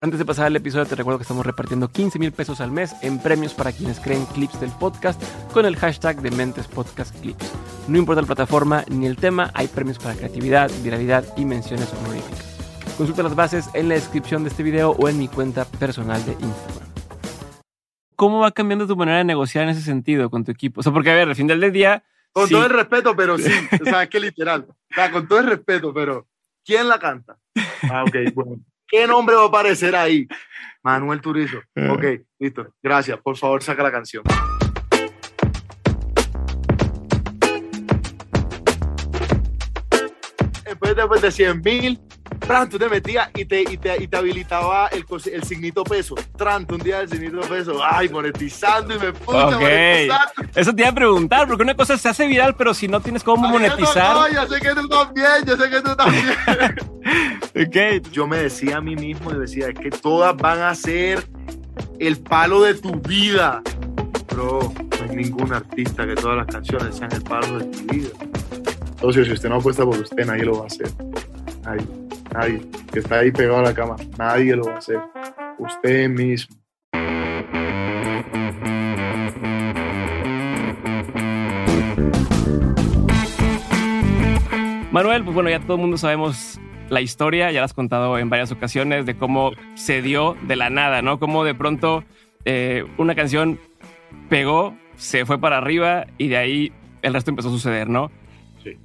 Antes 0.00 0.20
de 0.20 0.24
pasar 0.24 0.46
al 0.46 0.54
episodio, 0.54 0.86
te 0.86 0.94
recuerdo 0.94 1.18
que 1.18 1.22
estamos 1.22 1.44
repartiendo 1.44 1.88
15 1.88 2.20
mil 2.20 2.30
pesos 2.30 2.60
al 2.60 2.70
mes 2.70 2.94
en 3.02 3.18
premios 3.18 3.52
para 3.52 3.72
quienes 3.72 3.98
creen 3.98 4.26
clips 4.26 4.60
del 4.60 4.70
podcast 4.70 5.20
con 5.52 5.66
el 5.66 5.74
hashtag 5.74 6.22
de 6.22 6.30
Mentes 6.30 6.68
Podcast 6.68 7.20
Clips. 7.20 7.52
No 7.88 7.98
importa 7.98 8.20
la 8.20 8.28
plataforma 8.28 8.84
ni 8.88 9.06
el 9.06 9.16
tema, 9.16 9.50
hay 9.54 9.66
premios 9.66 9.98
para 9.98 10.14
creatividad, 10.14 10.70
viralidad 10.84 11.24
y 11.36 11.44
menciones 11.44 11.92
honoríficas. 11.92 12.94
Consulta 12.96 13.24
las 13.24 13.34
bases 13.34 13.70
en 13.74 13.88
la 13.88 13.96
descripción 13.96 14.44
de 14.44 14.50
este 14.50 14.62
video 14.62 14.92
o 14.92 15.08
en 15.08 15.18
mi 15.18 15.26
cuenta 15.26 15.64
personal 15.64 16.24
de 16.24 16.32
Instagram. 16.34 16.88
¿Cómo 18.14 18.38
va 18.38 18.52
cambiando 18.52 18.86
tu 18.86 18.94
manera 18.94 19.18
de 19.18 19.24
negociar 19.24 19.64
en 19.64 19.70
ese 19.70 19.82
sentido 19.82 20.30
con 20.30 20.44
tu 20.44 20.52
equipo? 20.52 20.78
O 20.78 20.84
sea, 20.84 20.92
porque 20.92 21.10
a 21.10 21.14
ver, 21.16 21.28
al 21.28 21.34
final 21.34 21.58
del 21.58 21.72
día. 21.72 22.04
Con 22.30 22.46
sí. 22.46 22.54
todo 22.54 22.66
el 22.66 22.70
respeto, 22.70 23.16
pero 23.16 23.36
sí. 23.36 23.50
O 23.82 23.84
sea, 23.84 24.04
es 24.04 24.08
que 24.08 24.20
literal. 24.20 24.64
O 24.68 24.94
sea, 24.94 25.10
con 25.10 25.26
todo 25.26 25.40
el 25.40 25.46
respeto, 25.48 25.92
pero 25.92 26.28
¿quién 26.64 26.86
la 26.86 27.00
canta? 27.00 27.36
Ah, 27.90 28.04
ok, 28.04 28.14
bueno. 28.34 28.60
¿Qué 28.88 29.06
nombre 29.06 29.36
va 29.36 29.42
a 29.42 29.46
aparecer 29.48 29.94
ahí? 29.94 30.26
Manuel 30.82 31.20
Turizo. 31.20 31.58
Ok, 31.90 32.04
listo. 32.38 32.74
Gracias. 32.82 33.18
Por 33.20 33.36
favor, 33.36 33.62
saca 33.62 33.82
la 33.82 33.92
canción. 33.92 34.24
Después, 40.64 40.96
después 40.96 41.20
de 41.20 41.30
100 41.30 41.60
mil, 41.62 42.00
Tran, 42.48 42.68
tú 42.70 42.78
te 42.78 42.88
metías 42.88 43.28
y 43.34 43.44
te, 43.44 43.60
y 43.60 43.76
te, 43.76 44.02
y 44.02 44.08
te 44.08 44.16
habilitaba 44.16 44.88
el, 44.88 45.04
el 45.32 45.42
signito 45.44 45.84
peso. 45.84 46.14
Tran, 46.36 46.66
tú 46.66 46.76
un 46.76 46.80
día 46.80 47.00
el 47.00 47.08
signito 47.10 47.40
peso. 47.42 47.78
Ay, 47.84 48.08
monetizando 48.08 48.94
y 48.94 48.98
me 48.98 49.12
puse 49.12 49.36
Ok. 49.38 49.52
monetizando. 49.60 50.32
Eso 50.54 50.74
te 50.74 50.80
iba 50.82 50.88
a 50.90 50.94
preguntar, 50.94 51.46
porque 51.46 51.62
una 51.62 51.74
cosa 51.74 51.98
se 51.98 52.08
hace 52.08 52.26
viral, 52.26 52.54
pero 52.56 52.72
si 52.72 52.88
no 52.88 53.00
tienes 53.00 53.22
cómo 53.22 53.46
Ay, 53.46 53.52
monetizar. 53.52 54.16
No, 54.16 54.28
yo 54.32 54.46
sé 54.46 54.60
que 54.60 54.74
tú 54.74 54.88
también, 54.88 55.26
yo 55.46 55.56
sé 55.58 55.70
que 55.70 55.80
tú 55.82 55.94
también. 55.94 56.24
Ok. 57.58 58.06
yo 58.12 58.26
me 58.26 58.36
decía 58.38 58.76
a 58.76 58.80
mí 58.80 58.94
mismo 58.94 59.32
y 59.32 59.38
decía, 59.38 59.68
es 59.68 59.74
que 59.78 59.90
todas 59.90 60.36
van 60.36 60.60
a 60.60 60.74
ser 60.74 61.26
el 61.98 62.18
palo 62.18 62.62
de 62.62 62.74
tu 62.74 62.92
vida. 63.00 63.62
Bro, 64.32 64.72
no 64.98 65.10
hay 65.10 65.16
ningún 65.16 65.52
artista 65.52 66.06
que 66.06 66.14
todas 66.14 66.36
las 66.36 66.46
canciones 66.46 66.96
sean 66.96 67.10
el 67.12 67.22
palo 67.22 67.58
de 67.58 67.64
tu 67.64 67.78
vida. 67.92 68.08
Entonces, 68.90 69.26
si 69.26 69.32
usted 69.32 69.48
no 69.48 69.56
apuesta 69.56 69.84
por 69.84 69.98
usted, 69.98 70.24
nadie 70.26 70.44
lo 70.44 70.58
va 70.58 70.64
a 70.64 70.66
hacer. 70.66 70.88
Nadie, 71.62 71.86
nadie. 72.32 72.60
Que 72.92 73.00
está 73.00 73.20
ahí 73.20 73.30
pegado 73.30 73.58
a 73.58 73.62
la 73.62 73.74
cama, 73.74 73.96
nadie 74.18 74.56
lo 74.56 74.64
va 74.64 74.74
a 74.74 74.78
hacer. 74.78 74.98
Usted 75.58 76.08
mismo. 76.08 76.56
Manuel, 84.90 85.22
pues 85.22 85.34
bueno, 85.34 85.50
ya 85.50 85.60
todo 85.60 85.74
el 85.74 85.80
mundo 85.80 85.96
sabemos 85.96 86.58
la 86.88 87.00
historia, 87.00 87.50
ya 87.52 87.60
la 87.60 87.66
has 87.66 87.74
contado 87.74 88.18
en 88.18 88.30
varias 88.30 88.50
ocasiones 88.50 89.06
de 89.06 89.16
cómo 89.16 89.52
se 89.74 90.02
dio 90.02 90.36
de 90.42 90.56
la 90.56 90.70
nada, 90.70 91.02
¿no? 91.02 91.18
Cómo 91.18 91.44
de 91.44 91.54
pronto 91.54 92.04
eh, 92.44 92.84
una 92.96 93.14
canción 93.14 93.60
pegó, 94.28 94.74
se 94.96 95.26
fue 95.26 95.38
para 95.38 95.58
arriba 95.58 96.06
y 96.16 96.28
de 96.28 96.36
ahí 96.36 96.72
el 97.02 97.12
resto 97.12 97.30
empezó 97.30 97.48
a 97.48 97.52
suceder, 97.52 97.88
¿no? 97.88 98.10
Sí, 98.64 98.76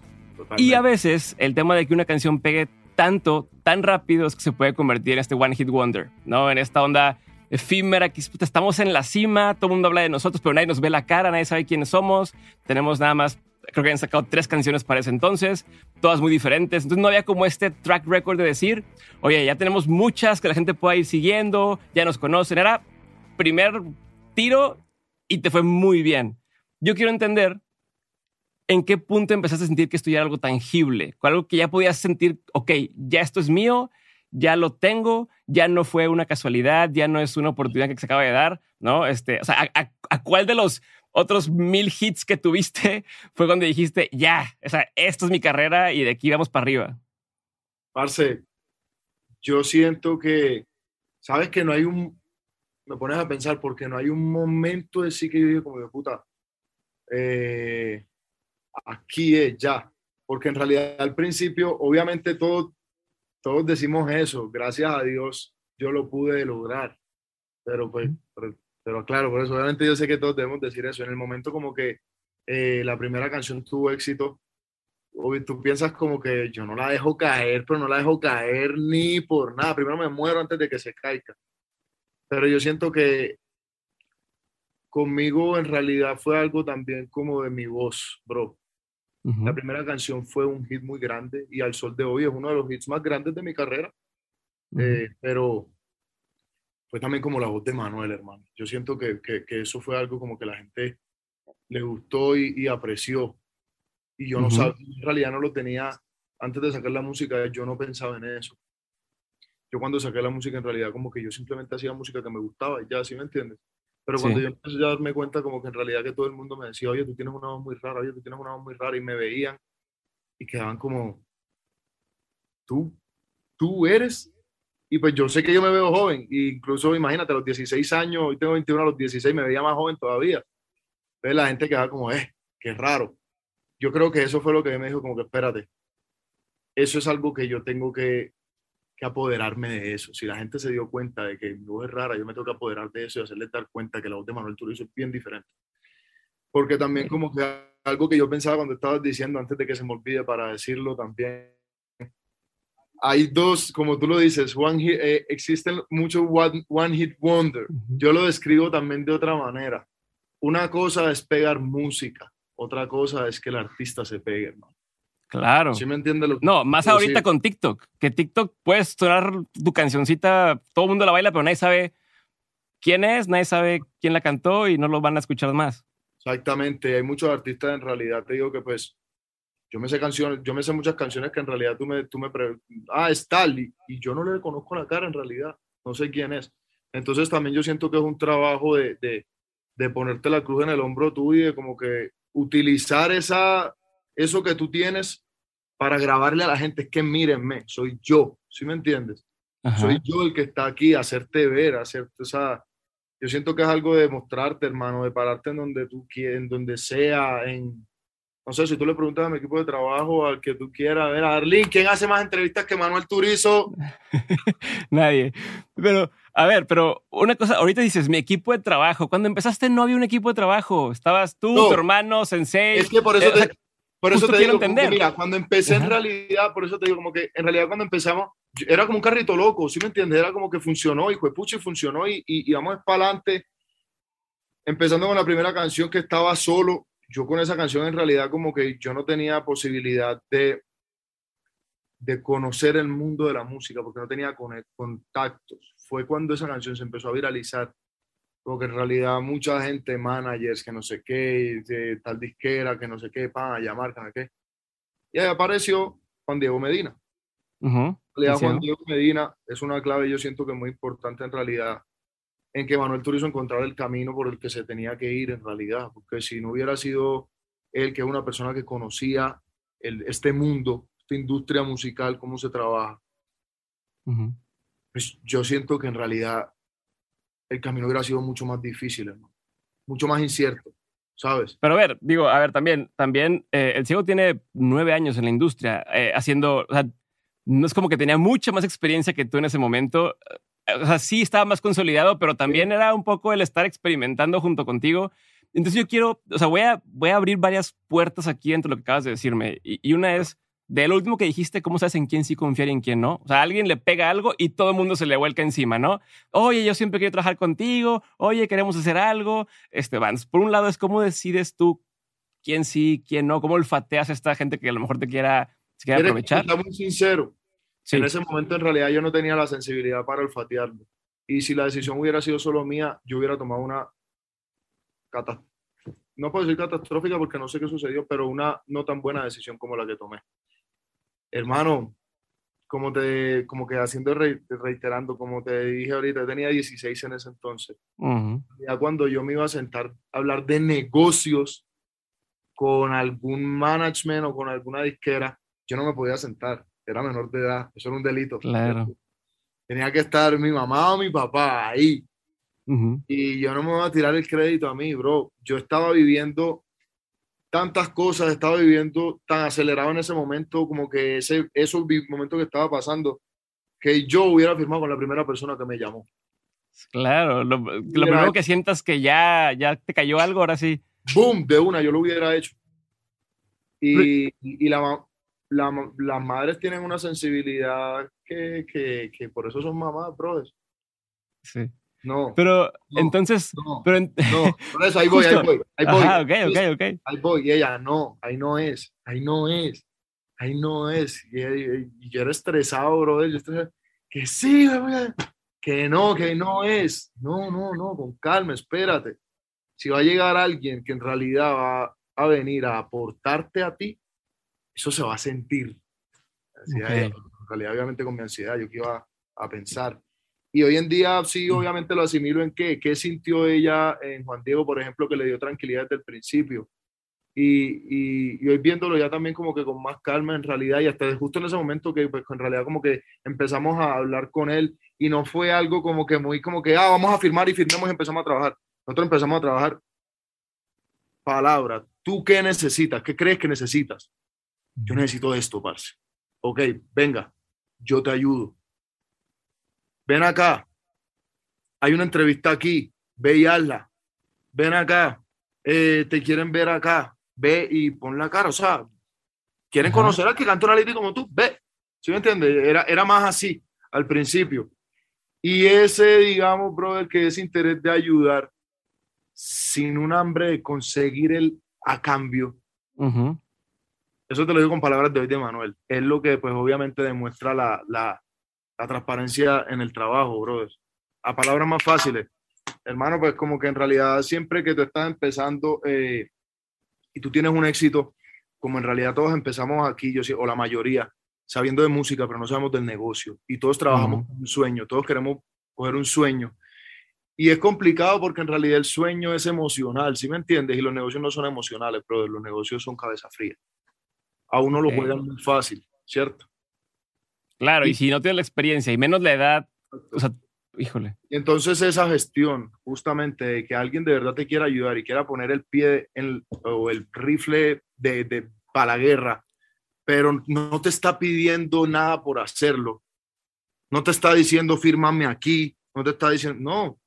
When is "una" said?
1.93-2.05, 36.07-36.25, 37.37-37.49, 117.33-117.47, 118.39-118.53, 160.41-160.69, 217.09-217.35, 259.61-259.81, 268.07-268.23, 299.93-300.15, 323.61-323.87, 328.27-328.59, 371.59-371.79, 376.83-376.97, 441.93-442.03, 450.67-450.75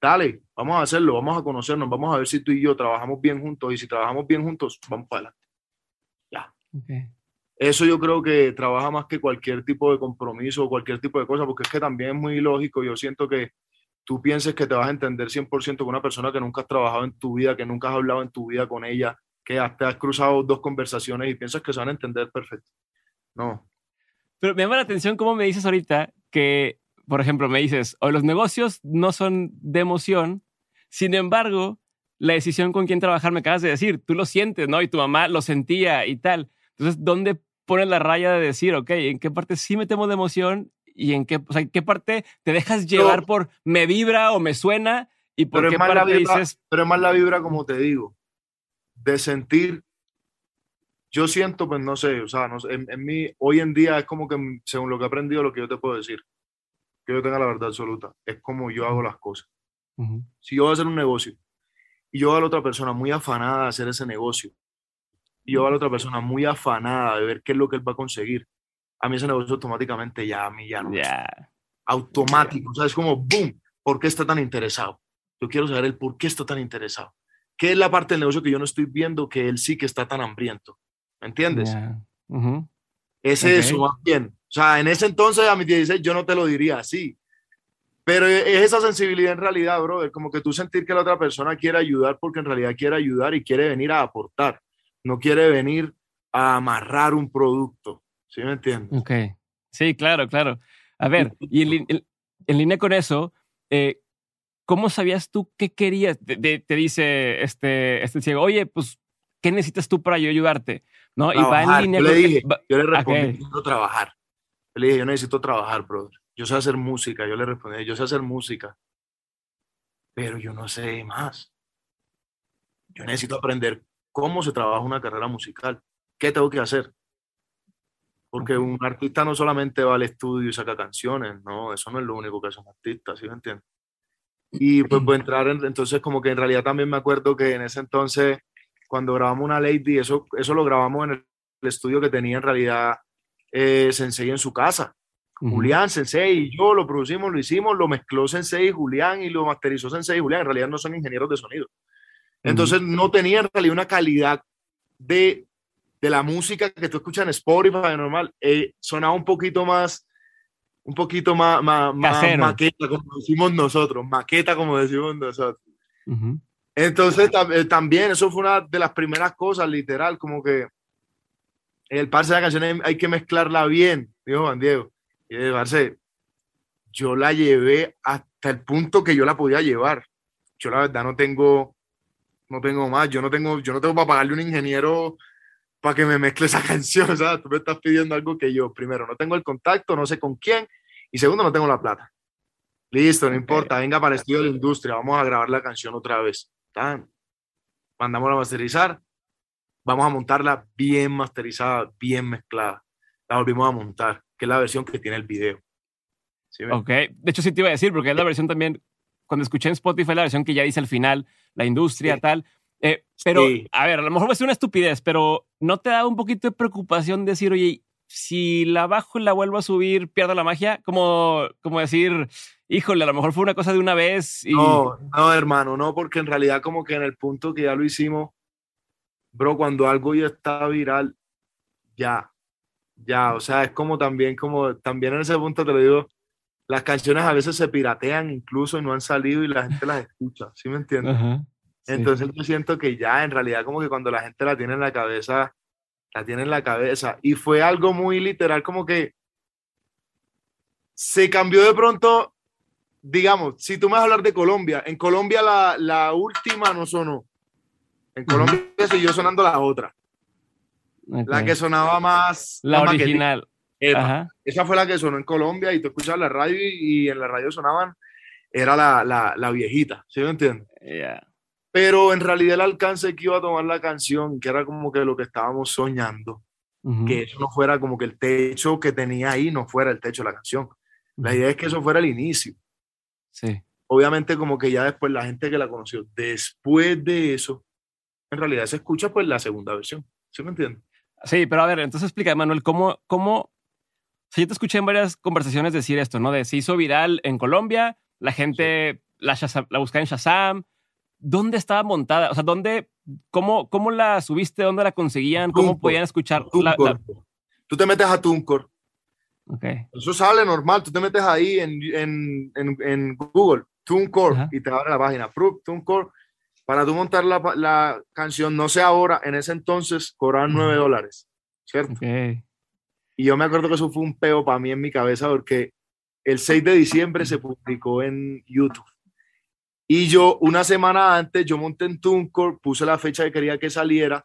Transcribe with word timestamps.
dale, 0.00 0.42
vamos 0.56 0.76
a 0.76 0.82
hacerlo, 0.82 1.14
vamos 1.14 1.38
a 1.38 1.44
conocernos, 1.44 1.88
vamos 1.88 2.14
a 2.14 2.18
ver 2.18 2.26
si 2.26 2.40
tú 2.40 2.50
y 2.50 2.60
yo 2.60 2.74
trabajamos 2.74 3.20
bien 3.20 3.40
juntos 3.40 3.72
y 3.72 3.76
si 3.78 3.86
trabajamos 3.86 4.26
bien 4.26 4.42
juntos, 4.42 4.80
vamos 4.88 5.06
para 5.08 5.28
adelante. 5.28 5.48
Ya. 6.32 6.54
Eso 7.56 7.84
yo 7.84 7.98
creo 8.00 8.22
que 8.22 8.52
trabaja 8.52 8.90
más 8.90 9.06
que 9.06 9.20
cualquier 9.20 9.64
tipo 9.64 9.92
de 9.92 9.98
compromiso 9.98 10.64
o 10.64 10.68
cualquier 10.68 11.00
tipo 11.00 11.20
de 11.20 11.26
cosa, 11.26 11.46
porque 11.46 11.62
es 11.62 11.70
que 11.70 11.80
también 11.80 12.10
es 12.10 12.16
muy 12.16 12.40
lógico. 12.40 12.82
Yo 12.82 12.96
siento 12.96 13.28
que 13.28 13.52
tú 14.04 14.20
pienses 14.20 14.54
que 14.54 14.66
te 14.66 14.74
vas 14.74 14.88
a 14.88 14.90
entender 14.90 15.28
100% 15.28 15.78
con 15.78 15.88
una 15.88 16.02
persona 16.02 16.32
que 16.32 16.40
nunca 16.40 16.62
has 16.62 16.68
trabajado 16.68 17.04
en 17.04 17.18
tu 17.18 17.34
vida, 17.34 17.56
que 17.56 17.64
nunca 17.64 17.88
has 17.88 17.94
hablado 17.94 18.22
en 18.22 18.30
tu 18.30 18.48
vida 18.48 18.68
con 18.68 18.84
ella, 18.84 19.18
que 19.44 19.58
hasta 19.58 19.88
has 19.88 19.96
cruzado 19.96 20.42
dos 20.42 20.60
conversaciones 20.60 21.30
y 21.30 21.34
piensas 21.34 21.62
que 21.62 21.72
se 21.72 21.78
van 21.78 21.88
a 21.88 21.92
entender 21.92 22.30
perfecto. 22.30 22.70
No. 23.34 23.68
Pero 24.40 24.54
me 24.54 24.62
llama 24.62 24.76
la 24.76 24.82
atención 24.82 25.16
cómo 25.16 25.34
me 25.34 25.44
dices 25.44 25.64
ahorita 25.64 26.12
que, 26.30 26.80
por 27.06 27.20
ejemplo, 27.20 27.48
me 27.48 27.60
dices, 27.60 27.96
o 28.00 28.10
los 28.10 28.24
negocios 28.24 28.80
no 28.82 29.12
son 29.12 29.50
de 29.54 29.80
emoción, 29.80 30.42
sin 30.88 31.14
embargo, 31.14 31.78
la 32.18 32.34
decisión 32.34 32.72
con 32.72 32.86
quién 32.86 33.00
trabajar 33.00 33.32
me 33.32 33.40
acabas 33.40 33.62
de 33.62 33.70
decir, 33.70 34.02
tú 34.04 34.14
lo 34.14 34.26
sientes, 34.26 34.68
¿no? 34.68 34.82
Y 34.82 34.88
tu 34.88 34.98
mamá 34.98 35.28
lo 35.28 35.42
sentía 35.42 36.06
y 36.06 36.16
tal. 36.16 36.50
Entonces, 36.76 37.02
¿dónde 37.04 37.40
pones 37.64 37.88
la 37.88 37.98
raya 37.98 38.32
de 38.32 38.40
decir, 38.40 38.74
ok, 38.74 38.90
en 38.90 39.18
qué 39.18 39.30
parte 39.30 39.56
sí 39.56 39.76
me 39.76 39.86
temo 39.86 40.06
de 40.06 40.14
emoción 40.14 40.72
y 40.94 41.12
en 41.12 41.26
qué, 41.26 41.36
o 41.36 41.52
sea, 41.52 41.62
en 41.62 41.70
qué 41.70 41.82
parte 41.82 42.24
te 42.42 42.52
dejas 42.52 42.86
llevar 42.86 43.26
por 43.26 43.48
me 43.64 43.86
vibra 43.86 44.32
o 44.32 44.40
me 44.40 44.54
suena 44.54 45.10
y 45.36 45.46
por 45.46 45.68
qué 45.68 45.76
parte 45.76 46.18
dices. 46.18 46.60
Pero 46.68 46.82
es 46.82 46.88
más 46.88 47.00
la 47.00 47.12
vibra, 47.12 47.42
como 47.42 47.64
te 47.64 47.76
digo, 47.76 48.16
de 48.94 49.18
sentir. 49.18 49.84
Yo 51.10 51.28
siento, 51.28 51.68
pues 51.68 51.80
no 51.80 51.94
sé, 51.96 52.22
o 52.22 52.28
sea, 52.28 52.48
no 52.48 52.56
en, 52.68 52.90
en, 52.90 53.04
mí, 53.04 53.30
hoy 53.38 53.60
en 53.60 53.72
día 53.72 53.98
es 53.98 54.04
como 54.04 54.26
que, 54.26 54.36
según 54.64 54.90
lo 54.90 54.98
que 54.98 55.04
he 55.04 55.06
aprendido, 55.06 55.44
lo 55.44 55.52
que 55.52 55.60
yo 55.60 55.68
te 55.68 55.76
puedo 55.76 55.94
decir, 55.94 56.20
que 57.06 57.12
yo 57.12 57.22
tenga 57.22 57.38
la 57.38 57.46
verdad 57.46 57.68
absoluta, 57.68 58.12
es 58.26 58.40
como 58.40 58.70
yo 58.70 58.86
hago 58.86 59.02
las 59.02 59.16
cosas. 59.18 59.48
Si 60.40 60.56
yo 60.56 60.64
voy 60.64 60.70
a 60.70 60.72
hacer 60.72 60.88
un 60.88 60.96
negocio 60.96 61.36
y 62.10 62.18
yo 62.18 62.28
veo 62.28 62.38
a 62.38 62.40
la 62.40 62.46
otra 62.48 62.64
persona 62.64 62.92
muy 62.92 63.12
afanada 63.12 63.62
de 63.62 63.68
hacer 63.68 63.86
ese 63.86 64.04
negocio, 64.04 64.50
y 65.44 65.54
yo 65.54 65.66
a 65.66 65.70
la 65.70 65.76
otra 65.76 65.90
persona 65.90 66.20
muy 66.20 66.44
afanada 66.44 67.18
de 67.18 67.26
ver 67.26 67.42
qué 67.42 67.52
es 67.52 67.58
lo 67.58 67.68
que 67.68 67.76
él 67.76 67.86
va 67.86 67.92
a 67.92 67.96
conseguir, 67.96 68.46
a 69.00 69.08
mí 69.08 69.16
ese 69.16 69.26
negocio 69.26 69.54
automáticamente 69.54 70.26
ya 70.26 70.46
a 70.46 70.50
mí 70.50 70.68
ya 70.68 70.82
no 70.82 70.90
automático, 71.86 72.70
o 72.70 72.74
sea, 72.74 72.86
es 72.86 72.94
como 72.94 73.16
boom, 73.16 73.60
¿por 73.82 74.00
qué 74.00 74.06
está 74.06 74.24
tan 74.24 74.38
interesado? 74.38 75.00
Yo 75.40 75.48
quiero 75.48 75.68
saber 75.68 75.84
el 75.84 75.98
por 75.98 76.16
qué 76.16 76.26
está 76.26 76.46
tan 76.46 76.58
interesado. 76.58 77.14
¿Qué 77.56 77.72
es 77.72 77.78
la 77.78 77.90
parte 77.90 78.14
del 78.14 78.20
negocio 78.20 78.42
que 78.42 78.50
yo 78.50 78.58
no 78.58 78.64
estoy 78.64 78.86
viendo 78.86 79.28
que 79.28 79.48
él 79.48 79.58
sí 79.58 79.76
que 79.76 79.86
está 79.86 80.08
tan 80.08 80.22
hambriento? 80.22 80.78
¿Me 81.20 81.28
entiendes? 81.28 81.76
Es 83.22 83.44
eso, 83.44 83.78
más 83.78 84.02
bien. 84.02 84.34
O 84.34 84.50
sea, 84.54 84.80
en 84.80 84.88
ese 84.88 85.06
entonces, 85.06 85.46
a 85.46 85.54
mis 85.54 85.66
16, 85.66 86.00
yo 86.00 86.14
no 86.14 86.24
te 86.24 86.34
lo 86.34 86.46
diría 86.46 86.78
así. 86.78 87.18
Pero 88.02 88.26
es 88.26 88.46
esa 88.46 88.80
sensibilidad 88.80 89.32
en 89.32 89.38
realidad, 89.38 89.80
brother, 89.82 90.10
como 90.10 90.30
que 90.30 90.40
tú 90.40 90.52
sentir 90.52 90.84
que 90.84 90.94
la 90.94 91.02
otra 91.02 91.18
persona 91.18 91.56
quiere 91.56 91.78
ayudar 91.78 92.18
porque 92.18 92.40
en 92.40 92.46
realidad 92.46 92.74
quiere 92.76 92.96
ayudar 92.96 93.34
y 93.34 93.44
quiere 93.44 93.68
venir 93.68 93.92
a 93.92 94.00
aportar 94.00 94.60
no 95.04 95.18
quiere 95.18 95.48
venir 95.50 95.94
a 96.32 96.56
amarrar 96.56 97.14
un 97.14 97.30
producto. 97.30 98.02
¿Sí 98.28 98.42
me 98.42 98.52
entiendes? 98.52 98.98
Ok. 98.98 99.10
Sí, 99.70 99.94
claro, 99.94 100.26
claro. 100.28 100.58
A 100.98 101.08
ver, 101.08 101.36
y 101.38 101.62
en, 101.62 102.58
línea 102.58 102.78
con 102.78 102.92
eso, 102.92 103.32
eh, 103.70 104.00
¿cómo 104.64 104.88
sabías 104.90 105.30
tú 105.30 105.52
qué 105.56 105.72
querías? 105.72 106.18
Te, 106.18 106.64
dice 106.68 107.42
este, 107.42 108.02
este 108.02 108.22
ciego, 108.22 108.42
oye, 108.42 108.66
pues, 108.66 108.98
¿qué 109.42 109.52
necesitas 109.52 109.88
tú 109.88 110.02
para 110.02 110.18
yo 110.18 110.30
ayudarte? 110.30 110.82
¿No? 111.16 111.32
y 111.32 111.36
va 111.36 111.62
en 111.62 111.82
línea 111.82 112.00
yo 112.00 112.06
le 112.08 112.14
dije, 112.14 112.42
yo 112.68 112.76
le 112.76 112.84
respondí, 112.84 113.20
necesito 113.20 113.62
trabajar. 113.62 114.14
Yo 114.74 114.80
le 114.80 114.86
dije, 114.86 114.98
yo 114.98 115.04
necesito 115.04 115.40
trabajar, 115.40 115.86
brother. 115.86 116.18
Yo 116.36 116.46
sé 116.46 116.56
hacer 116.56 116.76
música. 116.76 117.26
Yo 117.28 117.36
le 117.36 117.44
respondí, 117.44 117.84
yo 117.84 117.94
sé 117.94 118.02
hacer 118.02 118.22
música. 118.22 118.76
Pero 120.14 120.38
yo 120.38 120.52
no 120.52 120.66
sé 120.66 121.04
más. 121.04 121.52
Yo 122.88 123.04
necesito 123.04 123.36
aprender 123.36 123.84
cómo 124.14 124.42
se 124.42 124.52
trabaja 124.52 124.80
una 124.80 125.00
carrera 125.00 125.26
musical, 125.26 125.80
qué 126.18 126.30
tengo 126.30 126.48
que 126.48 126.60
hacer. 126.60 126.92
Porque 128.30 128.56
un 128.56 128.78
artista 128.80 129.24
no 129.24 129.34
solamente 129.34 129.82
va 129.82 129.96
al 129.96 130.04
estudio 130.04 130.48
y 130.48 130.52
saca 130.52 130.76
canciones, 130.76 131.42
no, 131.44 131.74
eso 131.74 131.90
no 131.90 131.98
es 131.98 132.06
lo 132.06 132.14
único 132.14 132.40
que 132.40 132.48
hace 132.48 132.60
un 132.60 132.68
artista, 132.68 133.16
¿sí 133.16 133.26
me 133.26 133.34
entiendes? 133.34 133.64
Y 134.52 134.84
pues 134.84 135.02
voy 135.02 135.16
a 135.16 135.18
entrar, 135.18 135.48
en, 135.48 135.64
entonces 135.64 136.00
como 136.00 136.22
que 136.22 136.30
en 136.30 136.36
realidad 136.36 136.62
también 136.62 136.88
me 136.88 136.96
acuerdo 136.96 137.36
que 137.36 137.54
en 137.54 137.62
ese 137.62 137.80
entonces, 137.80 138.38
cuando 138.86 139.14
grabamos 139.14 139.44
una 139.44 139.58
Lady, 139.58 139.98
eso, 139.98 140.26
eso 140.38 140.54
lo 140.54 140.64
grabamos 140.64 141.04
en 141.04 141.10
el, 141.10 141.26
estudio 141.62 142.00
que 142.00 142.10
tenía 142.10 142.36
en 142.36 142.42
realidad 142.42 142.96
eh, 143.50 143.88
Sensei 143.90 144.30
en 144.30 144.38
su 144.38 144.52
casa. 144.52 144.94
Julián, 145.34 145.88
Sensei 145.90 146.38
y 146.38 146.56
yo 146.56 146.72
lo 146.72 146.86
producimos, 146.86 147.32
lo 147.32 147.38
hicimos, 147.38 147.76
lo 147.76 147.88
mezcló 147.88 148.28
Sensei 148.28 148.68
y 148.68 148.70
Julián 148.70 149.22
y 149.22 149.30
lo 149.30 149.46
masterizó 149.46 149.90
Sensei 149.90 150.18
y 150.18 150.20
Julián. 150.20 150.42
En 150.42 150.46
realidad 150.46 150.68
no 150.68 150.78
son 150.78 150.94
ingenieros 150.94 151.28
de 151.30 151.36
sonido. 151.38 151.66
Entonces 152.44 152.82
no 152.82 153.10
tenía 153.10 153.40
en 153.40 153.48
realidad 153.52 153.72
una 153.72 153.88
calidad 153.88 154.42
de, 154.98 155.46
de 156.00 156.10
la 156.10 156.22
música 156.22 156.70
que 156.70 156.90
tú 156.90 156.98
escuchas 156.98 157.24
en 157.24 157.30
Spotify 157.30 157.96
normal. 157.96 158.32
Eh, 158.40 158.74
sonaba 158.78 159.14
un 159.14 159.24
poquito 159.24 159.64
más, 159.64 160.06
un 160.84 160.94
poquito 160.94 161.34
más, 161.34 161.62
más, 161.62 161.94
maqueta, 161.94 162.86
como 162.86 163.16
decimos 163.16 163.52
nosotros, 163.52 164.06
maqueta 164.06 164.54
como 164.54 164.78
decimos 164.78 165.16
nosotros. 165.16 165.62
Entonces 166.74 167.30
eh, 167.52 167.64
también 167.64 168.10
eso 168.10 168.30
fue 168.30 168.42
una 168.42 168.60
de 168.60 168.78
las 168.78 168.92
primeras 168.92 169.34
cosas, 169.34 169.66
literal, 169.66 170.18
como 170.18 170.42
que 170.42 170.68
el 171.88 172.10
parce 172.10 172.34
de 172.34 172.40
la 172.40 172.50
canción 172.50 172.82
hay 172.84 172.98
que 172.98 173.08
mezclarla 173.08 173.64
bien, 173.66 174.12
dijo 174.26 174.42
Juan 174.42 174.60
Diego. 174.60 174.92
Y 175.30 175.36
el 175.36 175.52
parce, 175.52 175.96
yo 176.92 177.16
la 177.16 177.32
llevé 177.32 177.96
hasta 178.02 178.50
el 178.50 178.60
punto 178.60 179.02
que 179.02 179.16
yo 179.16 179.24
la 179.24 179.36
podía 179.36 179.62
llevar. 179.62 180.04
Yo 180.58 180.70
la 180.70 180.80
verdad 180.80 181.04
no 181.04 181.16
tengo 181.16 181.73
no 182.48 182.60
tengo 182.60 182.88
más, 182.88 183.08
yo 183.08 183.22
no 183.22 183.30
tengo, 183.30 183.60
yo 183.60 183.72
no 183.72 183.80
tengo 183.80 183.94
para 183.94 184.06
pagarle 184.06 184.34
un 184.34 184.40
ingeniero 184.40 185.16
para 185.80 185.94
que 185.94 186.06
me 186.06 186.18
mezcle 186.18 186.46
esa 186.46 186.62
canción, 186.66 187.10
o 187.10 187.16
sea, 187.16 187.40
tú 187.40 187.48
me 187.48 187.58
estás 187.58 187.78
pidiendo 187.78 188.14
algo 188.14 188.38
que 188.38 188.52
yo, 188.52 188.72
primero, 188.72 189.06
no 189.06 189.16
tengo 189.16 189.34
el 189.34 189.42
contacto, 189.42 189.94
no 189.94 190.06
sé 190.06 190.18
con 190.18 190.36
quién, 190.36 190.66
y 191.10 191.18
segundo, 191.18 191.42
no 191.42 191.52
tengo 191.52 191.66
la 191.66 191.80
plata. 191.80 192.10
Listo, 192.90 193.28
no 193.28 193.36
importa, 193.36 193.78
venga 193.80 194.00
para 194.00 194.14
el 194.14 194.20
estudio 194.20 194.38
de 194.38 194.48
la 194.48 194.54
industria, 194.54 194.94
vamos 194.94 195.18
a 195.18 195.24
grabar 195.24 195.50
la 195.50 195.62
canción 195.62 195.94
otra 195.94 196.20
vez. 196.22 196.50
¿Tan? 196.72 197.08
Mandamos 197.98 198.30
a 198.30 198.36
masterizar, 198.36 199.00
vamos 199.84 200.06
a 200.06 200.08
montarla 200.08 200.66
bien 200.76 201.12
masterizada, 201.12 201.90
bien 201.98 202.30
mezclada. 202.30 202.82
La 203.28 203.36
volvimos 203.36 203.68
a 203.68 203.72
montar, 203.72 204.22
que 204.38 204.44
es 204.44 204.48
la 204.48 204.58
versión 204.58 204.84
que 204.84 204.98
tiene 204.98 205.16
el 205.16 205.24
video. 205.24 205.60
ok, 206.70 206.88
de 206.88 207.30
hecho 207.30 207.42
sí 207.42 207.52
te 207.52 207.60
iba 207.60 207.68
a 207.68 207.72
decir, 207.72 207.92
porque 207.92 208.10
es 208.10 208.16
la 208.16 208.24
versión 208.24 208.48
también 208.48 208.80
cuando 209.26 209.42
escuché 209.42 209.68
en 209.68 209.74
Spotify 209.74 210.14
la 210.14 210.22
versión 210.22 210.44
que 210.44 210.54
ya 210.54 210.62
dice 210.62 210.80
al 210.80 210.86
final, 210.86 211.26
la 211.54 211.64
industria, 211.64 212.18
tal. 212.18 212.44
Eh, 212.80 213.04
pero, 213.24 213.42
a 213.72 213.86
ver, 213.86 213.98
a 213.98 214.02
lo 214.02 214.10
mejor 214.10 214.28
va 214.28 214.32
a 214.32 214.36
ser 214.36 214.44
una 214.44 214.52
estupidez, 214.52 215.00
pero 215.00 215.46
¿no 215.60 215.78
te 215.78 215.90
da 215.90 216.06
un 216.06 216.16
poquito 216.16 216.48
de 216.48 216.52
preocupación 216.52 217.24
decir, 217.24 217.52
oye, 217.52 217.82
si 218.06 218.64
la 218.66 218.86
bajo 218.86 219.18
y 219.18 219.22
la 219.22 219.32
vuelvo 219.32 219.56
a 219.56 219.62
subir, 219.62 220.08
pierdo 220.08 220.34
la 220.34 220.44
magia? 220.44 220.80
Como, 220.84 221.48
como 221.62 221.80
decir, 221.80 222.28
híjole, 222.68 223.04
a 223.04 223.06
lo 223.06 223.14
mejor 223.14 223.32
fue 223.32 223.44
una 223.44 223.54
cosa 223.54 223.72
de 223.72 223.78
una 223.78 223.94
vez. 223.94 224.44
Y... 224.44 224.52
No, 224.52 224.98
no, 225.16 225.32
hermano, 225.32 225.76
no, 225.76 225.94
porque 225.94 226.18
en 226.18 226.26
realidad 226.26 226.60
como 226.60 226.84
que 226.84 226.94
en 226.94 227.02
el 227.02 227.16
punto 227.16 227.54
que 227.54 227.62
ya 227.62 227.74
lo 227.74 227.84
hicimos, 227.84 228.30
bro, 229.32 229.56
cuando 229.56 229.88
algo 229.88 230.14
ya 230.14 230.26
está 230.26 230.66
viral, 230.68 231.16
ya, 231.96 232.30
ya, 232.96 233.34
o 233.34 233.40
sea, 233.40 233.64
es 233.64 233.70
como 233.70 233.98
también, 233.98 234.36
como 234.36 234.76
también 234.76 235.14
en 235.14 235.20
ese 235.20 235.36
punto 235.36 235.64
te 235.64 235.72
lo 235.72 235.78
digo, 235.78 236.08
las 236.66 236.82
canciones 236.82 237.24
a 237.24 237.32
veces 237.32 237.56
se 237.56 237.68
piratean 237.68 238.30
incluso 238.30 238.78
y 238.78 238.82
no 238.82 238.92
han 238.92 239.00
salido 239.00 239.44
y 239.44 239.48
la 239.48 239.64
gente 239.64 239.86
las 239.86 240.06
escucha, 240.06 240.50
¿sí 240.54 240.68
me 240.68 240.76
entiendes? 240.76 241.16
Entonces 241.86 242.28
yo 242.32 242.42
siento 242.42 242.78
que 242.78 242.96
ya 242.96 243.24
en 243.24 243.30
realidad 243.30 243.64
como 243.64 243.80
que 243.80 243.88
cuando 243.88 244.10
la 244.10 244.22
gente 244.22 244.44
la 244.44 244.56
tiene 244.56 244.74
en 244.74 244.80
la 244.80 244.92
cabeza, 244.92 245.54
la 246.14 246.24
tiene 246.24 246.42
en 246.42 246.50
la 246.50 246.64
cabeza. 246.64 247.18
Y 247.20 247.34
fue 247.34 247.62
algo 247.62 247.92
muy 247.92 248.20
literal 248.20 248.62
como 248.62 248.86
que 248.86 249.14
se 250.94 251.28
cambió 251.28 251.62
de 251.62 251.74
pronto, 251.74 252.34
digamos, 253.02 253.54
si 253.58 253.76
tú 253.76 253.88
me 253.88 253.94
vas 253.94 254.00
a 254.00 254.04
hablar 254.04 254.22
de 254.22 254.32
Colombia, 254.32 254.82
en 254.86 254.96
Colombia 254.96 255.42
la, 255.42 255.76
la 255.78 256.14
última 256.14 256.72
no 256.72 256.86
sonó. 256.86 257.26
En 258.14 258.24
Colombia 258.24 258.62
siguió 258.90 259.12
sonando 259.12 259.42
la 259.42 259.58
otra. 259.58 259.94
La 261.06 261.44
que 261.44 261.54
sonaba 261.54 262.00
más... 262.00 262.60
La 262.62 262.80
original. 262.80 263.46
Esa 264.44 264.64
fue 264.64 264.76
la 264.76 264.86
que 264.86 264.98
sonó 264.98 265.16
en 265.16 265.24
Colombia 265.24 265.72
y 265.72 265.80
tú 265.80 265.88
escuchabas 265.88 266.20
la 266.20 266.28
radio 266.28 266.56
y, 266.60 267.08
en 267.08 267.18
la 267.18 267.28
radio 267.28 267.50
sonaban, 267.50 267.94
era 268.50 268.76
la, 268.76 269.04
la, 269.04 269.34
la 269.36 269.50
viejita, 269.50 270.04
¿sí 270.08 270.20
me 270.20 270.30
entiendes? 270.30 270.68
Pero 271.72 272.12
en 272.12 272.20
realidad 272.20 272.54
el 272.54 272.60
alcance 272.60 273.16
que 273.16 273.24
iba 273.24 273.38
a 273.38 273.40
tomar 273.40 273.64
la 273.64 273.80
canción, 273.80 274.38
que 274.38 274.48
era 274.48 274.64
como 274.64 274.92
que 274.92 275.04
lo 275.04 275.16
que 275.16 275.24
estábamos 275.24 275.70
soñando, 275.70 276.42
que 277.06 277.22
eso 277.22 277.40
no 277.40 277.48
fuera 277.50 277.80
como 277.80 277.96
que 277.96 278.04
el 278.04 278.18
techo 278.18 278.78
que 278.78 278.92
tenía 278.92 279.30
ahí 279.32 279.50
no 279.50 279.66
fuera 279.66 279.90
el 279.90 280.00
techo 280.00 280.22
de 280.22 280.28
la 280.28 280.34
canción. 280.34 280.68
La 281.16 281.34
idea 281.34 281.48
es 281.48 281.56
que 281.56 281.66
eso 281.66 281.82
fuera 281.82 281.98
el 281.98 282.04
inicio. 282.06 282.54
Sí. 283.30 283.60
Obviamente 283.86 284.36
como 284.36 284.58
que 284.58 284.70
ya 284.70 284.84
después 284.84 285.10
la 285.10 285.24
gente 285.24 285.50
que 285.50 285.58
la 285.58 285.68
conoció, 285.68 286.06
después 286.14 287.02
de 287.02 287.34
eso, 287.34 287.64
en 288.30 288.38
realidad 288.38 288.66
se 288.66 288.76
escucha 288.76 289.12
pues 289.12 289.26
la 289.26 289.38
segunda 289.38 289.74
versión. 289.74 290.04
¿Sí 290.30 290.42
me 290.42 290.50
entiendes? 290.50 290.82
Sí, 291.24 291.46
pero 291.46 291.62
a 291.62 291.66
ver, 291.66 291.78
entonces 291.78 292.08
explica, 292.08 292.34
Manuel, 292.34 292.62
¿cómo, 292.62 293.00
cómo... 293.06 293.50
Sea, 294.34 294.42
yo 294.42 294.48
te 294.48 294.52
escuché 294.54 294.78
en 294.78 294.86
varias 294.86 295.16
conversaciones 295.16 295.72
decir 295.72 295.98
esto, 295.98 296.18
¿no? 296.18 296.32
De 296.32 296.44
se 296.44 296.56
hizo 296.56 296.76
viral 296.76 297.20
en 297.22 297.38
Colombia, 297.38 297.98
la 298.18 298.32
gente 298.32 299.00
la, 299.18 299.38
la 299.70 299.78
buscaba 299.78 300.00
en 300.00 300.06
Shazam. 300.06 300.64
¿Dónde 301.18 301.56
estaba 301.56 301.84
montada? 301.84 302.30
O 302.30 302.34
sea, 302.34 302.42
¿dónde, 302.42 302.90
cómo, 303.30 303.70
cómo 303.70 303.92
la 303.92 304.20
subiste? 304.20 304.64
¿Dónde 304.64 304.82
la 304.82 304.90
conseguían? 304.90 305.52
¿Cómo 305.52 305.78
podían 305.78 306.02
escuchar? 306.02 306.44
La, 306.52 306.76
Tú 307.68 307.76
te 307.76 307.86
metes 307.86 308.06
a 308.06 308.20
Tuncor. 308.20 308.68
Okay. 309.46 309.86
Eso 309.92 310.12
sale 310.12 310.44
normal. 310.44 310.82
Tú 310.82 310.90
te 310.90 311.00
metes 311.00 311.22
ahí 311.22 311.60
en, 311.60 311.80
en, 311.94 312.52
en, 312.56 312.76
en 312.80 313.16
Google, 313.16 313.62
TuneCore, 313.84 314.48
y 314.50 314.60
te 314.60 314.70
abre 314.70 314.90
la 314.90 314.98
página. 314.98 315.32
TuneCore 315.64 316.08
para 316.64 316.84
tú 316.84 316.92
montar 316.92 317.24
la, 317.24 317.40
la, 317.54 318.02
canción, 318.12 318.56
no 318.56 318.68
sé 318.68 318.80
ahora, 318.80 319.20
en 319.22 319.36
ese 319.36 319.52
entonces 319.52 320.12
cobraban 320.16 320.54
9 320.54 320.74
dólares, 320.74 321.28
¿cierto? 321.64 321.92
Okay. 321.92 322.42
Y 323.16 323.24
yo 323.24 323.36
me 323.36 323.44
acuerdo 323.44 323.68
que 323.68 323.74
eso 323.74 323.90
fue 323.90 324.02
un 324.02 324.18
peo 324.18 324.44
para 324.44 324.58
mí 324.58 324.70
en 324.70 324.80
mi 324.80 324.90
cabeza 324.90 325.28
porque 325.28 325.72
el 326.24 326.38
6 326.38 326.64
de 326.64 326.74
diciembre 326.74 327.26
se 327.26 327.38
publicó 327.38 328.02
en 328.02 328.42
YouTube. 328.46 328.84
Y 329.86 330.08
yo, 330.08 330.38
una 330.40 330.64
semana 330.64 331.16
antes, 331.16 331.44
yo 331.44 331.58
monté 331.58 331.84
en 331.84 332.00
TuneCore, 332.00 332.56
puse 332.62 332.86
la 332.86 332.98
fecha 332.98 333.24
que 333.24 333.32
quería 333.32 333.58
que 333.58 333.68
saliera, 333.68 334.24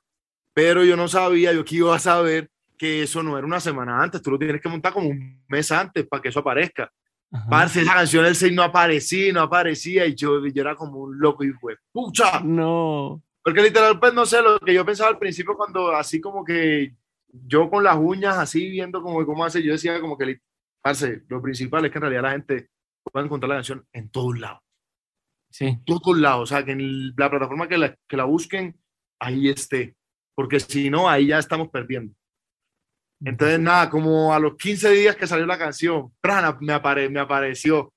pero 0.53 0.83
yo 0.85 0.95
no 0.95 1.07
sabía, 1.07 1.51
yo 1.53 1.65
que 1.65 1.75
iba 1.75 1.93
a 1.93 1.99
saber 1.99 2.49
que 2.77 3.03
eso 3.03 3.21
no 3.21 3.37
era 3.37 3.45
una 3.45 3.59
semana 3.59 4.01
antes, 4.01 4.21
tú 4.21 4.31
lo 4.31 4.39
tienes 4.39 4.61
que 4.61 4.69
montar 4.69 4.93
como 4.93 5.09
un 5.09 5.43
mes 5.49 5.69
antes 5.71 6.07
para 6.07 6.21
que 6.21 6.29
eso 6.29 6.39
aparezca. 6.39 6.89
Parce, 7.49 7.81
esa 7.81 7.93
canción 7.93 8.25
el 8.25 8.35
6 8.35 8.53
no 8.53 8.63
aparecía, 8.63 9.33
no 9.33 9.41
aparecía, 9.41 10.05
y 10.05 10.15
yo, 10.15 10.43
yo 10.47 10.61
era 10.61 10.75
como 10.75 10.99
un 10.99 11.19
loco 11.19 11.43
y 11.43 11.51
fue, 11.51 11.75
¡pucha! 11.91 12.39
No. 12.39 13.21
Porque 13.43 13.61
literal, 13.61 13.99
pues 13.99 14.13
no 14.13 14.25
sé, 14.25 14.41
lo 14.41 14.57
que 14.59 14.73
yo 14.73 14.85
pensaba 14.85 15.09
al 15.09 15.19
principio 15.19 15.55
cuando 15.55 15.91
así 15.91 16.19
como 16.19 16.43
que 16.43 16.95
yo 17.31 17.69
con 17.69 17.83
las 17.83 17.97
uñas 17.97 18.37
así 18.37 18.69
viendo 18.69 19.01
como 19.01 19.25
cómo 19.25 19.45
hace, 19.45 19.63
yo 19.63 19.73
decía 19.73 19.99
como 19.99 20.17
que, 20.17 20.39
parce, 20.81 21.23
lo 21.27 21.41
principal 21.41 21.85
es 21.85 21.91
que 21.91 21.97
en 21.97 22.01
realidad 22.01 22.23
la 22.23 22.31
gente 22.31 22.69
puede 23.03 23.25
encontrar 23.25 23.49
la 23.49 23.55
canción 23.55 23.85
en 23.93 24.09
todos 24.09 24.39
lados. 24.39 24.61
Sí. 25.51 25.65
En 25.65 25.83
todos 25.83 26.17
lados, 26.17 26.43
o 26.43 26.45
sea, 26.45 26.63
que 26.63 26.71
en 26.71 27.13
la 27.15 27.29
plataforma 27.29 27.67
que 27.67 27.77
la, 27.77 27.95
que 28.07 28.17
la 28.17 28.25
busquen, 28.25 28.79
ahí 29.19 29.49
esté. 29.49 29.95
Porque 30.35 30.59
si 30.59 30.89
no, 30.89 31.09
ahí 31.09 31.27
ya 31.27 31.39
estamos 31.39 31.69
perdiendo. 31.69 32.13
Entonces, 33.21 33.59
nada, 33.59 33.89
como 33.89 34.33
a 34.33 34.39
los 34.39 34.55
15 34.55 34.91
días 34.91 35.15
que 35.15 35.27
salió 35.27 35.45
la 35.45 35.57
canción, 35.57 36.13
me, 36.61 36.73
apare, 36.73 37.09
me 37.09 37.19
apareció, 37.19 37.93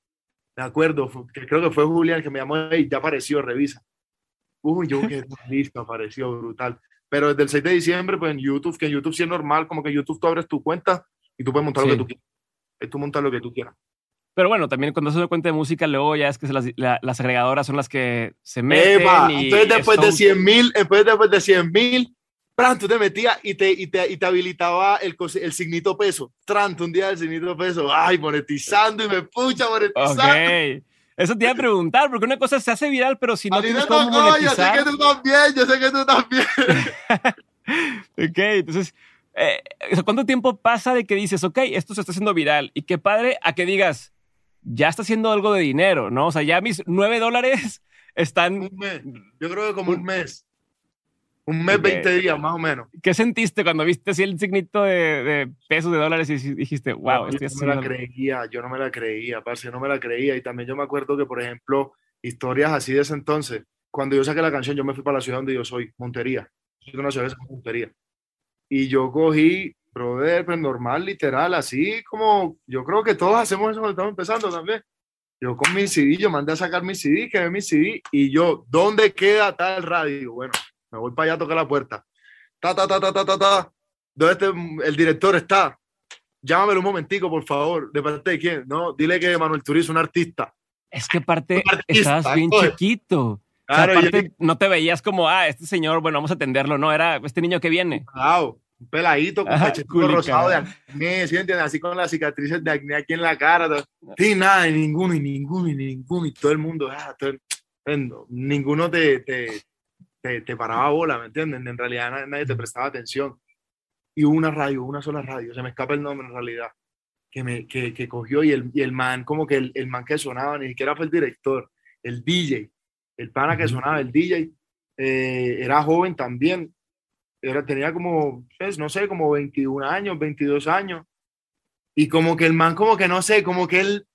me 0.56 0.64
acuerdo, 0.64 1.08
que 1.32 1.46
creo 1.46 1.62
que 1.62 1.70
fue 1.70 1.84
Julián 1.84 2.22
que 2.22 2.30
me 2.30 2.40
llamó 2.40 2.56
y 2.74 2.88
ya 2.88 2.98
apareció, 2.98 3.40
revisa. 3.40 3.80
Uy, 4.64 4.88
yo 4.88 5.06
que 5.06 5.24
listo, 5.48 5.80
apareció 5.80 6.36
brutal. 6.38 6.80
Pero 7.12 7.28
desde 7.28 7.42
el 7.42 7.48
6 7.50 7.64
de 7.64 7.70
diciembre, 7.72 8.16
pues 8.16 8.32
en 8.32 8.38
YouTube, 8.38 8.78
que 8.78 8.86
en 8.86 8.92
YouTube 8.92 9.12
sí 9.12 9.22
es 9.22 9.28
normal, 9.28 9.68
como 9.68 9.82
que 9.82 9.90
en 9.90 9.96
YouTube 9.96 10.18
tú 10.18 10.28
abres 10.28 10.48
tu 10.48 10.62
cuenta 10.62 11.06
y 11.36 11.44
tú 11.44 11.52
puedes 11.52 11.62
montar 11.62 11.84
lo 11.84 11.90
que 11.90 11.98
tú 11.98 12.06
quieras. 12.06 12.24
Y 12.80 12.86
tú 12.86 12.98
montas 12.98 13.22
lo 13.22 13.30
que 13.30 13.40
tú 13.42 13.52
quieras. 13.52 13.74
Pero 14.32 14.48
bueno, 14.48 14.66
también 14.66 14.94
cuando 14.94 15.10
se 15.10 15.18
da 15.18 15.26
cuenta 15.26 15.50
de 15.50 15.52
música, 15.52 15.86
luego 15.86 16.16
ya 16.16 16.28
es 16.28 16.38
que 16.38 16.46
las, 16.46 16.64
las 16.74 17.20
agregadoras 17.20 17.66
son 17.66 17.76
las 17.76 17.90
que 17.90 18.32
se 18.40 18.62
meten. 18.62 19.02
Eva, 19.02 19.30
y 19.30 19.44
entonces 19.44 19.68
después 19.68 20.00
de 20.00 20.10
100 20.10 20.42
mil, 20.42 20.72
después, 20.72 21.04
después 21.04 21.30
de 21.30 21.40
100 21.42 21.70
mil, 21.70 22.16
Tran, 22.54 22.78
tú 22.78 22.88
te 22.88 22.98
metías 22.98 23.38
y 23.42 23.56
te, 23.56 23.70
y 23.70 23.88
te, 23.88 24.10
y 24.10 24.16
te 24.16 24.24
habilitaba 24.24 24.96
el, 24.96 25.14
el 25.34 25.52
signito 25.52 25.98
peso. 25.98 26.32
Tran, 26.46 26.74
un 26.80 26.92
día 26.94 27.10
el 27.10 27.18
signito 27.18 27.54
peso. 27.58 27.94
Ay, 27.94 28.16
monetizando 28.16 29.04
y 29.04 29.08
me 29.08 29.20
pucha 29.20 29.68
monetizando. 29.68 30.22
Ok. 30.22 30.82
Eso 31.16 31.36
te 31.36 31.44
iba 31.44 31.52
a 31.52 31.56
preguntar, 31.56 32.10
porque 32.10 32.24
una 32.24 32.38
cosa 32.38 32.58
se 32.60 32.70
hace 32.70 32.88
viral, 32.88 33.18
pero 33.18 33.36
si 33.36 33.50
no 33.50 33.60
tienes 33.60 33.86
cómo 33.86 34.10
no, 34.10 34.22
monetizar... 34.22 34.76
Yo 34.76 34.82
sé 34.82 34.84
que 34.84 34.90
tú 34.90 34.98
también, 34.98 35.54
yo 35.54 35.66
sé 35.66 35.78
que 35.78 35.90
tú 35.90 36.06
también. 36.06 36.46
ok, 38.30 38.38
entonces, 38.38 38.94
eh, 39.34 39.62
¿cuánto 40.04 40.24
tiempo 40.24 40.56
pasa 40.56 40.94
de 40.94 41.04
que 41.04 41.14
dices, 41.14 41.44
ok, 41.44 41.58
esto 41.72 41.94
se 41.94 42.00
está 42.00 42.12
haciendo 42.12 42.34
viral? 42.34 42.70
Y 42.74 42.82
qué 42.82 42.98
padre 42.98 43.38
a 43.42 43.54
que 43.54 43.66
digas, 43.66 44.12
ya 44.62 44.88
está 44.88 45.02
haciendo 45.02 45.30
algo 45.30 45.52
de 45.52 45.60
dinero, 45.60 46.10
¿no? 46.10 46.28
O 46.28 46.32
sea, 46.32 46.42
ya 46.42 46.60
mis 46.60 46.82
nueve 46.86 47.18
dólares 47.18 47.82
están... 48.14 48.60
Un 48.60 48.76
mes. 48.76 49.02
Yo 49.40 49.50
creo 49.50 49.68
que 49.68 49.74
como 49.74 49.92
un 49.92 50.02
mes. 50.02 50.46
Un 51.44 51.64
mes, 51.64 51.82
20 51.82 52.18
días, 52.18 52.38
más 52.38 52.54
o 52.54 52.58
menos. 52.58 52.88
¿Qué 53.02 53.14
sentiste 53.14 53.64
cuando 53.64 53.84
viste 53.84 54.12
así 54.12 54.22
el 54.22 54.38
signito 54.38 54.84
de, 54.84 55.24
de 55.24 55.52
pesos, 55.68 55.90
de 55.90 55.98
dólares 55.98 56.30
y 56.30 56.54
dijiste, 56.54 56.92
wow, 56.92 57.26
no, 57.26 57.32
yo 57.32 57.48
no 57.48 57.66
me 57.66 57.74
la 57.74 57.80
creía, 57.80 58.46
yo 58.46 58.62
no 58.62 58.68
me 58.68 58.78
la 58.78 58.90
creía, 58.90 59.40
parce, 59.40 59.64
yo 59.64 59.72
no 59.72 59.80
me 59.80 59.88
la 59.88 59.98
creía. 59.98 60.36
Y 60.36 60.42
también 60.42 60.68
yo 60.68 60.76
me 60.76 60.84
acuerdo 60.84 61.16
que, 61.16 61.26
por 61.26 61.42
ejemplo, 61.42 61.94
historias 62.22 62.70
así 62.70 62.92
de 62.92 63.00
ese 63.00 63.14
entonces, 63.14 63.64
cuando 63.90 64.14
yo 64.14 64.22
saqué 64.22 64.40
la 64.40 64.52
canción, 64.52 64.76
yo 64.76 64.84
me 64.84 64.94
fui 64.94 65.02
para 65.02 65.18
la 65.18 65.20
ciudad 65.20 65.38
donde 65.38 65.54
yo 65.54 65.64
soy, 65.64 65.92
Montería. 65.98 66.48
Soy 66.78 66.92
de 66.92 66.98
una 67.00 67.10
ciudad 67.10 67.28
de 67.28 67.34
Montería. 67.48 67.92
Y 68.68 68.88
yo 68.88 69.10
cogí, 69.10 69.74
brother, 69.92 70.46
pues 70.46 70.58
normal, 70.58 71.04
literal, 71.04 71.54
así 71.54 72.02
como 72.04 72.56
yo 72.66 72.84
creo 72.84 73.02
que 73.02 73.14
todos 73.14 73.36
hacemos 73.36 73.70
eso 73.72 73.80
cuando 73.80 73.90
estamos 73.90 74.10
empezando 74.10 74.48
también. 74.48 74.80
Yo 75.40 75.56
con 75.56 75.74
mi 75.74 75.88
CD, 75.88 76.16
yo 76.16 76.30
mandé 76.30 76.52
a 76.52 76.56
sacar 76.56 76.84
mi 76.84 76.94
CD, 76.94 77.28
que 77.28 77.40
ve 77.40 77.50
mi 77.50 77.60
CD, 77.60 78.00
y 78.12 78.30
yo, 78.30 78.64
¿dónde 78.68 79.12
queda 79.12 79.56
tal 79.56 79.82
radio? 79.82 80.34
Bueno, 80.34 80.52
me 80.92 80.98
voy 80.98 81.12
para 81.12 81.24
allá 81.24 81.34
a 81.34 81.38
tocar 81.38 81.56
la 81.56 81.66
puerta. 81.66 82.04
Ta, 82.60 82.74
ta, 82.74 82.86
ta, 82.86 83.00
ta, 83.00 83.12
ta, 83.12 83.24
ta, 83.24 83.38
ta. 83.38 83.72
¿Dónde 84.14 84.32
este, 84.32 84.86
el 84.86 84.96
director 84.96 85.34
está? 85.34 85.78
Llámamelo 86.42 86.80
un 86.80 86.84
momentico, 86.84 87.30
por 87.30 87.44
favor. 87.44 87.90
¿De 87.90 88.02
parte 88.02 88.32
de 88.32 88.38
quién? 88.38 88.64
No, 88.66 88.92
dile 88.92 89.18
que 89.18 89.36
Manuel 89.38 89.62
Turiz 89.62 89.84
es 89.84 89.88
un 89.88 89.96
artista. 89.96 90.54
Es 90.90 91.08
que 91.08 91.18
aparte 91.18 91.62
estabas 91.88 92.34
bien 92.34 92.50
chiquito. 92.50 93.40
Claro, 93.64 93.98
aparte, 93.98 94.32
no 94.38 94.58
te 94.58 94.68
veías 94.68 95.00
como, 95.00 95.28
ah, 95.28 95.48
este 95.48 95.64
señor, 95.64 96.02
bueno, 96.02 96.18
vamos 96.18 96.30
a 96.30 96.34
atenderlo. 96.34 96.76
No, 96.76 96.92
era 96.92 97.16
este 97.16 97.40
niño 97.40 97.60
que 97.60 97.70
viene. 97.70 98.04
Wow, 98.14 98.60
un 98.78 98.86
peladito 98.88 99.46
con 99.46 99.56
cachetito 99.56 100.08
rosado 100.08 100.50
de 100.50 100.56
acné, 100.56 101.26
¿sí 101.26 101.36
entiendes? 101.36 101.64
Así 101.64 101.80
con 101.80 101.96
las 101.96 102.10
cicatrices 102.10 102.62
de 102.62 102.70
acné 102.70 102.96
aquí 102.96 103.14
en 103.14 103.22
la 103.22 103.38
cara. 103.38 103.82
Sí, 104.18 104.34
nada, 104.34 104.68
y 104.68 104.72
ninguno, 104.72 105.14
y 105.14 105.20
ninguno, 105.20 105.68
y 105.68 105.74
ninguno, 105.74 106.26
y 106.26 106.32
todo 106.32 106.52
el 106.52 106.58
mundo, 106.58 106.90
ah, 106.90 107.16
todo 107.18 107.32
ninguno 108.28 108.90
te, 108.90 109.20
te, 109.20 109.62
te, 110.22 110.56
paraba 110.56 110.90
bola, 110.90 111.18
¿me 111.18 111.26
entiendes? 111.26 111.60
En 111.66 111.76
realidad 111.76 112.26
nadie, 112.26 112.46
te 112.46 112.54
prestaba 112.54 112.86
atención. 112.86 113.38
Y 114.14 114.24
una 114.24 114.50
radio, 114.50 114.84
una 114.84 115.02
sola 115.02 115.22
radio, 115.22 115.54
se 115.54 115.62
me 115.62 115.70
escapa 115.70 115.94
el 115.94 116.02
nombre 116.02 116.26
en 116.26 116.34
realidad, 116.34 116.68
que, 117.30 117.42
me, 117.42 117.66
que, 117.66 117.92
que 117.92 118.08
cogió 118.08 118.44
y 118.44 118.52
el, 118.52 118.70
y 118.72 118.82
el 118.82 118.92
man, 118.92 119.24
como 119.24 119.46
que 119.46 119.56
el, 119.56 119.72
el, 119.74 119.86
man 119.86 120.04
que 120.04 120.18
sonaba, 120.18 120.58
ni 120.58 120.68
siquiera 120.68 120.94
fue 120.94 121.06
el 121.06 121.10
director, 121.10 121.70
el 122.02 122.22
DJ, 122.22 122.70
el 123.16 123.30
pana 123.30 123.56
que 123.56 123.68
sonaba, 123.68 124.00
el 124.00 124.12
DJ, 124.12 124.50
eh, 124.98 125.56
era 125.60 125.82
joven 125.82 126.14
también, 126.14 126.74
era, 127.40 127.64
tenía 127.64 127.92
como, 127.92 128.46
pues, 128.58 128.78
no 128.78 128.88
sé, 128.88 129.08
como 129.08 129.30
21 129.30 129.84
años, 129.86 130.18
22 130.18 130.68
años, 130.68 131.06
y 131.94 132.06
como 132.08 132.36
que 132.36 132.46
el 132.46 132.52
man, 132.52 132.74
como 132.74 132.96
que 132.96 133.08
no 133.08 133.22
sé, 133.22 133.42
como 133.42 133.66
que 133.66 133.80
él, 133.80 134.06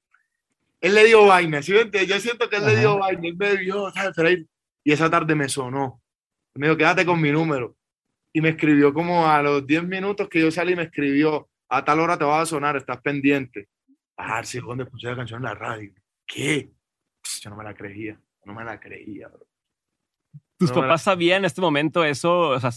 él 0.79 0.93
le 0.93 1.05
dio 1.05 1.25
vaina, 1.25 1.61
¿sí? 1.61 1.73
Yo 2.07 2.19
siento 2.19 2.49
que 2.49 2.57
él 2.57 2.65
le 2.65 2.77
dio 2.77 2.99
vaina, 2.99 3.27
él 3.27 3.35
me 3.35 3.57
vio, 3.57 3.91
¿sabes? 3.91 4.45
Y 4.87 4.93
esa 4.93 5.09
tarde 5.09 5.35
me 5.35 5.49
sonó. 5.49 6.01
Me 6.55 6.67
dijo, 6.67 6.77
quédate 6.77 7.05
con 7.05 7.19
mi 7.19 7.29
número. 7.29 7.75
Y 8.31 8.39
me 8.39 8.47
escribió 8.47 8.93
como 8.93 9.27
a 9.27 9.41
los 9.41 9.67
10 9.67 9.83
minutos 9.83 10.29
que 10.29 10.39
yo 10.39 10.49
salí, 10.49 10.77
me 10.77 10.83
escribió, 10.83 11.49
a 11.67 11.83
tal 11.83 11.99
hora 11.99 12.17
te 12.17 12.23
va 12.23 12.39
a 12.39 12.45
sonar, 12.45 12.77
estás 12.77 13.01
pendiente. 13.01 13.67
Ah, 14.15 14.41
sí, 14.45 14.59
¿dónde 14.59 14.85
escuché 14.85 15.09
la 15.09 15.17
canción 15.17 15.39
en 15.39 15.43
la 15.43 15.55
radio? 15.55 15.91
¿Qué? 16.25 16.71
Yo 17.41 17.49
no 17.49 17.57
me 17.57 17.65
la 17.65 17.73
creía, 17.73 18.17
no 18.45 18.53
me 18.53 18.63
la 18.63 18.79
creía, 18.79 19.27
bro. 19.27 19.45
¿Tus 20.57 20.71
papás 20.71 21.01
sabían 21.01 21.39
en 21.39 21.45
este 21.45 21.59
momento 21.59 22.05
eso? 22.05 22.51
O 22.51 22.59
sea, 22.61 22.69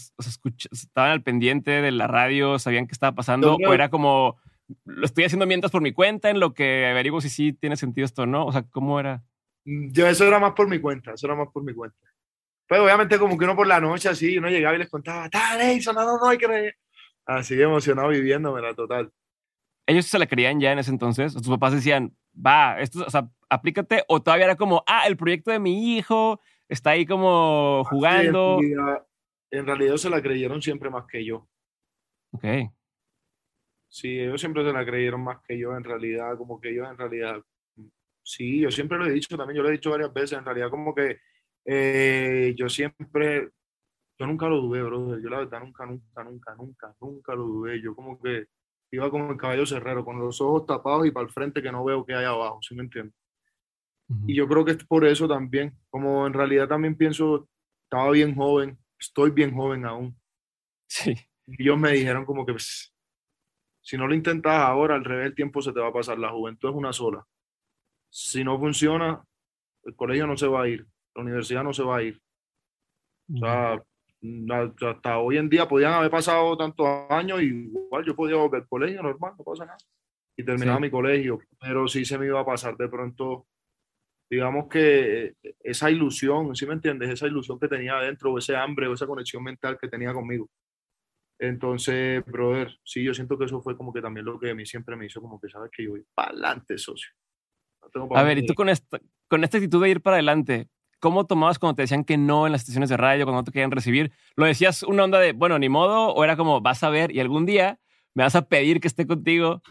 estaban 0.69 1.11
al 1.11 1.23
pendiente 1.23 1.71
de 1.81 1.91
la 1.91 2.07
radio, 2.07 2.59
sabían 2.59 2.87
qué 2.87 2.91
estaba 2.91 3.15
pasando, 3.15 3.55
o 3.55 3.73
era 3.73 3.89
como, 3.89 4.37
lo 4.83 5.05
estoy 5.05 5.23
haciendo 5.23 5.47
mientras 5.47 5.71
por 5.71 5.81
mi 5.81 5.93
cuenta, 5.93 6.29
en 6.29 6.41
lo 6.41 6.53
que 6.53 6.87
averiguo 6.87 7.21
si 7.21 7.29
sí 7.29 7.53
tiene 7.53 7.77
sentido 7.77 8.03
esto 8.03 8.23
o 8.23 8.25
no. 8.25 8.45
O 8.45 8.51
sea, 8.51 8.63
¿cómo 8.63 8.99
era? 8.99 9.23
Yo 9.63 10.07
eso 10.07 10.25
era 10.25 10.39
más 10.39 10.53
por 10.53 10.67
mi 10.67 10.79
cuenta, 10.79 11.13
eso 11.13 11.27
era 11.27 11.35
más 11.35 11.49
por 11.49 11.63
mi 11.63 11.73
cuenta. 11.73 11.97
Pues 12.67 12.79
obviamente 12.79 13.19
como 13.19 13.37
que 13.37 13.45
uno 13.45 13.55
por 13.55 13.67
la 13.67 13.79
noche 13.79 14.09
así, 14.09 14.37
uno 14.37 14.49
llegaba 14.49 14.75
y 14.75 14.79
les 14.79 14.89
contaba, 14.89 15.27
dale, 15.29 15.79
no, 15.85 15.93
no, 15.93 16.17
no 16.17 16.27
hay 16.27 16.37
que... 16.37 16.73
Así 17.25 17.61
emocionado 17.61 18.09
viviéndome 18.09 18.61
la 18.61 18.73
total. 18.73 19.11
¿Ellos 19.85 20.05
se 20.05 20.19
la 20.19 20.25
creían 20.25 20.59
ya 20.59 20.71
en 20.71 20.79
ese 20.79 20.91
entonces? 20.91 21.33
¿Tus 21.33 21.49
papás 21.49 21.73
decían, 21.73 22.15
va, 22.33 22.79
esto, 22.79 23.03
o 23.05 23.09
sea, 23.09 23.29
aplícate? 23.49 24.03
¿O 24.07 24.21
todavía 24.21 24.45
era 24.45 24.55
como, 24.55 24.83
ah, 24.87 25.05
el 25.07 25.17
proyecto 25.17 25.51
de 25.51 25.59
mi 25.59 25.97
hijo 25.97 26.39
está 26.67 26.91
ahí 26.91 27.05
como 27.05 27.83
jugando? 27.85 28.59
en, 28.59 28.69
realidad, 28.69 29.07
en 29.51 29.65
realidad 29.65 29.97
se 29.97 30.09
la 30.09 30.21
creyeron 30.21 30.61
siempre 30.61 30.89
más 30.89 31.05
que 31.05 31.25
yo. 31.25 31.47
Ok. 32.31 32.45
Sí, 33.89 34.19
ellos 34.19 34.39
siempre 34.39 34.63
se 34.63 34.71
la 34.71 34.85
creyeron 34.85 35.21
más 35.21 35.41
que 35.41 35.57
yo 35.57 35.75
en 35.75 35.83
realidad, 35.83 36.37
como 36.37 36.61
que 36.61 36.69
ellos 36.69 36.87
en 36.89 36.97
realidad 36.97 37.43
Sí, 38.23 38.59
yo 38.59 38.71
siempre 38.71 38.97
lo 38.97 39.05
he 39.05 39.11
dicho 39.11 39.35
también, 39.35 39.57
yo 39.57 39.63
lo 39.63 39.69
he 39.69 39.73
dicho 39.73 39.91
varias 39.91 40.13
veces, 40.13 40.37
en 40.37 40.45
realidad 40.45 40.69
como 40.69 40.93
que 40.93 41.19
eh, 41.65 42.53
yo 42.57 42.69
siempre, 42.69 43.49
yo 44.17 44.25
nunca 44.25 44.47
lo 44.47 44.61
dudé, 44.61 44.81
bro. 44.83 45.19
Yo 45.19 45.29
la 45.29 45.39
verdad 45.39 45.61
nunca, 45.61 45.85
nunca, 45.85 46.23
nunca, 46.23 46.55
nunca, 46.55 46.95
nunca 46.99 47.35
lo 47.35 47.43
dudé. 47.43 47.81
Yo 47.81 47.95
como 47.95 48.21
que 48.21 48.47
iba 48.91 49.09
como 49.09 49.31
el 49.31 49.37
caballo 49.37 49.65
cerrero, 49.65 50.03
con 50.03 50.19
los 50.19 50.41
ojos 50.41 50.65
tapados 50.65 51.07
y 51.07 51.11
para 51.11 51.25
el 51.25 51.31
frente 51.31 51.61
que 51.61 51.71
no 51.71 51.83
veo 51.83 52.05
qué 52.05 52.15
hay 52.15 52.25
abajo, 52.25 52.59
¿sí 52.61 52.75
me 52.75 52.83
entiendes? 52.83 53.15
Y 54.27 54.35
yo 54.35 54.45
creo 54.45 54.65
que 54.65 54.71
es 54.71 54.83
por 54.83 55.05
eso 55.05 55.25
también, 55.25 55.73
como 55.89 56.27
en 56.27 56.33
realidad 56.33 56.67
también 56.67 56.97
pienso, 56.97 57.47
estaba 57.83 58.11
bien 58.11 58.35
joven, 58.35 58.77
estoy 58.99 59.31
bien 59.31 59.55
joven 59.55 59.85
aún. 59.85 60.19
Sí. 60.85 61.15
Y 61.47 61.63
ellos 61.63 61.79
me 61.79 61.93
dijeron 61.93 62.25
como 62.25 62.45
que 62.45 62.51
pues, 62.51 62.93
si 63.79 63.97
no 63.97 64.07
lo 64.07 64.13
intentas 64.13 64.53
ahora, 64.53 64.95
al 64.95 65.05
revés 65.05 65.27
el 65.27 65.35
tiempo 65.35 65.61
se 65.61 65.71
te 65.71 65.79
va 65.79 65.87
a 65.87 65.93
pasar, 65.93 66.19
la 66.19 66.29
juventud 66.29 66.69
es 66.69 66.75
una 66.75 66.91
sola. 66.91 67.25
Si 68.13 68.43
no 68.43 68.59
funciona, 68.59 69.23
el 69.83 69.95
colegio 69.95 70.27
no 70.27 70.35
se 70.35 70.47
va 70.47 70.63
a 70.63 70.67
ir, 70.67 70.85
la 71.15 71.21
universidad 71.21 71.63
no 71.63 71.73
se 71.73 71.83
va 71.83 71.97
a 71.97 72.03
ir. 72.03 72.21
O 73.33 73.37
sea, 73.37 73.81
hasta 74.89 75.17
hoy 75.19 75.37
en 75.37 75.49
día 75.49 75.67
podían 75.67 75.93
haber 75.93 76.11
pasado 76.11 76.57
tantos 76.57 76.85
años 77.09 77.41
y 77.41 77.45
igual 77.45 78.03
yo 78.05 78.13
podía 78.13 78.35
volver 78.35 78.63
al 78.63 78.67
colegio 78.67 79.01
normal, 79.01 79.33
no 79.37 79.43
pasa 79.45 79.65
nada. 79.65 79.77
Y 80.35 80.43
terminaba 80.43 80.79
mi 80.79 80.91
colegio, 80.91 81.39
pero 81.59 81.87
sí 81.87 82.03
se 82.03 82.17
me 82.17 82.25
iba 82.25 82.41
a 82.41 82.45
pasar 82.45 82.75
de 82.75 82.89
pronto, 82.89 83.47
digamos 84.29 84.67
que 84.67 85.35
esa 85.61 85.89
ilusión, 85.89 86.53
¿sí 86.53 86.65
me 86.65 86.73
entiendes? 86.73 87.09
Esa 87.09 87.27
ilusión 87.27 87.59
que 87.59 87.69
tenía 87.69 87.97
adentro, 87.97 88.33
o 88.33 88.37
ese 88.37 88.55
hambre, 88.57 88.87
o 88.87 88.93
esa 88.93 89.07
conexión 89.07 89.41
mental 89.43 89.77
que 89.79 89.87
tenía 89.87 90.13
conmigo. 90.13 90.49
Entonces, 91.39 92.23
brother, 92.25 92.77
sí, 92.83 93.03
yo 93.03 93.13
siento 93.13 93.37
que 93.37 93.45
eso 93.45 93.61
fue 93.61 93.77
como 93.77 93.93
que 93.93 94.01
también 94.01 94.25
lo 94.25 94.37
que 94.37 94.51
a 94.51 94.55
mí 94.55 94.65
siempre 94.65 94.95
me 94.97 95.05
hizo 95.05 95.21
como 95.21 95.39
que, 95.39 95.49
¿sabes? 95.49 95.71
Que 95.75 95.85
yo 95.85 95.91
voy 95.91 96.05
para 96.13 96.31
adelante, 96.31 96.77
socio. 96.77 97.09
A 98.15 98.23
ver, 98.23 98.37
y 98.37 98.45
tú 98.45 98.53
con 98.53 98.69
esta, 98.69 98.99
con 99.27 99.43
esta 99.43 99.57
actitud 99.57 99.81
de 99.83 99.89
ir 99.89 100.01
para 100.01 100.17
adelante, 100.17 100.67
¿cómo 100.99 101.25
tomabas 101.25 101.59
cuando 101.59 101.75
te 101.75 101.83
decían 101.83 102.03
que 102.03 102.17
no 102.17 102.45
en 102.45 102.51
las 102.51 102.61
estaciones 102.61 102.89
de 102.89 102.97
radio, 102.97 103.25
cuando 103.25 103.41
no 103.41 103.43
te 103.43 103.51
querían 103.51 103.71
recibir? 103.71 104.11
¿Lo 104.35 104.45
decías 104.45 104.83
una 104.83 105.03
onda 105.03 105.19
de, 105.19 105.33
bueno, 105.33 105.59
ni 105.59 105.69
modo, 105.69 106.13
o 106.13 106.23
era 106.23 106.37
como, 106.37 106.61
vas 106.61 106.83
a 106.83 106.89
ver 106.89 107.13
y 107.13 107.19
algún 107.19 107.45
día 107.45 107.79
me 108.13 108.23
vas 108.23 108.35
a 108.35 108.47
pedir 108.47 108.79
que 108.79 108.87
esté 108.87 109.07
contigo? 109.07 109.61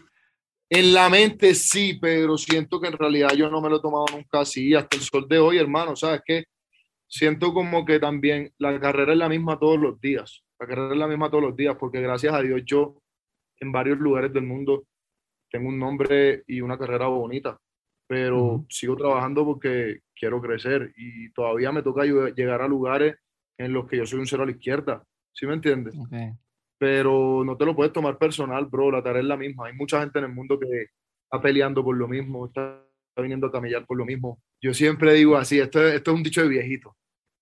En 0.69 0.93
la 0.93 1.09
mente 1.09 1.53
sí, 1.53 1.97
pero 1.99 2.37
siento 2.37 2.79
que 2.79 2.87
en 2.87 2.97
realidad 2.97 3.31
yo 3.33 3.49
no 3.49 3.61
me 3.61 3.69
lo 3.69 3.77
he 3.77 3.81
tomado 3.81 4.05
nunca 4.11 4.41
así, 4.41 4.73
hasta 4.73 4.97
el 4.97 5.03
sol 5.03 5.27
de 5.27 5.39
hoy, 5.39 5.57
hermano, 5.57 5.95
¿sabes 5.95 6.21
qué? 6.25 6.45
Siento 7.07 7.53
como 7.53 7.83
que 7.85 7.99
también 7.99 8.53
la 8.57 8.79
carrera 8.79 9.11
es 9.11 9.17
la 9.17 9.27
misma 9.27 9.59
todos 9.59 9.77
los 9.77 9.99
días, 9.99 10.43
la 10.59 10.67
carrera 10.67 10.93
es 10.93 10.97
la 10.97 11.07
misma 11.07 11.29
todos 11.29 11.43
los 11.43 11.55
días, 11.55 11.75
porque 11.77 11.99
gracias 11.99 12.33
a 12.33 12.41
Dios 12.41 12.61
yo 12.65 12.95
en 13.59 13.71
varios 13.71 13.99
lugares 13.99 14.31
del 14.31 14.43
mundo 14.43 14.85
tengo 15.49 15.67
un 15.67 15.77
nombre 15.77 16.43
y 16.47 16.61
una 16.61 16.77
carrera 16.77 17.07
bonita 17.07 17.59
pero 18.11 18.65
sigo 18.67 18.97
trabajando 18.97 19.45
porque 19.45 20.01
quiero 20.13 20.41
crecer 20.41 20.91
y 20.97 21.31
todavía 21.31 21.71
me 21.71 21.81
toca 21.81 22.03
llegar 22.03 22.61
a 22.61 22.67
lugares 22.67 23.15
en 23.57 23.71
los 23.71 23.87
que 23.87 23.95
yo 23.95 24.05
soy 24.05 24.19
un 24.19 24.27
cero 24.27 24.43
a 24.43 24.47
la 24.47 24.51
izquierda, 24.51 25.01
¿sí 25.31 25.47
me 25.47 25.53
entiendes? 25.53 25.95
Pero 26.77 27.45
no 27.45 27.55
te 27.55 27.63
lo 27.63 27.73
puedes 27.73 27.93
tomar 27.93 28.17
personal, 28.17 28.65
bro, 28.65 28.91
la 28.91 29.01
tarea 29.01 29.21
es 29.21 29.27
la 29.29 29.37
misma. 29.37 29.67
Hay 29.67 29.75
mucha 29.75 30.01
gente 30.01 30.19
en 30.19 30.25
el 30.25 30.33
mundo 30.33 30.59
que 30.59 30.87
está 31.23 31.41
peleando 31.41 31.85
por 31.85 31.95
lo 31.95 32.05
mismo, 32.05 32.47
está 32.47 32.83
viniendo 33.15 33.47
a 33.47 33.51
camellar 33.53 33.85
por 33.85 33.97
lo 33.97 34.03
mismo. 34.03 34.41
Yo 34.61 34.73
siempre 34.73 35.13
digo 35.13 35.37
así, 35.37 35.59
esto, 35.59 35.81
esto 35.81 36.11
es 36.11 36.17
un 36.17 36.23
dicho 36.23 36.41
de 36.41 36.49
viejito. 36.49 36.97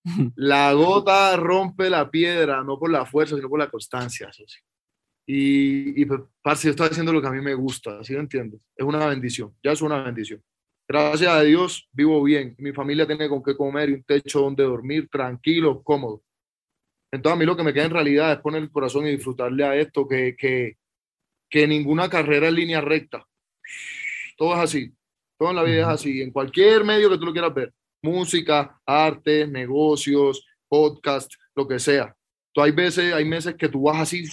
La 0.35 0.71
gota 0.73 1.35
rompe 1.35 1.89
la 1.89 2.11
piedra, 2.11 2.63
no 2.63 2.77
por 2.77 2.91
la 2.91 3.07
fuerza, 3.07 3.35
sino 3.35 3.49
por 3.49 3.57
la 3.57 3.71
constancia. 3.71 4.29
Y, 5.25 5.99
y 5.99 6.05
pues, 6.05 6.21
parce, 6.43 6.67
yo 6.67 6.69
estoy 6.69 6.89
haciendo 6.89 7.11
lo 7.11 7.21
que 7.23 7.27
a 7.27 7.31
mí 7.31 7.41
me 7.41 7.55
gusta, 7.55 8.03
¿sí 8.03 8.13
me 8.13 8.19
entiendes? 8.19 8.61
Es 8.75 8.85
una 8.85 9.07
bendición, 9.07 9.55
ya 9.63 9.71
es 9.71 9.81
una 9.81 10.03
bendición. 10.03 10.43
Gracias 10.91 11.31
a 11.31 11.41
Dios 11.43 11.87
vivo 11.91 12.23
bien. 12.23 12.55
Mi 12.57 12.71
familia 12.71 13.05
tiene 13.05 13.29
con 13.29 13.43
qué 13.43 13.55
comer 13.55 13.89
y 13.89 13.93
un 13.93 14.03
techo 14.03 14.41
donde 14.41 14.63
dormir, 14.63 15.07
tranquilo, 15.07 15.83
cómodo. 15.83 16.23
Entonces 17.11 17.35
a 17.35 17.39
mí 17.39 17.45
lo 17.45 17.55
que 17.55 17.61
me 17.61 17.71
queda 17.71 17.85
en 17.85 17.91
realidad 17.91 18.31
es 18.31 18.39
poner 18.39 18.63
el 18.63 18.71
corazón 18.71 19.05
y 19.05 19.11
disfrutarle 19.11 19.63
a 19.63 19.75
esto, 19.75 20.07
que, 20.07 20.35
que, 20.35 20.77
que 21.47 21.67
ninguna 21.67 22.09
carrera 22.09 22.47
es 22.47 22.53
línea 22.53 22.81
recta. 22.81 23.23
Todo 24.35 24.55
es 24.55 24.61
así. 24.61 24.91
Todo 25.37 25.51
en 25.51 25.57
la 25.57 25.63
vida 25.63 25.81
es 25.81 25.87
así. 25.87 26.23
En 26.23 26.31
cualquier 26.31 26.83
medio 26.83 27.07
que 27.07 27.19
tú 27.19 27.25
lo 27.25 27.33
quieras 27.33 27.53
ver. 27.53 27.71
Música, 28.01 28.81
arte, 28.83 29.45
negocios, 29.45 30.43
podcast, 30.67 31.31
lo 31.53 31.67
que 31.67 31.77
sea. 31.77 32.15
Tú 32.51 32.61
hay 32.63 32.71
veces, 32.71 33.13
hay 33.13 33.25
meses 33.25 33.53
que 33.53 33.69
tú 33.69 33.83
vas 33.83 33.97
así 33.97 34.23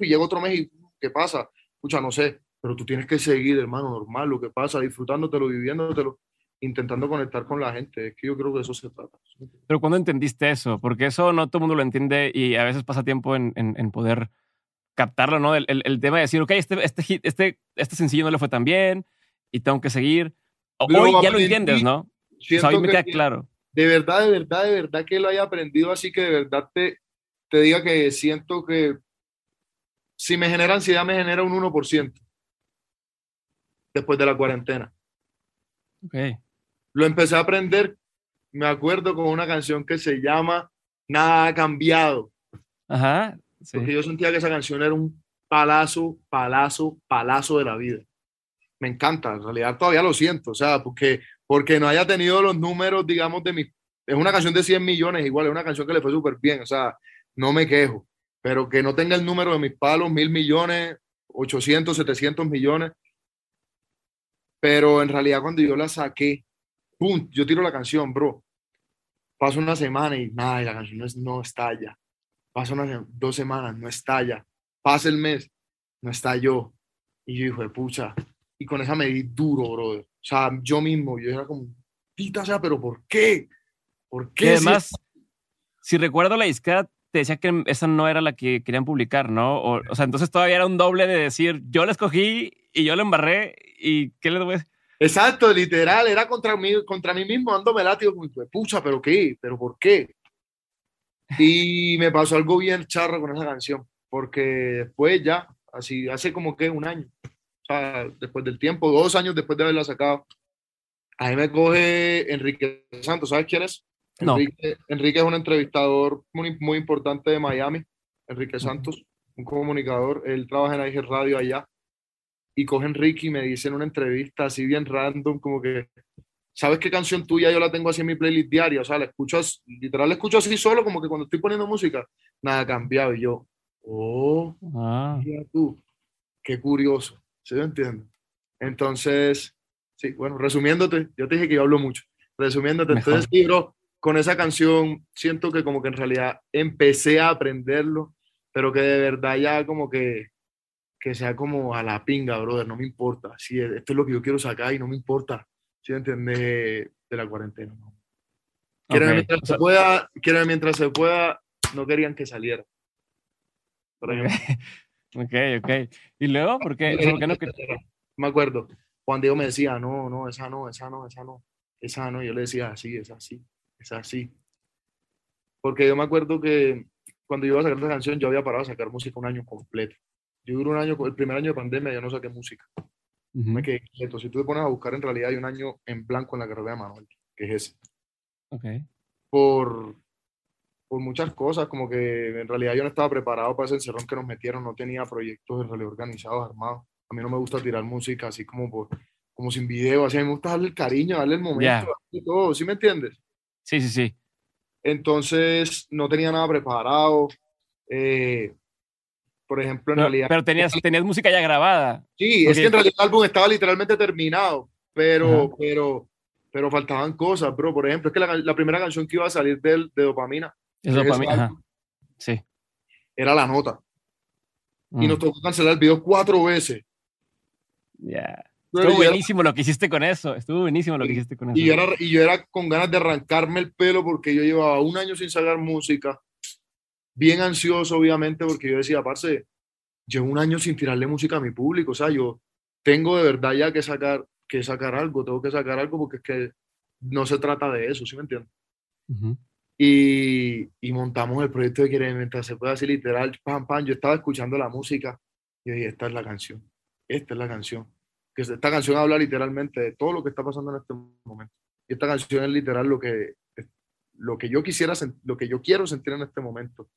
y 0.00 0.08
llega 0.08 0.24
otro 0.24 0.40
mes 0.40 0.58
y 0.58 0.70
¿qué 1.00 1.10
pasa? 1.10 1.48
Escucha, 1.76 2.00
no 2.00 2.10
sé, 2.10 2.40
pero 2.60 2.74
tú 2.74 2.84
tienes 2.84 3.06
que 3.06 3.18
seguir, 3.18 3.58
hermano, 3.58 3.90
normal, 3.90 4.28
lo 4.28 4.40
que 4.40 4.50
pasa, 4.50 4.80
disfrutándotelo, 4.80 5.48
viviéndotelo, 5.48 6.18
intentando 6.60 7.08
conectar 7.08 7.46
con 7.46 7.60
la 7.60 7.72
gente. 7.72 8.08
Es 8.08 8.16
que 8.16 8.26
yo 8.26 8.36
creo 8.36 8.52
que 8.52 8.60
eso 8.60 8.74
se 8.74 8.90
trata. 8.90 9.16
Pero 9.66 9.80
¿cuándo 9.80 9.96
entendiste 9.96 10.50
eso? 10.50 10.78
Porque 10.80 11.06
eso 11.06 11.32
no 11.32 11.48
todo 11.48 11.58
el 11.58 11.62
mundo 11.62 11.76
lo 11.76 11.82
entiende 11.82 12.32
y 12.34 12.56
a 12.56 12.64
veces 12.64 12.82
pasa 12.82 13.04
tiempo 13.04 13.36
en, 13.36 13.52
en, 13.54 13.90
poder 13.92 14.30
captarlo, 14.94 15.38
¿no? 15.38 15.54
El, 15.54 15.66
el, 15.68 16.00
tema 16.00 16.16
de 16.16 16.22
decir, 16.22 16.40
ok, 16.42 16.50
este, 16.52 16.82
este, 16.84 17.20
este, 17.22 17.58
este 17.76 17.96
sencillo 17.96 18.24
no 18.24 18.32
le 18.32 18.38
fue 18.38 18.48
tan 18.48 18.64
bien 18.64 19.06
y 19.52 19.60
tengo 19.60 19.80
que 19.80 19.90
seguir. 19.90 20.34
Hoy 20.78 21.12
ya 21.22 21.30
lo 21.30 21.38
entiendes, 21.38 21.82
¿no? 21.82 22.10
O 22.62 22.66
hoy 22.66 22.80
me 22.80 22.88
queda 22.88 23.04
claro. 23.04 23.46
De 23.72 23.86
verdad, 23.86 24.24
de 24.24 24.30
verdad, 24.30 24.64
de 24.64 24.72
verdad 24.72 25.04
que 25.04 25.20
lo 25.20 25.28
haya 25.28 25.44
aprendido 25.44 25.92
así 25.92 26.10
que 26.10 26.22
de 26.22 26.30
verdad 26.30 26.68
te, 26.74 26.98
te 27.48 27.60
diga 27.60 27.84
que 27.84 28.10
siento 28.10 28.64
que 28.64 28.96
si 30.16 30.36
me 30.36 30.50
genera 30.50 30.74
ansiedad, 30.74 31.04
me 31.04 31.14
genera 31.14 31.44
un 31.44 31.52
1% 31.52 32.27
después 33.98 34.18
de 34.18 34.26
la 34.26 34.36
cuarentena. 34.36 34.92
Okay. 36.06 36.36
Lo 36.92 37.06
empecé 37.06 37.36
a 37.36 37.40
aprender, 37.40 37.96
me 38.52 38.66
acuerdo, 38.66 39.14
con 39.14 39.26
una 39.26 39.46
canción 39.46 39.84
que 39.84 39.98
se 39.98 40.16
llama 40.16 40.70
Nada 41.08 41.46
ha 41.46 41.54
cambiado. 41.54 42.30
Ajá. 42.88 43.38
Porque 43.72 43.92
yo 43.92 44.02
sentía 44.02 44.30
que 44.30 44.38
esa 44.38 44.48
canción 44.48 44.82
era 44.82 44.94
un 44.94 45.22
palazo, 45.48 46.18
palazo, 46.28 46.98
palazo 47.08 47.58
de 47.58 47.64
la 47.64 47.76
vida. 47.76 47.98
Me 48.80 48.88
encanta, 48.88 49.34
en 49.34 49.42
realidad 49.42 49.76
todavía 49.76 50.02
lo 50.02 50.14
siento, 50.14 50.52
o 50.52 50.54
sea, 50.54 50.82
porque, 50.82 51.20
porque 51.46 51.80
no 51.80 51.88
haya 51.88 52.06
tenido 52.06 52.40
los 52.40 52.56
números, 52.56 53.06
digamos, 53.06 53.42
de 53.42 53.52
mi... 53.52 53.62
Es 54.06 54.14
una 54.14 54.30
canción 54.30 54.54
de 54.54 54.62
100 54.62 54.84
millones, 54.84 55.26
igual, 55.26 55.46
es 55.46 55.52
una 55.52 55.64
canción 55.64 55.86
que 55.86 55.92
le 55.92 56.00
fue 56.00 56.12
súper 56.12 56.36
bien, 56.40 56.62
o 56.62 56.66
sea, 56.66 56.96
no 57.34 57.52
me 57.52 57.66
quejo, 57.66 58.06
pero 58.40 58.68
que 58.68 58.82
no 58.82 58.94
tenga 58.94 59.16
el 59.16 59.24
número 59.24 59.52
de 59.52 59.58
mis 59.58 59.76
palos, 59.76 60.10
mil 60.10 60.30
millones, 60.30 60.96
800, 61.28 61.96
700 61.96 62.46
millones, 62.46 62.92
pero 64.60 65.02
en 65.02 65.08
realidad 65.08 65.42
cuando 65.42 65.62
yo 65.62 65.76
la 65.76 65.88
saqué, 65.88 66.44
¡pum! 66.98 67.28
Yo 67.30 67.46
tiro 67.46 67.62
la 67.62 67.72
canción, 67.72 68.12
bro. 68.12 68.44
Paso 69.38 69.60
una 69.60 69.76
semana 69.76 70.16
y 70.16 70.30
nada, 70.30 70.62
y 70.62 70.64
la 70.64 70.74
canción 70.74 70.98
no, 70.98 71.06
no 71.16 71.40
estalla. 71.42 71.96
Unas 72.54 73.04
dos 73.08 73.36
semanas, 73.36 73.76
no 73.76 73.88
estalla. 73.88 74.44
Pasa 74.82 75.08
el 75.08 75.16
mes, 75.16 75.48
no 76.02 76.10
estalló. 76.10 76.72
Y 77.24 77.38
yo 77.38 77.52
dije, 77.52 77.68
pucha. 77.68 78.14
Y 78.58 78.66
con 78.66 78.80
esa 78.80 78.96
me 78.96 79.06
di 79.06 79.22
duro, 79.22 79.70
brother. 79.70 80.00
O 80.00 80.24
sea, 80.24 80.50
yo 80.62 80.80
mismo, 80.80 81.18
yo 81.20 81.30
era 81.30 81.46
como, 81.46 81.68
pita 82.16 82.44
sea, 82.44 82.60
pero 82.60 82.80
¿por 82.80 83.04
qué? 83.06 83.48
¿Por 84.08 84.32
qué? 84.32 84.50
además, 84.50 84.90
si, 85.82 85.98
recuerdo 85.98 86.36
la 86.36 86.46
disquera, 86.46 86.88
te 87.10 87.20
decía 87.20 87.36
que 87.36 87.62
esa 87.66 87.86
no 87.86 88.08
era 88.08 88.20
la 88.20 88.34
que 88.34 88.62
querían 88.62 88.84
publicar, 88.84 89.30
¿no? 89.30 89.62
O, 89.62 89.94
sea, 89.94 90.04
entonces 90.04 90.30
todavía 90.30 90.56
era 90.56 90.66
un 90.66 90.76
doble 90.76 91.06
de 91.06 91.16
decir, 91.16 91.62
yo 91.70 91.86
la 91.86 91.92
escogí 91.92 92.52
y 92.72 92.84
yo 92.84 92.96
la 92.96 93.02
embarré 93.02 93.56
y 93.78 94.10
¿qué 94.20 94.30
le 94.30 94.38
doy? 94.38 94.58
Exacto, 95.00 95.52
literal, 95.52 96.08
era 96.08 96.26
contra 96.28 96.56
mí, 96.56 96.84
contra 96.84 97.14
mí 97.14 97.24
mismo, 97.24 97.52
dándome 97.52 97.84
látigo, 97.84 98.14
pucha, 98.50 98.82
pero 98.82 99.00
qué, 99.00 99.38
pero 99.40 99.56
por 99.58 99.78
qué. 99.78 100.16
Y 101.38 101.96
me 101.98 102.10
pasó 102.10 102.36
algo 102.36 102.58
bien 102.58 102.86
charro 102.86 103.20
con 103.20 103.34
esa 103.34 103.44
canción, 103.44 103.86
porque 104.08 104.40
después 104.40 105.22
ya, 105.22 105.48
así, 105.72 106.08
hace 106.08 106.32
como 106.32 106.56
que 106.56 106.68
un 106.68 106.84
año, 106.84 107.06
o 107.24 107.64
sea, 107.66 108.08
después 108.18 108.44
del 108.44 108.58
tiempo, 108.58 108.90
dos 108.90 109.14
años 109.14 109.34
después 109.34 109.56
de 109.56 109.64
haberla 109.64 109.84
sacado, 109.84 110.26
ahí 111.16 111.36
me 111.36 111.50
coge 111.50 112.32
Enrique 112.32 112.86
Santos, 113.02 113.28
¿sabes 113.28 113.46
quién 113.46 113.62
es? 113.62 113.84
No. 114.20 114.36
Enrique, 114.88 115.18
es 115.18 115.24
un 115.24 115.34
entrevistador 115.34 116.24
muy, 116.32 116.56
muy 116.58 116.78
importante 116.78 117.30
de 117.30 117.38
Miami, 117.38 117.82
Enrique 118.26 118.58
Santos, 118.58 119.04
un 119.36 119.44
comunicador, 119.44 120.24
él 120.26 120.46
trabaja 120.48 120.74
en 120.74 120.92
IG 120.92 121.02
Radio 121.02 121.38
allá 121.38 121.66
y 122.56 122.64
cogen 122.64 122.94
Ricky 122.94 123.28
y 123.28 123.30
me 123.30 123.42
dicen 123.42 123.72
una 123.72 123.84
entrevista 123.84 124.46
así 124.46 124.66
bien 124.66 124.84
random, 124.84 125.38
como 125.38 125.62
que, 125.62 125.90
¿sabes 126.52 126.80
qué 126.80 126.90
canción 126.90 127.24
tuya 127.24 127.52
yo 127.52 127.60
la 127.60 127.70
tengo 127.70 127.88
así 127.88 128.00
en 128.00 128.08
mi 128.08 128.16
playlist 128.16 128.50
diaria? 128.50 128.80
O 128.80 128.84
sea, 128.84 128.98
la 128.98 129.04
escucho, 129.04 129.40
literal 129.66 130.08
la 130.08 130.14
escucho 130.16 130.38
así 130.38 130.56
solo, 130.56 130.82
como 130.82 131.00
que 131.00 131.06
cuando 131.06 131.24
estoy 131.24 131.38
poniendo 131.38 131.68
música, 131.68 132.04
nada 132.42 132.60
ha 132.60 132.66
cambiado. 132.66 133.14
Y 133.14 133.20
yo, 133.20 133.46
oh, 133.82 134.56
ah. 134.74 135.20
mira 135.24 135.44
tú, 135.52 135.80
qué 136.42 136.60
curioso, 136.60 137.22
¿se 137.44 137.54
me 137.54 137.62
entiende? 137.62 138.06
Entonces, 138.58 139.54
sí, 139.94 140.10
bueno, 140.14 140.36
resumiéndote, 140.36 141.10
yo 141.16 141.28
te 141.28 141.36
dije 141.36 141.48
que 141.48 141.54
yo 141.54 141.62
hablo 141.62 141.78
mucho, 141.78 142.02
resumiéndote, 142.36 142.94
entonces, 142.94 143.28
bro, 143.46 143.76
con 144.00 144.16
esa 144.16 144.36
canción 144.36 145.06
siento 145.14 145.50
que 145.50 145.64
como 145.64 145.82
que 145.82 145.88
en 145.88 145.94
realidad 145.94 146.40
empecé 146.52 147.20
a 147.20 147.30
aprenderlo, 147.30 148.14
pero 148.52 148.72
que 148.72 148.80
de 148.80 149.00
verdad 149.00 149.36
ya 149.36 149.66
como 149.66 149.90
que 149.90 150.28
que 151.00 151.14
sea 151.14 151.36
como 151.36 151.74
a 151.74 151.82
la 151.82 152.04
pinga, 152.04 152.38
brother, 152.38 152.66
no 152.66 152.76
me 152.76 152.84
importa. 152.84 153.34
Si 153.38 153.60
esto 153.60 153.92
es 153.92 153.96
lo 153.96 154.04
que 154.04 154.12
yo 154.12 154.22
quiero 154.22 154.38
sacar 154.38 154.74
y 154.74 154.78
no 154.78 154.88
me 154.88 154.96
importa, 154.96 155.46
si 155.80 155.92
entiendes, 155.92 156.38
de 156.38 157.16
la 157.16 157.28
cuarentena. 157.28 157.74
¿no? 157.74 157.96
Quiero 158.88 159.06
mientras, 159.06 159.40
se 159.44 159.56
pueda, 159.56 160.10
quiero 160.20 160.44
mientras 160.46 160.76
se 160.76 160.90
pueda 160.90 161.40
no 161.74 161.86
querían 161.86 162.14
que 162.14 162.26
saliera. 162.26 162.64
Por 164.00 164.12
ejemplo. 164.12 164.34
ok, 165.14 165.34
ok. 165.62 165.70
¿Y 166.18 166.26
luego? 166.26 166.58
¿Por 166.58 166.76
qué, 166.76 166.96
¿por 166.96 167.18
qué 167.18 167.26
no? 167.26 167.34
Me 168.16 168.26
acuerdo, 168.26 168.68
Juan 169.04 169.20
Diego 169.20 169.36
me 169.36 169.46
decía, 169.46 169.78
no, 169.78 170.10
no, 170.10 170.28
esa 170.28 170.50
no, 170.50 170.68
esa 170.68 170.90
no, 170.90 171.06
esa 171.06 171.22
no, 171.22 171.44
esa 171.80 172.10
no. 172.10 172.22
Yo 172.22 172.34
le 172.34 172.42
decía, 172.42 172.70
así, 172.70 172.96
es 172.96 173.10
así, 173.10 173.40
es 173.78 173.92
así. 173.92 174.32
Porque 175.60 175.86
yo 175.86 175.96
me 175.96 176.04
acuerdo 176.04 176.40
que 176.40 176.86
cuando 177.26 177.46
yo 177.46 177.54
iba 177.54 177.60
a 177.60 177.62
sacar 177.62 177.78
esta 177.78 177.88
canción, 177.88 178.18
yo 178.18 178.28
había 178.28 178.44
parado 178.44 178.62
a 178.62 178.66
sacar 178.66 178.90
música 178.90 179.18
un 179.18 179.26
año 179.26 179.44
completo. 179.44 179.96
Yo 180.44 180.54
duré 180.54 180.70
un 180.70 180.78
año, 180.78 180.96
el 181.04 181.14
primer 181.14 181.36
año 181.36 181.50
de 181.50 181.56
pandemia, 181.56 181.92
yo 181.92 182.00
no 182.00 182.10
saqué 182.10 182.28
música. 182.28 182.64
Me 183.34 183.62
quedé 183.62 183.80
quieto. 183.92 184.18
Si 184.18 184.30
tú 184.30 184.40
te 184.40 184.44
pones 184.44 184.64
a 184.64 184.68
buscar, 184.68 184.94
en 184.94 185.02
realidad 185.02 185.30
hay 185.30 185.36
un 185.36 185.44
año 185.44 185.80
en 185.84 186.06
blanco 186.06 186.36
en 186.36 186.40
la 186.40 186.48
carrera 186.48 186.70
de 186.72 186.76
Manuel, 186.78 187.06
que 187.36 187.44
es 187.44 187.50
ese. 187.50 187.78
Ok. 188.50 188.64
Por, 189.30 189.94
por 190.88 191.00
muchas 191.00 191.34
cosas, 191.34 191.68
como 191.68 191.88
que 191.88 192.40
en 192.40 192.48
realidad 192.48 192.74
yo 192.74 192.82
no 192.82 192.88
estaba 192.88 193.10
preparado 193.10 193.54
para 193.54 193.66
ese 193.66 193.74
encerrón 193.74 194.06
que 194.06 194.16
nos 194.16 194.26
metieron, 194.26 194.64
no 194.64 194.74
tenía 194.74 195.04
proyectos 195.04 195.62
en 195.62 195.68
realidad 195.68 195.92
organizados, 195.92 196.48
armados. 196.48 196.84
A 197.10 197.14
mí 197.14 197.22
no 197.22 197.28
me 197.28 197.36
gusta 197.36 197.60
tirar 197.60 197.84
música 197.84 198.28
así 198.28 198.44
como 198.44 198.70
por, 198.70 198.88
como 199.34 199.50
sin 199.50 199.68
video, 199.68 200.06
así 200.06 200.16
a 200.16 200.20
mí 200.20 200.26
me 200.26 200.32
gusta 200.32 200.50
darle 200.50 200.68
el 200.68 200.74
cariño, 200.74 201.18
darle 201.18 201.36
el 201.36 201.42
momento, 201.42 201.94
y 202.10 202.24
todo, 202.24 202.54
¿sí 202.54 202.64
me 202.64 202.72
entiendes? 202.72 203.18
Sí, 203.68 203.82
sí, 203.82 203.88
sí. 203.90 204.16
Entonces 204.82 205.86
no 205.90 206.08
tenía 206.08 206.32
nada 206.32 206.48
preparado. 206.48 207.28
Eh, 207.90 208.54
por 209.46 209.60
ejemplo, 209.60 209.92
en 209.92 210.00
realidad. 210.00 210.26
Pero 210.26 210.42
tenías, 210.42 210.72
tenías 210.82 211.04
música 211.04 211.30
ya 211.30 211.42
grabada. 211.42 212.02
Sí, 212.16 212.46
es 212.46 212.56
que 212.56 212.64
en 212.64 212.72
realidad 212.72 212.94
el 212.98 213.04
álbum 213.04 213.24
estaba 213.24 213.46
literalmente 213.46 213.94
terminado, 213.98 214.70
pero, 214.94 215.54
pero, 215.58 216.08
pero 216.50 216.70
faltaban 216.70 217.12
cosas, 217.12 217.54
bro. 217.54 217.74
Por 217.74 217.86
ejemplo, 217.86 218.08
es 218.08 218.14
que 218.14 218.20
la, 218.20 218.38
la 218.38 218.54
primera 218.54 218.78
canción 218.78 219.06
que 219.06 219.16
iba 219.16 219.26
a 219.26 219.30
salir 219.30 219.60
de, 219.60 219.90
de 219.94 220.02
Dopamina. 220.02 220.54
Es 220.82 220.94
Dopamina. 220.94 221.50
Sí. 222.16 222.40
Era 223.14 223.34
la 223.34 223.46
nota. 223.46 223.78
Y 224.92 225.06
nos 225.06 225.18
mm. 225.18 225.20
tocó 225.20 225.42
cancelar 225.42 225.74
el 225.74 225.78
video 225.78 226.02
cuatro 226.02 226.42
veces. 226.42 226.82
Ya. 227.98 228.47
Estuvo 228.72 228.96
buenísimo 228.96 229.42
lo 229.42 229.54
que 229.54 229.62
hiciste 229.62 229.88
con 229.88 230.02
eso. 230.02 230.34
Estuvo 230.34 230.60
buenísimo 230.60 230.98
lo 230.98 231.06
que 231.06 231.12
hiciste 231.12 231.36
con 231.36 231.50
eso. 231.50 231.58
Y 231.58 231.64
yo, 231.64 231.72
era, 231.72 231.86
y 231.98 232.10
yo 232.10 232.22
era 232.22 232.44
con 232.46 232.68
ganas 232.68 232.90
de 232.90 232.98
arrancarme 232.98 233.60
el 233.60 233.72
pelo 233.72 234.04
porque 234.04 234.34
yo 234.34 234.42
llevaba 234.42 234.80
un 234.80 234.96
año 234.96 235.16
sin 235.16 235.30
sacar 235.30 235.58
música 235.58 236.20
bien 237.18 237.40
ansioso, 237.40 237.96
obviamente, 237.96 238.44
porque 238.44 238.70
yo 238.70 238.76
decía, 238.76 239.02
parce, 239.02 239.46
llevo 240.06 240.30
un 240.30 240.38
año 240.38 240.58
sin 240.58 240.76
tirarle 240.76 241.06
música 241.06 241.36
a 241.36 241.40
mi 241.40 241.50
público, 241.50 241.90
o 241.90 241.94
sea, 241.94 242.10
yo 242.10 242.40
tengo 242.84 243.16
de 243.16 243.24
verdad 243.24 243.52
ya 243.52 243.72
que 243.72 243.82
sacar, 243.82 244.24
que 244.48 244.62
sacar 244.62 244.94
algo, 244.94 245.24
tengo 245.24 245.42
que 245.42 245.50
sacar 245.50 245.80
algo 245.80 245.98
porque 245.98 246.18
es 246.18 246.22
que 246.22 246.52
no 247.00 247.26
se 247.26 247.38
trata 247.38 247.72
de 247.72 247.88
eso, 247.88 248.06
¿sí 248.06 248.14
me 248.14 248.22
entiendes? 248.22 248.50
y, 249.76 250.68
y, 250.80 250.92
montamos 250.92 251.42
el 251.42 251.50
proyecto 251.50 251.82
de 251.82 251.88
Quiere 251.88 252.12
mientras 252.14 252.46
se 252.46 252.56
puede 252.56 252.74
así 252.74 252.86
literal, 252.86 253.38
pam, 253.42 253.66
pam, 253.66 253.84
yo 253.84 253.94
estaba 253.94 254.14
escuchando 254.14 254.56
la 254.56 254.68
música 254.68 255.18
y 255.64 255.72
dije, 255.72 255.86
esta 255.88 256.06
es 256.06 256.12
la 256.12 256.22
canción, 256.22 256.62
esta 257.08 257.34
es 257.34 257.38
la 257.38 257.48
canción. 257.48 257.86
Que 258.38 258.52
esta 258.52 258.70
canción 258.70 258.96
habla 258.96 259.18
literalmente 259.18 259.80
de 259.80 259.92
todo 259.96 260.12
lo 260.12 260.22
que 260.22 260.28
está 260.28 260.44
pasando 260.44 260.70
en 260.70 260.76
este 260.76 260.94
momento. 261.24 261.54
Y 261.88 261.94
esta 261.94 262.06
canción 262.06 262.44
es 262.44 262.50
literal 262.50 262.86
lo 262.86 263.00
que, 263.00 263.34
lo 264.18 264.38
que 264.38 264.48
yo 264.48 264.62
quisiera, 264.62 264.92
lo 265.24 265.36
que 265.36 265.48
yo 265.48 265.60
quiero 265.60 265.88
sentir 265.88 266.12
en 266.12 266.22
este 266.22 266.40
momento 266.40 266.88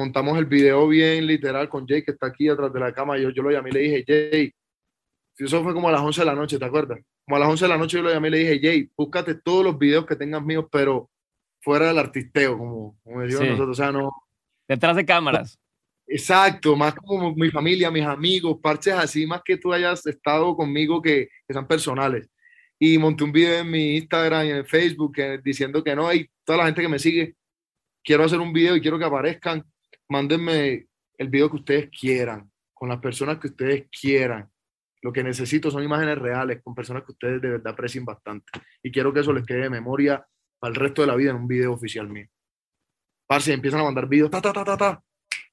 montamos 0.00 0.38
el 0.38 0.46
video 0.46 0.88
bien 0.88 1.26
literal 1.26 1.68
con 1.68 1.86
Jay, 1.86 2.02
que 2.02 2.12
está 2.12 2.26
aquí 2.26 2.48
atrás 2.48 2.72
de 2.72 2.80
la 2.80 2.92
cama. 2.92 3.18
Yo, 3.18 3.30
yo 3.30 3.42
lo 3.42 3.50
llamé 3.50 3.70
y 3.70 3.72
le 3.72 3.80
dije, 3.80 4.04
Jay, 4.06 4.52
eso 5.36 5.62
fue 5.62 5.74
como 5.74 5.88
a 5.88 5.92
las 5.92 6.00
11 6.00 6.22
de 6.22 6.24
la 6.24 6.34
noche, 6.34 6.58
¿te 6.58 6.64
acuerdas? 6.64 7.00
Como 7.24 7.36
a 7.36 7.40
las 7.40 7.48
11 7.48 7.64
de 7.64 7.68
la 7.68 7.78
noche 7.78 7.96
yo 7.98 8.02
lo 8.02 8.12
llamé 8.12 8.28
y 8.28 8.30
le 8.30 8.38
dije, 8.38 8.60
Jay, 8.60 8.90
búscate 8.96 9.34
todos 9.34 9.64
los 9.64 9.78
videos 9.78 10.06
que 10.06 10.16
tengas 10.16 10.42
míos, 10.42 10.66
pero 10.72 11.10
fuera 11.60 11.88
del 11.88 11.98
artisteo, 11.98 12.56
como, 12.56 12.98
como 13.02 13.20
decimos 13.20 13.48
nosotros, 13.48 13.78
o 13.78 13.82
sea, 13.82 13.92
no... 13.92 14.10
Detrás 14.66 14.96
de 14.96 15.04
cámaras. 15.04 15.58
Exacto, 16.12 16.74
más 16.74 16.94
como 16.96 17.32
mi 17.36 17.50
familia, 17.50 17.88
mis 17.88 18.04
amigos, 18.04 18.58
parches 18.60 18.94
así, 18.94 19.26
más 19.26 19.42
que 19.44 19.56
tú 19.56 19.72
hayas 19.72 20.04
estado 20.06 20.56
conmigo 20.56 21.00
que, 21.00 21.28
que 21.46 21.54
sean 21.54 21.68
personales. 21.68 22.28
Y 22.80 22.98
monté 22.98 23.22
un 23.22 23.30
video 23.30 23.60
en 23.60 23.70
mi 23.70 23.96
Instagram 23.96 24.46
y 24.46 24.50
en 24.50 24.66
Facebook 24.66 25.16
diciendo 25.44 25.84
que 25.84 25.94
no, 25.94 26.12
y 26.12 26.28
toda 26.44 26.58
la 26.58 26.64
gente 26.66 26.82
que 26.82 26.88
me 26.88 26.98
sigue, 26.98 27.36
quiero 28.02 28.24
hacer 28.24 28.40
un 28.40 28.52
video 28.52 28.74
y 28.74 28.80
quiero 28.80 28.98
que 28.98 29.04
aparezcan 29.04 29.64
mándenme 30.08 30.88
el 31.16 31.28
video 31.28 31.48
que 31.48 31.56
ustedes 31.56 31.90
quieran, 31.90 32.50
con 32.74 32.88
las 32.88 32.98
personas 32.98 33.38
que 33.38 33.46
ustedes 33.46 33.88
quieran. 33.88 34.50
Lo 35.02 35.12
que 35.12 35.22
necesito 35.22 35.70
son 35.70 35.84
imágenes 35.84 36.18
reales, 36.18 36.60
con 36.62 36.74
personas 36.74 37.04
que 37.04 37.12
ustedes 37.12 37.40
de 37.40 37.50
verdad 37.50 37.72
aprecien 37.72 38.04
bastante. 38.04 38.46
Y 38.82 38.90
quiero 38.90 39.14
que 39.14 39.20
eso 39.20 39.32
les 39.32 39.46
quede 39.46 39.62
de 39.62 39.70
memoria 39.70 40.26
para 40.58 40.74
el 40.74 40.80
resto 40.80 41.02
de 41.02 41.06
la 41.06 41.14
vida 41.14 41.30
en 41.30 41.36
un 41.36 41.46
video 41.46 41.72
oficial 41.72 42.08
mío. 42.08 42.26
Parce, 43.26 43.52
empiezan 43.52 43.80
a 43.80 43.84
mandar 43.84 44.08
videos, 44.08 44.30
ta, 44.30 44.42
ta, 44.42 44.52
ta, 44.52 44.64
ta, 44.64 44.76
ta. 44.76 45.02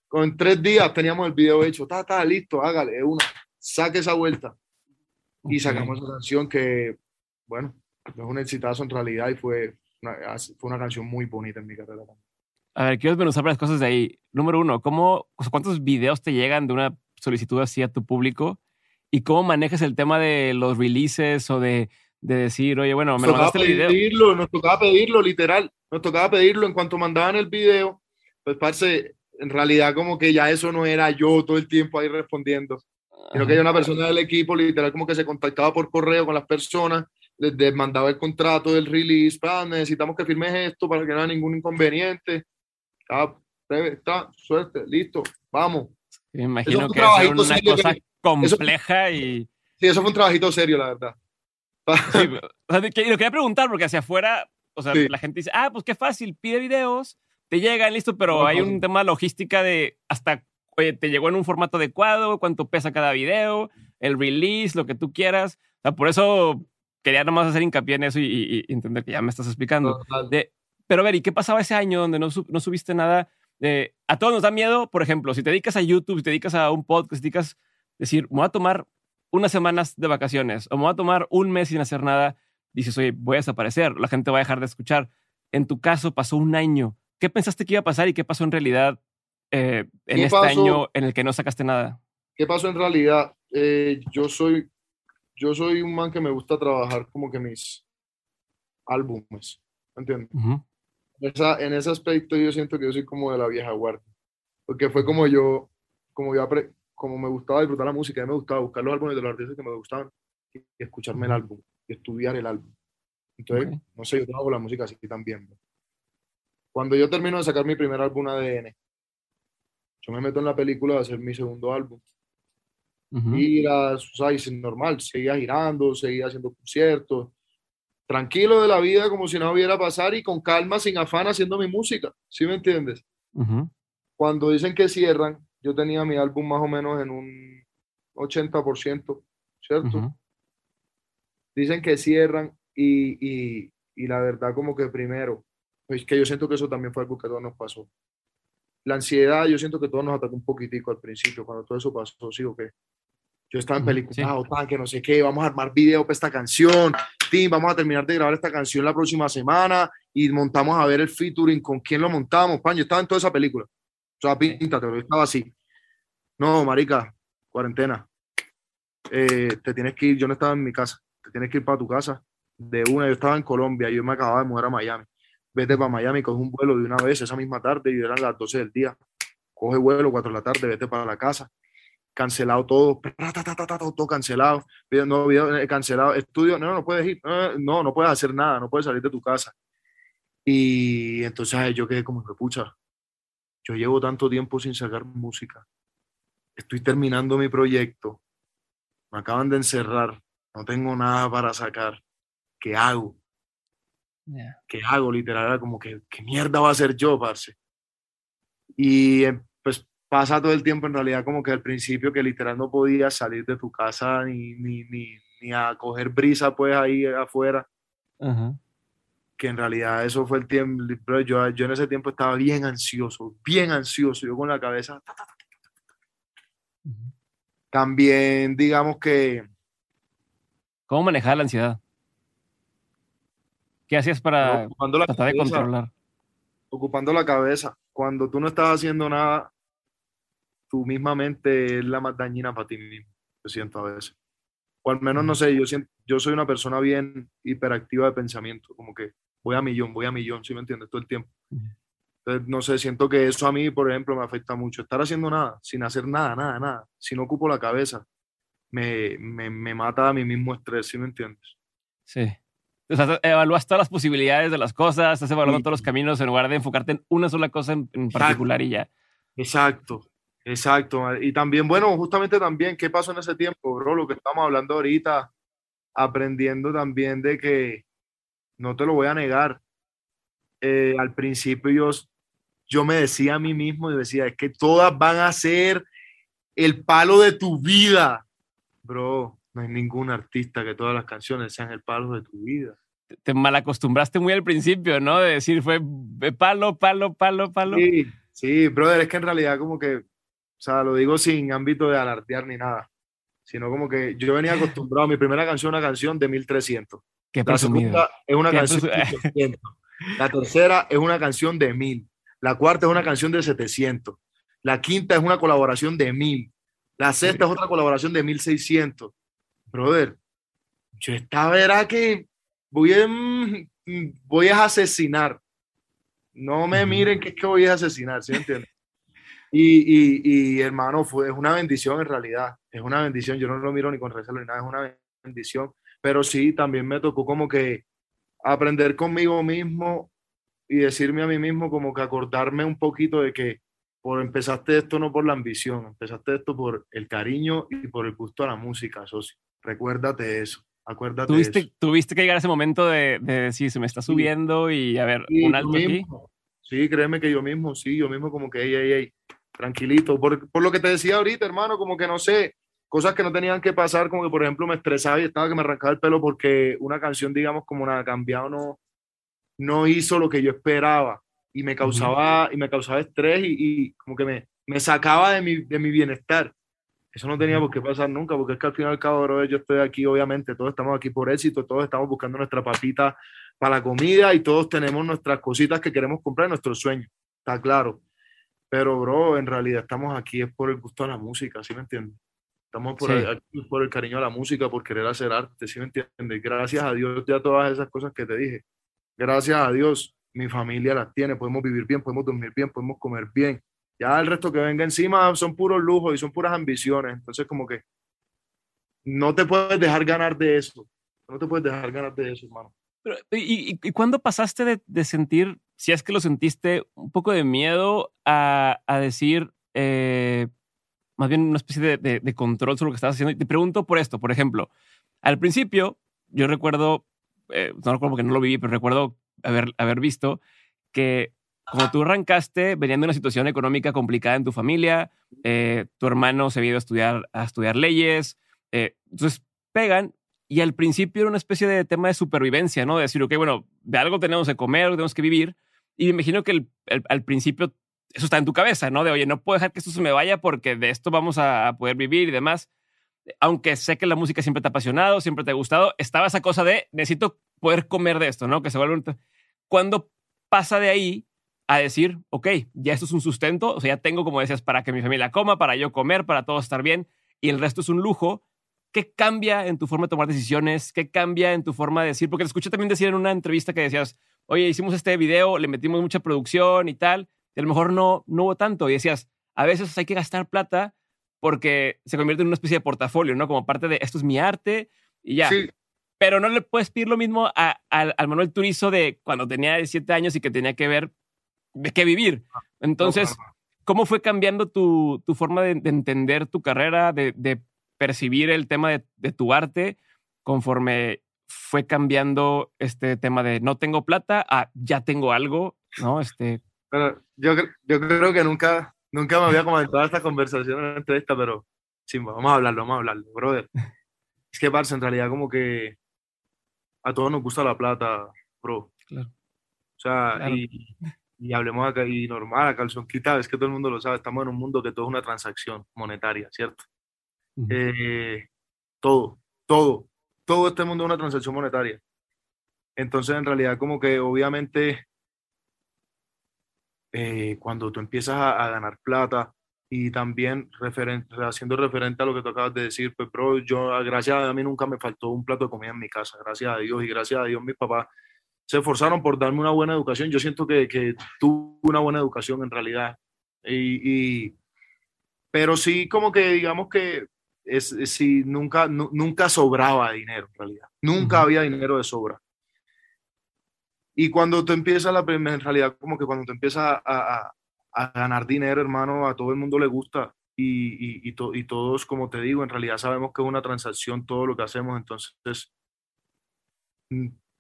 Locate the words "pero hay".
58.17-58.61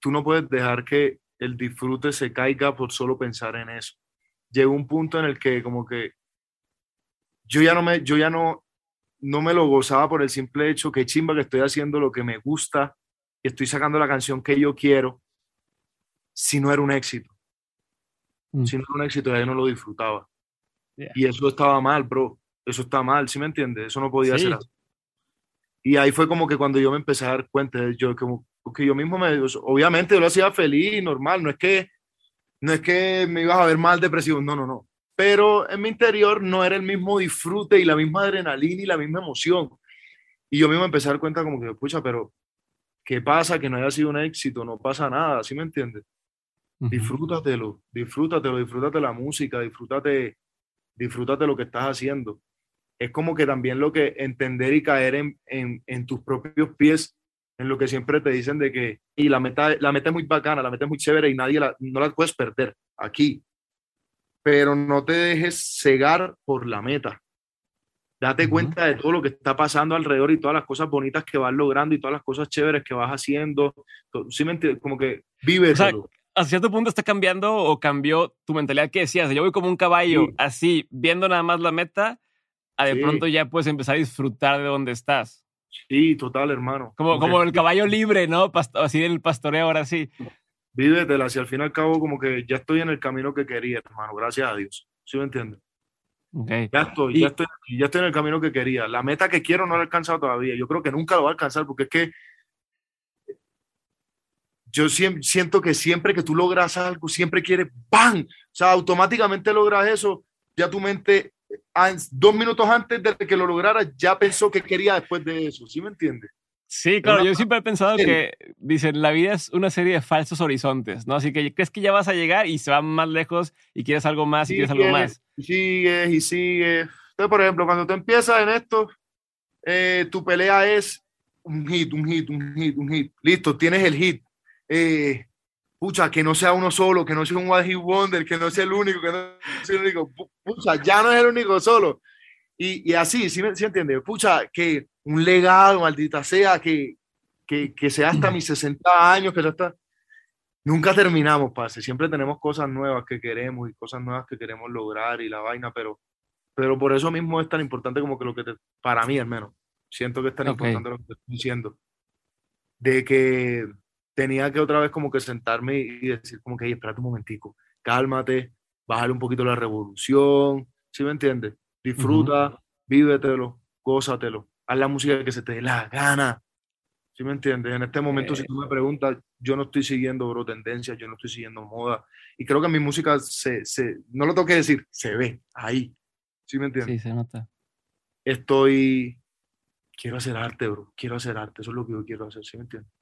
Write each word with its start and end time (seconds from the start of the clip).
tú 0.07 0.11
no 0.13 0.23
puedes 0.23 0.47
dejar 0.49 0.85
que 0.85 1.19
el 1.37 1.57
disfrute 1.57 2.13
se 2.13 2.31
caiga 2.31 2.73
por 2.73 2.93
solo 2.93 3.17
pensar 3.17 3.57
en 3.57 3.69
eso. 3.71 3.93
Llegó 4.49 4.71
un 4.71 4.87
punto 4.87 5.19
en 5.19 5.25
el 5.25 5.37
que 5.37 5.61
como 5.61 5.85
que 5.85 6.13
yo 7.43 7.61
ya 7.61 7.73
no 7.73 7.81
me, 7.81 8.01
yo 8.05 8.15
ya 8.15 8.29
no, 8.29 8.63
no 9.19 9.41
me 9.41 9.53
lo 9.53 9.67
gozaba 9.67 10.07
por 10.07 10.21
el 10.21 10.29
simple 10.29 10.69
hecho 10.69 10.93
que 10.93 11.05
chimba 11.05 11.35
que 11.35 11.41
estoy 11.41 11.59
haciendo 11.59 11.99
lo 11.99 12.09
que 12.09 12.23
me 12.23 12.37
gusta 12.37 12.95
y 13.43 13.49
estoy 13.49 13.67
sacando 13.67 13.99
la 13.99 14.07
canción 14.07 14.41
que 14.41 14.57
yo 14.57 14.73
quiero, 14.73 15.21
si 16.33 16.61
no 16.61 16.71
era 16.71 16.81
un 16.81 16.91
éxito. 16.93 17.29
Mm. 18.53 18.63
Si 18.63 18.77
no 18.77 18.83
era 18.83 18.93
un 18.95 19.03
éxito, 19.03 19.35
ya 19.35 19.45
no 19.45 19.55
lo 19.55 19.65
disfrutaba. 19.65 20.25
Y 21.15 21.25
eso 21.25 21.49
estaba 21.49 21.81
mal, 21.81 22.03
bro. 22.03 22.39
Eso 22.65 22.83
está 22.83 23.03
mal, 23.03 23.27
¿sí 23.27 23.39
me 23.39 23.45
entiendes? 23.45 23.87
Eso 23.87 23.99
no 23.99 24.09
podía 24.09 24.37
ser 24.37 24.53
así. 24.53 24.69
Y 25.83 25.97
ahí 25.97 26.13
fue 26.13 26.29
como 26.29 26.47
que 26.47 26.55
cuando 26.55 26.79
yo 26.79 26.91
me 26.91 26.97
empecé 26.97 27.25
a 27.25 27.31
dar 27.31 27.49
cuenta, 27.49 27.91
yo 27.97 28.15
como 28.15 28.45
que 28.73 28.85
yo 28.85 28.95
mismo 28.95 29.17
me, 29.17 29.39
obviamente 29.61 30.15
yo 30.15 30.19
lo 30.19 30.27
hacía 30.27 30.51
feliz, 30.51 31.01
normal, 31.03 31.43
no 31.43 31.49
es 31.49 31.57
que, 31.57 31.89
no 32.61 32.73
es 32.73 32.81
que 32.81 33.27
me 33.29 33.41
ibas 33.41 33.57
a 33.57 33.65
ver 33.65 33.77
mal 33.77 33.99
depresivo, 33.99 34.41
no, 34.41 34.55
no, 34.55 34.65
no 34.65 34.87
pero 35.17 35.67
en 35.67 35.81
mi 35.81 35.89
interior 35.89 36.43
no 36.43 36.63
era 36.63 36.75
el 36.75 36.83
mismo 36.83 37.17
disfrute 37.17 37.79
y 37.79 37.85
la 37.85 37.95
misma 37.95 38.21
adrenalina 38.21 38.83
y 38.83 38.85
la 38.85 38.97
misma 38.97 39.19
emoción. 39.19 39.67
Y 40.47 40.59
yo 40.59 40.69
mismo 40.69 40.85
empecé 40.85 41.09
a 41.09 41.13
dar 41.13 41.19
cuenta 41.19 41.43
como 41.43 41.59
que, 41.59 41.71
escucha, 41.71 42.03
pero 42.03 42.33
¿qué 43.03 43.19
pasa? 43.19 43.57
Que 43.57 43.67
no 43.67 43.77
haya 43.77 43.89
sido 43.89 44.09
un 44.09 44.19
éxito, 44.19 44.63
no 44.63 44.77
pasa 44.77 45.09
nada, 45.09 45.43
¿sí 45.43 45.55
me 45.55 45.63
entiendes? 45.63 46.03
Disfrútatelo, 46.79 47.81
disfrútatelo, 47.91 48.59
disfrútate 48.59 49.01
la 49.01 49.11
música, 49.11 49.59
disfrútate, 49.59 50.37
disfrútate 50.95 51.47
lo 51.47 51.57
que 51.57 51.63
estás 51.63 51.85
haciendo. 51.85 52.39
Es 52.99 53.09
como 53.09 53.33
que 53.33 53.47
también 53.47 53.79
lo 53.79 53.91
que 53.91 54.13
entender 54.17 54.75
y 54.75 54.83
caer 54.83 55.15
en, 55.15 55.39
en, 55.47 55.83
en 55.87 56.05
tus 56.05 56.21
propios 56.21 56.75
pies, 56.77 57.16
en 57.57 57.69
lo 57.69 57.77
que 57.77 57.87
siempre 57.87 58.21
te 58.21 58.29
dicen 58.29 58.59
de 58.59 58.71
que, 58.71 58.99
y 59.15 59.29
la 59.29 59.39
meta, 59.39 59.75
la 59.79 59.91
meta 59.91 60.09
es 60.09 60.13
muy 60.13 60.23
bacana, 60.23 60.61
la 60.61 60.71
meta 60.71 60.85
es 60.85 60.89
muy 60.89 60.97
chévere 60.97 61.29
y 61.29 61.35
nadie 61.35 61.59
la, 61.59 61.75
no 61.79 61.99
la 61.99 62.09
puedes 62.11 62.33
perder 62.33 62.75
aquí 62.97 63.43
pero 64.47 64.77
no 64.77 65.03
te 65.03 65.11
dejes 65.11 65.77
cegar 65.81 66.37
por 66.45 66.67
la 66.67 66.81
meta. 66.81 67.21
Date 68.17 68.49
cuenta 68.49 68.85
de 68.85 68.95
todo 68.95 69.11
lo 69.11 69.21
que 69.21 69.27
está 69.27 69.57
pasando 69.57 69.93
alrededor 69.93 70.31
y 70.31 70.39
todas 70.39 70.55
las 70.55 70.63
cosas 70.63 70.89
bonitas 70.89 71.25
que 71.25 71.37
vas 71.37 71.51
logrando 71.51 71.93
y 71.93 71.99
todas 71.99 72.13
las 72.13 72.23
cosas 72.23 72.47
chéveres 72.47 72.81
que 72.85 72.93
vas 72.93 73.09
haciendo. 73.11 73.75
Sí, 74.29 74.45
como 74.79 74.97
que 74.97 75.23
vive. 75.43 75.73
O 75.73 76.09
a 76.33 76.45
cierto 76.45 76.71
punto 76.71 76.87
está 76.87 77.03
cambiando 77.03 77.57
o 77.57 77.77
cambió 77.81 78.37
tu 78.45 78.53
mentalidad 78.53 78.89
que 78.89 79.01
decías, 79.01 79.29
yo 79.31 79.41
voy 79.41 79.51
como 79.51 79.67
un 79.67 79.75
caballo, 79.75 80.27
así, 80.37 80.87
viendo 80.91 81.27
nada 81.27 81.43
más 81.43 81.59
la 81.59 81.73
meta, 81.73 82.17
a 82.77 82.85
de 82.85 82.95
pronto 82.95 83.27
ya 83.27 83.49
puedes 83.49 83.67
empezar 83.67 83.95
a 83.95 83.99
disfrutar 83.99 84.59
de 84.59 84.67
donde 84.67 84.93
estás. 84.93 85.45
Sí, 85.87 86.15
total, 86.15 86.51
hermano. 86.51 86.93
Como, 86.97 87.19
como 87.19 87.41
el 87.43 87.51
caballo 87.51 87.85
libre, 87.85 88.27
¿no? 88.27 88.51
así 88.73 88.99
del 88.99 89.21
pastoreo, 89.21 89.65
ahora 89.65 89.85
sí 89.85 90.09
vívetela, 90.77 91.27
si 91.27 91.39
al 91.39 91.47
fin 91.47 91.61
y 91.61 91.63
al 91.63 91.71
cabo 91.71 91.99
como 91.99 92.19
que 92.19 92.45
ya 92.47 92.57
estoy 92.57 92.81
en 92.81 92.89
el 92.89 92.99
camino 92.99 93.33
que 93.33 93.47
quería, 93.47 93.81
hermano, 93.83 94.13
gracias 94.13 94.49
a 94.49 94.55
Dios. 94.55 94.87
¿Sí 95.03 95.17
me 95.17 95.23
entiendes? 95.23 95.59
Ya 96.71 96.81
estoy, 96.81 97.19
ya 97.19 97.27
estoy, 97.27 97.47
ya 97.79 97.85
estoy 97.85 97.99
en 98.01 98.07
el 98.07 98.13
camino 98.13 98.39
que 98.39 98.51
quería. 98.51 98.87
La 98.87 99.01
meta 99.01 99.27
que 99.27 99.41
quiero 99.41 99.65
no 99.65 99.73
la 99.73 99.79
he 99.79 99.83
alcanzado 99.85 100.19
todavía. 100.19 100.55
Yo 100.55 100.67
creo 100.67 100.83
que 100.83 100.91
nunca 100.91 101.15
lo 101.15 101.21
voy 101.21 101.29
a 101.29 101.31
alcanzar 101.31 101.65
porque 101.65 101.83
es 101.83 101.89
que 101.89 102.11
yo 104.67 104.87
siento 104.87 105.61
que 105.61 105.73
siempre 105.73 106.13
que 106.13 106.21
tú 106.21 106.35
logras 106.35 106.77
algo, 106.77 107.07
siempre 107.07 107.41
quieres 107.41 107.69
¡bam! 107.89 108.19
O 108.19 108.51
sea, 108.51 108.71
automáticamente 108.71 109.51
logras 109.53 109.87
eso, 109.87 110.25
ya 110.55 110.69
tu 110.69 110.79
mente, 110.79 111.33
dos 112.11 112.35
minutos 112.35 112.67
antes 112.67 113.01
de 113.01 113.15
que 113.15 113.37
lo 113.37 113.47
lograras, 113.47 113.87
ya 113.95 114.17
pensó 114.17 114.49
que 114.49 114.61
quería 114.61 114.95
después 114.95 115.23
de 115.23 115.47
eso. 115.47 115.67
¿Sí 115.67 115.81
me 115.81 115.89
entiendes? 115.89 116.31
Sí, 116.69 117.01
claro, 117.01 117.23
yo 117.23 117.33
siempre 117.33 117.59
he 117.59 117.61
pensado 117.61 117.95
que, 117.95 118.33
dicen, 118.57 119.01
la 119.01 119.11
vida 119.11 119.33
es 119.33 119.49
una 119.49 119.69
serie 119.69 119.93
de 119.93 120.01
falsos 120.01 120.41
horizontes, 120.41 121.07
¿no? 121.07 121.15
Así 121.15 121.31
que 121.31 121.53
crees 121.53 121.71
que 121.71 121.79
ya 121.79 121.93
vas 121.93 122.09
a 122.09 122.13
llegar 122.13 122.45
y 122.45 122.59
se 122.59 122.71
va 122.71 122.81
más 122.81 123.07
lejos 123.07 123.53
y 123.73 123.85
quieres 123.85 124.05
algo 124.05 124.25
más 124.25 124.49
y 124.49 124.55
quieres 124.55 124.71
algo 124.71 124.89
más. 124.89 125.21
Y 125.37 125.43
sigues 125.43 126.09
y 126.11 126.19
sigues. 126.19 126.89
Entonces, 127.11 127.29
por 127.29 127.41
ejemplo, 127.41 127.65
cuando 127.65 127.87
tú 127.87 127.93
empiezas 127.93 128.41
en 128.41 128.49
esto, 128.49 128.89
eh, 129.65 130.07
tu 130.11 130.25
pelea 130.25 130.69
es 130.69 131.01
un 131.41 131.65
hit, 131.65 131.93
un 131.93 132.05
hit, 132.05 132.29
un 132.29 132.53
hit, 132.55 132.77
un 132.77 132.89
hit. 132.89 133.13
Listo, 133.21 133.57
tienes 133.57 133.83
el 133.85 133.95
hit. 133.95 134.23
Eh, 134.67 135.25
pucha, 135.79 136.09
que 136.09 136.23
no 136.23 136.33
sea 136.33 136.53
uno 136.53 136.71
solo, 136.71 137.05
que 137.05 137.13
no 137.13 137.25
sea 137.25 137.37
un 137.37 137.49
one 137.49 137.65
hit 137.65 137.77
wonder, 137.77 138.25
que 138.25 138.37
no 138.37 138.49
sea 138.49 138.63
el 138.63 138.73
único, 138.73 139.01
que 139.01 139.11
no 139.11 139.33
sea 139.63 139.75
el 139.75 139.81
único. 139.81 140.11
Pucha, 140.43 140.81
ya 140.81 141.03
no 141.03 141.11
es 141.11 141.21
el 141.21 141.27
único 141.27 141.59
solo. 141.59 142.01
Y, 142.57 142.91
y 142.91 142.93
así, 142.95 143.29
¿sí, 143.29 143.41
¿sí 143.53 143.65
entiendes? 143.65 144.01
Pucha, 144.01 144.47
que 144.47 144.87
un 145.03 145.23
legado, 145.23 145.81
maldita 145.81 146.23
sea, 146.23 146.59
que, 146.59 146.95
que, 147.45 147.73
que 147.73 147.89
sea 147.89 148.09
hasta 148.09 148.31
mis 148.31 148.45
60 148.45 149.13
años, 149.13 149.33
que 149.33 149.43
ya 149.43 149.49
está. 149.49 149.75
Nunca 150.65 150.93
terminamos, 150.93 151.53
pase. 151.53 151.81
Siempre 151.81 152.09
tenemos 152.09 152.39
cosas 152.39 152.67
nuevas 152.67 153.05
que 153.05 153.21
queremos 153.21 153.69
y 153.69 153.73
cosas 153.75 154.01
nuevas 154.01 154.25
que 154.27 154.37
queremos 154.37 154.69
lograr 154.69 155.21
y 155.21 155.29
la 155.29 155.39
vaina, 155.39 155.71
pero, 155.71 156.01
pero 156.53 156.77
por 156.77 156.93
eso 156.93 157.09
mismo 157.09 157.39
es 157.39 157.47
tan 157.47 157.61
importante 157.61 158.01
como 158.01 158.19
que 158.19 158.25
lo 158.25 158.35
que 158.35 158.43
te, 158.43 158.55
para 158.81 159.05
mí 159.05 159.17
al 159.17 159.27
menos, 159.27 159.53
siento 159.89 160.21
que 160.21 160.29
es 160.29 160.35
tan 160.35 160.47
importante 160.47 160.89
lo 160.89 160.97
que 160.97 161.03
te 161.05 161.13
estoy 161.13 161.33
diciendo, 161.33 161.77
de 162.79 163.05
que 163.05 163.65
tenía 164.17 164.51
que 164.51 164.59
otra 164.59 164.79
vez 164.79 164.89
como 164.89 165.11
que 165.11 165.19
sentarme 165.19 165.77
y 165.77 166.07
decir 166.07 166.41
como 166.41 166.57
que, 166.57 166.65
hey, 166.65 166.71
espérate 166.71 166.99
un 166.99 167.05
momentico, 167.05 167.55
cálmate, 167.83 168.51
bájale 168.87 169.13
un 169.13 169.19
poquito 169.19 169.45
la 169.45 169.55
revolución, 169.55 170.67
¿sí 170.91 171.03
me 171.03 171.11
entiendes? 171.11 171.53
Disfruta, 171.83 172.59
vívetelo, 172.87 173.61
gózatelo, 173.83 174.49
haz 174.65 174.77
la 174.79 174.87
música 174.87 175.23
que 175.23 175.31
se 175.31 175.43
te 175.43 175.53
dé 175.53 175.61
la 175.61 175.87
gana, 175.89 176.41
¿sí 177.13 177.23
me 177.23 177.31
entiendes? 177.31 177.75
En 177.75 177.83
este 177.83 178.01
momento, 178.01 178.35
si 178.35 178.43
tú 178.43 178.55
me 178.55 178.67
preguntas, 178.67 179.19
yo 179.37 179.55
no 179.55 179.63
estoy 179.63 179.83
siguiendo, 179.83 180.27
bro, 180.27 180.43
tendencias, 180.43 180.97
yo 180.97 181.07
no 181.07 181.13
estoy 181.13 181.29
siguiendo 181.29 181.63
moda, 181.63 182.03
y 182.39 182.45
creo 182.45 182.59
que 182.59 182.69
mi 182.69 182.79
música 182.79 183.19
se, 183.19 183.63
se 183.65 183.99
no 184.13 184.25
lo 184.25 184.33
tengo 184.33 184.47
que 184.47 184.55
decir, 184.55 184.83
se 184.89 185.15
ve 185.15 185.41
ahí, 185.53 185.95
¿sí 186.47 186.57
me 186.57 186.65
entiendes? 186.65 187.03
Sí, 187.03 187.07
se 187.07 187.13
nota. 187.13 187.47
Estoy, 188.25 189.21
quiero 189.95 190.17
hacer 190.17 190.35
arte, 190.37 190.67
bro, 190.67 190.91
quiero 190.97 191.17
hacer 191.17 191.37
arte, 191.37 191.61
eso 191.61 191.69
es 191.69 191.75
lo 191.75 191.85
que 191.85 191.93
yo 191.93 192.03
quiero 192.03 192.25
hacer, 192.25 192.43
¿sí 192.43 192.57
me 192.57 192.63
entiendes? 192.63 192.96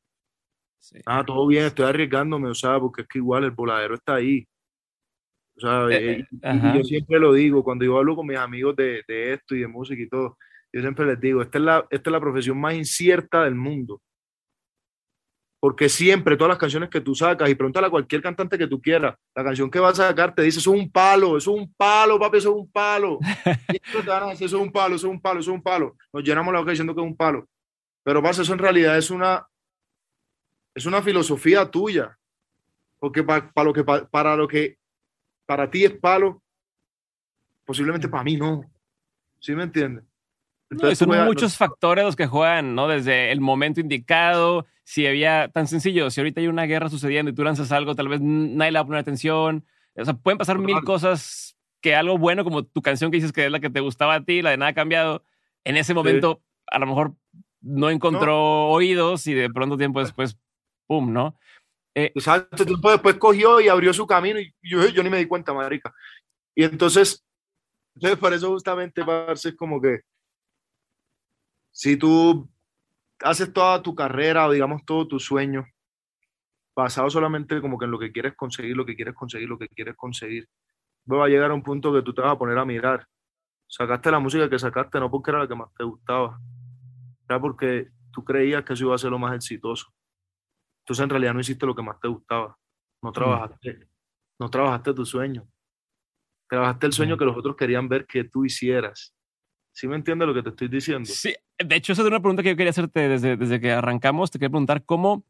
Sí. 0.85 0.99
Ah, 1.07 1.23
todo 1.25 1.47
bien, 1.47 1.65
estoy 1.65 1.85
arriesgándome, 1.87 2.47
o 2.47 2.53
sea, 2.53 2.79
porque 2.79 3.01
es 3.01 3.07
que 3.07 3.17
igual 3.17 3.43
el 3.43 3.49
voladero 3.51 3.95
está 3.95 4.15
ahí. 4.15 4.47
O 5.57 5.59
sea, 5.61 5.87
Eh, 5.89 6.19
eh, 6.19 6.25
y- 6.29 6.77
yo 6.77 6.83
siempre 6.83 7.17
lo 7.17 7.33
digo, 7.33 7.63
cuando 7.63 7.85
yo 7.85 7.97
hablo 7.97 8.15
con 8.15 8.27
mis 8.27 8.37
amigos 8.37 8.75
de, 8.75 9.01
de 9.07 9.33
esto 9.33 9.55
y 9.55 9.61
de 9.61 9.67
música 9.67 9.99
y 9.99 10.07
todo, 10.07 10.37
yo 10.71 10.81
siempre 10.81 11.07
les 11.07 11.19
digo, 11.19 11.41
esta 11.41 11.57
es, 11.57 11.63
la, 11.63 11.87
esta 11.89 12.09
es 12.09 12.11
la 12.11 12.19
profesión 12.19 12.59
más 12.59 12.75
incierta 12.75 13.43
del 13.45 13.55
mundo. 13.55 13.99
Porque 15.59 15.89
siempre, 15.89 16.37
todas 16.37 16.49
las 16.49 16.59
canciones 16.59 16.89
que 16.91 17.01
tú 17.01 17.15
sacas, 17.15 17.49
y 17.49 17.55
pregúntale 17.55 17.87
a 17.87 17.89
cualquier 17.89 18.21
cantante 18.21 18.55
que 18.55 18.67
tú 18.67 18.79
quieras, 18.79 19.15
la 19.35 19.43
canción 19.43 19.71
que 19.71 19.79
vas 19.79 19.99
a 19.99 20.09
sacar 20.09 20.35
te 20.35 20.43
dice, 20.43 20.59
eso 20.59 20.71
es 20.71 20.79
un 20.79 20.91
palo, 20.91 21.35
eso 21.35 21.55
es 21.55 21.61
un 21.61 21.73
palo, 21.73 22.19
papi, 22.19 22.37
eso 22.37 22.49
es 22.51 22.55
un 22.57 22.71
palo. 22.71 23.17
Siempre 23.71 24.01
te 24.03 24.09
van 24.09 24.23
a 24.23 24.27
decir, 24.27 24.45
eso 24.45 24.57
es 24.57 24.61
un 24.63 24.71
palo, 24.71 24.95
eso 24.97 25.07
es 25.07 25.13
un 25.13 25.19
palo, 25.21 25.39
eso 25.39 25.49
es 25.49 25.55
un 25.55 25.63
palo. 25.63 25.95
Nos 26.13 26.23
llenamos 26.23 26.53
la 26.53 26.59
boca 26.59 26.69
diciendo 26.69 26.93
que 26.93 27.01
es 27.01 27.07
un 27.07 27.17
palo. 27.17 27.47
Pero, 28.03 28.21
parce, 28.21 28.43
eso 28.43 28.53
en 28.53 28.59
realidad 28.59 28.95
es 28.99 29.09
una, 29.09 29.47
es 30.75 30.85
una 30.85 31.01
filosofía 31.01 31.69
tuya. 31.71 32.17
Porque 32.99 33.23
pa- 33.23 33.51
para 33.51 33.65
lo 33.65 33.73
que, 33.73 33.83
pa- 33.83 34.05
para 34.07 34.35
lo 34.35 34.47
que 34.47 34.77
para 35.47 35.69
ti 35.69 35.85
es 35.85 35.91
palo, 35.93 36.41
posiblemente 37.65 38.07
para 38.07 38.23
mí 38.23 38.35
no. 38.37 38.63
¿Sí 39.39 39.53
me 39.53 39.63
entiendes? 39.63 40.03
No, 40.03 40.75
Entonces, 40.77 40.97
son 40.97 41.07
tú 41.07 41.11
juegas- 41.13 41.27
muchos 41.27 41.57
factores 41.57 42.03
los 42.05 42.15
que 42.15 42.25
juegan, 42.27 42.73
¿no? 42.75 42.87
Desde 42.87 43.31
el 43.31 43.41
momento 43.41 43.79
indicado, 43.79 44.65
si 44.83 45.05
había 45.05 45.49
tan 45.49 45.67
sencillo, 45.67 46.09
si 46.09 46.19
ahorita 46.19 46.41
hay 46.41 46.47
una 46.47 46.63
guerra 46.63 46.89
sucediendo 46.89 47.31
y 47.31 47.35
tú 47.35 47.43
lanzas 47.43 47.71
algo, 47.71 47.95
tal 47.95 48.07
vez 48.07 48.21
nadie 48.21 48.71
le 48.71 48.79
va 48.79 48.83
a 48.83 48.85
poner 48.85 48.99
atención. 49.01 49.65
O 49.95 50.03
sea, 50.05 50.13
pueden 50.15 50.37
pasar 50.37 50.57
mil 50.57 50.75
cosas 50.83 51.55
que 51.81 51.95
algo 51.95 52.17
bueno, 52.17 52.43
como 52.43 52.63
tu 52.63 52.81
canción 52.81 53.11
que 53.11 53.17
dices 53.17 53.31
que 53.31 53.45
es 53.45 53.51
la 53.51 53.59
que 53.59 53.69
te 53.69 53.79
gustaba 53.79 54.15
a 54.15 54.23
ti, 54.25 54.41
la 54.41 54.49
de 54.49 54.57
nada 54.57 54.71
ha 54.71 54.75
cambiado, 54.75 55.23
en 55.63 55.77
ese 55.77 55.93
momento 55.93 56.41
a 56.67 56.79
lo 56.79 56.87
mejor 56.87 57.13
no 57.61 57.89
encontró 57.91 58.65
oídos 58.69 59.27
y 59.27 59.33
de 59.35 59.49
pronto 59.51 59.77
tiempo 59.77 59.99
después, 59.99 60.35
¡pum! 60.87 61.11
¿no? 61.11 61.37
Exacto, 61.93 62.65
tiempo 62.65 62.91
después 62.91 63.15
cogió 63.15 63.61
y 63.61 63.69
abrió 63.69 63.93
su 63.93 64.05
camino 64.05 64.39
y 64.39 64.53
yo, 64.61 64.85
yo 64.89 65.01
ni 65.01 65.09
me 65.09 65.17
di 65.17 65.27
cuenta, 65.27 65.53
marica. 65.53 65.93
Y 66.53 66.63
entonces, 66.63 67.25
entonces 67.95 68.19
por 68.19 68.33
eso 68.33 68.49
justamente, 68.49 69.05
parce, 69.05 69.49
es 69.49 69.55
como 69.55 69.81
que 69.81 70.01
si 71.71 71.95
tú 71.97 72.49
haces 73.21 73.51
toda 73.53 73.81
tu 73.81 73.95
carrera 73.95 74.47
o 74.47 74.51
digamos 74.51 74.83
todo 74.85 75.07
tu 75.07 75.19
sueño 75.19 75.65
basado 76.75 77.09
solamente 77.09 77.61
como 77.61 77.77
que 77.77 77.85
en 77.85 77.91
lo 77.91 77.99
que 77.99 78.11
quieres 78.11 78.35
conseguir, 78.35 78.75
lo 78.75 78.85
que 78.85 78.95
quieres 78.95 79.15
conseguir, 79.15 79.47
lo 79.47 79.57
que 79.57 79.69
quieres 79.69 79.95
conseguir, 79.95 80.47
pues 81.05 81.19
va 81.19 81.25
a 81.25 81.29
llegar 81.29 81.51
a 81.51 81.53
un 81.53 81.63
punto 81.63 81.93
que 81.93 82.01
tú 82.01 82.13
te 82.13 82.21
vas 82.21 82.33
a 82.33 82.37
poner 82.37 82.57
a 82.57 82.65
mirar. 82.65 83.07
Sacaste 83.67 84.11
la 84.11 84.19
música 84.19 84.49
que 84.49 84.59
sacaste 84.59 84.99
no 84.99 85.09
porque 85.09 85.31
era 85.31 85.39
la 85.39 85.47
que 85.47 85.55
más 85.55 85.69
te 85.77 85.85
gustaba, 85.85 86.39
era 87.27 87.39
porque 87.39 87.87
tú 88.11 88.23
creías 88.23 88.63
que 88.63 88.73
eso 88.73 88.85
iba 88.85 88.95
a 88.95 88.97
ser 88.97 89.11
lo 89.11 89.19
más 89.19 89.35
exitoso. 89.35 89.87
Entonces 90.85 91.03
en 91.03 91.09
realidad 91.09 91.33
no 91.33 91.39
hiciste 91.39 91.65
lo 91.65 91.73
que 91.75 91.81
más 91.81 91.99
te 91.99 92.07
gustaba. 92.07 92.55
No 93.01 93.11
trabajaste, 93.11 93.87
no 94.39 94.49
trabajaste 94.49 94.93
tu 94.93 95.03
sueño. 95.05 95.47
Trabajaste 96.47 96.85
el 96.85 96.93
sueño 96.93 97.15
Mm. 97.15 97.19
que 97.19 97.25
los 97.25 97.37
otros 97.37 97.55
querían 97.55 97.89
ver 97.89 98.05
que 98.05 98.23
tú 98.23 98.45
hicieras. 98.45 99.13
¿Sí 99.73 99.87
me 99.87 99.95
entiendes 99.95 100.27
lo 100.27 100.33
que 100.33 100.43
te 100.43 100.49
estoy 100.49 100.67
diciendo? 100.67 101.09
Sí, 101.11 101.33
de 101.57 101.75
hecho, 101.75 101.93
esa 101.93 102.03
es 102.03 102.07
una 102.07 102.19
pregunta 102.19 102.43
que 102.43 102.49
yo 102.49 102.55
quería 102.55 102.69
hacerte 102.69 103.09
desde, 103.09 103.35
desde 103.35 103.59
que 103.59 103.71
arrancamos. 103.71 104.29
Te 104.31 104.37
quería 104.37 104.51
preguntar 104.51 104.85
cómo 104.85 105.25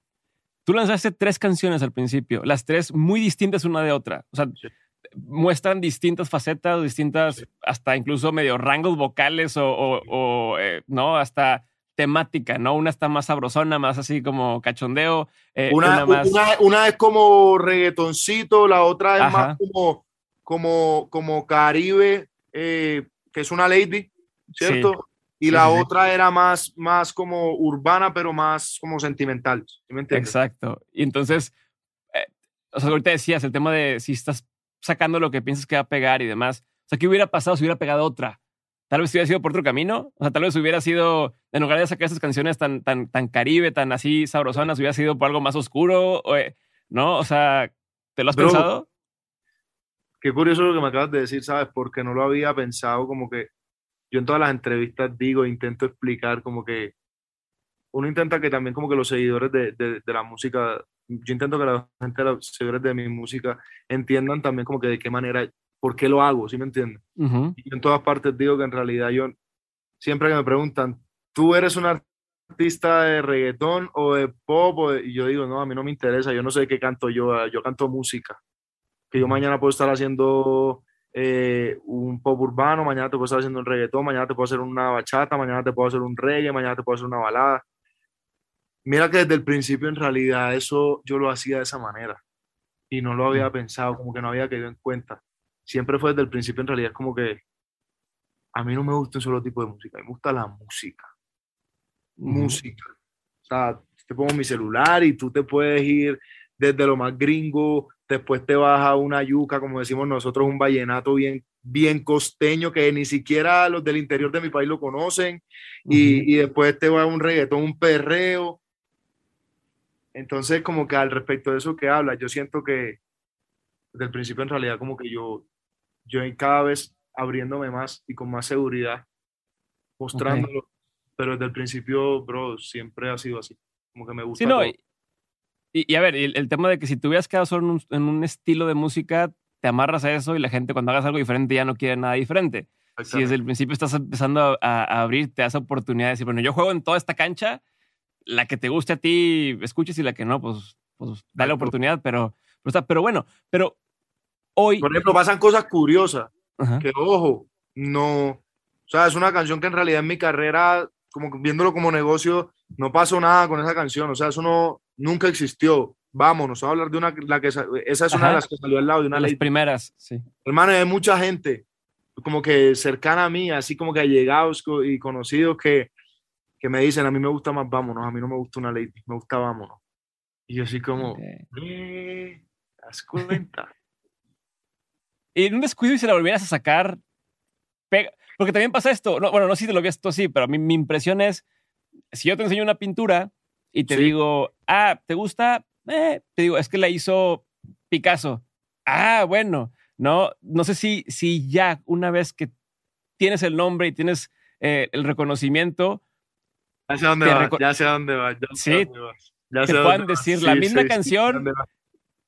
tú 0.65 0.73
lanzaste 0.73 1.11
tres 1.11 1.39
canciones 1.39 1.81
al 1.81 1.93
principio, 1.93 2.43
las 2.43 2.65
tres 2.65 2.93
muy 2.93 3.19
distintas 3.21 3.63
una 3.65 3.81
de 3.81 3.91
otra. 3.93 4.25
O 4.31 4.35
sea, 4.35 4.47
Sí. 4.47 4.67
muestran 5.15 5.79
distintas 5.79 6.29
facetas, 6.29 6.83
distintas, 6.83 7.37
Sí. 7.37 7.45
hasta 7.61 7.95
incluso 7.95 8.31
medio 8.33 8.57
rangos 8.57 8.97
vocales 8.97 9.55
o, 9.57 9.67
o- 9.71 10.01
o, 10.07 10.59
eh, 10.59 10.83
no, 10.87 11.17
hasta 11.17 11.65
temática, 11.95 12.57
¿no? 12.57 12.75
Una 12.75 12.89
está 12.89 13.07
más 13.07 13.25
sabrosona, 13.25 13.79
más 13.79 13.97
así 13.97 14.21
como 14.21 14.61
cachondeo, 14.61 15.29
eh, 15.53 15.71
Una, 15.73 16.03
una, 16.03 16.05
más... 16.05 16.27
una, 16.27 16.45
una 16.59 16.87
es 16.87 16.97
como 16.97 17.57
reggaetoncito, 17.57 18.67
la 18.67 18.83
otra 18.83 19.15
es 19.15 19.21
Ajá. 19.21 19.47
más 19.47 19.57
como, 19.57 20.05
como, 20.43 21.07
como 21.09 21.47
Caribe, 21.47 22.29
eh, 22.53 23.07
que 23.31 23.41
es 23.41 23.51
una 23.51 23.67
lady, 23.67 24.11
¿cierto? 24.53 25.07
Y 25.39 25.47
Sí, 25.47 25.51
la 25.51 25.65
sí, 25.65 25.79
otra 25.81 26.13
era 26.13 26.31
más, 26.31 26.73
más 26.77 27.11
como 27.11 27.53
urbana, 27.55 28.13
pero 28.13 28.31
más 28.31 28.77
como 28.79 28.99
sentimental. 28.99 29.65
Exacto. 29.89 30.81
Y 30.93 31.03
entonces, 31.03 31.53
eh, 32.13 32.25
o 32.71 32.79
sea, 32.79 32.89
ahorita 32.89 33.09
decías 33.09 33.43
el 33.43 33.51
tema 33.51 33.71
de 33.71 33.99
si 33.99 34.13
estás 34.13 34.45
sacando 34.81 35.19
lo 35.19 35.31
que 35.31 35.41
piensas 35.41 35.65
que 35.65 35.75
va 35.75 35.81
a 35.81 35.89
pegar 35.89 36.21
y 36.21 36.27
demás. 36.27 36.63
O 36.85 36.89
sea, 36.89 36.97
¿qué 36.97 37.07
hubiera 37.07 37.27
pasado 37.27 37.57
si 37.57 37.63
hubiera 37.63 37.77
pegado 37.77 38.05
otra? 38.05 38.39
Tal 38.87 39.01
vez 39.01 39.11
hubiera 39.11 39.27
sido 39.27 39.41
por 39.41 39.51
otro 39.51 39.63
camino. 39.63 40.13
O 40.15 40.23
sea, 40.23 40.31
tal 40.31 40.43
vez 40.43 40.55
hubiera 40.55 40.79
sido, 40.79 41.35
en 41.55 41.61
lugar 41.61 41.79
de 41.79 41.87
sacar 41.87 42.07
esas 42.07 42.19
canciones 42.19 42.57
tan, 42.57 42.83
tan, 42.83 43.09
tan 43.09 43.29
caribe, 43.29 43.71
tan 43.71 43.93
así 43.93 44.27
sabrosonas, 44.27 44.77
hubiera 44.77 44.91
sido 44.91 45.17
por 45.17 45.27
algo 45.27 45.39
más 45.39 45.55
oscuro, 45.55 46.21
¿no? 46.89 47.17
O 47.17 47.23
sea, 47.23 47.71
¿te 48.13 48.25
lo 48.25 48.29
has 48.29 48.35
pensado? 48.35 48.89
Qué 50.19 50.33
curioso 50.33 50.63
lo 50.63 50.73
que 50.73 50.81
me 50.81 50.89
acabas 50.89 51.11
de 51.11 51.21
decir, 51.21 51.45
¿sabes? 51.45 51.69
Porque 51.73 52.03
no 52.03 52.13
lo 52.13 52.23
había 52.23 52.53
pensado 52.53 53.07
como 53.07 53.29
que 53.29 53.47
yo 54.11 54.19
en 54.19 54.25
todas 54.25 54.41
las 54.41 54.51
entrevistas 54.51 55.17
digo, 55.17 55.45
intento 55.45 55.85
explicar 55.85 56.43
como 56.43 56.65
que 56.65 56.95
uno 57.93 58.09
intenta 58.09 58.41
que 58.41 58.49
también 58.49 58.73
como 58.73 58.89
que 58.89 58.97
los 58.97 59.07
seguidores 59.07 59.49
de, 59.49 59.71
de, 59.71 60.01
de 60.05 60.13
la 60.13 60.23
música, 60.23 60.83
yo 61.07 61.31
intento 61.33 61.57
que 61.57 61.65
la 61.65 61.87
gente, 62.01 62.21
los 62.25 62.47
seguidores 62.51 62.81
de 62.81 62.93
mi 62.93 63.07
música 63.07 63.57
entiendan 63.87 64.41
también 64.41 64.65
como 64.65 64.81
que 64.81 64.87
de 64.87 64.99
qué 64.99 65.09
manera, 65.09 65.49
por 65.79 65.95
qué 65.95 66.09
lo 66.09 66.21
hago, 66.21 66.49
¿sí 66.49 66.57
me 66.57 66.65
entiendes? 66.65 67.01
Y 67.15 67.69
yo 67.69 67.75
en 67.75 67.79
todas 67.79 68.01
partes 68.01 68.37
digo 68.37 68.57
que 68.57 68.65
en 68.65 68.73
realidad 68.73 69.11
yo, 69.11 69.29
siempre 69.99 70.27
que 70.27 70.35
me 70.35 70.43
preguntan, 70.43 71.04
¿tú 71.35 71.53
eres 71.55 71.75
un 71.75 71.85
artista 71.85 73.03
de 73.03 73.21
reggaetón 73.21 73.89
o 73.93 74.15
de 74.15 74.29
pop? 74.45 74.79
O 74.79 74.91
de-?" 74.91 75.05
Y 75.05 75.13
yo 75.13 75.27
digo, 75.27 75.45
no, 75.45 75.61
a 75.61 75.65
mí 75.67 75.75
no 75.75 75.83
me 75.83 75.91
interesa, 75.91 76.33
yo 76.33 76.41
no 76.41 76.49
sé 76.49 76.67
qué 76.67 76.79
canto 76.79 77.09
yo, 77.09 77.47
yo 77.47 77.61
canto 77.61 77.89
música. 77.89 78.39
Que 79.11 79.19
yo 79.19 79.27
mañana 79.27 79.59
puedo 79.59 79.69
estar 79.69 79.89
haciendo 79.89 80.83
eh, 81.13 81.77
un 81.85 82.21
pop 82.21 82.39
urbano, 82.41 82.83
mañana 82.83 83.09
te 83.09 83.17
puedo 83.17 83.25
estar 83.25 83.39
haciendo 83.39 83.59
un 83.59 83.65
reggaetón, 83.65 84.05
mañana 84.05 84.27
te 84.27 84.35
puedo 84.35 84.45
hacer 84.45 84.59
una 84.59 84.89
bachata, 84.91 85.37
mañana 85.37 85.63
te 85.63 85.73
puedo 85.73 85.87
hacer 85.87 86.01
un 86.01 86.17
reggae, 86.17 86.51
mañana 86.51 86.75
te 86.75 86.83
puedo 86.83 86.95
hacer 86.95 87.07
una 87.07 87.17
balada. 87.17 87.63
Mira 88.85 89.09
que 89.09 89.19
desde 89.19 89.33
el 89.35 89.43
principio 89.43 89.89
en 89.89 89.95
realidad 89.95 90.53
eso 90.55 91.01
yo 91.05 91.17
lo 91.17 91.29
hacía 91.29 91.57
de 91.57 91.63
esa 91.63 91.79
manera 91.79 92.21
y 92.89 93.01
no 93.01 93.15
lo 93.15 93.27
había 93.27 93.51
pensado, 93.51 93.97
como 93.97 94.13
que 94.13 94.21
no 94.21 94.29
había 94.29 94.49
caído 94.49 94.67
en 94.67 94.75
cuenta. 94.81 95.21
Siempre 95.63 95.97
fue 95.99 96.11
desde 96.11 96.23
el 96.23 96.29
principio 96.29 96.61
en 96.61 96.67
realidad 96.67 96.91
como 96.91 97.15
que 97.15 97.41
a 98.53 98.63
mí 98.63 98.75
no 98.75 98.83
me 98.83 98.93
gusta 98.93 99.17
un 99.17 99.21
solo 99.21 99.41
tipo 99.41 99.63
de 99.63 99.71
música, 99.71 99.97
a 99.97 100.01
mí 100.01 100.05
me 100.05 100.11
gusta 100.11 100.31
la 100.31 100.47
música. 100.47 101.14
Música. 102.17 102.85
O 103.41 103.45
sea, 103.45 103.79
te 104.07 104.15
pongo 104.15 104.33
mi 104.33 104.43
celular 104.43 105.03
y 105.03 105.13
tú 105.13 105.31
te 105.31 105.43
puedes 105.43 105.81
ir 105.83 106.19
desde 106.57 106.87
lo 106.87 106.95
más 106.95 107.17
gringo, 107.17 107.89
después 108.07 108.45
te 108.45 108.55
vas 108.55 108.79
a 108.81 108.95
una 108.95 109.21
yuca, 109.23 109.59
como 109.59 109.79
decimos 109.79 110.07
nosotros, 110.07 110.47
un 110.47 110.57
vallenato 110.57 111.15
bien, 111.15 111.43
bien 111.61 112.03
costeño 112.03 112.71
que 112.71 112.91
ni 112.91 113.05
siquiera 113.05 113.67
los 113.67 113.83
del 113.83 113.97
interior 113.97 114.31
de 114.31 114.41
mi 114.41 114.49
país 114.49 114.69
lo 114.69 114.79
conocen, 114.79 115.41
y, 115.83 116.17
Ujú. 116.21 116.29
y 116.29 116.35
después 116.35 116.77
te 116.79 116.89
vas 116.89 117.03
a 117.03 117.05
un 117.07 117.19
reggaetón, 117.19 117.63
un 117.63 117.77
perreo. 117.77 118.61
Entonces, 120.13 120.61
como 120.61 120.87
que 120.87 120.95
al 120.95 121.11
respecto 121.11 121.51
de 121.51 121.57
eso 121.57 121.75
que 121.75 121.89
hablas, 121.89 122.17
yo 122.19 122.29
siento 122.29 122.63
que 122.63 122.99
desde 123.91 124.05
el 124.05 124.11
principio 124.11 124.43
en 124.43 124.49
realidad 124.49 124.79
como 124.79 124.95
que 124.95 125.09
yo, 125.09 125.45
yo 126.05 126.21
cada 126.37 126.63
vez 126.63 126.95
abriéndome 127.15 127.69
más 127.69 128.03
y 128.07 128.13
con 128.13 128.29
más 128.29 128.45
seguridad, 128.45 129.05
mostrándolo, 129.99 130.69
pero 131.15 131.33
desde 131.33 131.45
el 131.45 131.51
principio, 131.51 132.23
bro, 132.23 132.57
siempre 132.57 133.09
ha 133.09 133.17
sido 133.17 133.39
así. 133.39 133.57
Como 133.93 134.05
que 134.07 134.13
me 134.13 134.23
gusta. 134.23 134.43
Sí, 134.43 134.47
no. 134.49 134.65
Y, 134.65 134.75
y- 135.73 135.95
a 135.95 136.01
ver, 136.01 136.15
el, 136.15 136.35
el 136.37 136.47
tema 136.47 136.69
de 136.69 136.79
que 136.79 136.87
si 136.87 136.97
te 136.97 137.07
hubieras 137.07 137.27
quedado 137.27 137.45
solo 137.45 137.65
en 137.65 137.71
un, 137.71 137.81
en 137.89 138.03
un 138.03 138.23
estilo 138.23 138.65
de 138.67 138.73
música, 138.73 139.31
te 139.61 139.67
amarras 139.67 140.05
a 140.05 140.13
eso 140.13 140.35
y 140.35 140.39
la 140.39 140.49
gente 140.49 140.73
cuando 140.73 140.91
hagas 140.91 141.05
algo 141.05 141.17
diferente 141.17 141.55
ya 141.55 141.65
no 141.65 141.75
quiere 141.75 141.97
nada 141.97 142.13
diferente. 142.13 142.67
Si 143.03 143.19
desde 143.19 143.35
el 143.35 143.43
principio 143.43 143.73
estás 143.73 143.93
empezando 143.93 144.39
a, 144.41 144.57
a- 144.61 144.83
a 144.85 145.01
abrirte 145.01 145.43
a 145.43 145.47
esa 145.47 145.57
oportunidad 145.57 146.07
de 146.07 146.11
decir, 146.11 146.25
bueno, 146.25 146.39
yo 146.41 146.53
juego 146.53 146.71
en 146.71 146.81
toda 146.81 146.97
esta 146.97 147.13
cancha, 147.13 147.61
la 148.25 148.45
que 148.45 148.55
te 148.57 148.69
guste 148.69 148.93
a 148.93 148.97
ti, 148.97 149.57
escuches 149.61 149.97
y 149.97 150.03
la 150.03 150.13
que 150.13 150.23
no, 150.23 150.39
pues, 150.39 150.77
pues 150.97 151.25
dale 151.33 151.49
Exacto. 151.49 151.55
oportunidad, 151.55 152.01
pero, 152.01 152.33
pero, 152.63 152.69
está, 152.69 152.85
pero 152.87 153.01
bueno, 153.01 153.25
pero 153.49 153.77
hoy... 154.55 154.79
Por 154.79 154.91
ejemplo, 154.91 155.13
pasan 155.13 155.39
cosas 155.39 155.65
curiosas. 155.65 156.31
Ajá, 156.57 156.79
que 156.79 156.91
ojo, 156.95 157.47
no, 157.75 158.27
o 158.29 158.43
sea, 158.85 159.07
es 159.07 159.15
una 159.15 159.33
canción 159.33 159.59
que 159.59 159.67
en 159.67 159.73
realidad 159.73 159.99
en 159.99 160.07
mi 160.07 160.17
carrera, 160.17 160.89
como 161.15 161.39
viéndolo 161.39 161.71
como 161.71 161.89
negocio, 161.91 162.51
no 162.77 162.91
pasó 162.91 163.21
nada 163.21 163.47
con 163.47 163.61
esa 163.61 163.73
canción, 163.73 164.09
o 164.09 164.15
sea, 164.15 164.27
eso 164.27 164.41
no, 164.41 164.81
nunca 164.97 165.29
existió. 165.29 165.95
vámonos, 166.11 166.61
a 166.63 166.69
hablar 166.69 166.89
de 166.91 166.97
una, 166.97 167.13
la 167.25 167.39
que, 167.39 167.47
esa 167.47 167.65
es 168.05 168.13
una 168.13 168.27
de 168.29 168.33
las 168.35 168.47
que 168.47 168.57
salió 168.57 168.77
al 168.79 168.85
lado 168.87 169.01
de 169.01 169.07
una 169.07 169.19
Las 169.21 169.31
ley. 169.31 169.37
primeras, 169.37 169.93
sí. 169.97 170.19
Hermano, 170.43 170.73
hay 170.73 170.83
mucha 170.85 171.17
gente 171.17 171.65
como 172.21 172.41
que 172.41 172.75
cercana 172.75 173.23
a 173.25 173.29
mí, 173.29 173.49
así 173.49 173.75
como 173.77 173.93
que 173.93 174.01
allegados 174.01 174.61
y 174.85 174.99
conocidos 174.99 175.55
que, 175.57 175.91
que 176.59 176.67
me 176.69 176.79
dicen, 176.81 177.05
a 177.05 177.11
mí 177.11 177.19
me 177.19 177.27
gusta 177.29 177.51
más 177.53 177.69
vámonos, 177.69 178.05
a 178.05 178.11
mí 178.11 178.19
no 178.19 178.27
me 178.27 178.35
gusta 178.35 178.59
una 178.59 178.71
lady, 178.73 178.91
me 179.05 179.15
gusta 179.15 179.37
vámonos. 179.37 179.79
Y 180.47 180.55
yo 180.57 180.63
así 180.63 180.79
como, 180.81 181.11
Ok. 181.13 181.19
"Eh, 181.61 182.43
¿te 182.77 182.85
das 182.85 183.03
cuenta? 183.03 183.67
Y 185.37 185.47
en 185.47 185.55
un 185.55 185.59
descuido 185.61 185.93
y 185.93 185.97
se 185.97 186.07
la 186.07 186.13
volvieras 186.13 186.43
a 186.43 186.45
sacar, 186.45 186.97
pega- 187.89 188.11
porque 188.37 188.51
también 188.53 188.71
pasa 188.71 188.91
esto, 188.91 189.19
no, 189.19 189.31
bueno, 189.31 189.47
no 189.47 189.55
sé 189.55 189.61
si 189.61 189.67
te 189.67 189.73
lo 189.73 189.79
habías 189.79 189.95
esto 189.95 190.11
sí, 190.11 190.27
pero 190.27 190.45
a 190.45 190.47
mí 190.47 190.57
mi 190.57 190.73
impresión 190.73 191.21
es, 191.21 191.45
si 192.11 192.29
yo 192.29 192.37
te 192.37 192.43
enseño 192.43 192.63
una 192.63 192.75
pintura 192.75 193.31
y 193.71 193.85
te 193.85 193.95
Sí. 193.95 194.03
digo, 194.03 194.53
ah, 194.67 195.01
¿te 195.05 195.13
gusta? 195.13 195.65
Eh, 195.87 196.21
te 196.33 196.41
digo, 196.43 196.57
es 196.57 196.67
que 196.69 196.77
la 196.77 196.89
hizo 196.89 197.45
Picasso. 197.89 198.43
Ah, 198.85 199.23
bueno, 199.27 199.71
no, 199.97 200.31
no 200.41 200.63
sé 200.63 200.75
si, 200.75 201.03
si 201.07 201.49
ya 201.49 201.81
una 201.85 202.11
vez 202.11 202.33
que 202.33 202.49
tienes 203.17 203.43
el 203.43 203.55
nombre 203.55 203.87
y 203.87 203.91
tienes 203.93 204.31
eh, 204.59 204.89
el 204.91 205.03
reconocimiento, 205.03 206.01
Ya 206.89 206.97
sé 206.97 207.05
dónde 207.05 207.25
reco- 207.33 207.59
ya 207.59 207.73
sé 207.73 207.83
dónde 207.83 208.15
vas, 208.15 208.35
ya 208.39 208.47
sé 208.55 208.63
Sí, 208.63 208.83
dónde 208.85 208.99
vas. 208.99 209.33
Ya 209.49 209.61
te 209.61 209.67
sé 209.67 209.73
puedan 209.81 210.07
decir 210.07 210.41
la 210.43 210.55
misma 210.55 210.81
sí, 210.81 210.87
canción. 210.87 211.45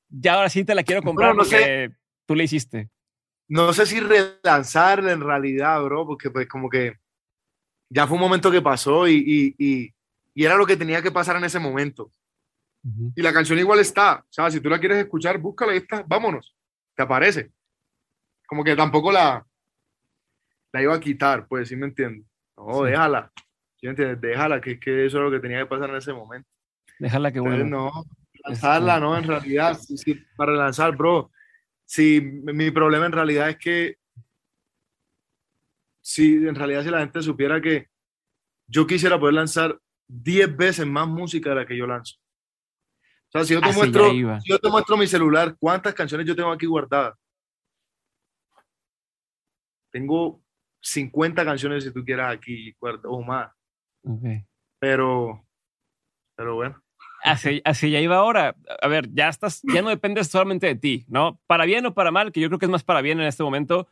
ya 0.08 0.34
ahora 0.34 0.48
sí 0.48 0.64
te 0.64 0.74
la 0.74 0.82
quiero 0.82 1.02
comprar 1.02 1.30
no 1.34 1.42
porque 1.42 1.90
tú 2.26 2.34
le 2.34 2.44
hiciste. 2.44 2.88
No 3.48 3.72
sé 3.72 3.86
si 3.86 4.00
relanzarla 4.00 5.12
en 5.12 5.20
realidad, 5.20 5.82
bro, 5.82 6.06
porque 6.06 6.30
pues 6.30 6.46
como 6.48 6.68
que 6.68 6.96
ya 7.90 8.06
fue 8.06 8.16
un 8.16 8.20
momento 8.22 8.50
que 8.50 8.60
pasó 8.60 9.08
y, 9.08 9.14
y, 9.16 9.54
y, 9.58 9.94
y 10.34 10.44
era 10.44 10.56
lo 10.56 10.66
que 10.66 10.76
tenía 10.76 11.00
que 11.02 11.10
pasar 11.10 11.36
en 11.36 11.44
ese 11.44 11.58
momento. 11.58 12.12
Y 13.16 13.22
la 13.22 13.32
canción 13.32 13.58
igual 13.58 13.80
está. 13.80 14.20
O 14.20 14.26
sea, 14.32 14.50
si 14.50 14.60
tú 14.60 14.68
la 14.70 14.78
quieres 14.78 14.98
escuchar, 14.98 15.36
búscala 15.38 15.74
y 15.74 15.78
está. 15.78 16.04
Vámonos. 16.06 16.54
Te 16.94 17.02
aparece. 17.02 17.50
Como 18.46 18.62
que 18.64 18.74
tampoco 18.76 19.10
la, 19.12 19.44
la 20.72 20.82
iba 20.82 20.94
a 20.94 21.00
quitar, 21.00 21.46
pues, 21.48 21.68
¿sí 21.68 21.76
me 21.76 21.86
entiendes? 21.86 22.26
No, 22.56 22.84
Sí. 22.84 22.90
déjala. 22.90 23.32
¿Sí 23.76 23.86
me 23.86 23.90
entiendes? 23.90 24.20
Déjala, 24.20 24.60
que, 24.60 24.78
que 24.80 25.06
eso 25.06 25.18
es 25.18 25.24
lo 25.24 25.30
que 25.30 25.40
tenía 25.40 25.58
que 25.58 25.66
pasar 25.66 25.90
en 25.90 25.96
ese 25.96 26.12
momento. 26.12 26.48
Déjala 26.98 27.30
que 27.32 27.40
bueno. 27.40 27.64
no, 27.64 28.04
lanzarla, 28.44 28.98
¿no? 29.00 29.16
En 29.18 29.24
realidad, 29.24 29.78
sí, 29.78 29.96
sí, 29.98 30.14
para 30.36 30.52
lanzar, 30.52 30.96
bro. 30.96 31.30
Sí, 31.88 32.20
mi 32.20 32.70
problema 32.70 33.06
en 33.06 33.12
realidad 33.12 33.48
es 33.48 33.56
que 33.56 33.96
si 36.02 36.34
en 36.34 36.54
realidad 36.54 36.82
si 36.82 36.90
la 36.90 36.98
gente 36.98 37.22
supiera 37.22 37.62
que 37.62 37.88
yo 38.66 38.86
quisiera 38.86 39.18
poder 39.18 39.34
lanzar 39.34 39.80
10 40.06 40.54
veces 40.54 40.86
más 40.86 41.08
música 41.08 41.48
de 41.48 41.56
la 41.56 41.66
que 41.66 41.78
yo 41.78 41.86
lanzo. 41.86 42.16
O 43.28 43.30
sea, 43.30 43.44
si 43.44 43.54
yo 43.54 43.62
te, 43.62 43.72
muestro, 43.72 44.10
si 44.10 44.50
yo 44.50 44.58
te 44.58 44.68
muestro 44.68 44.98
mi 44.98 45.06
celular, 45.06 45.56
¿cuántas 45.58 45.94
canciones 45.94 46.26
yo 46.26 46.36
tengo 46.36 46.52
aquí 46.52 46.66
guardadas? 46.66 47.14
Tengo 49.90 50.42
50 50.82 51.42
canciones 51.42 51.84
si 51.84 51.90
tú 51.90 52.04
quieras 52.04 52.34
aquí 52.34 52.76
o 53.04 53.22
más, 53.22 53.50
Ok. 54.02 54.44
pero, 54.78 55.42
pero 56.36 56.54
bueno. 56.56 56.82
Hacia, 57.22 57.60
hacia 57.64 57.88
allá 57.88 58.00
iba 58.00 58.16
ahora. 58.16 58.56
A 58.80 58.88
ver, 58.88 59.12
ya 59.12 59.28
estás, 59.28 59.60
ya 59.62 59.82
no 59.82 59.88
dependes 59.88 60.28
solamente 60.28 60.66
de 60.66 60.74
ti, 60.74 61.04
¿no? 61.08 61.40
Para 61.46 61.64
bien 61.64 61.86
o 61.86 61.94
para 61.94 62.10
mal, 62.10 62.32
que 62.32 62.40
yo 62.40 62.48
creo 62.48 62.58
que 62.58 62.66
es 62.66 62.70
más 62.70 62.84
para 62.84 63.00
bien 63.00 63.20
en 63.20 63.26
este 63.26 63.42
momento. 63.42 63.88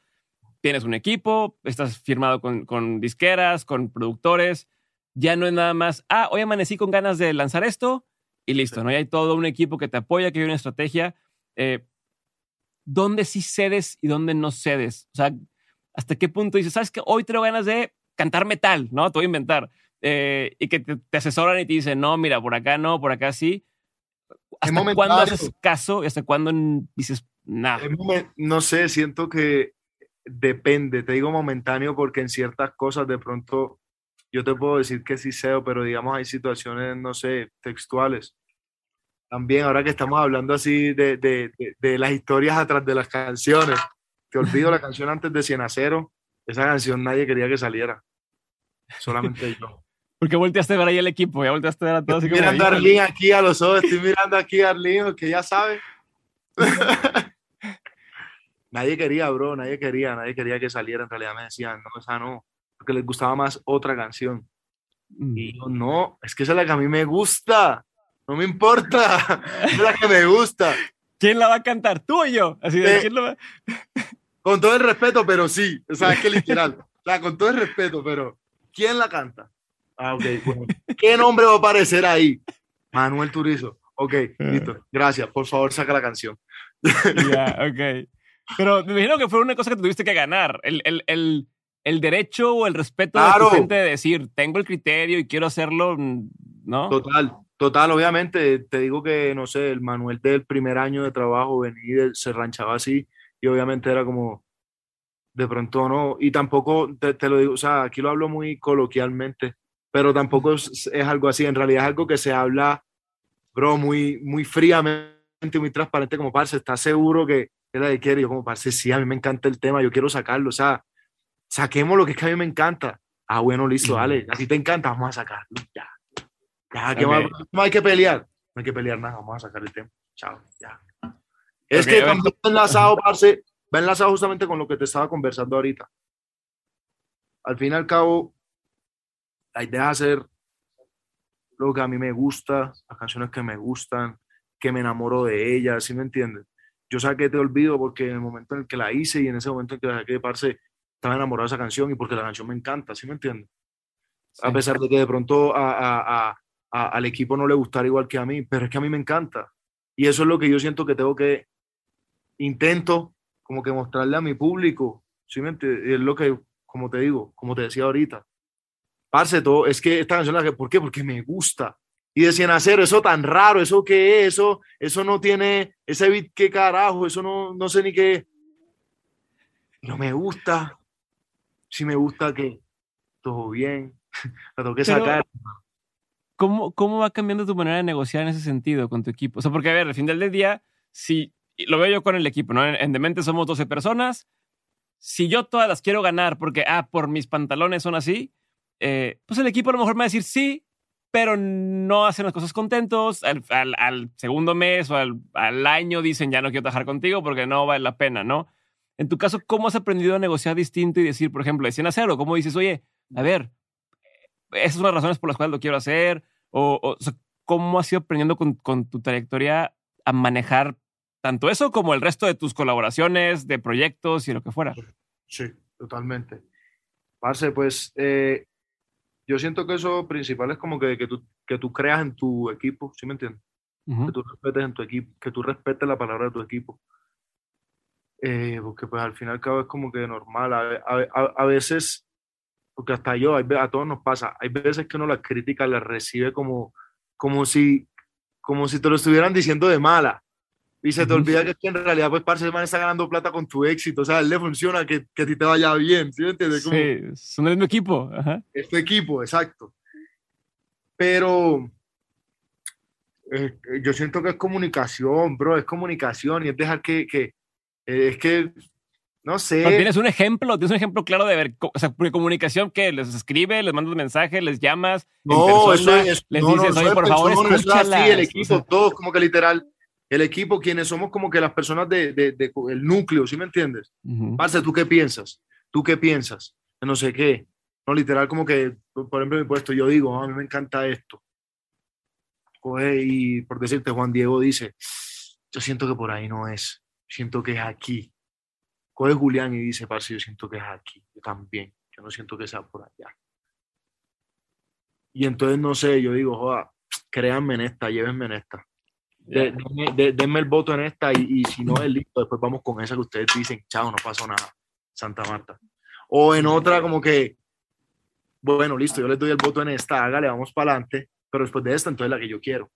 Tienes 0.60 0.84
un 0.84 0.94
equipo, 0.94 1.58
estás 1.64 1.98
firmado 1.98 2.40
con, 2.40 2.66
con 2.66 3.00
disqueras, 3.00 3.64
con 3.64 3.90
productores. 3.90 4.68
Ya 5.14 5.36
no 5.36 5.46
es 5.46 5.52
nada 5.52 5.74
más, 5.74 6.04
ah, 6.08 6.28
hoy 6.30 6.42
amanecí 6.42 6.76
con 6.76 6.90
ganas 6.90 7.18
de 7.18 7.32
lanzar 7.32 7.64
esto 7.64 8.06
y 8.44 8.54
listo, 8.54 8.82
¿no? 8.84 8.90
Ya 8.90 8.98
hay 8.98 9.06
todo 9.06 9.34
un 9.34 9.46
equipo 9.46 9.78
que 9.78 9.88
te 9.88 9.96
apoya, 9.96 10.30
que 10.30 10.40
hay 10.40 10.44
una 10.44 10.54
estrategia. 10.54 11.14
Eh, 11.56 11.86
¿Dónde 12.84 13.24
sí 13.24 13.42
cedes 13.42 13.98
y 14.00 14.08
dónde 14.08 14.34
no 14.34 14.50
cedes? 14.52 15.08
O 15.12 15.16
sea, 15.16 15.34
¿hasta 15.94 16.14
qué 16.14 16.28
punto 16.28 16.58
dices, 16.58 16.72
sabes 16.72 16.90
que 16.90 17.02
hoy 17.04 17.24
tengo 17.24 17.42
ganas 17.42 17.66
de 17.66 17.92
cantar 18.14 18.44
metal, 18.44 18.88
¿no? 18.92 19.10
Te 19.10 19.18
voy 19.18 19.24
a 19.24 19.26
inventar. 19.26 19.70
Eh, 20.08 20.54
y 20.60 20.68
que 20.68 20.78
te, 20.78 20.96
te 20.96 21.16
asesoran 21.18 21.58
y 21.58 21.66
te 21.66 21.72
dicen, 21.72 21.98
no, 21.98 22.16
mira, 22.16 22.40
por 22.40 22.54
acá 22.54 22.78
no, 22.78 23.00
por 23.00 23.10
acá 23.10 23.32
sí. 23.32 23.66
¿Hasta 24.60 24.80
cuándo 24.94 25.16
haces 25.32 25.50
caso 25.60 26.04
y 26.04 26.06
hasta 26.06 26.22
cuándo 26.22 26.52
dices, 26.94 27.26
nada? 27.44 27.78
No 28.36 28.60
sé, 28.60 28.88
siento 28.88 29.28
que 29.28 29.72
depende, 30.24 31.02
te 31.02 31.12
digo 31.12 31.30
momentáneo 31.32 31.96
porque 31.96 32.20
en 32.20 32.28
ciertas 32.28 32.70
cosas 32.76 33.06
de 33.08 33.18
pronto 33.18 33.80
yo 34.32 34.44
te 34.44 34.54
puedo 34.54 34.78
decir 34.78 35.02
que 35.02 35.18
sí 35.18 35.32
sé, 35.32 35.50
pero 35.64 35.82
digamos 35.82 36.16
hay 36.16 36.24
situaciones, 36.24 36.96
no 36.96 37.12
sé, 37.12 37.50
textuales. 37.60 38.36
También 39.28 39.64
ahora 39.64 39.82
que 39.82 39.90
estamos 39.90 40.20
hablando 40.20 40.54
así 40.54 40.94
de, 40.94 41.16
de, 41.16 41.50
de- 41.58 41.74
de 41.80 41.98
las 41.98 42.12
historias 42.12 42.56
atrás 42.58 42.84
de 42.84 42.94
las 42.94 43.08
canciones, 43.08 43.78
te 44.30 44.38
olvido 44.38 44.70
la 44.70 44.80
canción 44.80 45.08
antes 45.08 45.32
de 45.32 45.42
Cien 45.42 45.60
a 45.62 45.68
Cero, 45.68 46.12
esa 46.46 46.64
canción 46.64 47.02
nadie 47.02 47.26
quería 47.26 47.48
que 47.48 47.58
saliera, 47.58 48.02
solamente 49.00 49.56
yo. 49.60 49.82
Porque 50.18 50.36
volteaste 50.36 50.74
a 50.74 50.78
ver 50.78 50.88
ahí 50.88 50.98
el 50.98 51.06
equipo, 51.06 51.44
ya 51.44 51.50
volteaste 51.50 51.84
a 51.84 51.88
ver 51.88 51.96
a 51.96 52.04
todos 52.04 52.24
Estoy 52.24 52.38
mirando 52.38 52.64
a. 52.64 52.68
Arlene 52.68 53.00
aquí 53.00 53.32
a 53.32 53.42
los 53.42 53.60
ojos, 53.60 53.84
estoy 53.84 54.00
mirando 54.00 54.36
aquí 54.36 54.62
a 54.62 54.70
Arlene, 54.70 55.14
que 55.14 55.28
ya 55.28 55.42
sabe. 55.42 55.80
nadie 58.70 58.96
quería, 58.96 59.28
bro, 59.30 59.56
nadie 59.56 59.78
quería, 59.78 60.14
nadie 60.14 60.34
quería 60.34 60.58
que 60.58 60.70
saliera. 60.70 61.04
En 61.04 61.10
realidad 61.10 61.34
me 61.34 61.42
decían, 61.42 61.82
no, 61.82 62.00
esa 62.00 62.18
no, 62.18 62.44
porque 62.78 62.94
les 62.94 63.04
gustaba 63.04 63.36
más 63.36 63.60
otra 63.64 63.94
canción. 63.94 64.48
Mm. 65.10 65.36
Y 65.36 65.58
yo, 65.58 65.68
no, 65.68 66.18
es 66.22 66.34
que 66.34 66.44
esa 66.44 66.52
es 66.52 66.56
la 66.56 66.64
que 66.64 66.72
a 66.72 66.76
mí 66.76 66.88
me 66.88 67.04
gusta, 67.04 67.84
no 68.26 68.36
me 68.36 68.44
importa, 68.44 69.42
es 69.64 69.78
la 69.78 69.92
que 69.94 70.08
me 70.08 70.24
gusta. 70.24 70.74
¿Quién 71.18 71.38
la 71.38 71.48
va 71.48 71.56
a 71.56 71.62
cantar? 71.62 72.00
¿Tú 72.00 72.22
o 72.22 72.26
yo? 72.26 72.58
Así 72.60 72.78
de, 72.78 72.98
Eh, 72.98 73.00
¿quién 73.02 73.14
va? 73.16 73.36
Con 74.42 74.60
todo 74.60 74.76
el 74.76 74.80
respeto, 74.80 75.26
pero 75.26 75.48
sí, 75.48 75.82
o 75.88 75.94
sea, 75.94 76.12
es 76.12 76.20
que 76.20 76.30
literal, 76.30 76.76
o 76.80 77.02
sea, 77.04 77.20
con 77.20 77.36
todo 77.36 77.48
el 77.50 77.56
respeto, 77.56 78.02
pero 78.04 78.38
¿quién 78.72 78.98
la 78.98 79.08
canta? 79.08 79.50
Ah, 79.96 80.14
ok, 80.14 80.24
bueno. 80.44 80.66
¿Qué 80.96 81.16
nombre 81.16 81.46
va 81.46 81.52
a 81.54 81.58
aparecer 81.58 82.04
ahí? 82.04 82.40
Manuel 82.92 83.30
Turizo. 83.30 83.78
Ok, 83.94 84.14
listo, 84.38 84.84
gracias, 84.92 85.26
por 85.28 85.46
favor, 85.46 85.72
saca 85.72 85.92
la 85.92 86.02
canción. 86.02 86.38
Ya, 87.32 87.56
ok. 87.60 88.08
Pero 88.56 88.84
me 88.84 88.92
imagino 88.92 89.18
que 89.18 89.28
fue 89.28 89.40
una 89.40 89.56
cosa 89.56 89.70
que 89.70 89.76
tuviste 89.76 90.04
que 90.04 90.14
ganar. 90.14 90.60
El, 90.62 90.82
el, 90.84 91.02
el, 91.06 91.48
el 91.82 92.00
derecho 92.00 92.54
o 92.54 92.66
el 92.66 92.74
respeto 92.74 93.18
de 93.18 93.24
Claro. 93.24 93.48
tu 93.48 93.54
gente 93.56 93.74
de 93.74 93.90
decir, 93.90 94.28
tengo 94.34 94.58
el 94.58 94.64
criterio 94.66 95.18
y 95.18 95.26
quiero 95.26 95.46
hacerlo, 95.46 95.96
¿no? 95.98 96.88
Total, 96.90 97.32
total, 97.56 97.90
obviamente, 97.90 98.58
te 98.60 98.80
digo 98.80 99.02
que, 99.02 99.34
no 99.34 99.46
sé, 99.46 99.70
el 99.70 99.80
Manuel 99.80 100.20
del 100.22 100.44
primer 100.44 100.76
año 100.78 101.02
de 101.02 101.10
trabajo 101.10 101.60
venía 101.60 102.10
se 102.12 102.32
ranchaba 102.32 102.74
así, 102.76 103.08
y 103.40 103.46
obviamente 103.46 103.90
era 103.90 104.04
como, 104.04 104.44
de 105.32 105.48
pronto 105.48 105.88
no, 105.88 106.16
y 106.20 106.30
tampoco, 106.30 106.94
te, 107.00 107.14
te 107.14 107.28
lo 107.28 107.38
digo, 107.38 107.54
o 107.54 107.56
sea, 107.56 107.82
aquí 107.82 108.00
lo 108.02 108.10
hablo 108.10 108.28
muy 108.28 108.58
coloquialmente, 108.58 109.54
pero 109.90 110.12
tampoco 110.12 110.52
es, 110.54 110.88
es 110.92 111.06
algo 111.06 111.28
así, 111.28 111.46
en 111.46 111.54
realidad 111.54 111.84
es 111.84 111.88
algo 111.88 112.06
que 112.06 112.16
se 112.16 112.32
habla, 112.32 112.84
bro, 113.54 113.76
muy, 113.76 114.18
muy 114.22 114.44
fríamente, 114.44 115.58
muy 115.58 115.70
transparente, 115.70 116.16
como, 116.16 116.32
parce, 116.32 116.56
¿estás 116.58 116.80
seguro 116.80 117.26
que 117.26 117.50
es 117.72 117.80
la 117.80 117.88
de 117.88 118.00
quiere? 118.00 118.22
Yo 118.22 118.28
como, 118.28 118.44
parce, 118.44 118.72
sí, 118.72 118.92
a 118.92 118.98
mí 118.98 119.04
me 119.04 119.14
encanta 119.14 119.48
el 119.48 119.58
tema, 119.58 119.82
yo 119.82 119.90
quiero 119.90 120.08
sacarlo, 120.08 120.48
o 120.48 120.52
sea, 120.52 120.84
saquemos 121.48 121.96
lo 121.96 122.04
que 122.04 122.12
es 122.12 122.16
que 122.16 122.26
a 122.26 122.28
mí 122.28 122.36
me 122.36 122.44
encanta. 122.44 123.00
Ah, 123.28 123.40
bueno, 123.40 123.66
listo, 123.66 123.94
dale, 123.94 124.26
a 124.30 124.36
ti 124.36 124.46
te 124.46 124.54
encanta, 124.54 124.90
vamos 124.90 125.08
a 125.10 125.12
sacarlo, 125.22 125.46
ya. 125.74 125.88
Ya, 126.72 126.94
¿qué 126.94 127.06
Ok. 127.06 127.10
más? 127.10 127.24
No 127.52 127.62
hay 127.62 127.70
que 127.70 127.82
pelear. 127.82 128.26
No 128.54 128.60
hay 128.60 128.64
que 128.64 128.72
pelear 128.72 128.98
nada, 128.98 129.16
vamos 129.16 129.36
a 129.36 129.48
sacar 129.48 129.62
el 129.62 129.72
tema. 129.72 129.88
Chao, 130.14 130.40
ya. 130.60 130.80
Es 131.68 131.86
Ok, 131.86 131.92
que 131.92 132.02
también 132.02 132.34
va 132.44 132.48
enlazado, 132.48 132.96
parce, 132.96 133.44
va 133.74 133.78
enlazado 133.80 134.10
justamente 134.10 134.46
con 134.46 134.58
lo 134.58 134.68
que 134.68 134.76
te 134.76 134.84
estaba 134.84 135.08
conversando 135.08 135.56
ahorita. 135.56 135.90
Al 137.44 137.58
fin 137.58 137.72
y 137.72 137.74
al 137.74 137.86
cabo, 137.86 138.34
la 139.56 139.64
idea 139.64 139.84
es 139.90 140.02
hacer 140.02 140.26
lo 141.58 141.72
que 141.72 141.80
a 141.80 141.88
mí 141.88 141.96
me 141.96 142.12
gusta, 142.12 142.72
las 142.88 142.98
canciones 142.98 143.30
que 143.30 143.42
me 143.42 143.56
gustan, 143.56 144.18
que 144.60 144.70
me 144.70 144.80
enamoro 144.80 145.24
de 145.24 145.56
ellas, 145.56 145.82
¿sí 145.84 145.94
me 145.94 146.02
entiendes? 146.02 146.44
Yo 146.90 147.00
saqué 147.00 147.30
Te 147.30 147.38
Olvido 147.38 147.78
porque 147.78 148.04
en 148.04 148.12
el 148.16 148.20
momento 148.20 148.54
en 148.54 148.60
el 148.62 148.66
que 148.66 148.76
la 148.76 148.92
hice 148.92 149.22
y 149.22 149.28
en 149.28 149.36
ese 149.36 149.48
momento 149.50 149.74
en 149.74 149.80
que 149.80 149.86
la 149.86 149.98
saqué, 150.00 150.20
parce, 150.20 150.58
estaba 150.94 151.14
enamorado 151.16 151.44
de 151.44 151.54
esa 151.54 151.58
canción 151.58 151.90
y 151.90 151.94
porque 151.94 152.14
la 152.14 152.22
canción 152.22 152.46
me 152.48 152.54
encanta, 152.54 152.94
¿sí 152.94 153.06
me 153.06 153.14
entiendes? 153.14 153.48
a 154.42 154.48
Sí. 154.48 154.52
pesar 154.52 154.78
de 154.78 154.86
que 154.90 154.98
de 154.98 155.06
pronto 155.06 155.56
a- 155.56 155.72
a- 155.72 156.28
a- 156.28 156.38
a- 156.72 156.88
al 156.88 157.06
equipo 157.06 157.38
no 157.38 157.46
le 157.46 157.54
gustara 157.54 157.86
igual 157.86 158.06
que 158.06 158.18
a 158.18 158.26
mí, 158.26 158.42
pero 158.42 158.66
es 158.66 158.70
que 158.70 158.76
a 158.76 158.82
mí 158.82 158.90
me 158.90 158.98
encanta. 158.98 159.50
Y 159.96 160.06
eso 160.08 160.24
es 160.24 160.28
lo 160.28 160.38
que 160.38 160.50
yo 160.50 160.58
siento 160.58 160.84
que 160.84 160.94
tengo 160.94 161.16
que, 161.16 161.46
intento 162.36 163.14
como 163.42 163.62
que 163.62 163.72
mostrarle 163.72 164.14
a 164.14 164.20
mi 164.20 164.34
público, 164.34 165.02
¿sí 165.26 165.40
me 165.40 165.48
entiendes? 165.48 165.86
Y 165.88 165.94
es 165.94 166.00
lo 166.00 166.14
que, 166.14 166.38
como 166.66 166.90
te 166.90 166.98
digo, 166.98 167.32
como 167.34 167.54
te 167.54 167.62
decía 167.62 167.84
ahorita, 167.84 168.26
parce, 169.10 169.42
todo, 169.42 169.66
es 169.66 169.80
que 169.80 170.00
esta 170.00 170.16
canción, 170.16 170.34
la 170.34 170.42
que, 170.42 170.52
¿por 170.52 170.68
qué? 170.68 170.80
Porque 170.80 171.02
me 171.04 171.22
gusta. 171.22 171.76
Y 172.14 172.22
decían 172.22 172.50
hacer 172.50 172.80
eso 172.80 173.02
tan 173.02 173.22
raro, 173.22 173.60
eso 173.60 173.84
qué 173.84 174.22
es, 174.22 174.34
eso, 174.34 174.60
eso 174.78 175.04
no 175.04 175.20
tiene, 175.20 175.74
ese 175.84 176.08
beat 176.08 176.28
qué 176.34 176.50
carajo, 176.50 177.06
eso 177.06 177.22
no, 177.22 177.54
no 177.54 177.68
sé 177.68 177.82
ni 177.82 177.92
qué. 177.92 178.26
No 179.82 179.98
me 179.98 180.12
gusta. 180.12 180.78
Si 181.68 181.84
me 181.84 181.94
gusta 181.94 182.32
que 182.32 182.60
todo 183.20 183.50
bien, 183.50 183.92
la 184.56 184.64
tengo 184.64 184.74
que 184.74 184.84
Pero- 184.84 184.98
sacar. 184.98 185.26
¿cómo, 186.36 186.72
¿cómo 186.72 186.98
va 186.98 187.10
cambiando 187.10 187.46
tu 187.46 187.54
manera 187.54 187.78
de 187.78 187.82
negociar 187.82 188.22
en 188.22 188.28
ese 188.28 188.40
sentido 188.40 188.88
con 188.88 189.02
tu 189.02 189.10
equipo? 189.10 189.38
O 189.38 189.42
sea, 189.42 189.50
porque 189.50 189.70
a 189.70 189.74
ver, 189.74 189.86
al 189.86 189.94
final 189.94 190.18
del 190.18 190.30
día, 190.30 190.62
si 190.92 191.32
lo 191.66 191.78
veo 191.78 191.90
yo 191.90 192.02
con 192.02 192.14
el 192.14 192.26
equipo, 192.26 192.52
¿no? 192.52 192.66
En, 192.66 192.74
en 192.76 192.92
Demente 192.92 193.22
somos 193.22 193.46
12 193.46 193.66
personas. 193.66 194.28
Si 194.98 195.28
yo 195.28 195.44
todas 195.44 195.68
las 195.68 195.82
quiero 195.82 196.02
ganar 196.02 196.38
porque, 196.38 196.64
ah, 196.66 196.88
por 196.90 197.08
mis 197.08 197.26
pantalones 197.26 197.82
son 197.82 197.94
así, 197.94 198.32
eh, 198.80 199.18
pues 199.26 199.38
el 199.38 199.46
equipo 199.46 199.70
a 199.70 199.72
lo 199.72 199.78
mejor 199.78 199.94
me 199.94 200.00
va 200.00 200.04
a 200.04 200.06
decir 200.06 200.22
sí, 200.22 200.64
pero 201.10 201.36
no 201.36 202.06
hacen 202.06 202.24
las 202.24 202.32
cosas 202.32 202.52
contentos. 202.52 203.22
Al, 203.24 203.42
al, 203.48 203.74
al 203.78 204.10
segundo 204.16 204.54
mes 204.54 204.90
o 204.90 204.96
al, 204.96 205.20
al, 205.34 205.66
año 205.66 206.02
dicen 206.02 206.30
ya 206.30 206.42
no 206.42 206.50
quiero 206.50 206.62
trabajar 206.62 206.84
contigo 206.84 207.22
porque 207.22 207.46
no 207.46 207.66
vale 207.66 207.82
la 207.82 207.96
pena, 207.96 208.24
¿no? 208.24 208.48
En 208.98 209.08
tu 209.08 209.18
caso, 209.18 209.40
¿cómo 209.46 209.68
has 209.68 209.74
aprendido 209.74 210.16
a 210.16 210.18
negociar 210.18 210.56
distinto 210.56 211.00
y 211.00 211.04
decir, 211.04 211.30
por 211.30 211.42
ejemplo, 211.42 211.66
de 211.66 211.72
100 211.72 211.86
a 211.86 211.92
0? 211.92 212.16
¿Cómo 212.16 212.34
dices, 212.34 212.56
oye, 212.56 212.82
a 213.14 213.22
ver, 213.22 213.50
esas 214.52 214.74
son 214.74 214.84
las 214.84 214.94
razones 214.94 215.18
por 215.18 215.28
las 215.28 215.36
cuales 215.36 215.52
lo 215.52 215.60
quiero 215.60 215.76
hacer? 215.76 216.22
O, 216.50 216.78
o, 216.82 216.90
o 216.92 216.96
sea, 217.00 217.14
¿cómo 217.44 217.78
has 217.78 217.92
ido 217.92 218.00
aprendiendo 218.00 218.36
con, 218.36 218.54
con, 218.54 218.88
tu 218.88 219.00
trayectoria 219.00 219.74
a 220.04 220.12
manejar 220.12 220.76
tanto 221.20 221.50
eso 221.50 221.72
como 221.72 221.94
el 221.94 222.00
resto 222.00 222.26
de 222.26 222.34
tus 222.34 222.54
colaboraciones, 222.54 223.46
de 223.46 223.58
proyectos 223.58 224.28
y 224.28 224.32
lo 224.32 224.42
que 224.42 224.52
fuera? 224.52 224.74
Sí, 225.26 225.44
totalmente. 225.78 226.40
Parce, 227.18 227.50
pues 227.52 227.92
eh, 227.96 228.46
yo 229.26 229.38
siento 229.38 229.66
que 229.66 229.74
eso 229.74 230.06
principal 230.06 230.50
es 230.52 230.58
como 230.58 230.78
que, 230.78 230.96
que, 230.96 231.06
tú, 231.06 231.26
que 231.46 231.58
tú 231.58 231.72
creas 231.72 232.00
en 232.00 232.14
tu 232.14 232.50
equipo, 232.50 232.92
¿sí 232.96 233.06
me 233.06 233.14
entiendes? 233.14 233.42
Uh 233.86 233.94
-huh. 233.94 234.06
Que 234.06 234.12
tú 234.12 234.22
respetes 234.22 234.64
en 234.64 234.74
tu 234.74 234.82
equipo, 234.82 235.12
que 235.20 235.30
tú 235.30 235.42
respetes 235.42 235.88
la 235.88 235.98
palabra 235.98 236.26
de 236.26 236.30
tu 236.30 236.40
equipo. 236.40 236.80
Eh, 238.22 238.58
porque 238.62 238.86
pues 238.86 239.02
al 239.02 239.14
final 239.14 239.40
cada 239.40 239.58
vez 239.58 239.66
como 239.66 239.92
que 239.92 240.06
normal, 240.06 240.52
a, 240.52 240.60
a, 240.86 241.32
a, 241.36 241.44
veces, 241.44 242.06
porque 242.74 242.94
hasta 242.94 243.16
yo, 243.16 243.36
a 243.36 243.70
todos 243.70 243.86
nos 243.86 244.02
pasa, 244.02 244.36
hay 244.40 244.48
veces 244.48 244.86
que 244.86 244.96
uno 244.96 245.06
las 245.06 245.20
críticas 245.20 245.68
las 245.68 245.82
recibe 245.82 246.32
como, 246.32 246.72
como, 247.16 247.44
si, 247.44 247.88
como 248.40 248.68
si 248.68 248.80
te 248.80 248.88
lo 248.88 248.96
estuvieran 248.96 249.34
diciendo 249.34 249.68
de 249.68 249.78
mala. 249.78 250.22
Y 250.86 250.92
se 250.92 251.04
te 251.04 251.12
uh 251.12 251.16
-huh. 251.16 251.18
olvida 251.18 251.42
que 251.42 251.66
en 251.66 251.74
realidad, 251.74 252.08
pues, 252.10 252.22
parce, 252.22 252.48
man 252.52 252.62
está 252.62 252.78
ganando 252.78 253.08
plata 253.08 253.32
con 253.32 253.44
tu 253.44 253.64
éxito. 253.64 254.02
O 254.02 254.04
sea, 254.04 254.18
a 254.18 254.20
él 254.20 254.28
le 254.28 254.38
funciona 254.38 254.86
que, 254.86 255.04
que 255.12 255.22
a 255.22 255.26
ti 255.26 255.34
te 255.34 255.44
vaya 255.44 255.74
bien. 255.74 256.12
¿Sí 256.12 256.22
me 256.22 256.30
entiendes? 256.30 256.62
Como, 256.62 256.76
sí, 256.76 257.00
son 257.16 257.48
el 257.48 257.54
mismo 257.54 257.64
equipo. 257.64 258.08
Ajá. 258.16 258.40
Este 258.52 258.78
equipo, 258.78 259.20
exacto. 259.20 259.74
Pero 260.96 261.68
eh, 263.32 263.58
yo 263.82 263.92
siento 263.92 264.22
que 264.22 264.28
es 264.28 264.36
comunicación, 264.36 265.36
bro. 265.36 265.58
Es 265.58 265.64
comunicación 265.64 266.46
y 266.46 266.50
es 266.50 266.56
dejar 266.56 266.80
que. 266.82 267.04
que 267.08 267.34
eh, 267.86 268.08
es 268.10 268.18
que. 268.18 268.52
No 269.24 269.40
sé. 269.40 269.64
Pero 269.64 269.76
tienes 269.78 269.96
un 269.96 270.06
ejemplo, 270.06 270.56
tienes 270.56 270.70
un 270.70 270.76
ejemplo 270.76 271.04
claro 271.04 271.24
de 271.24 271.34
ver, 271.34 271.54
o 271.58 271.78
sea, 271.80 271.92
comunicación 272.12 272.70
que 272.70 272.92
les 272.92 273.12
escribe, 273.12 273.60
les 273.60 273.74
mandas 273.74 273.96
mensajes, 273.96 274.40
les 274.40 274.60
llamas, 274.60 275.08
no, 275.24 275.64
en 275.64 275.70
persona, 275.70 276.02
eso 276.02 276.12
es, 276.12 276.26
les 276.28 276.42
no, 276.44 276.52
dices, 276.52 276.76
no, 276.76 276.80
oye, 276.80 276.92
por 276.92 277.08
favor, 277.08 277.32
escúchala. 277.32 278.04
Así, 278.04 278.10
el 278.12 278.20
equipo, 278.20 278.54
o 278.54 278.58
sea, 278.58 278.60
todos 278.60 278.94
como 278.94 279.10
que 279.10 279.18
literal, 279.18 279.66
el 280.08 280.20
equipo, 280.20 280.60
quienes 280.60 280.88
somos 280.88 281.10
como 281.10 281.30
que 281.30 281.40
las 281.40 281.52
personas 281.52 281.88
de, 281.88 282.12
de, 282.12 282.32
de, 282.32 282.48
de 282.48 282.52
el 282.70 282.82
núcleo, 282.84 283.26
¿sí 283.26 283.36
me 283.36 283.44
entiendes? 283.44 283.92
Uh 284.04 284.12
-huh. 284.12 284.36
Parce, 284.36 284.62
¿tú 284.62 284.72
qué 284.72 284.86
piensas? 284.86 285.42
¿Tú 285.72 285.82
qué 285.82 285.96
piensas? 285.96 286.56
No 286.80 286.94
sé 286.94 287.12
qué. 287.12 287.46
No, 287.86 287.94
literal, 287.94 288.28
como 288.28 288.44
que, 288.44 288.76
por 288.92 289.20
ejemplo, 289.20 289.38
mi 289.38 289.44
puesto, 289.44 289.72
yo 289.72 289.86
digo, 289.86 290.10
oh, 290.10 290.22
a 290.22 290.28
mí 290.28 290.34
me 290.34 290.42
encanta 290.44 290.86
esto. 290.86 291.22
Coge 292.60 293.02
y, 293.02 293.42
por 293.42 293.58
decirte, 293.60 293.90
Juan 293.90 294.12
Diego 294.12 294.40
dice, 294.40 294.74
yo 295.52 295.60
siento 295.60 295.86
que 295.86 295.94
por 295.94 296.10
ahí 296.10 296.28
no 296.28 296.48
es, 296.48 296.82
siento 297.08 297.42
que 297.42 297.52
es 297.52 297.60
aquí. 297.60 298.12
Coge 298.92 299.14
Julián 299.14 299.54
y 299.54 299.58
dice, 299.58 299.86
parce, 299.86 300.14
yo 300.14 300.20
siento 300.20 300.48
que 300.48 300.56
es 300.56 300.62
aquí, 300.64 301.04
yo 301.14 301.20
también, 301.20 301.72
yo 301.96 302.02
no 302.02 302.10
siento 302.10 302.36
que 302.36 302.46
sea 302.46 302.62
por 302.62 302.82
allá. 302.82 303.14
Y 305.14 305.26
entonces, 305.26 305.58
no 305.58 305.74
sé, 305.74 306.02
yo 306.02 306.12
digo, 306.12 306.36
joda, 306.36 306.72
créanme 307.10 307.54
en 307.54 307.60
esta, 307.62 307.88
llévenme 307.88 308.26
en 308.26 308.32
esta. 308.32 308.66
De, 309.26 309.50
de, 309.50 309.92
de, 309.94 310.12
denme 310.12 310.38
el 310.38 310.44
voto 310.44 310.72
en 310.72 310.80
esta 310.80 311.12
y, 311.12 311.40
y, 311.40 311.44
si 311.44 311.64
no 311.64 311.82
es 311.82 311.90
listo, 311.90 312.20
después 312.20 312.40
vamos 312.40 312.62
con 312.62 312.80
esa 312.80 312.94
que 312.94 313.00
ustedes 313.00 313.26
dicen, 313.34 313.64
chao, 313.68 313.90
no 313.90 313.96
pasó 314.02 314.26
nada, 314.26 314.54
Santa 314.92 315.24
Marta. 315.24 315.58
O 316.08 316.34
en 316.34 316.46
otra 316.46 316.80
como 316.80 317.00
que, 317.00 317.36
bueno, 318.40 318.76
listo, 318.78 319.00
yo 319.00 319.08
les 319.08 319.18
doy 319.18 319.30
el 319.30 319.36
voto 319.36 319.62
en 319.62 319.70
esta, 319.70 320.04
hágale, 320.04 320.28
vamos 320.28 320.52
para 320.52 320.72
adelante, 320.72 321.08
pero 321.28 321.44
después 321.44 321.64
de 321.64 321.74
esta, 321.74 321.90
entonces 321.90 322.10
la 322.10 322.20
que 322.20 322.28
yo 322.28 322.40
quiero. 322.40 322.70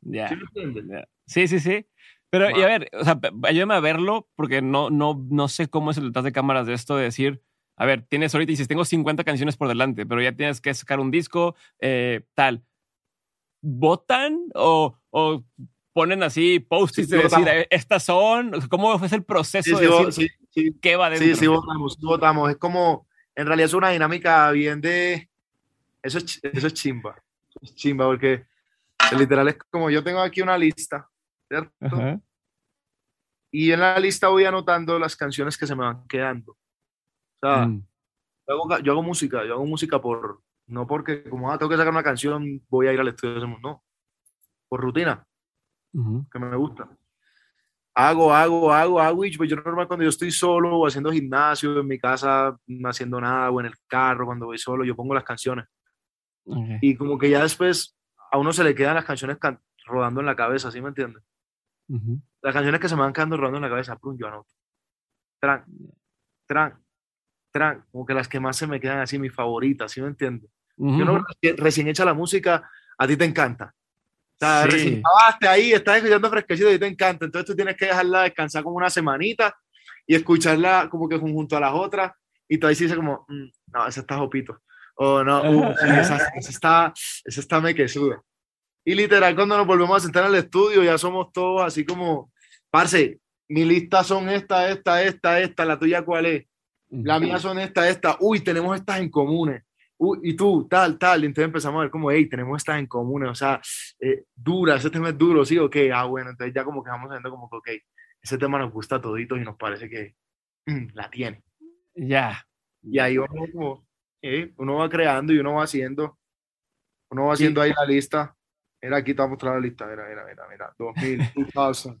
Ya. 0.00 0.28
¿Sí, 0.28 0.36
yeah. 0.88 1.08
sí, 1.26 1.48
sí, 1.48 1.60
sí. 1.60 1.86
Pero, 2.30 2.48
wow. 2.48 2.58
y 2.58 2.62
a 2.62 2.66
ver, 2.66 2.88
o 2.92 3.04
sea, 3.04 3.20
ayúdame 3.42 3.74
a 3.74 3.80
verlo, 3.80 4.28
porque 4.36 4.62
no, 4.62 4.88
no, 4.88 5.26
no 5.28 5.48
sé 5.48 5.68
cómo 5.68 5.90
es 5.90 5.98
el 5.98 6.06
detrás 6.06 6.24
de 6.24 6.32
cámaras 6.32 6.66
de 6.66 6.72
esto 6.72 6.96
de 6.96 7.04
decir, 7.04 7.42
a 7.76 7.86
ver, 7.86 8.02
tienes 8.02 8.34
ahorita, 8.34 8.52
y 8.52 8.54
dices, 8.54 8.68
tengo 8.68 8.84
50 8.84 9.24
canciones 9.24 9.56
por 9.56 9.68
delante, 9.68 10.06
pero 10.06 10.22
ya 10.22 10.32
tienes 10.32 10.60
que 10.60 10.72
sacar 10.74 11.00
un 11.00 11.10
disco, 11.10 11.56
eh, 11.80 12.22
tal. 12.34 12.62
¿Votan 13.62 14.48
o, 14.54 14.96
o 15.10 15.44
ponen 15.92 16.22
así 16.22 16.60
post-its 16.60 17.08
sí, 17.08 17.16
de 17.16 17.22
decir, 17.22 17.38
votamos. 17.38 17.64
estas 17.70 18.04
son? 18.04 18.52
¿Cómo 18.68 18.98
fue 18.98 19.08
el 19.12 19.24
proceso 19.24 19.76
sí, 19.76 19.84
de 19.84 20.04
decir 20.06 20.30
sí, 20.50 20.78
qué 20.80 20.96
va 20.96 21.10
dentro? 21.10 21.28
Sí, 21.28 21.34
sí, 21.34 21.46
votamos, 21.46 21.98
votamos. 22.00 22.50
Es 22.50 22.56
como, 22.56 23.06
en 23.34 23.46
realidad 23.46 23.66
es 23.66 23.74
una 23.74 23.90
dinámica 23.90 24.50
bien 24.50 24.80
de... 24.80 25.28
Eso 26.02 26.18
es, 26.18 26.40
eso 26.42 26.66
es 26.66 26.74
chimba. 26.74 27.22
Eso 27.50 27.60
es 27.62 27.74
chimba 27.74 28.06
porque 28.06 28.46
literal 29.18 29.48
es 29.48 29.58
como 29.70 29.90
yo 29.90 30.02
tengo 30.02 30.20
aquí 30.20 30.40
una 30.40 30.56
lista, 30.56 31.08
¿cierto? 31.48 31.72
-huh. 31.80 32.22
Y 33.52 33.72
en 33.72 33.80
la 33.80 33.98
lista 33.98 34.28
voy 34.28 34.44
anotando 34.44 34.98
las 34.98 35.16
canciones 35.16 35.58
que 35.58 35.66
se 35.66 35.74
me 35.74 35.84
van 35.84 36.06
quedando. 36.06 36.52
O 36.52 36.58
sea, 37.40 37.66
mm. 37.66 37.84
yo, 38.46 38.54
hago, 38.54 38.78
yo, 38.78 38.92
hago, 38.92 39.02
música, 39.02 39.44
yo 39.44 39.54
hago 39.54 39.66
música 39.66 40.00
por, 40.00 40.40
no 40.70 40.86
porque 40.86 41.24
como 41.28 41.50
ah, 41.50 41.58
tengo 41.58 41.70
que 41.70 41.76
sacar 41.76 41.92
una 41.92 42.02
canción, 42.02 42.62
voy 42.68 42.86
a 42.86 42.92
ir 42.92 43.00
al 43.00 43.08
estudio, 43.08 43.46
no, 43.60 43.82
por 44.68 44.80
rutina, 44.80 45.26
uh 45.92 46.00
-huh. 46.00 46.30
que 46.30 46.38
me 46.38 46.56
gusta. 46.56 46.88
Hago, 47.92 48.32
hago, 48.32 48.72
hago, 48.72 49.00
hago, 49.00 49.24
y 49.24 49.36
pues 49.36 49.50
yo 49.50 49.56
normal 49.56 49.88
cuando 49.88 50.04
yo 50.04 50.10
estoy 50.10 50.30
solo 50.30 50.78
o 50.78 50.86
haciendo 50.86 51.10
gimnasio 51.10 51.80
en 51.80 51.88
mi 51.88 51.98
casa, 51.98 52.56
no 52.68 52.88
haciendo 52.88 53.20
nada, 53.20 53.50
o 53.50 53.58
en 53.60 53.66
el 53.66 53.74
carro, 53.88 54.26
cuando 54.26 54.46
voy 54.46 54.58
solo, 54.58 54.84
yo 54.84 54.94
pongo 54.94 55.12
las 55.12 55.24
canciones. 55.24 55.66
Okay. 56.44 56.78
Y 56.82 56.96
como 56.96 57.18
que 57.18 57.28
ya 57.28 57.42
después 57.42 57.98
a 58.30 58.38
uno 58.38 58.52
se 58.52 58.62
le 58.62 58.74
quedan 58.74 58.94
las 58.94 59.04
canciones 59.04 59.38
rodando 59.86 60.20
en 60.20 60.26
la 60.26 60.36
cabeza, 60.36 60.70
¿sí 60.70 60.80
me 60.80 60.88
entiendes? 60.88 61.24
Uh 61.88 61.98
-huh. 61.98 62.22
Las 62.42 62.54
canciones 62.54 62.80
que 62.80 62.88
se 62.88 62.94
me 62.94 63.02
van 63.02 63.12
quedando 63.12 63.36
rodando 63.36 63.58
en 63.58 63.62
la 63.62 63.68
cabeza, 63.68 63.98
prum, 63.98 64.16
yo 64.16 64.28
anoto. 64.28 64.50
Tran, 65.40 65.64
tran, 66.46 66.80
tran, 67.50 67.84
como 67.90 68.06
que 68.06 68.14
las 68.14 68.28
que 68.28 68.38
más 68.38 68.56
se 68.56 68.68
me 68.68 68.78
quedan 68.78 69.00
así, 69.00 69.18
mis 69.18 69.34
favoritas, 69.34 69.90
¿sí 69.90 70.00
me 70.00 70.08
entiendes? 70.08 70.48
Uh 70.80 70.92
-huh. 70.92 70.98
Yo 70.98 71.04
no, 71.04 71.24
recién 71.56 71.88
hecha 71.88 72.04
la 72.04 72.14
música, 72.14 72.68
a 72.96 73.06
ti 73.06 73.16
te 73.16 73.24
encanta. 73.24 73.74
O 73.74 74.38
sea, 74.38 74.62
sí. 74.62 74.70
recién 74.70 75.02
acabaste 75.04 75.48
ahí, 75.48 75.72
estás 75.72 75.96
escuchando 75.98 76.30
fresquecito 76.30 76.72
y 76.72 76.78
te 76.78 76.86
encanta. 76.86 77.26
Entonces 77.26 77.46
tú 77.46 77.54
tienes 77.54 77.76
que 77.76 77.86
dejarla 77.86 78.22
descansar 78.22 78.62
como 78.62 78.76
una 78.76 78.88
semanita 78.88 79.54
y 80.06 80.14
escucharla 80.14 80.88
como 80.90 81.08
que 81.08 81.18
junto 81.18 81.56
a 81.56 81.60
las 81.60 81.72
otras. 81.74 82.12
Y 82.48 82.58
tú 82.58 82.66
ahí 82.66 82.74
sí 82.74 82.84
dices 82.84 82.96
como, 82.96 83.26
mmm, 83.28 83.48
no, 83.74 83.86
ese 83.86 84.00
está 84.00 84.16
jopito. 84.16 84.62
O 84.96 85.22
no, 85.22 85.42
uh, 85.42 85.70
esa, 85.72 86.16
esa, 86.34 86.50
está, 86.50 86.92
esa 87.24 87.40
está 87.40 87.60
mequesuda. 87.60 88.22
Y 88.84 88.94
literal, 88.94 89.34
cuando 89.34 89.56
nos 89.56 89.66
volvemos 89.66 89.96
a 89.96 90.00
sentar 90.00 90.24
en 90.24 90.30
el 90.30 90.40
estudio, 90.40 90.82
ya 90.82 90.96
somos 90.96 91.32
todos 91.32 91.62
así 91.62 91.84
como, 91.84 92.32
parce, 92.70 93.20
mi 93.48 93.64
lista 93.64 94.02
son 94.02 94.28
esta, 94.28 94.70
esta, 94.70 95.02
esta, 95.02 95.40
esta, 95.40 95.64
la 95.64 95.78
tuya 95.78 96.02
cuál 96.02 96.26
es, 96.26 96.46
la 96.88 97.20
mía 97.20 97.38
son 97.38 97.58
esta, 97.58 97.88
esta, 97.88 98.16
uy, 98.20 98.40
tenemos 98.40 98.76
estas 98.76 99.00
en 99.00 99.10
comunes, 99.10 99.62
uy, 100.00 100.18
y 100.22 100.34
tú, 100.34 100.66
tal, 100.68 100.98
tal, 100.98 101.22
y 101.22 101.26
entonces 101.26 101.46
empezamos 101.46 101.78
a 101.78 101.82
ver 101.82 101.90
como, 101.90 102.10
hey, 102.10 102.28
tenemos 102.28 102.56
estas 102.56 102.78
en 102.78 102.86
comunes, 102.86 103.30
o 103.30 103.34
sea, 103.34 103.60
eh, 104.00 104.24
dura, 104.34 104.76
ese 104.76 104.90
tema 104.90 105.10
es 105.10 105.18
duro, 105.18 105.44
sí, 105.44 105.58
ok, 105.58 105.76
ah, 105.94 106.04
bueno, 106.04 106.30
entonces 106.30 106.54
ya 106.54 106.64
como 106.64 106.82
que 106.82 106.90
vamos 106.90 107.10
viendo 107.10 107.30
como 107.30 107.48
que, 107.48 107.56
ok, 107.56 107.68
ese 108.22 108.38
tema 108.38 108.58
nos 108.58 108.72
gusta 108.72 108.96
a 108.96 109.00
toditos 109.00 109.38
y 109.38 109.42
nos 109.42 109.56
parece 109.56 109.88
que 109.88 110.14
mm, 110.66 110.88
la 110.94 111.10
tiene. 111.10 111.42
Ya. 111.94 112.04
Yeah. 112.04 112.46
Y 112.82 112.98
ahí 112.98 113.16
vamos 113.18 113.50
como, 113.52 113.86
eh, 114.22 114.52
uno 114.56 114.76
va 114.76 114.88
creando 114.88 115.32
y 115.32 115.38
uno 115.38 115.54
va 115.54 115.64
haciendo, 115.64 116.18
uno 117.10 117.26
va 117.26 117.34
haciendo 117.34 117.62
sí. 117.62 117.68
ahí 117.68 117.74
la 117.76 117.84
lista, 117.84 118.36
Mira, 118.82 118.96
aquí 118.96 119.12
te 119.12 119.20
voy 119.20 119.26
a 119.26 119.30
mostrar 119.30 119.54
la 119.54 119.60
lista. 119.60 119.86
Mira, 119.86 120.06
mira, 120.08 120.24
mira, 120.24 120.46
mira. 120.48 120.74
2000, 120.78 121.18
2000. 121.54 122.00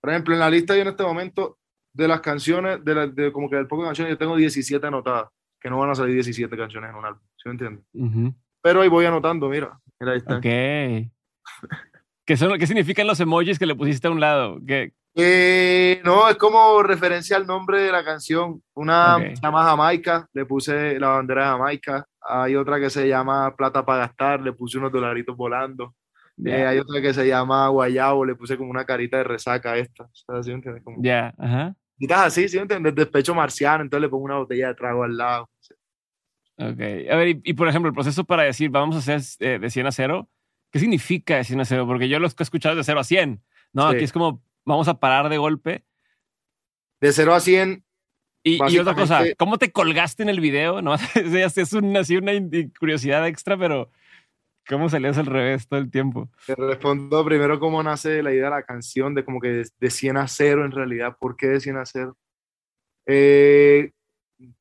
Por 0.00 0.10
ejemplo, 0.10 0.34
en 0.34 0.40
la 0.40 0.50
lista 0.50 0.74
yo 0.74 0.82
en 0.82 0.88
este 0.88 1.02
momento 1.02 1.58
de 1.92 2.08
las 2.08 2.20
canciones, 2.20 2.84
de, 2.84 2.94
la, 2.94 3.06
de 3.06 3.32
como 3.32 3.48
que 3.48 3.56
del 3.56 3.66
poco 3.66 3.82
de 3.82 3.88
canciones, 3.88 4.12
yo 4.12 4.18
tengo 4.18 4.36
17 4.36 4.84
anotadas, 4.86 5.28
que 5.62 5.70
no 5.70 5.78
van 5.78 5.90
a 5.90 5.94
salir 5.94 6.14
17 6.14 6.56
canciones 6.56 6.90
en 6.90 6.96
un 6.96 7.04
álbum, 7.04 7.22
¿sí 7.36 7.42
me 7.48 7.52
entiendes? 7.52 7.84
Uh 7.92 8.06
-huh. 8.06 8.34
Pero 8.62 8.80
ahí 8.82 8.88
voy 8.88 9.04
anotando, 9.04 9.48
mira. 9.48 9.78
Mira, 10.00 10.12
ahí 10.12 10.18
está. 10.18 10.36
Ok. 10.36 10.42
¿Qué, 12.26 12.36
son, 12.36 12.58
¿Qué 12.58 12.66
significan 12.66 13.06
los 13.06 13.20
emojis 13.20 13.58
que 13.58 13.66
le 13.66 13.74
pusiste 13.74 14.08
a 14.08 14.10
un 14.10 14.20
lado? 14.20 14.58
¿Qué? 14.66 14.92
Eh, 15.14 16.00
no, 16.04 16.28
es 16.28 16.36
como 16.36 16.82
referencia 16.82 17.36
al 17.36 17.46
nombre 17.46 17.80
de 17.80 17.92
la 17.92 18.04
canción. 18.04 18.62
Una 18.74 19.16
okay. 19.16 19.36
se 19.36 19.42
llama 19.42 19.64
Jamaica, 19.64 20.28
le 20.32 20.46
puse 20.46 20.98
la 20.98 21.08
bandera 21.08 21.42
de 21.42 21.48
Jamaica. 21.48 22.06
Hay 22.20 22.56
otra 22.56 22.80
que 22.80 22.90
se 22.90 23.08
llama 23.08 23.54
Plata 23.56 23.84
para 23.84 24.06
gastar, 24.06 24.40
le 24.40 24.52
puse 24.52 24.78
unos 24.78 24.92
dolaritos 24.92 25.36
volando. 25.36 25.94
Yeah. 26.36 26.58
Eh, 26.58 26.66
hay 26.66 26.78
otra 26.78 27.00
que 27.02 27.12
se 27.12 27.26
llama 27.26 27.68
Guayabo, 27.68 28.24
le 28.24 28.34
puse 28.34 28.56
como 28.56 28.70
una 28.70 28.84
carita 28.84 29.18
de 29.18 29.24
resaca 29.24 29.72
a 29.72 29.78
esta. 29.78 30.08
¿Sí 30.12 30.50
entiendes? 30.50 30.82
Ya, 30.98 31.02
yeah. 31.02 31.34
ajá. 31.38 31.74
Estás 31.98 32.26
así, 32.26 32.48
¿sí 32.48 32.58
entiendes? 32.58 32.94
Despecho 32.94 33.34
marciano, 33.34 33.82
entonces 33.82 34.02
le 34.02 34.08
pongo 34.08 34.24
una 34.24 34.38
botella 34.38 34.68
de 34.68 34.74
trago 34.74 35.04
al 35.04 35.16
lado. 35.16 35.48
Ok. 36.70 36.80
A 37.10 37.16
ver, 37.16 37.40
y, 37.42 37.52
por 37.54 37.68
ejemplo, 37.68 37.88
el 37.88 37.94
proceso 37.94 38.24
para 38.24 38.44
decir 38.44 38.70
vamos 38.70 38.94
a 38.96 38.98
hacer 38.98 39.20
eh, 39.40 39.58
de 39.58 39.70
100 39.70 39.86
a 39.86 39.92
0, 39.92 40.28
¿qué 40.70 40.78
significa 40.78 41.36
de 41.36 41.44
100 41.44 41.60
a 41.60 41.64
0? 41.64 41.86
Porque 41.86 42.08
yo 42.08 42.18
lo 42.18 42.26
he 42.26 42.42
escuchado 42.42 42.76
de 42.76 42.84
0 42.84 43.00
a 43.00 43.04
100. 43.04 43.42
No, 43.72 43.86
aquí 43.86 44.04
es 44.04 44.12
como 44.12 44.42
vamos 44.64 44.88
a 44.88 45.00
parar 45.00 45.28
de 45.28 45.38
golpe. 45.38 45.84
De 47.00 47.12
0 47.12 47.34
a 47.34 47.40
100. 47.40 47.84
Y, 48.44 48.58
y, 48.72 48.78
otra 48.78 48.94
cosa, 48.94 49.22
¿cómo 49.38 49.56
te 49.56 49.70
colgaste 49.70 50.22
en 50.22 50.28
el 50.28 50.40
video? 50.40 50.82
No, 50.82 50.94
es 51.14 51.72
una, 51.72 52.00
así 52.00 52.16
una 52.16 52.32
curiosidad 52.78 53.26
extra, 53.28 53.56
pero 53.56 53.90
¿cómo 54.68 54.88
salías 54.88 55.16
al 55.16 55.26
revés 55.26 55.68
todo 55.68 55.78
el 55.78 55.90
tiempo? 55.90 56.28
Te 56.46 56.56
respondo 56.56 57.24
primero 57.24 57.60
cómo 57.60 57.82
nace 57.82 58.22
la 58.22 58.32
idea 58.32 58.44
de 58.44 58.50
la 58.50 58.64
canción, 58.64 59.14
de 59.14 59.24
como 59.24 59.40
que 59.40 59.64
de 59.78 59.90
100 59.90 60.16
a 60.16 60.26
0 60.26 60.64
en 60.64 60.72
realidad. 60.72 61.16
¿Por 61.18 61.36
qué 61.36 61.48
de 61.48 61.60
100 61.60 61.76
a 61.76 61.86
0? 61.86 62.16
Eh, 63.06 63.92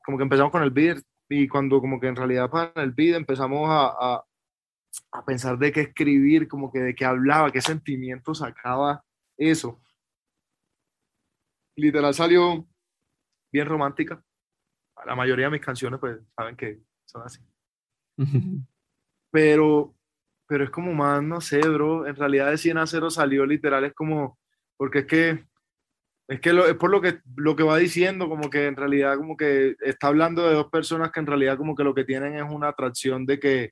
como 0.04 0.18
que 0.18 0.24
empezamos 0.24 0.52
con 0.52 0.62
el 0.62 0.72
beat 0.72 1.04
y 1.32 1.48
cuando 1.48 1.80
como 1.80 1.98
que 1.98 2.08
en 2.08 2.16
realidad 2.18 2.50
para 2.50 2.84
el 2.84 2.92
beat 2.92 3.16
empezamos 3.16 3.70
a, 3.70 3.88
a, 3.88 4.26
a 5.14 5.26
pensar 5.26 5.58
de 5.58 5.72
qué 5.72 5.80
escribir, 5.80 6.50
como 6.50 6.70
que 6.70 6.80
de 6.80 6.94
qué 6.94 7.06
hablaba, 7.06 7.52
qué 7.52 7.62
sentimientos 7.62 8.40
sacaba 8.40 9.06
eso. 9.38 9.82
Literal 11.78 12.14
salió 12.14 12.68
bien 13.50 13.66
romántica. 13.66 14.22
La 15.06 15.16
mayoría 15.16 15.46
de 15.46 15.52
mis 15.52 15.62
canciones 15.62 16.02
pues 16.02 16.20
saben 16.36 16.58
que 16.58 16.82
son 17.06 17.22
así. 17.24 17.40
pero, 19.32 19.96
pero 20.48 20.66
es 20.66 20.70
como 20.70 20.94
más, 20.94 21.24
no 21.24 21.40
sé, 21.40 21.62
bro, 21.62 22.08
en 22.08 22.16
realidad 22.18 22.52
de 22.52 22.58
100 22.58 22.78
a 22.78 22.86
0 22.86 23.10
salió 23.10 23.46
literal, 23.46 23.86
es 23.86 23.94
como, 23.94 24.38
porque 24.76 25.00
es 25.00 25.06
que 25.06 25.46
es 26.32 26.40
que 26.40 26.50
es 26.50 26.76
por 26.76 26.90
lo 26.90 27.02
que, 27.02 27.20
lo 27.36 27.58
que 27.58 27.64
va 27.64 27.78
diciendo, 27.78 28.30
como 28.30 28.50
que 28.50 28.68
en 28.68 28.78
realidad 28.78 29.18
como 29.18 29.36
que 29.36 29.76
está 29.82 30.08
hablando 30.08 30.48
de 30.48 30.54
dos 30.54 30.68
personas 30.68 31.12
que 31.12 31.20
en 31.20 31.28
realidad 31.28 31.58
como 31.58 31.76
que 31.76 31.84
lo 31.84 31.94
que 31.94 32.06
tienen 32.06 32.36
es 32.36 32.46
una 32.50 32.70
atracción 32.70 33.26
de 33.26 33.38
que, 33.38 33.72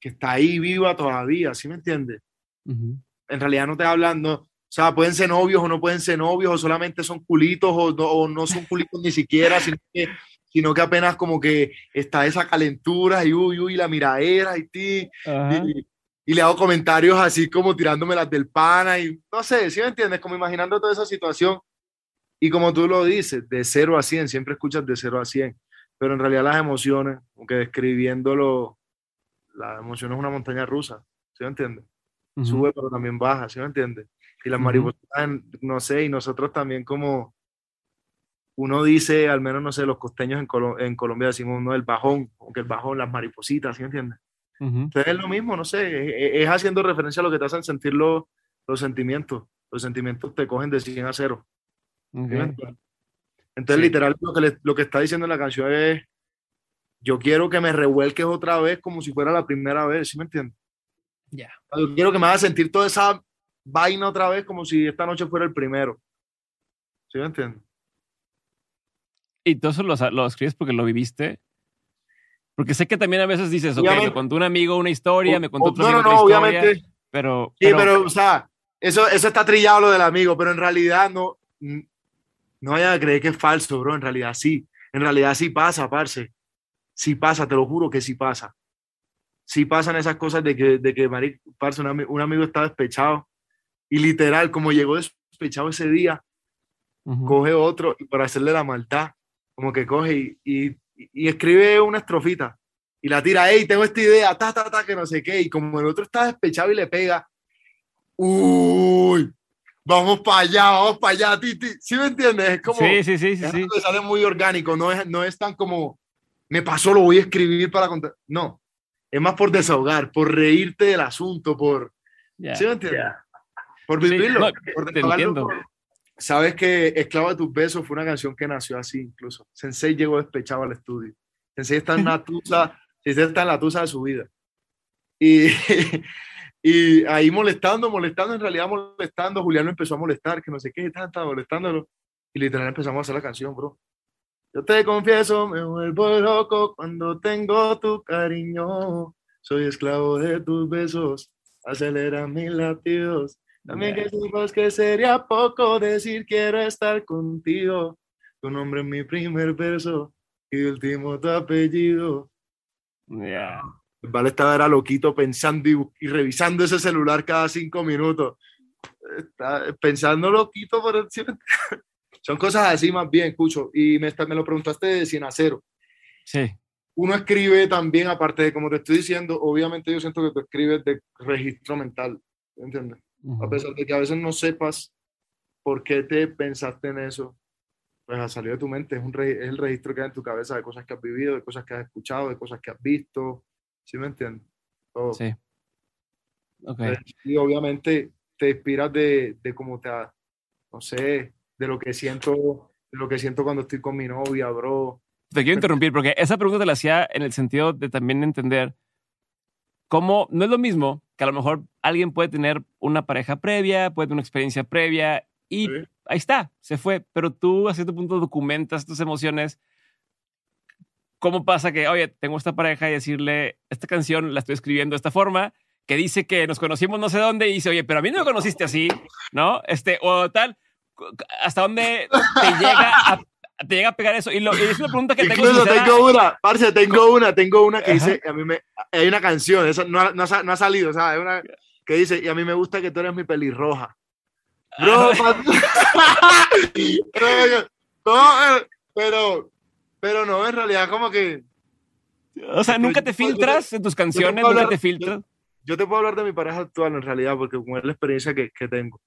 que 0.00 0.08
está 0.08 0.32
ahí 0.32 0.58
viva 0.58 0.96
todavía, 0.96 1.54
¿sí 1.54 1.68
me 1.68 1.76
entiendes? 1.76 2.20
En 2.64 3.40
realidad 3.40 3.68
no 3.68 3.76
te 3.76 3.84
hablando, 3.84 4.32
o 4.42 4.48
sea, 4.68 4.92
pueden 4.92 5.14
ser 5.14 5.28
novios 5.28 5.62
o 5.62 5.68
no 5.68 5.80
pueden 5.80 6.00
ser 6.00 6.18
novios, 6.18 6.52
o 6.52 6.58
solamente 6.58 7.04
son 7.04 7.22
culitos 7.22 7.70
o 7.72 7.92
no, 7.92 8.04
o 8.04 8.26
no 8.26 8.44
son 8.48 8.64
culitos 8.64 9.00
ni 9.00 9.12
siquiera, 9.12 9.60
sino 9.60 9.76
que, 9.94 10.08
sino 10.46 10.74
que 10.74 10.80
apenas 10.80 11.14
como 11.14 11.38
que 11.38 11.70
está 11.94 12.26
esa 12.26 12.48
calentura 12.48 13.24
y 13.24 13.32
uy, 13.32 13.60
uy, 13.60 13.76
la 13.76 13.86
miradera 13.86 14.58
y 14.58 14.66
ti. 14.66 15.08
Y, 15.24 15.86
y 16.28 16.34
le 16.34 16.42
hago 16.42 16.56
comentarios 16.56 17.18
así 17.18 17.48
como 17.48 17.74
tirándome 17.74 18.14
las 18.14 18.28
del 18.28 18.46
pana 18.46 18.98
y 18.98 19.18
no 19.32 19.42
sé, 19.42 19.70
¿sí 19.70 19.80
me 19.80 19.86
entiendes? 19.86 20.20
Como 20.20 20.34
imaginando 20.34 20.78
toda 20.78 20.92
esa 20.92 21.06
situación. 21.06 21.58
Y 22.38 22.50
como 22.50 22.70
tú 22.74 22.86
lo 22.86 23.02
dices, 23.02 23.48
de 23.48 23.64
0 23.64 23.96
a 23.96 24.02
100, 24.02 24.28
siempre 24.28 24.52
escuchas 24.52 24.84
de 24.84 24.94
0 24.94 25.22
a 25.22 25.24
100, 25.24 25.58
pero 25.96 26.12
en 26.12 26.20
realidad 26.20 26.44
las 26.44 26.58
emociones, 26.58 27.18
aunque 27.34 27.54
describiéndolo, 27.54 28.78
la 29.54 29.78
emoción 29.78 30.12
es 30.12 30.18
una 30.18 30.28
montaña 30.28 30.66
rusa, 30.66 31.02
¿sí 31.32 31.44
me 31.44 31.48
entiendes? 31.48 31.86
Sube 32.42 32.74
pero 32.74 32.90
también 32.90 33.18
baja, 33.18 33.48
¿sí 33.48 33.58
me 33.58 33.64
entiendes? 33.64 34.06
Y 34.44 34.50
las 34.50 34.60
mariposas, 34.60 35.00
no 35.62 35.80
sé, 35.80 36.04
y 36.04 36.10
nosotros 36.10 36.52
también 36.52 36.84
como, 36.84 37.34
uno 38.58 38.84
dice, 38.84 39.30
al 39.30 39.40
menos, 39.40 39.62
no 39.62 39.72
sé, 39.72 39.86
los 39.86 39.96
costeños 39.96 40.42
en, 40.42 40.46
en 40.86 40.94
Colombia 40.94 41.28
decimos 41.28 41.56
uno 41.56 41.74
el 41.74 41.82
bajón, 41.84 42.30
aunque 42.38 42.60
el 42.60 42.66
bajón, 42.66 42.98
las 42.98 43.10
maripositas, 43.10 43.76
¿sí 43.76 43.82
me 43.82 43.86
entiendes? 43.86 44.18
Es 44.60 45.14
lo 45.16 45.28
mismo, 45.28 45.56
no 45.56 45.64
sé, 45.64 46.42
es, 46.42 46.48
haciendo 46.48 46.82
referencia 46.82 47.20
a 47.20 47.24
lo 47.24 47.30
que 47.30 47.38
te 47.38 47.44
hacen 47.44 47.62
sentir 47.62 47.94
los 47.94 48.24
sentimientos. 48.74 49.44
Los 49.70 49.82
sentimientos 49.82 50.34
te 50.34 50.46
cogen 50.46 50.70
de 50.70 50.80
100 50.80 51.06
a 51.06 51.12
0. 51.12 51.46
Entonces, 52.12 53.82
literal, 53.82 54.16
lo 54.20 54.32
que, 54.32 54.58
lo 54.62 54.74
que 54.74 54.82
está 54.82 55.00
diciendo 55.00 55.26
en 55.26 55.30
la 55.30 55.38
canción 55.38 55.72
es, 55.72 56.04
yo 57.00 57.18
quiero 57.18 57.48
que 57.48 57.60
me 57.60 57.72
revuelques 57.72 58.24
otra 58.24 58.60
vez 58.60 58.80
como 58.80 59.02
si 59.02 59.12
fuera 59.12 59.32
la 59.32 59.46
primera 59.46 59.86
vez, 59.86 60.08
¿sí 60.08 60.18
me 60.18 60.24
entiendes? 60.24 60.56
Ya. 61.30 61.52
Yo 61.76 61.94
quiero 61.94 62.10
que 62.10 62.18
me 62.18 62.26
hagas 62.26 62.40
sentir 62.40 62.72
toda 62.72 62.86
esa 62.86 63.22
vaina 63.64 64.08
otra 64.08 64.28
vez 64.28 64.44
como 64.44 64.64
si 64.64 64.86
esta 64.86 65.06
noche 65.06 65.26
fuera 65.26 65.44
el 65.44 65.52
primero. 65.52 66.00
¿Sí 67.08 67.18
me 67.18 67.26
entiendes? 67.26 67.62
¿Y 69.44 69.56
todo 69.56 69.70
eso 69.70 69.82
lo, 69.82 69.94
lo 70.10 70.26
escribes 70.26 70.54
porque 70.54 70.72
lo 70.72 70.84
viviste? 70.84 71.40
Porque 72.58 72.74
sé 72.74 72.88
que 72.88 72.96
también 72.96 73.22
a 73.22 73.26
veces 73.26 73.52
dices, 73.52 73.78
ok, 73.78 73.86
me 74.02 74.12
contó 74.12 74.34
un 74.34 74.42
amigo 74.42 74.74
una 74.74 74.90
historia, 74.90 75.38
me 75.38 75.48
contó 75.48 75.70
otro 75.70 75.84
no, 75.84 75.90
amigo 75.90 76.02
no, 76.02 76.10
no, 76.10 76.22
otra 76.22 76.34
historia, 76.34 76.58
obviamente. 76.58 76.88
Pero, 77.08 77.54
sí, 77.60 77.68
pero, 77.70 78.02
o 78.02 78.08
sea, 78.10 78.50
eso, 78.80 79.06
eso 79.06 79.28
está 79.28 79.44
trillado 79.44 79.82
lo 79.82 79.90
del 79.92 80.02
amigo, 80.02 80.36
pero 80.36 80.50
en 80.50 80.56
realidad 80.56 81.08
no, 81.08 81.38
no 81.60 82.72
vaya 82.72 82.94
a 82.94 82.98
creer 82.98 83.22
que 83.22 83.28
es 83.28 83.36
falso, 83.36 83.78
bro. 83.78 83.94
En 83.94 84.00
realidad 84.00 84.34
sí. 84.34 84.66
En 84.92 85.02
realidad 85.02 85.36
sí 85.36 85.50
pasa, 85.50 85.88
parce. 85.88 86.32
Sí 86.94 87.14
pasa, 87.14 87.46
te 87.46 87.54
lo 87.54 87.64
juro 87.64 87.88
que 87.90 88.00
sí 88.00 88.16
pasa. 88.16 88.52
Sí 89.44 89.64
pasan 89.64 89.94
esas 89.94 90.16
cosas 90.16 90.42
de 90.42 90.56
que, 90.56 90.78
de 90.78 90.94
que 90.94 91.08
parce, 91.58 91.80
un, 91.80 92.06
un 92.08 92.20
amigo 92.20 92.42
está 92.42 92.62
despechado 92.62 93.28
y 93.88 94.00
literal, 94.00 94.50
como 94.50 94.72
llegó 94.72 94.96
despechado 94.96 95.68
ese 95.68 95.88
día, 95.88 96.24
coge 97.24 97.52
otro 97.52 97.94
y 98.00 98.04
para 98.06 98.24
hacerle 98.24 98.50
la 98.50 98.64
maldad, 98.64 99.12
como 99.54 99.72
que 99.72 99.86
coge 99.86 100.12
y 100.16 100.38
y, 100.44 100.76
escribe 101.12 101.80
una 101.80 101.98
estrofita 101.98 102.56
y 103.00 103.08
la 103.08 103.22
tira, 103.22 103.50
hey, 103.50 103.66
tengo 103.66 103.84
esta 103.84 104.00
idea, 104.00 104.34
ta, 104.34 104.52
ta, 104.52 104.70
ta, 104.70 104.84
que 104.84 104.96
no 104.96 105.06
sé 105.06 105.22
qué, 105.22 105.40
y 105.40 105.48
como 105.48 105.78
el 105.80 105.86
otro 105.86 106.04
está 106.04 106.26
despechado 106.26 106.72
y 106.72 106.74
le 106.74 106.86
pega, 106.86 107.26
uy, 108.16 109.30
vamos 109.84 110.20
para 110.20 110.40
allá, 110.40 110.70
vamos 110.70 110.98
para 110.98 111.12
allá, 111.12 111.40
Titi, 111.40 111.68
¿sí 111.80 111.96
me 111.96 112.06
entiendes? 112.06 112.48
Es 112.50 112.62
como, 112.62 112.78
sí, 112.78 113.04
sí, 113.04 113.16
sí, 113.16 113.36
sí, 113.36 113.46
sí. 113.50 113.66
sale 113.80 114.00
muy 114.00 114.24
orgánico, 114.24 114.76
no 114.76 114.90
es, 114.90 115.06
no 115.06 115.22
es 115.22 115.38
tan 115.38 115.54
como, 115.54 115.98
me 116.48 116.62
pasó, 116.62 116.92
lo 116.92 117.02
voy 117.02 117.18
a 117.18 117.22
escribir 117.22 117.70
para 117.70 117.86
contar, 117.86 118.14
no, 118.26 118.60
es 119.10 119.20
más 119.20 119.34
por 119.34 119.52
desahogar, 119.52 120.10
por 120.10 120.34
reírte 120.34 120.86
del 120.86 121.00
asunto, 121.00 121.56
por, 121.56 121.92
¿sí 122.36 122.64
me 122.64 122.72
entiendes? 122.72 123.04
Por 123.86 124.00
vivirlo, 124.00 124.50
por 124.74 124.92
desahogarlo, 124.92 125.48
Sabes 126.18 126.56
que 126.56 126.88
Esclavo 126.88 127.30
de 127.30 127.36
tus 127.36 127.52
besos 127.52 127.86
fue 127.86 127.94
una 127.94 128.04
canción 128.04 128.34
que 128.34 128.48
nació 128.48 128.76
así 128.76 129.00
incluso. 129.00 129.46
Sensei 129.52 129.94
llegó 129.94 130.18
despechado 130.18 130.64
al 130.64 130.72
estudio. 130.72 131.14
Sensei 131.54 131.78
está 131.78 131.94
en 131.94 132.04
la 132.04 132.22
tusa, 132.24 132.78
Sensei 133.02 133.24
está 133.24 133.42
en 133.42 133.48
la 133.48 133.60
tusa 133.60 133.82
de 133.82 133.86
su 133.86 134.02
vida. 134.02 134.28
Y, 135.20 135.46
y 136.62 137.04
ahí 137.04 137.30
molestando, 137.30 137.88
molestando, 137.88 138.34
en 138.34 138.40
realidad 138.40 138.68
molestando, 138.68 139.42
Julián 139.42 139.68
empezó 139.68 139.94
a 139.94 139.98
molestar, 139.98 140.42
que 140.42 140.50
no 140.50 140.58
sé 140.58 140.72
qué, 140.72 140.86
estaba 140.86 141.26
molestándolo. 141.26 141.88
Y 142.34 142.40
literal 142.40 142.68
empezamos 142.68 142.98
a 142.98 143.00
hacer 143.02 143.14
la 143.14 143.22
canción, 143.22 143.54
bro. 143.54 143.78
Yo 144.54 144.64
te 144.64 144.84
confieso, 144.84 145.46
me 145.46 145.62
vuelvo 145.62 146.20
loco 146.20 146.74
cuando 146.74 147.20
tengo 147.20 147.78
tu 147.78 148.02
cariño. 148.02 149.14
Soy 149.40 149.64
esclavo 149.64 150.18
de 150.18 150.40
tus 150.40 150.68
besos, 150.68 151.30
acelera 151.64 152.26
mis 152.26 152.50
latidos. 152.50 153.38
También 153.64 153.94
que 153.94 154.08
sepas 154.08 154.52
que 154.52 154.70
sería 154.70 155.26
poco 155.26 155.78
decir 155.78 156.24
quiero 156.26 156.60
estar 156.60 157.04
contigo. 157.04 157.98
Tu 158.40 158.50
nombre 158.50 158.80
es 158.80 158.86
mi 158.86 159.04
primer 159.04 159.52
verso 159.54 160.14
y 160.50 160.62
último 160.62 161.18
tu 161.20 161.28
apellido. 161.28 162.30
Yeah. 163.08 163.62
Vale 164.02 164.28
estaba 164.28 164.54
era 164.54 164.68
loquito 164.68 165.14
pensando 165.14 165.68
y, 165.68 166.06
revisando 166.06 166.64
ese 166.64 166.78
celular 166.78 167.24
cada 167.24 167.48
cinco 167.48 167.82
minutos. 167.82 168.36
Está 169.16 169.74
pensando 169.80 170.30
loquito 170.30 170.80
por 170.80 170.96
el 170.96 171.08
Son 172.22 172.36
cosas 172.36 172.74
así 172.74 172.92
más 172.92 173.10
bien, 173.10 173.28
escucho. 173.28 173.70
Y 173.74 173.98
me, 173.98 174.12
me 174.28 174.34
lo 174.34 174.44
preguntaste 174.44 174.86
de 174.86 175.06
100 175.06 175.24
a 175.24 175.30
0. 175.30 175.64
Sí. 176.24 176.50
Uno 176.94 177.14
escribe 177.14 177.66
también, 177.68 178.08
aparte 178.08 178.42
de 178.42 178.52
como 178.52 178.68
te 178.68 178.76
estoy 178.76 178.98
diciendo, 178.98 179.40
obviamente 179.40 179.92
yo 179.92 180.00
siento 180.00 180.22
que 180.22 180.32
tú 180.32 180.40
escribes 180.40 180.84
de 180.84 181.00
registro 181.18 181.76
mental. 181.76 182.20
¿Entiendes? 182.56 182.98
A 183.40 183.48
pesar 183.48 183.74
de 183.74 183.84
que 183.84 183.92
a 183.92 183.98
veces 183.98 184.16
no 184.16 184.32
sepas 184.32 184.94
por 185.62 185.82
qué 185.82 186.02
te 186.02 186.28
pensaste 186.28 186.88
en 186.88 186.98
eso, 187.00 187.36
pues 188.06 188.18
ha 188.18 188.28
salido 188.28 188.54
de 188.54 188.58
tu 188.58 188.68
mente. 188.68 188.96
Es, 188.96 189.02
un 189.02 189.12
es 189.20 189.48
el 189.48 189.58
registro 189.58 189.94
que 189.94 190.00
hay 190.00 190.06
en 190.06 190.12
tu 190.12 190.22
cabeza 190.22 190.56
de 190.56 190.62
cosas 190.62 190.86
que 190.86 190.94
has 190.94 191.00
vivido, 191.00 191.34
de 191.34 191.44
cosas 191.44 191.64
que 191.64 191.74
has 191.74 191.86
escuchado, 191.86 192.28
de 192.28 192.38
cosas 192.38 192.60
que 192.60 192.70
has 192.70 192.80
visto. 192.80 193.44
¿Sí 193.84 193.98
me 193.98 194.06
entiendes? 194.06 194.46
Sí. 195.12 195.34
Okay. 196.64 196.94
Y 197.24 197.36
obviamente 197.36 198.12
te 198.36 198.50
inspiras 198.50 198.92
de, 198.92 199.36
de 199.42 199.54
cómo 199.54 199.80
te, 199.80 199.90
no 200.72 200.80
sé, 200.80 201.34
de 201.56 201.66
lo 201.68 201.78
que 201.78 201.92
siento, 201.92 202.72
de 202.90 202.98
lo 202.98 203.08
que 203.08 203.18
siento 203.18 203.44
cuando 203.44 203.62
estoy 203.62 203.80
con 203.80 203.96
mi 203.96 204.08
novia, 204.08 204.48
bro. 204.50 205.02
Te 205.30 205.42
quiero 205.42 205.56
interrumpir 205.56 205.92
porque 205.92 206.14
esa 206.16 206.36
pregunta 206.38 206.60
te 206.60 206.66
la 206.66 206.72
hacía 206.72 207.06
en 207.12 207.22
el 207.22 207.32
sentido 207.32 207.72
de 207.72 207.90
también 207.90 208.22
entender 208.22 208.74
cómo 209.88 210.28
no 210.30 210.44
es 210.44 210.50
lo 210.50 210.58
mismo 210.58 211.02
que 211.16 211.24
a 211.24 211.26
lo 211.26 211.32
mejor 211.32 211.64
alguien 211.88 212.12
puede 212.12 212.28
tener 212.28 212.62
una 212.78 213.04
pareja 213.06 213.36
previa, 213.36 213.90
puede 213.90 214.06
tener 214.06 214.14
una 214.14 214.22
experiencia 214.22 214.64
previa 214.64 215.26
y 215.48 215.68
ahí 216.06 216.18
está, 216.18 216.50
se 216.60 216.78
fue. 216.78 217.04
Pero 217.12 217.32
tú 217.32 217.68
a 217.68 217.74
cierto 217.74 217.94
punto 217.94 218.18
documentas 218.20 218.86
tus 218.86 219.00
emociones. 219.00 219.58
¿Cómo 221.18 221.44
pasa 221.44 221.72
que, 221.72 221.88
oye, 221.88 222.08
tengo 222.08 222.36
esta 222.36 222.54
pareja 222.54 222.88
y 222.88 222.92
decirle, 222.92 223.58
esta 223.70 223.86
canción 223.88 224.34
la 224.34 224.40
estoy 224.40 224.52
escribiendo 224.54 224.94
de 224.94 224.98
esta 224.98 225.10
forma, 225.10 225.52
que 225.86 225.96
dice 225.96 226.26
que 226.26 226.46
nos 226.46 226.60
conocimos 226.60 227.00
no 227.00 227.08
sé 227.08 227.18
dónde 227.18 227.48
y 227.48 227.54
dice, 227.54 227.70
oye, 227.70 227.82
pero 227.82 227.98
a 227.98 228.02
mí 228.02 228.10
no 228.10 228.18
me 228.18 228.24
conociste 228.24 228.62
así, 228.62 228.88
¿no? 229.32 229.60
Este, 229.66 229.98
o 230.02 230.30
tal, 230.30 230.56
hasta 231.42 231.62
dónde 231.62 232.08
te 232.40 232.50
llega 232.60 233.20
te 233.66 233.74
llega 233.74 233.88
a 233.88 233.96
pegar 233.96 234.14
eso. 234.14 234.30
Y, 234.30 234.38
lo, 234.38 234.56
y 234.56 234.60
es 234.62 234.78
una 234.78 234.86
pregunta 234.88 235.16
que 235.16 235.22
tengo. 235.22 235.34
Incluso 235.34 235.64
sincera. 235.64 235.84
tengo 235.84 236.06
una, 236.06 236.38
parce, 236.40 236.70
tengo 236.70 237.12
una, 237.12 237.34
tengo 237.34 237.66
una 237.66 237.82
que 237.82 237.94
dice, 237.94 238.20
a 238.24 238.32
mí 238.32 238.44
me, 238.44 238.60
hay 238.92 239.08
una 239.08 239.20
canción, 239.20 239.66
esa 239.66 239.82
no, 239.84 239.98
ha- 240.00 240.12
no, 240.12 240.22
ha, 240.22 240.42
no 240.44 240.52
ha 240.52 240.56
salido, 240.56 240.92
¿sabes? 240.92 241.20
Una 241.20 241.42
que 241.88 241.94
dice, 241.94 242.20
y 242.22 242.28
a 242.28 242.34
mí 242.34 242.44
me 242.44 242.52
gusta 242.52 242.82
que 242.82 242.90
tú 242.90 243.00
eres 243.00 243.14
mi 243.14 243.24
pelirroja. 243.24 243.96
Bro, 244.78 245.10
Ah. 245.18 245.42
pero, 247.12 247.66
no, 248.04 248.22
pero, 248.94 249.50
pero 250.00 250.26
no, 250.26 250.46
en 250.46 250.54
realidad 250.54 250.88
como 250.90 251.10
que 251.10 251.42
O 252.52 252.62
sea, 252.62 252.78
nunca 252.78 253.02
te 253.02 253.12
filtras 253.12 253.72
en 253.72 253.82
tus 253.82 253.94
canciones, 253.94 254.32
puedo 254.34 254.48
nunca 254.48 254.64
hablar- 254.64 254.68
te 254.68 254.78
filtras. 254.78 255.20
yo 255.64 255.76
te 255.76 255.86
puedo 255.86 255.96
hablar 255.98 256.14
de 256.16 256.24
mi 256.24 256.32
pareja 256.32 256.58
actual 256.58 256.94
en 256.94 257.02
realidad, 257.02 257.36
porque 257.36 257.56
es 257.56 257.84
la 257.84 257.92
experiencia 257.92 258.34
que, 258.34 258.50
que 258.50 258.68
tengo. 258.68 259.00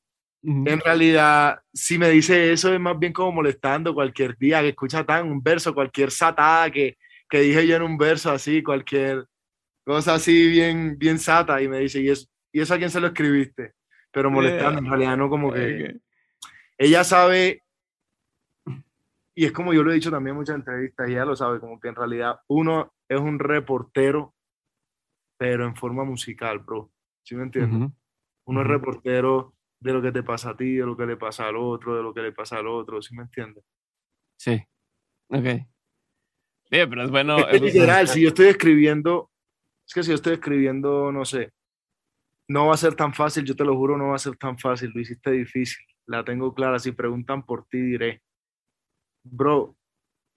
Ujú. 0.43 0.63
En 0.67 0.79
realidad, 0.79 1.59
si 1.71 1.99
me 1.99 2.09
dice 2.09 2.51
eso 2.51 2.73
es 2.73 2.79
más 2.79 2.97
bien 2.97 3.13
como 3.13 3.32
molestando 3.32 3.93
cualquier 3.93 4.36
día 4.38 4.61
que 4.61 4.69
escucha 4.69 5.03
tan 5.05 5.32
un 5.32 5.41
verso, 5.43 5.71
cualquier 5.73 6.09
satada 6.09 6.71
que, 6.71 6.97
que 7.29 7.41
dije 7.41 7.67
yo 7.67 7.75
en 7.75 7.84
un 7.84 7.95
verso 7.97 8.32
así, 8.32 8.63
cualquier 8.63 9.25
cosa 9.86 10.15
así 10.15 10.49
bien, 10.49 10.97
bien 10.97 11.19
sata 11.19 11.61
y 11.61 11.67
me 11.67 11.77
dice, 11.79 12.01
¿y 12.01 12.09
eso, 12.09 12.27
¿y 12.51 12.61
eso 12.61 12.73
a 12.73 12.77
quién 12.77 12.89
se 12.89 12.99
lo 12.99 13.07
escribiste? 13.07 13.73
Pero 14.11 14.29
molestando, 14.31 14.79
en 14.79 14.85
realidad 14.85 15.17
no 15.17 15.29
como 15.29 15.51
que... 15.53 15.99
Ella 16.77 17.03
sabe, 17.03 17.63
y 19.35 19.45
es 19.45 19.51
como 19.51 19.73
yo 19.73 19.83
lo 19.83 19.91
he 19.91 19.95
dicho 19.95 20.11
también 20.11 20.33
en 20.33 20.39
muchas 20.39 20.55
entrevistas, 20.55 21.07
ella 21.09 21.25
lo 21.25 21.35
sabe, 21.35 21.59
como 21.59 21.79
que 21.79 21.87
en 21.89 21.95
realidad 21.95 22.39
uno 22.47 22.93
es 23.07 23.19
un 23.19 23.39
reportero, 23.39 24.33
pero 25.37 25.65
en 25.65 25.75
forma 25.75 26.03
musical, 26.03 26.59
bro. 26.59 26.91
¿Sí 27.23 27.35
me 27.35 27.43
entiendes? 27.43 27.89
Uno 28.45 28.61
es 28.61 28.67
reportero 28.67 29.55
de 29.79 29.93
lo 29.93 30.01
que 30.01 30.11
te 30.11 30.23
pasa 30.23 30.51
a 30.51 30.57
ti, 30.57 30.75
de 30.75 30.85
lo 30.85 30.97
que 30.97 31.05
le 31.05 31.17
pasa 31.17 31.47
al 31.47 31.55
otro, 31.55 31.95
de 31.95 32.03
lo 32.03 32.13
que 32.13 32.21
le 32.21 32.31
pasa 32.31 32.57
al 32.57 32.67
otro, 32.67 33.01
¿sí 33.01 33.15
me 33.15 33.23
entiendes? 33.23 33.63
Sí. 34.37 34.61
Ok. 35.29 35.45
Sí, 35.45 36.79
pero 36.89 37.03
es 37.03 37.11
bueno. 37.11 37.47
es- 37.47 37.61
literal, 37.61 38.07
si 38.07 38.21
yo 38.21 38.29
estoy 38.29 38.47
escribiendo, 38.47 39.31
es 39.87 39.93
que 39.93 40.03
si 40.03 40.09
yo 40.09 40.15
estoy 40.15 40.33
escribiendo, 40.33 41.11
no 41.11 41.25
sé, 41.25 41.51
no 42.51 42.67
va 42.67 42.73
a 42.73 42.77
ser 42.77 42.95
tan 42.95 43.13
fácil, 43.13 43.43
yo 43.45 43.55
te 43.55 43.63
lo 43.63 43.75
juro, 43.75 43.97
no 43.97 44.09
va 44.09 44.15
a 44.15 44.19
ser 44.19 44.35
tan 44.35 44.57
fácil, 44.57 44.91
lo 44.93 44.99
hiciste 45.01 45.31
difícil, 45.31 45.83
la 46.05 46.23
tengo 46.23 46.53
clara, 46.53 46.79
si 46.79 46.91
preguntan 46.91 47.45
por 47.45 47.65
ti 47.67 47.79
diré, 47.79 48.21
bro, 49.23 49.75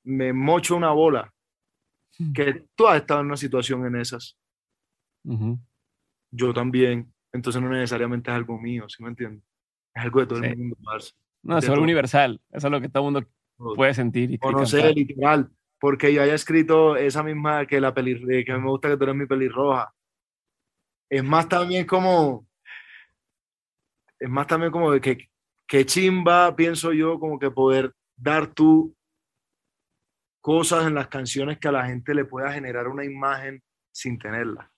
me 0.04 0.32
mocho 0.32 0.76
una 0.76 0.90
bola, 0.92 1.32
que 2.34 2.66
tú 2.76 2.86
has 2.86 2.96
estado 3.00 3.20
en 3.20 3.26
una 3.26 3.36
situación 3.36 3.86
en 3.86 3.96
esas, 3.96 4.38
yo 6.30 6.52
también, 6.52 7.12
entonces 7.32 7.60
no 7.60 7.68
necesariamente 7.68 8.30
es 8.30 8.36
algo 8.36 8.58
mío, 8.60 8.88
¿sí 8.88 9.02
me 9.02 9.08
entiendes? 9.08 9.42
Es 9.94 10.02
algo 10.02 10.20
de 10.20 10.26
todo 10.26 10.38
Sí. 10.40 10.46
el 10.46 10.56
mundo, 10.56 10.76
parce. 10.84 11.12
No, 11.42 11.58
es 11.58 11.68
algo 11.68 11.82
universal. 11.82 12.40
Es 12.50 12.64
algo 12.64 12.80
que 12.80 12.88
todo 12.88 13.06
el 13.08 13.12
mundo 13.12 13.28
puede 13.76 13.92
sentir 13.94 14.30
y, 14.30 14.34
sé, 14.34 14.40
cantar. 14.40 14.94
literal, 14.94 15.50
porque 15.78 16.12
yo 16.12 16.22
haya 16.22 16.34
escrito 16.34 16.96
esa 16.96 17.22
misma 17.22 17.66
que 17.66 17.80
la 17.80 17.92
peli, 17.92 18.12
eh, 18.30 18.44
que 18.44 18.52
me 18.56 18.68
gusta 18.68 18.88
que 18.88 18.96
tú 18.96 19.04
eres 19.04 19.16
mi 19.16 19.26
pelirroja. 19.26 19.92
Es 21.08 21.22
más 21.22 21.48
también 21.48 21.86
como, 21.86 22.46
es 24.18 24.28
más 24.28 24.46
también 24.46 24.72
como 24.72 24.90
de 24.90 25.00
que, 25.00 25.28
que 25.66 25.84
chimba, 25.86 26.54
pienso 26.56 26.92
yo, 26.92 27.18
como 27.18 27.38
que 27.38 27.50
poder 27.50 27.92
dar 28.16 28.46
tú 28.48 28.96
cosas 30.40 30.86
en 30.86 30.94
las 30.94 31.08
canciones 31.08 31.58
que 31.58 31.68
a 31.68 31.72
la 31.72 31.86
gente 31.86 32.14
le 32.14 32.24
pueda 32.24 32.52
generar 32.52 32.88
una 32.88 33.04
imagen 33.04 33.62
sin 33.92 34.18
tenerla. 34.18 34.70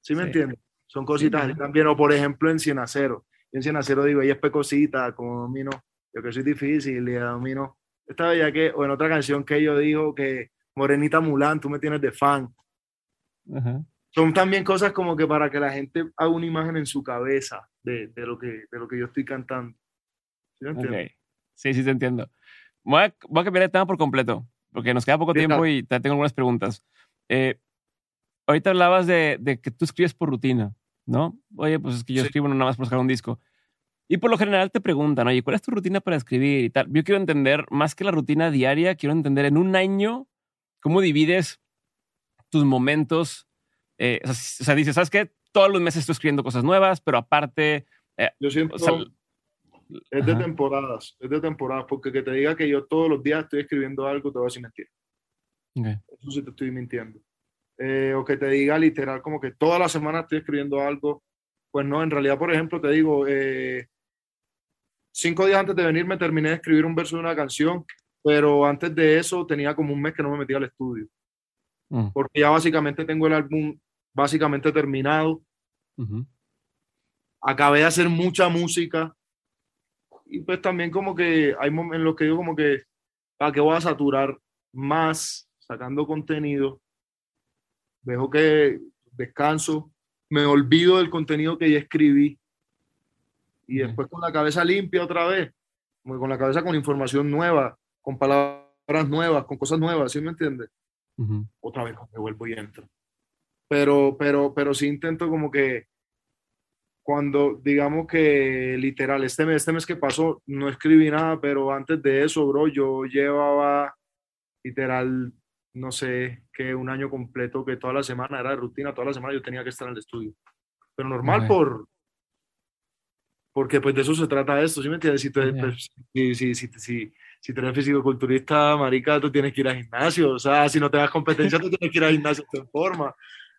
¿Sí 0.00 0.14
me 0.14 0.22
Sí. 0.22 0.26
entiendes? 0.28 0.58
Son 0.86 1.04
cositas 1.04 1.46
Sí, 1.46 1.54
también, 1.54 1.86
o 1.86 1.96
por 1.96 2.12
ejemplo 2.12 2.50
en 2.50 2.58
Cienacero. 2.58 3.26
Yo 3.52 3.58
en 3.58 3.62
Cienacero 3.62 4.04
digo, 4.04 4.22
ella 4.22 4.32
es 4.32 4.38
pecosita, 4.38 5.14
como 5.14 5.42
domino, 5.42 5.70
yo 6.14 6.22
que 6.22 6.32
soy 6.32 6.42
difícil 6.42 7.06
y 7.08 7.12
domino. 7.14 7.78
Esta 8.06 8.34
ya 8.34 8.50
que, 8.50 8.70
o 8.70 8.84
en 8.84 8.90
otra 8.90 9.08
canción 9.08 9.44
que 9.44 9.62
yo 9.62 9.76
digo 9.76 10.14
que 10.14 10.50
Morenita 10.74 11.20
Mulán, 11.20 11.60
tú 11.60 11.68
me 11.68 11.78
tienes 11.78 12.00
de 12.00 12.10
fan. 12.12 12.48
Ajá. 13.54 13.82
Son 14.10 14.32
también 14.32 14.64
cosas 14.64 14.92
como 14.92 15.16
que 15.16 15.26
para 15.26 15.50
que 15.50 15.60
la 15.60 15.70
gente 15.70 16.04
haga 16.16 16.30
una 16.30 16.46
imagen 16.46 16.76
en 16.76 16.86
su 16.86 17.02
cabeza 17.02 17.68
de, 17.82 18.08
de 18.08 18.26
lo, 18.26 18.38
que, 18.38 18.64
de 18.70 18.78
lo 18.78 18.88
que 18.88 18.98
yo 18.98 19.06
estoy 19.06 19.24
cantando. 19.24 19.76
¿Sí 20.58 20.64
me 20.64 20.70
entiendes? 20.70 21.06
Ok. 21.06 21.12
Sí, 21.54 21.74
sí, 21.74 21.84
te 21.84 21.90
entiendo. 21.90 22.30
Voy 22.84 23.02
a, 23.02 23.14
voy 23.28 23.42
a 23.42 23.44
cambiar 23.44 23.64
de 23.64 23.68
tema 23.68 23.86
por 23.86 23.98
completo, 23.98 24.46
porque 24.72 24.94
nos 24.94 25.04
queda 25.04 25.18
poco 25.18 25.32
Sí, 25.32 25.38
tiempo 25.40 25.56
claro. 25.56 25.66
y 25.66 25.82
te 25.82 26.00
tengo 26.00 26.14
algunas 26.14 26.32
preguntas. 26.32 26.82
Eh, 27.28 27.58
ahorita 28.46 28.70
hablabas 28.70 29.06
de, 29.06 29.36
de 29.40 29.60
que 29.60 29.70
tú 29.70 29.84
escribes 29.84 30.14
por 30.14 30.30
rutina, 30.30 30.74
¿no? 31.04 31.38
Oye, 31.56 31.78
pues 31.78 31.96
es 31.96 32.04
que 32.04 32.14
yo 32.14 32.22
Sí. 32.22 32.26
escribo 32.28 32.48
no 32.48 32.54
nada 32.54 32.70
más 32.70 32.76
por 32.76 32.86
sacar 32.86 32.98
un 33.00 33.08
disco. 33.08 33.40
Y 34.08 34.16
por 34.16 34.30
lo 34.30 34.38
general 34.38 34.70
te 34.70 34.80
preguntan, 34.80 35.26
oye, 35.28 35.42
¿cuál 35.42 35.56
es 35.56 35.62
tu 35.62 35.70
rutina 35.70 36.00
para 36.00 36.16
escribir 36.16 36.64
y 36.64 36.70
tal? 36.70 36.86
Yo 36.90 37.04
quiero 37.04 37.20
entender, 37.20 37.66
más 37.70 37.94
que 37.94 38.04
la 38.04 38.10
rutina 38.10 38.50
diaria, 38.50 38.94
quiero 38.94 39.12
entender 39.12 39.44
en 39.44 39.58
un 39.58 39.76
año 39.76 40.26
cómo 40.80 41.02
divides 41.02 41.60
tus 42.48 42.64
momentos. 42.64 43.47
Eh, 43.98 44.20
o, 44.24 44.26
sea, 44.28 44.62
o 44.62 44.64
sea, 44.64 44.74
dices, 44.74 44.94
¿sabes 44.94 45.10
qué? 45.10 45.32
Todos 45.52 45.70
los 45.70 45.82
meses 45.82 46.00
estoy 46.00 46.12
escribiendo 46.12 46.44
cosas 46.44 46.64
nuevas, 46.64 47.00
pero 47.00 47.18
aparte, 47.18 47.86
Yo 48.40 48.50
siento, 48.50 48.76
o 48.76 48.78
sea, 48.78 48.94
es 50.10 50.26
de 50.26 50.32
ajá. 50.32 50.42
temporadas, 50.42 51.16
es 51.18 51.30
de 51.30 51.40
temporadas, 51.40 51.86
porque 51.88 52.12
que 52.12 52.22
te 52.22 52.32
diga 52.32 52.56
que 52.56 52.68
yo 52.68 52.84
todos 52.86 53.08
los 53.08 53.22
días 53.22 53.44
estoy 53.44 53.60
escribiendo 53.60 54.06
algo, 54.06 54.30
te 54.30 54.38
voy 54.38 54.46
a 54.46 54.50
decir 54.50 54.62
mentira. 54.62 54.88
Ok. 55.74 55.86
Eso 56.20 56.30
sí 56.30 56.42
te 56.42 56.50
estoy 56.50 56.70
mintiendo. 56.70 57.20
Eh, 57.78 58.12
o 58.14 58.24
que 58.24 58.36
te 58.36 58.48
diga 58.48 58.78
literal 58.78 59.22
como 59.22 59.40
que 59.40 59.52
toda 59.52 59.78
la 59.78 59.88
semana 59.88 60.20
estoy 60.20 60.38
escribiendo 60.38 60.80
algo. 60.80 61.22
Pues 61.70 61.86
no, 61.86 62.02
en 62.02 62.10
realidad, 62.10 62.38
por 62.38 62.52
ejemplo, 62.52 62.80
te 62.80 62.88
digo, 62.88 63.26
eh, 63.28 63.88
cinco 65.12 65.46
días 65.46 65.60
antes 65.60 65.76
de 65.76 65.84
venir 65.86 66.06
me 66.06 66.16
terminé 66.16 66.50
de 66.50 66.56
escribir 66.56 66.84
un 66.84 66.94
verso 66.94 67.16
de 67.16 67.20
una 67.20 67.36
canción, 67.36 67.84
pero 68.22 68.64
antes 68.64 68.94
de 68.94 69.18
eso 69.18 69.46
tenía 69.46 69.74
como 69.74 69.94
un 69.94 70.02
mes 70.02 70.14
que 70.14 70.22
no 70.22 70.30
me 70.30 70.38
metía 70.38 70.56
al 70.56 70.64
estudio, 70.64 71.08
Mm, 71.90 72.08
porque 72.12 72.40
ya 72.40 72.50
básicamente 72.50 73.04
tengo 73.04 73.26
el 73.26 73.32
álbum 73.32 73.78
básicamente 74.14 74.72
terminado, 74.72 75.42
ujú. 75.96 76.26
acabé 77.40 77.80
de 77.80 77.84
hacer 77.84 78.08
mucha 78.08 78.48
música 78.48 79.14
y 80.26 80.40
pues 80.40 80.60
también 80.60 80.90
como 80.90 81.14
que 81.14 81.54
hay 81.58 81.70
mom- 81.70 81.94
en 81.94 82.04
los 82.04 82.14
que 82.16 82.24
digo 82.24 82.36
como 82.36 82.54
que 82.56 82.82
para 83.36 83.52
qué 83.52 83.60
voy 83.60 83.76
a 83.76 83.80
saturar 83.80 84.36
más 84.72 85.48
sacando 85.58 86.06
contenido, 86.06 86.80
dejo 88.02 88.28
que 88.30 88.80
descanso, 89.12 89.90
me 90.30 90.44
olvido 90.44 90.98
del 90.98 91.10
contenido 91.10 91.56
que 91.58 91.70
ya 91.70 91.78
escribí 91.78 92.38
y 93.66 93.76
después 93.78 94.08
con 94.08 94.20
la 94.20 94.32
cabeza 94.32 94.64
limpia 94.64 95.04
otra 95.04 95.26
vez, 95.26 95.52
con 96.02 96.28
la 96.28 96.38
cabeza 96.38 96.62
con 96.62 96.74
información 96.74 97.30
nueva, 97.30 97.78
con 98.00 98.18
palabras 98.18 99.08
nuevas, 99.08 99.44
con 99.44 99.58
cosas 99.58 99.78
nuevas, 99.78 100.10
¿sí 100.12 100.20
me 100.20 100.30
entiendes? 100.30 100.70
Otra 101.60 101.84
vez 101.84 101.94
me 102.12 102.18
vuelvo 102.18 102.46
y 102.46 102.52
entro. 102.54 102.88
Pero, 103.68 104.16
pero, 104.18 104.54
pero 104.54 104.72
sí 104.74 104.86
intento 104.86 105.28
como 105.28 105.50
que 105.50 105.86
cuando 107.02 107.58
digamos 107.62 108.06
que 108.06 108.76
literal, 108.78 109.24
este 109.24 109.46
mes, 109.46 109.56
este 109.56 109.72
mes 109.72 109.86
que 109.86 109.96
pasó, 109.96 110.42
no 110.46 110.68
escribí 110.68 111.10
nada, 111.10 111.40
pero 111.40 111.72
antes 111.72 112.02
de 112.02 112.22
eso, 112.24 112.46
bro, 112.46 112.68
yo 112.68 113.04
llevaba 113.04 113.94
literal, 114.62 115.32
no 115.74 115.90
sé, 115.90 116.42
que 116.52 116.74
un 116.74 116.90
año 116.90 117.08
completo, 117.08 117.64
que 117.64 117.78
toda 117.78 117.94
la 117.94 118.02
semana 118.02 118.40
era 118.40 118.50
de 118.50 118.56
rutina, 118.56 118.92
toda 118.92 119.06
la 119.06 119.14
semana 119.14 119.32
yo 119.32 119.40
tenía 119.40 119.62
que 119.64 119.70
estar 119.70 119.88
en 119.88 119.92
el 119.92 119.98
estudio. 120.00 120.34
Pero 120.94 121.08
normal 121.08 121.42
Ok. 121.42 121.46
por... 121.48 121.86
Porque 123.54 123.80
pues 123.80 123.94
de 123.94 124.02
eso 124.02 124.14
se 124.14 124.28
trata 124.28 124.60
esto, 124.60 124.82
¿sí 124.82 124.88
me 124.88 124.96
entiendes? 124.96 125.22
Si, 125.22 125.30
tú 125.30 125.40
eres, 125.40 125.54
Ya. 125.54 125.60
pues, 125.62 125.88
si, 126.12 126.34
si, 126.34 126.54
si, 126.54 126.68
si, 127.40 127.52
tú 127.54 127.60
eres 127.60 127.74
fisicoculturista, 127.74 128.76
marica, 128.76 129.18
tú 129.18 129.32
tienes 129.32 129.52
que 129.54 129.62
ir 129.62 129.68
al 129.68 129.76
gimnasio. 129.76 130.32
O 130.32 130.38
sea, 130.38 130.68
si 130.68 130.78
no 130.78 130.90
te 130.90 130.98
das 130.98 131.10
competencia, 131.10 131.58
tú 131.58 131.70
tienes 131.70 131.90
que 131.90 131.98
ir 131.98 132.04
al 132.04 132.12
gimnasio 132.12 132.44
en 132.52 132.68
forma. 132.68 133.14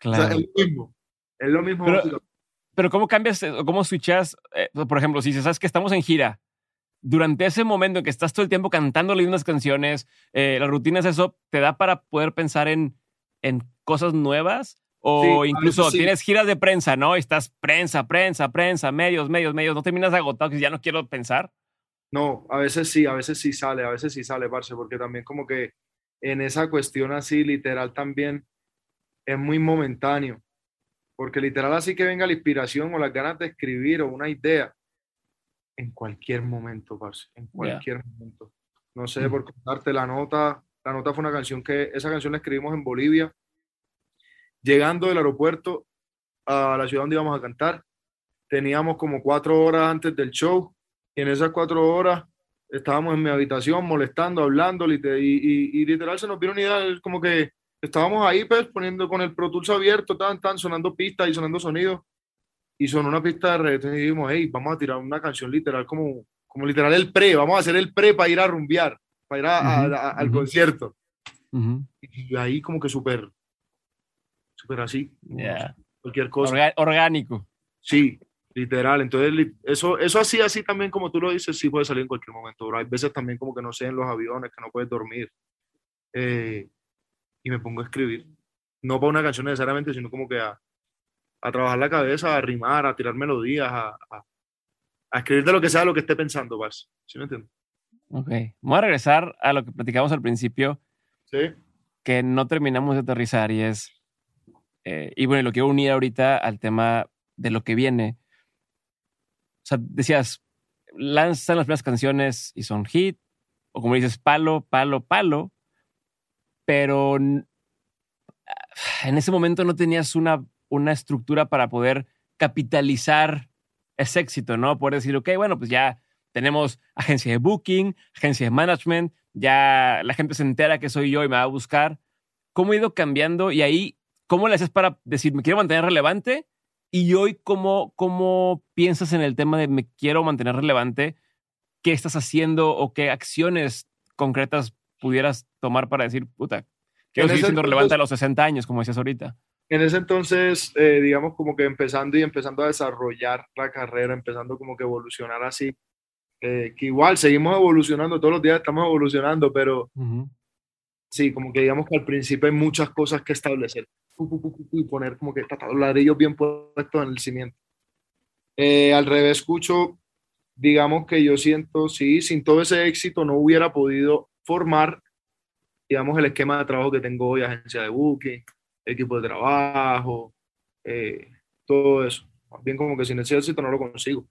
O 0.06 0.14
sea, 0.14 0.28
Claro. 0.28 0.40
es 0.40 0.46
lo 0.56 0.66
mismo. 0.66 0.96
Es 1.40 1.50
lo 1.50 1.62
mismo. 1.64 1.86
Pero-. 1.86 2.24
Pero 2.76 2.90
¿cómo 2.90 3.08
cambias 3.08 3.44
o 3.44 3.66
cómo 3.66 3.84
switchas? 3.84 4.38
eh, 4.56 4.70
por 4.88 4.98
ejemplo, 4.98 5.22
si 5.22 5.34
sabes 5.34 5.60
que 5.60 5.68
estamos 5.68 5.92
en 5.92 6.02
gira, 6.02 6.40
durante 7.02 7.46
ese 7.46 7.64
momento 7.64 8.00
en 8.00 8.04
que 8.06 8.10
estás 8.10 8.32
todo 8.34 8.44
el 8.44 8.50
tiempo 8.50 8.70
cantando 8.70 9.16
las 9.16 9.24
mismas 9.24 9.44
canciones, 9.44 10.08
eh, 10.34 10.58
las 10.60 10.70
rutinas, 10.70 11.06
eso, 11.06 11.38
¿te 11.50 11.60
da 11.60 11.78
para 11.78 12.04
poder 12.04 12.34
pensar 12.34 12.68
en, 12.68 12.98
en 13.42 13.64
cosas 13.84 14.14
nuevas? 14.14 14.82
O 15.02 15.44
Sí, 15.44 15.50
incluso 15.50 15.92
sí. 15.92 15.98
tienes 15.98 16.22
giras 16.22 16.46
de 16.46 16.56
prensa, 16.58 16.96
¿no? 16.98 17.16
Y 17.16 17.20
estás 17.20 17.50
prensa, 17.62 18.08
prensa, 18.08 18.50
prensa, 18.52 18.92
medios, 18.92 19.30
medios, 19.30 19.54
medios. 19.54 19.76
¿No 19.76 19.84
terminas 19.84 20.14
agotado 20.14 20.52
que 20.52 20.60
ya 20.60 20.70
no 20.70 20.82
quiero 20.82 21.08
pensar? 21.08 21.52
No, 22.12 22.46
a 22.50 22.58
veces 22.58 22.90
sí, 22.90 23.06
a 23.06 23.14
veces 23.14 23.40
sí 23.40 23.54
sale, 23.54 23.84
a 23.84 23.90
veces 23.92 24.14
sí 24.14 24.24
sale, 24.24 24.50
parce, 24.50 24.76
porque 24.76 24.98
también 24.98 25.24
como 25.24 25.46
que 25.48 25.74
en 26.22 26.42
esa 26.42 26.70
cuestión 26.70 27.12
así, 27.14 27.44
literal, 27.44 27.94
también 27.94 28.46
es 29.32 29.38
muy 29.38 29.60
momentáneo. 29.60 30.42
Porque 31.16 31.40
literal 31.40 31.74
así 31.74 31.96
que 31.96 32.06
venga 32.06 32.26
la 32.26 32.34
inspiración 32.34 32.94
o 32.94 32.98
las 32.98 33.14
ganas 33.14 33.38
de 33.38 33.48
escribir 33.48 34.02
o 34.02 34.08
una 34.08 34.28
idea, 34.28 34.74
en 35.78 35.92
cualquier 35.92 36.42
momento, 36.42 36.98
parce, 36.98 37.28
en 37.36 37.48
cualquier 37.48 38.04
momento. 38.04 38.52
No 38.96 39.08
sé, 39.08 39.28
Mm. 39.28 39.32
por 39.32 39.46
contarte 39.46 39.94
la 39.94 40.08
nota, 40.08 40.64
la 40.84 40.94
nota 40.94 41.14
fue 41.14 41.22
una 41.22 41.32
canción 41.32 41.62
que, 41.62 41.92
esa 41.94 42.10
canción 42.10 42.32
la 42.32 42.38
escribimos 42.38 42.74
en 42.74 42.84
Bolivia, 42.84 43.32
llegando 44.62 45.08
del 45.08 45.18
aeropuerto 45.18 45.86
a 46.46 46.76
la 46.78 46.88
ciudad 46.88 47.04
donde 47.04 47.16
íbamos 47.16 47.38
a 47.38 47.42
cantar, 47.42 47.84
teníamos 48.50 48.98
como 48.98 49.22
cuatro 49.22 49.64
horas 49.64 49.84
antes 49.84 50.16
del 50.16 50.32
show, 50.32 50.74
y 51.16 51.22
en 51.22 51.28
esas 51.28 51.52
cuatro 51.52 51.88
horas 51.88 52.24
estábamos 52.68 53.14
en 53.14 53.24
mi 53.24 53.30
habitación 53.30 53.86
molestando, 53.86 54.42
hablando, 54.42 54.92
y, 54.92 55.00
y, 55.20 55.86
literal 55.86 56.18
se 56.18 56.28
nos 56.28 56.40
vieron 56.40 56.58
ideas 56.58 57.00
como 57.02 57.22
que 57.22 57.52
estábamos 57.82 58.26
ahí 58.26 58.46
pues 58.46 58.68
poniendo 58.68 59.08
con 59.08 59.22
el 59.22 59.34
Pro 59.34 59.50
Tools 59.50 59.70
abierto, 59.70 60.18
tan, 60.18 60.40
tan, 60.40 60.58
sonando 60.58 60.96
pistas 60.96 61.30
y 61.30 61.34
sonando 61.34 61.60
sonidos, 61.60 62.02
y 62.78 62.88
sonó 62.88 63.10
una 63.10 63.22
pista 63.22 63.52
de 63.52 63.58
reggaetón 63.58 63.96
y 63.96 64.00
dijimos, 64.00 64.32
hey, 64.34 64.48
vamos 64.48 64.74
a 64.74 64.78
tirar 64.78 64.98
una 64.98 65.22
canción 65.22 65.52
literal 65.52 65.86
como, 65.86 66.26
como 66.48 66.66
literal 66.66 66.94
el 66.94 67.12
pre, 67.12 67.36
vamos 67.36 67.58
a 67.58 67.60
hacer 67.60 67.76
el 67.76 67.94
pre 67.94 68.14
para 68.14 68.30
ir 68.30 68.40
a 68.40 68.48
rumbear, 68.48 68.98
para 69.28 69.40
ir 69.40 69.46
al 69.46 70.32
concierto. 70.32 70.96
Y 72.02 72.36
ahí 72.36 72.62
como 72.62 72.80
que 72.80 72.90
súper, 72.90 73.30
súper 74.56 74.82
así. 74.82 75.12
Cualquier 76.02 76.30
cosa. 76.30 76.74
orgánico. 76.78 77.48
Sí, 77.82 78.18
literal. 78.54 79.02
Entonces, 79.02 79.54
eso, 79.64 79.98
eso 79.98 80.20
así, 80.20 80.40
así 80.40 80.64
también 80.64 80.92
como 80.92 81.12
tú 81.12 81.20
lo 81.20 81.32
dices, 81.32 81.58
sí 81.58 81.70
puede 81.70 81.86
salir 81.86 82.04
en 82.04 82.08
cualquier 82.08 82.34
momento. 82.34 82.68
Bro. 82.68 82.78
Hay 82.78 82.86
veces 82.86 83.12
también 83.12 83.38
como 83.38 83.54
que 83.54 83.62
no 83.62 83.74
sé 83.74 83.88
en 83.88 83.96
los 83.96 84.06
aviones, 84.06 84.52
que 84.56 84.62
no 84.62 84.72
puedes 84.72 84.90
dormir. 84.90 85.30
Eh, 86.14 86.68
y 87.50 87.52
me 87.52 87.60
pongo 87.60 87.82
a 87.82 87.86
escribir. 87.86 88.28
No 88.82 89.00
para 89.00 89.10
una 89.10 89.24
canción 89.24 89.46
necesariamente, 89.46 89.94
sino 89.94 90.10
como 90.10 90.28
que 90.28 90.40
a, 90.40 90.60
a 91.42 91.52
trabajar 91.52 91.80
la 91.80 91.90
cabeza, 91.90 92.36
a 92.36 92.42
rimar, 92.42 92.86
a 92.86 92.96
tirar 92.96 93.16
melodías, 93.16 93.68
a, 93.70 93.98
a, 95.12 95.18
escribir 95.18 95.44
de 95.44 95.52
lo 95.52 95.62
que 95.62 95.70
sea 95.70 95.84
lo 95.84 95.94
que 95.94 96.02
esté 96.02 96.16
pensando, 96.16 96.58
vas. 96.58 96.90
¿Sí 97.06 97.18
me 97.18 97.26
entiendes? 97.26 97.50
Ok. 98.10 98.30
Voy 98.62 98.78
a 98.78 98.82
regresar 98.82 99.36
a 99.42 99.54
lo 99.54 99.66
que 99.66 99.72
platicamos 99.72 100.12
al 100.12 100.22
principio. 100.22 100.80
Sí. 101.26 101.52
Que 102.04 102.24
no 102.24 102.48
terminamos 102.48 102.96
de 102.96 103.02
aterrizar 103.02 103.52
y 103.52 103.62
es. 103.62 103.92
Eh, 104.86 105.12
y 105.16 105.26
bueno, 105.26 105.44
lo 105.44 105.52
quiero 105.52 105.68
unir 105.68 105.92
ahorita 105.92 106.38
al 106.38 106.60
tema 106.60 107.08
de 107.36 107.52
lo 107.52 107.64
que 107.64 107.76
viene. 107.76 108.18
O 109.64 109.66
sea, 109.66 109.78
decías, 109.82 110.44
lanzan 110.94 111.58
las 111.58 111.66
primeras 111.66 111.84
canciones 111.84 112.52
y 112.56 112.64
son 112.64 112.86
hit, 112.86 113.20
o 113.72 113.82
como 113.82 113.96
dices, 113.96 114.18
palo, 114.18 114.66
palo, 114.70 115.06
palo, 115.06 115.52
pero 116.70 117.16
en 117.16 117.48
ese 119.02 119.32
momento 119.32 119.64
no 119.64 119.76
tenías 119.76 120.16
una, 120.16 120.46
una 120.70 120.92
estructura 120.92 121.50
para 121.50 121.68
poder 121.68 122.06
capitalizar 122.38 123.50
ese 123.98 124.20
éxito, 124.20 124.56
¿no? 124.56 124.78
Poder 124.78 124.94
decir, 124.94 125.16
ok, 125.16 125.30
bueno, 125.36 125.58
pues 125.58 125.72
ya 125.72 126.00
tenemos 126.32 126.80
agencia 126.94 127.32
de 127.32 127.40
booking, 127.40 127.96
agencia 128.16 128.46
de 128.46 128.52
management, 128.52 129.16
ya 129.34 130.02
la 130.04 130.14
gente 130.14 130.36
se 130.36 130.44
entera 130.44 130.78
que 130.78 130.90
soy 130.90 131.10
yo 131.10 131.24
y 131.24 131.28
me 131.28 131.38
va 131.38 131.42
a 131.42 131.48
buscar. 131.48 132.00
¿Cómo 132.54 132.74
ha 132.74 132.76
ido 132.76 132.94
cambiando? 132.94 133.52
Y 133.52 133.64
ahí, 133.64 133.98
¿cómo 134.28 134.48
le 134.48 134.54
haces 134.54 134.70
para 134.70 135.00
decir, 135.06 135.34
me 135.34 135.42
quiero 135.42 135.58
mantener 135.58 135.86
relevante? 135.86 136.46
Y 136.92 137.16
hoy, 137.16 137.34
¿cómo, 137.44 137.94
¿cómo 137.96 138.64
piensas 138.76 139.12
en 139.14 139.22
el 139.22 139.36
tema 139.36 139.58
de 139.58 139.70
me 139.70 139.88
quiero 139.98 140.24
mantener 140.24 140.56
relevante? 140.56 141.16
¿Qué 141.82 141.94
estás 141.94 142.16
haciendo 142.16 142.78
o 142.78 142.94
qué 142.94 143.10
acciones 143.10 143.90
concretas 144.16 144.76
pudieras 145.00 145.48
tomar 145.60 145.90
para 145.90 146.04
decir, 146.04 146.28
puta, 146.36 146.66
quiero 147.14 147.30
seguir 147.30 147.46
siendo 147.46 147.62
relevante 147.62 147.96
a 147.96 147.98
los 147.98 148.10
60 148.10 148.44
años, 148.44 148.68
como 148.68 148.82
decías 148.82 148.98
ahorita? 148.98 149.36
En 149.70 149.82
ese 149.82 149.98
entonces, 149.98 150.72
eh, 150.76 151.00
digamos, 151.02 151.36
como 151.36 151.56
que 151.56 151.64
empezando 151.64 152.18
y 152.18 152.24
empezando 152.24 152.64
a 152.64 152.68
desarrollar 152.68 153.46
la 153.56 153.72
carrera, 153.72 154.14
empezando 154.14 154.58
como 154.58 154.76
que 154.76 154.84
evolucionar 154.84 155.44
así, 155.44 155.76
eh, 156.42 156.74
que 156.76 156.88
igual 156.88 157.18
seguimos 157.18 157.56
evolucionando, 157.56 158.20
todos 158.20 158.34
los 158.34 158.42
días 158.42 158.58
estamos 158.58 158.86
evolucionando, 158.86 159.54
pero 159.54 159.92
sí, 161.10 161.32
como 161.34 161.54
que 161.54 161.62
digamos 161.62 161.86
que 161.88 161.98
al 161.98 162.06
principio 162.06 162.48
hay 162.48 162.56
muchas 162.56 162.90
cosas 162.90 163.22
que 163.22 163.34
establecer 163.34 163.88
y 164.72 164.84
poner 164.84 165.18
como 165.18 165.34
que 165.34 165.42
los 165.42 165.80
ladrillos 165.80 166.18
bien 166.18 166.36
puestos 166.36 167.04
en 167.04 167.10
el 167.10 167.20
cimiento. 167.20 167.58
Eh, 168.58 168.94
al 168.94 169.06
revés, 169.06 169.38
escucho, 169.38 170.00
digamos 170.56 171.06
que 171.06 171.24
yo 171.24 171.38
siento, 171.38 171.88
sí, 171.88 172.22
sin 172.22 172.44
todo 172.44 172.62
ese 172.62 172.88
éxito 172.88 173.24
no 173.24 173.36
hubiera 173.36 173.72
podido 173.72 174.30
formar, 174.50 175.00
digamos, 175.88 176.18
el 176.18 176.26
esquema 176.26 176.58
de 176.58 176.66
trabajo 176.66 176.90
que 176.90 177.00
tengo 177.00 177.28
hoy, 177.28 177.44
agencia 177.44 177.84
de 177.84 177.90
booking, 177.90 178.44
equipo 178.84 179.22
de 179.22 179.28
trabajo, 179.28 180.34
eh, 180.84 181.30
todo 181.68 182.04
eso. 182.04 182.28
Bien 182.64 182.76
como 182.76 182.98
que 182.98 183.06
sin 183.06 183.20
ese 183.20 183.38
éxito 183.38 183.62
no 183.62 183.70
lo 183.70 183.78
consigo. 183.78 184.28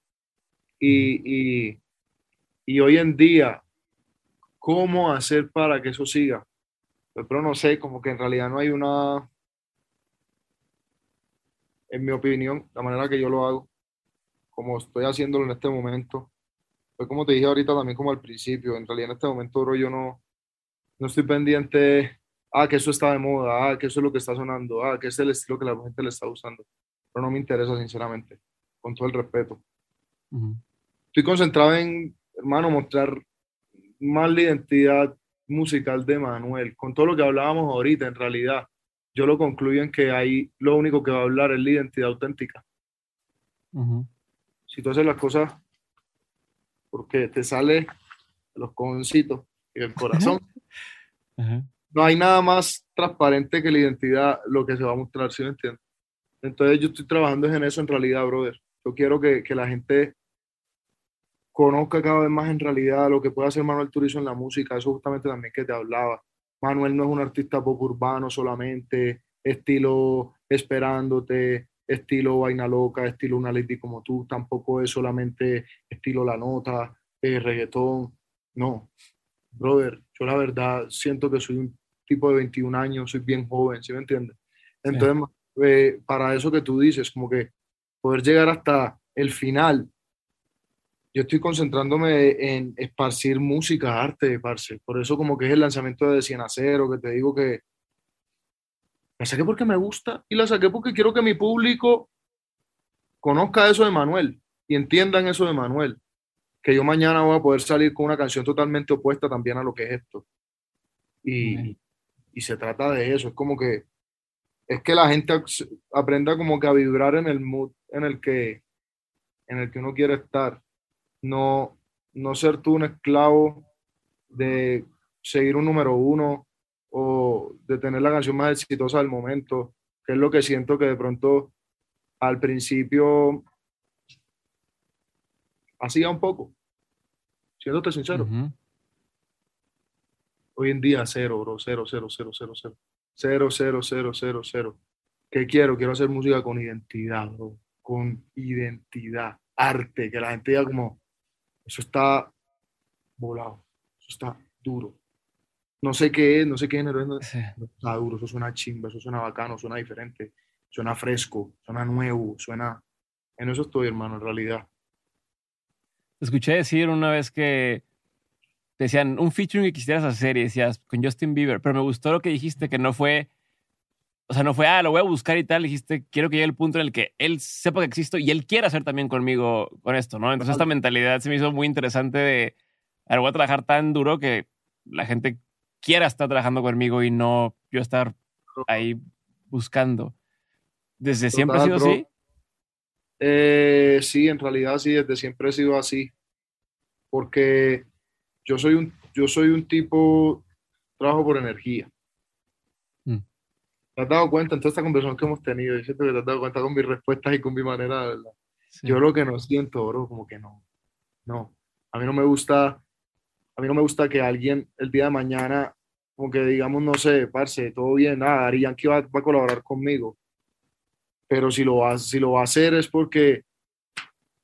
Y, 0.80 1.70
y, 1.70 1.80
y 2.66 2.80
hoy 2.80 2.98
en 2.98 3.16
día, 3.16 3.62
¿cómo 4.58 5.12
hacer 5.12 5.52
para 5.52 5.80
que 5.80 5.90
eso 5.90 6.04
siga? 6.04 6.44
Pues, 7.12 7.24
pero 7.28 7.40
no 7.40 7.54
sé, 7.54 7.78
como 7.78 8.02
que 8.02 8.10
en 8.10 8.18
realidad 8.18 8.48
no 8.48 8.58
hay 8.58 8.70
una, 8.70 9.30
en 11.90 12.04
mi 12.04 12.10
opinión, 12.10 12.68
la 12.74 12.82
manera 12.82 13.08
que 13.08 13.20
yo 13.20 13.28
lo 13.28 13.46
hago, 13.46 13.68
como 14.50 14.78
estoy 14.78 15.04
haciéndolo 15.04 15.44
en 15.44 15.52
este 15.52 15.68
momento, 15.68 16.28
pues 16.98 17.08
como 17.08 17.24
te 17.24 17.32
dije 17.32 17.46
ahorita 17.46 17.76
también 17.76 17.96
como 17.96 18.10
al 18.10 18.20
principio, 18.20 18.76
en 18.76 18.84
realidad 18.84 19.10
en 19.10 19.14
este 19.14 19.28
momento, 19.28 19.60
bro, 19.60 19.76
yo 19.76 19.88
no, 19.88 20.20
no 20.98 21.06
estoy 21.06 21.22
pendiente, 21.22 22.18
ah, 22.52 22.66
que 22.66 22.74
eso 22.74 22.90
está 22.90 23.12
de 23.12 23.20
moda, 23.20 23.70
ah, 23.70 23.78
que 23.78 23.86
eso 23.86 24.00
es 24.00 24.04
lo 24.04 24.10
que 24.10 24.18
está 24.18 24.34
sonando, 24.34 24.82
ah, 24.82 24.98
que 24.98 25.06
es 25.06 25.18
el 25.20 25.30
estilo 25.30 25.60
que 25.60 25.64
la 25.64 25.80
gente 25.80 26.02
le 26.02 26.08
está 26.08 26.26
usando, 26.26 26.66
pero 27.12 27.24
no 27.24 27.30
me 27.30 27.38
interesa 27.38 27.78
sinceramente, 27.78 28.40
con 28.80 28.96
todo 28.96 29.06
el 29.06 29.14
respeto. 29.14 29.62
Estoy 31.06 31.22
concentrado 31.22 31.72
en 31.76 32.16
hermano, 32.34 32.68
mostrar 32.68 33.16
más 34.00 34.30
la 34.32 34.42
identidad 34.42 35.16
musical 35.46 36.04
de 36.04 36.18
Manuel, 36.18 36.74
con 36.74 36.94
todo 36.94 37.06
lo 37.06 37.16
que 37.16 37.22
hablábamos 37.22 37.72
ahorita, 37.72 38.08
en 38.08 38.16
realidad, 38.16 38.66
yo 39.14 39.24
lo 39.24 39.38
concluyo 39.38 39.84
en 39.84 39.92
que 39.92 40.10
ahí 40.10 40.50
lo 40.58 40.74
único 40.74 41.04
que 41.04 41.12
va 41.12 41.20
a 41.20 41.22
hablar 41.22 41.52
es 41.52 41.60
la 41.60 41.70
identidad 41.70 42.08
auténtica. 42.08 42.64
Si 44.66 44.82
tú 44.82 44.90
haces 44.90 45.06
las 45.06 45.16
cosas 45.16 45.54
porque 46.90 47.28
te 47.28 47.42
sale 47.42 47.86
los 48.54 48.72
cojoncitos 48.72 49.44
y 49.74 49.82
el 49.82 49.94
corazón, 49.94 50.40
no 51.90 52.04
hay 52.04 52.16
nada 52.16 52.42
más 52.42 52.86
transparente 52.94 53.62
que 53.62 53.70
la 53.70 53.78
identidad, 53.78 54.40
lo 54.46 54.66
que 54.66 54.76
se 54.76 54.84
va 54.84 54.92
a 54.92 54.96
mostrar, 54.96 55.32
¿sí 55.32 55.42
me 55.42 55.50
entiendes? 55.50 55.80
Entonces 56.42 56.80
yo 56.80 56.88
estoy 56.88 57.06
trabajando 57.06 57.52
en 57.52 57.64
eso 57.64 57.80
en 57.80 57.88
realidad, 57.88 58.24
brother. 58.26 58.60
Yo 58.84 58.94
quiero 58.94 59.20
que, 59.20 59.42
que 59.42 59.54
la 59.54 59.66
gente 59.66 60.14
conozca 61.52 62.00
cada 62.00 62.20
vez 62.20 62.30
más 62.30 62.48
en 62.48 62.60
realidad 62.60 63.10
lo 63.10 63.20
que 63.20 63.32
puede 63.32 63.48
hacer 63.48 63.64
Manuel 63.64 63.90
Turizo 63.90 64.18
en 64.18 64.24
la 64.24 64.34
música, 64.34 64.76
eso 64.76 64.92
justamente 64.92 65.28
también 65.28 65.52
que 65.52 65.64
te 65.64 65.72
hablaba. 65.72 66.22
Manuel 66.62 66.96
no 66.96 67.04
es 67.04 67.10
un 67.10 67.20
artista 67.20 67.62
pop 67.62 67.80
urbano 67.82 68.30
solamente, 68.30 69.22
estilo 69.42 70.34
esperándote, 70.48 71.68
estilo 71.88 72.40
vaina 72.40 72.68
loca, 72.68 73.06
estilo 73.06 73.36
una 73.36 73.50
lady 73.50 73.78
como 73.78 74.02
tú, 74.02 74.26
tampoco 74.28 74.82
es 74.82 74.90
solamente 74.90 75.66
estilo 75.88 76.24
la 76.24 76.36
nota, 76.36 76.94
eh, 77.20 77.40
reggaetón, 77.40 78.16
no. 78.54 78.90
Brother, 79.50 80.02
yo 80.18 80.26
la 80.26 80.36
verdad 80.36 80.86
siento 80.90 81.30
que 81.30 81.40
soy 81.40 81.56
un 81.56 81.78
tipo 82.06 82.28
de 82.28 82.36
21 82.36 82.78
años, 82.78 83.10
soy 83.10 83.20
bien 83.20 83.48
joven, 83.48 83.82
¿sí 83.82 83.92
me 83.92 84.00
entiendes? 84.00 84.36
Entonces, 84.82 85.28
eh, 85.64 86.00
para 86.06 86.34
eso 86.34 86.50
que 86.52 86.62
tú 86.62 86.78
dices, 86.78 87.10
como 87.10 87.28
que 87.28 87.50
poder 88.00 88.22
llegar 88.22 88.48
hasta 88.50 89.00
el 89.14 89.30
final 89.30 89.88
yo 91.14 91.22
estoy 91.22 91.40
concentrándome 91.40 92.56
en 92.56 92.74
esparcir 92.76 93.40
música, 93.40 94.00
arte, 94.00 94.38
parce. 94.38 94.78
Por 94.84 95.00
eso 95.00 95.16
como 95.16 95.36
que 95.36 95.46
es 95.46 95.52
el 95.52 95.60
lanzamiento 95.60 96.10
de 96.10 96.22
Cien 96.22 96.40
a 96.40 96.48
Cero, 96.48 96.88
que 96.88 96.98
te 96.98 97.10
digo 97.10 97.34
que 97.34 97.62
la 99.18 99.26
saqué 99.26 99.44
porque 99.44 99.64
me 99.64 99.76
gusta 99.76 100.24
y 100.28 100.36
la 100.36 100.46
saqué 100.46 100.70
porque 100.70 100.92
quiero 100.92 101.12
que 101.12 101.22
mi 101.22 101.34
público 101.34 102.08
conozca 103.20 103.68
eso 103.68 103.84
de 103.84 103.90
Manuel 103.90 104.40
y 104.68 104.76
entiendan 104.76 105.26
eso 105.26 105.44
de 105.44 105.52
Manuel. 105.52 105.98
Que 106.62 106.74
yo 106.74 106.84
mañana 106.84 107.22
voy 107.22 107.36
a 107.36 107.42
poder 107.42 107.60
salir 107.60 107.92
con 107.92 108.06
una 108.06 108.16
canción 108.16 108.44
totalmente 108.44 108.92
opuesta 108.92 109.28
también 109.28 109.58
a 109.58 109.62
lo 109.62 109.74
que 109.74 109.84
es 109.84 109.90
esto. 110.02 110.26
Y, 111.24 111.76
y 112.32 112.40
se 112.40 112.56
trata 112.56 112.92
de 112.92 113.14
eso, 113.14 113.28
es 113.28 113.34
como 113.34 113.56
que 113.56 113.84
es 114.68 114.82
que 114.82 114.94
la 114.94 115.08
gente 115.08 115.32
aprenda 115.92 116.36
como 116.36 116.60
que 116.60 116.66
a 116.66 116.72
vibrar 116.72 117.14
en 117.14 117.26
el 117.26 117.40
mood 117.40 117.72
en 117.88 118.04
el 118.04 118.20
que 118.20 118.62
en 119.46 119.58
el 119.58 119.70
que 119.70 119.78
uno 119.78 119.94
quiere 119.94 120.14
estar 120.14 120.62
no, 121.22 121.78
no 122.12 122.34
ser 122.34 122.58
tú 122.58 122.74
un 122.74 122.84
esclavo 122.84 123.66
de 124.28 124.84
seguir 125.22 125.56
un 125.56 125.64
número 125.64 125.96
uno 125.96 126.46
o 126.90 127.54
de 127.66 127.78
tener 127.78 128.02
la 128.02 128.10
canción 128.10 128.36
más 128.36 128.52
exitosa 128.52 128.98
del 128.98 129.08
momento, 129.08 129.74
que 130.04 130.12
es 130.12 130.18
lo 130.18 130.30
que 130.30 130.42
siento 130.42 130.78
que 130.78 130.86
de 130.86 130.96
pronto 130.96 131.52
al 132.20 132.40
principio 132.40 133.44
hacía 135.78 136.10
un 136.10 136.20
poco, 136.20 136.54
siéndote 137.58 137.92
sincero. 137.92 138.26
Hoy 140.54 140.70
en 140.70 140.80
día 140.80 141.06
cero, 141.06 141.40
bro, 141.40 141.58
cero, 141.58 141.84
cero, 141.86 142.08
cero, 142.08 142.30
cero, 142.32 142.52
cero, 142.54 142.76
cero, 143.14 143.50
cero, 143.50 143.82
cero, 143.82 144.12
cero, 144.12 144.40
cero. 144.42 144.78
¿Qué 145.30 145.46
quiero? 145.46 145.76
Quiero 145.76 145.92
hacer 145.92 146.08
música 146.08 146.42
con 146.42 146.60
identidad, 146.60 147.28
bro, 147.28 147.58
con 147.82 148.24
identidad, 148.34 149.38
arte, 149.54 150.10
que 150.10 150.20
la 150.20 150.30
gente 150.30 150.52
diga 150.52 150.64
como, 150.64 151.00
eso 151.64 151.82
está 151.82 152.32
volado, 153.16 153.64
eso 154.00 154.08
está 154.08 154.38
duro. 154.58 154.98
No 155.80 155.94
sé 155.94 156.10
qué 156.10 156.40
es, 156.40 156.46
no 156.46 156.56
sé 156.56 156.68
qué 156.68 156.78
género 156.78 157.18
es, 157.18 157.34
está 157.34 157.94
duro, 157.94 158.16
eso 158.16 158.26
suena 158.26 158.52
chimba, 158.52 158.88
eso 158.88 158.98
suena 158.98 159.20
bacano, 159.20 159.56
suena 159.56 159.76
diferente, 159.76 160.32
suena 160.68 160.94
fresco, 160.94 161.54
suena 161.62 161.84
nuevo, 161.84 162.34
suena... 162.38 162.82
En 163.36 163.48
eso 163.50 163.62
estoy, 163.62 163.86
hermano, 163.86 164.16
en 164.16 164.20
realidad. 164.20 164.66
Escuché 166.20 166.54
decir 166.54 166.88
una 166.88 167.12
vez 167.12 167.30
que 167.30 167.84
te 168.76 168.84
decían 168.84 169.18
un 169.20 169.30
featuring 169.30 169.66
que 169.66 169.72
quisieras 169.72 170.02
hacer 170.02 170.36
y 170.36 170.42
decías 170.42 170.80
con 170.86 171.02
Justin 171.02 171.34
Bieber, 171.34 171.60
pero 171.60 171.74
me 171.76 171.80
gustó 171.80 172.10
lo 172.10 172.20
que 172.20 172.30
dijiste, 172.30 172.68
que 172.68 172.78
no 172.78 172.92
fue, 172.92 173.30
o 174.28 174.34
sea, 174.34 174.42
no 174.42 174.54
fue, 174.54 174.66
ah, 174.66 174.82
lo 174.82 174.90
voy 174.90 175.00
a 175.00 175.04
buscar 175.04 175.38
y 175.38 175.44
tal, 175.44 175.62
dijiste, 175.62 176.04
quiero 176.10 176.30
que 176.30 176.36
llegue 176.36 176.44
el 176.44 176.54
punto 176.56 176.78
en 176.78 176.86
el 176.86 176.92
que 176.92 177.14
él 177.18 177.38
sepa 177.38 177.80
que 177.80 177.86
existo 177.86 178.18
y 178.18 178.30
él 178.32 178.46
quiera 178.46 178.66
hacer 178.66 178.82
también 178.82 179.08
conmigo 179.08 179.68
con 179.82 179.94
esto, 179.94 180.18
¿no? 180.18 180.32
Entonces 180.32 180.54
esta 180.54 180.66
mentalidad 180.66 181.20
se 181.20 181.28
me 181.28 181.36
hizo 181.36 181.52
muy 181.52 181.66
interesante 181.66 182.18
de, 182.18 182.56
a 183.06 183.14
ver, 183.14 183.20
voy 183.20 183.28
a 183.28 183.32
trabajar 183.32 183.64
tan 183.64 183.92
duro 183.92 184.18
que 184.18 184.48
la 184.84 185.06
gente 185.06 185.38
quiera 185.80 186.06
estar 186.06 186.28
trabajando 186.28 186.62
conmigo 186.62 187.02
y 187.02 187.10
no 187.10 187.56
yo 187.70 187.80
estar 187.80 188.14
ahí 188.66 189.00
buscando. 189.46 190.14
¿Desde 190.98 191.30
siempre 191.30 191.58
ha 191.58 191.64
sido 191.64 191.76
así? 191.76 192.06
Eh, 193.20 194.00
sí, 194.02 194.28
en 194.28 194.38
realidad 194.38 194.78
sí, 194.78 194.92
desde 194.92 195.16
siempre 195.16 195.48
he 195.48 195.52
sido 195.52 195.76
así. 195.76 196.12
Porque 197.10 197.86
yo 198.44 198.58
soy 198.58 198.74
un, 198.74 198.92
yo 199.14 199.28
soy 199.28 199.50
un 199.50 199.66
tipo, 199.66 200.44
trabajo 200.98 201.24
por 201.24 201.36
energía. 201.36 201.88
Mm. 203.04 203.18
¿Te 203.94 204.02
has 204.02 204.08
dado 204.08 204.30
cuenta 204.30 204.54
en 204.54 204.60
toda 204.60 204.70
esta 204.70 204.82
conversación 204.82 205.16
que 205.16 205.24
hemos 205.24 205.42
tenido? 205.42 205.76
Yo 205.76 205.84
siento 205.84 206.04
que 206.04 206.12
te 206.12 206.18
has 206.18 206.24
dado 206.24 206.40
cuenta 206.40 206.60
con 206.60 206.74
mis 206.74 206.86
respuestas 206.86 207.34
y 207.34 207.40
con 207.40 207.54
mi 207.54 207.62
manera 207.62 208.06
de 208.06 208.12
hablar. 208.12 208.34
Yo 208.82 208.98
lo 209.00 209.12
que 209.12 209.24
no 209.24 209.38
siento, 209.38 209.86
bro, 209.86 210.08
como 210.08 210.26
que 210.26 210.38
no. 210.38 210.64
No. 211.24 211.54
A 211.92 211.98
mí 211.98 212.04
no 212.04 212.12
me 212.12 212.24
gusta, 212.24 212.82
a 213.58 213.60
mí 213.60 213.68
no 213.68 213.74
me 213.74 213.82
gusta 213.82 214.08
que 214.08 214.22
alguien 214.22 214.70
el 214.78 214.90
día 214.90 215.04
de 215.04 215.10
mañana, 215.10 215.74
como 216.16 216.30
que 216.30 216.44
digamos, 216.44 216.82
no 216.82 216.94
sé, 216.94 217.26
parce, 217.26 217.72
todo 217.72 217.94
bien, 217.94 218.20
nada, 218.20 218.46
Ari 218.46 218.60
Yankee 218.60 218.86
va, 218.86 219.00
va 219.00 219.20
a 219.20 219.22
colaborar 219.22 219.62
conmigo 219.62 220.16
pero 221.28 221.50
si 221.50 221.62
lo 221.62 221.76
va, 221.76 221.98
si 221.98 222.18
lo 222.18 222.32
va 222.32 222.40
a 222.40 222.44
hacer 222.44 222.74
es 222.74 222.88
porque 222.88 223.44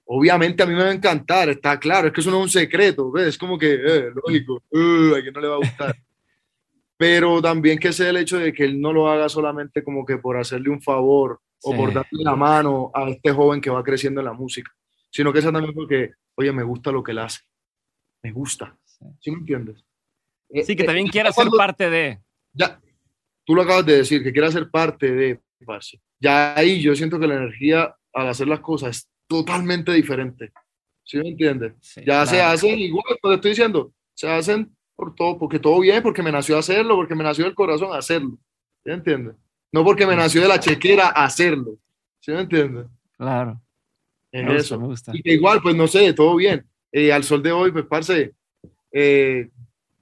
obviamente 0.04 0.62
a 0.62 0.66
mí 0.66 0.74
me 0.74 0.84
va 0.84 0.90
a 0.90 0.94
encantar, 0.94 1.48
está 1.48 1.80
claro, 1.80 2.08
es 2.08 2.12
que 2.12 2.20
eso 2.20 2.30
no 2.30 2.38
es 2.38 2.42
un 2.44 2.50
secreto, 2.50 3.10
¿ves? 3.10 3.28
es 3.28 3.38
como 3.38 3.58
que, 3.58 3.72
eh, 3.72 4.10
lógico, 4.14 4.62
uh, 4.70 5.14
a 5.16 5.22
quien 5.22 5.32
no 5.32 5.40
le 5.40 5.48
va 5.48 5.54
a 5.54 5.58
gustar. 5.58 5.96
pero 6.96 7.40
también 7.40 7.78
que 7.78 7.92
sea 7.92 8.10
el 8.10 8.18
hecho 8.18 8.38
de 8.38 8.52
que 8.52 8.64
él 8.64 8.80
no 8.80 8.92
lo 8.92 9.08
haga 9.08 9.28
solamente 9.28 9.82
como 9.82 10.04
que 10.04 10.18
por 10.18 10.36
hacerle 10.36 10.70
un 10.70 10.80
favor 10.80 11.40
o 11.62 11.74
por 11.74 11.92
darle 11.92 12.22
la 12.22 12.36
mano 12.36 12.90
a 12.94 13.08
este 13.08 13.32
joven 13.32 13.60
que 13.60 13.70
va 13.70 13.82
creciendo 13.82 14.20
en 14.20 14.26
la 14.26 14.34
música, 14.34 14.70
sino 15.10 15.32
que 15.32 15.40
sea 15.40 15.50
también 15.50 15.74
porque, 15.74 16.12
oye, 16.34 16.52
me 16.52 16.62
gusta 16.62 16.92
lo 16.92 17.02
que 17.02 17.12
él 17.12 17.18
hace, 17.18 17.40
me 18.22 18.30
gusta, 18.30 18.76
¿sí, 19.20 19.30
me 19.30 19.38
entiendes? 19.38 19.84
Sí, 20.64 20.76
que 20.76 20.82
eh, 20.82 20.86
también 20.86 21.08
quiera 21.08 21.32
ser 21.32 21.48
parte 21.48 21.90
de... 21.90 22.20
Ya, 22.52 22.80
tú 23.44 23.54
lo 23.54 23.62
acabas 23.62 23.86
de 23.86 23.96
decir, 23.98 24.22
que 24.22 24.32
quiera 24.32 24.50
ser 24.50 24.70
parte 24.70 25.10
de, 25.10 25.40
ya 26.20 26.56
ahí 26.56 26.80
yo 26.80 26.94
siento 26.94 27.18
que 27.18 27.26
la 27.26 27.36
energía 27.36 27.94
al 28.12 28.28
hacer 28.28 28.48
las 28.48 28.60
cosas 28.60 28.96
es 28.96 29.08
totalmente 29.26 29.92
diferente. 29.92 30.52
¿Sí 31.04 31.18
me 31.18 31.28
entiendes? 31.28 31.74
ya 32.06 32.24
se 32.24 32.40
hacen 32.40 32.78
igual, 32.78 33.04
lo 33.22 33.34
estoy 33.34 33.50
diciendo, 33.50 33.92
se 34.14 34.30
hacen 34.30 34.74
por 34.96 35.14
todo, 35.14 35.38
porque 35.38 35.58
todo 35.58 35.80
bien, 35.80 36.02
porque 36.02 36.22
me 36.22 36.32
nació 36.32 36.56
hacerlo, 36.56 36.96
porque 36.96 37.14
me 37.14 37.24
nació 37.24 37.44
del 37.44 37.54
corazón 37.54 37.92
hacerlo. 37.92 38.38
¿Sí 38.82 38.90
me 38.90 38.94
entiendes? 38.94 39.34
No 39.72 39.84
porque 39.84 40.06
me 40.06 40.16
nació 40.16 40.40
de 40.40 40.48
la 40.48 40.60
chequera 40.60 41.08
hacerlo. 41.08 41.76
¿Sí 42.20 42.30
me 42.30 42.40
entiendes? 42.40 42.86
Claro. 43.18 43.60
Es 44.30 44.64
eso. 44.64 44.80
me 44.80 44.86
gusta. 44.86 45.12
Y 45.14 45.32
igual, 45.32 45.60
pues 45.62 45.74
no 45.74 45.86
sé, 45.86 46.12
todo 46.14 46.36
bien. 46.36 46.64
Eh, 46.90 47.12
al 47.12 47.24
sol 47.24 47.42
de 47.42 47.52
hoy, 47.52 47.72
pues, 47.72 47.84
parce, 47.86 48.32
eh, 48.94 49.50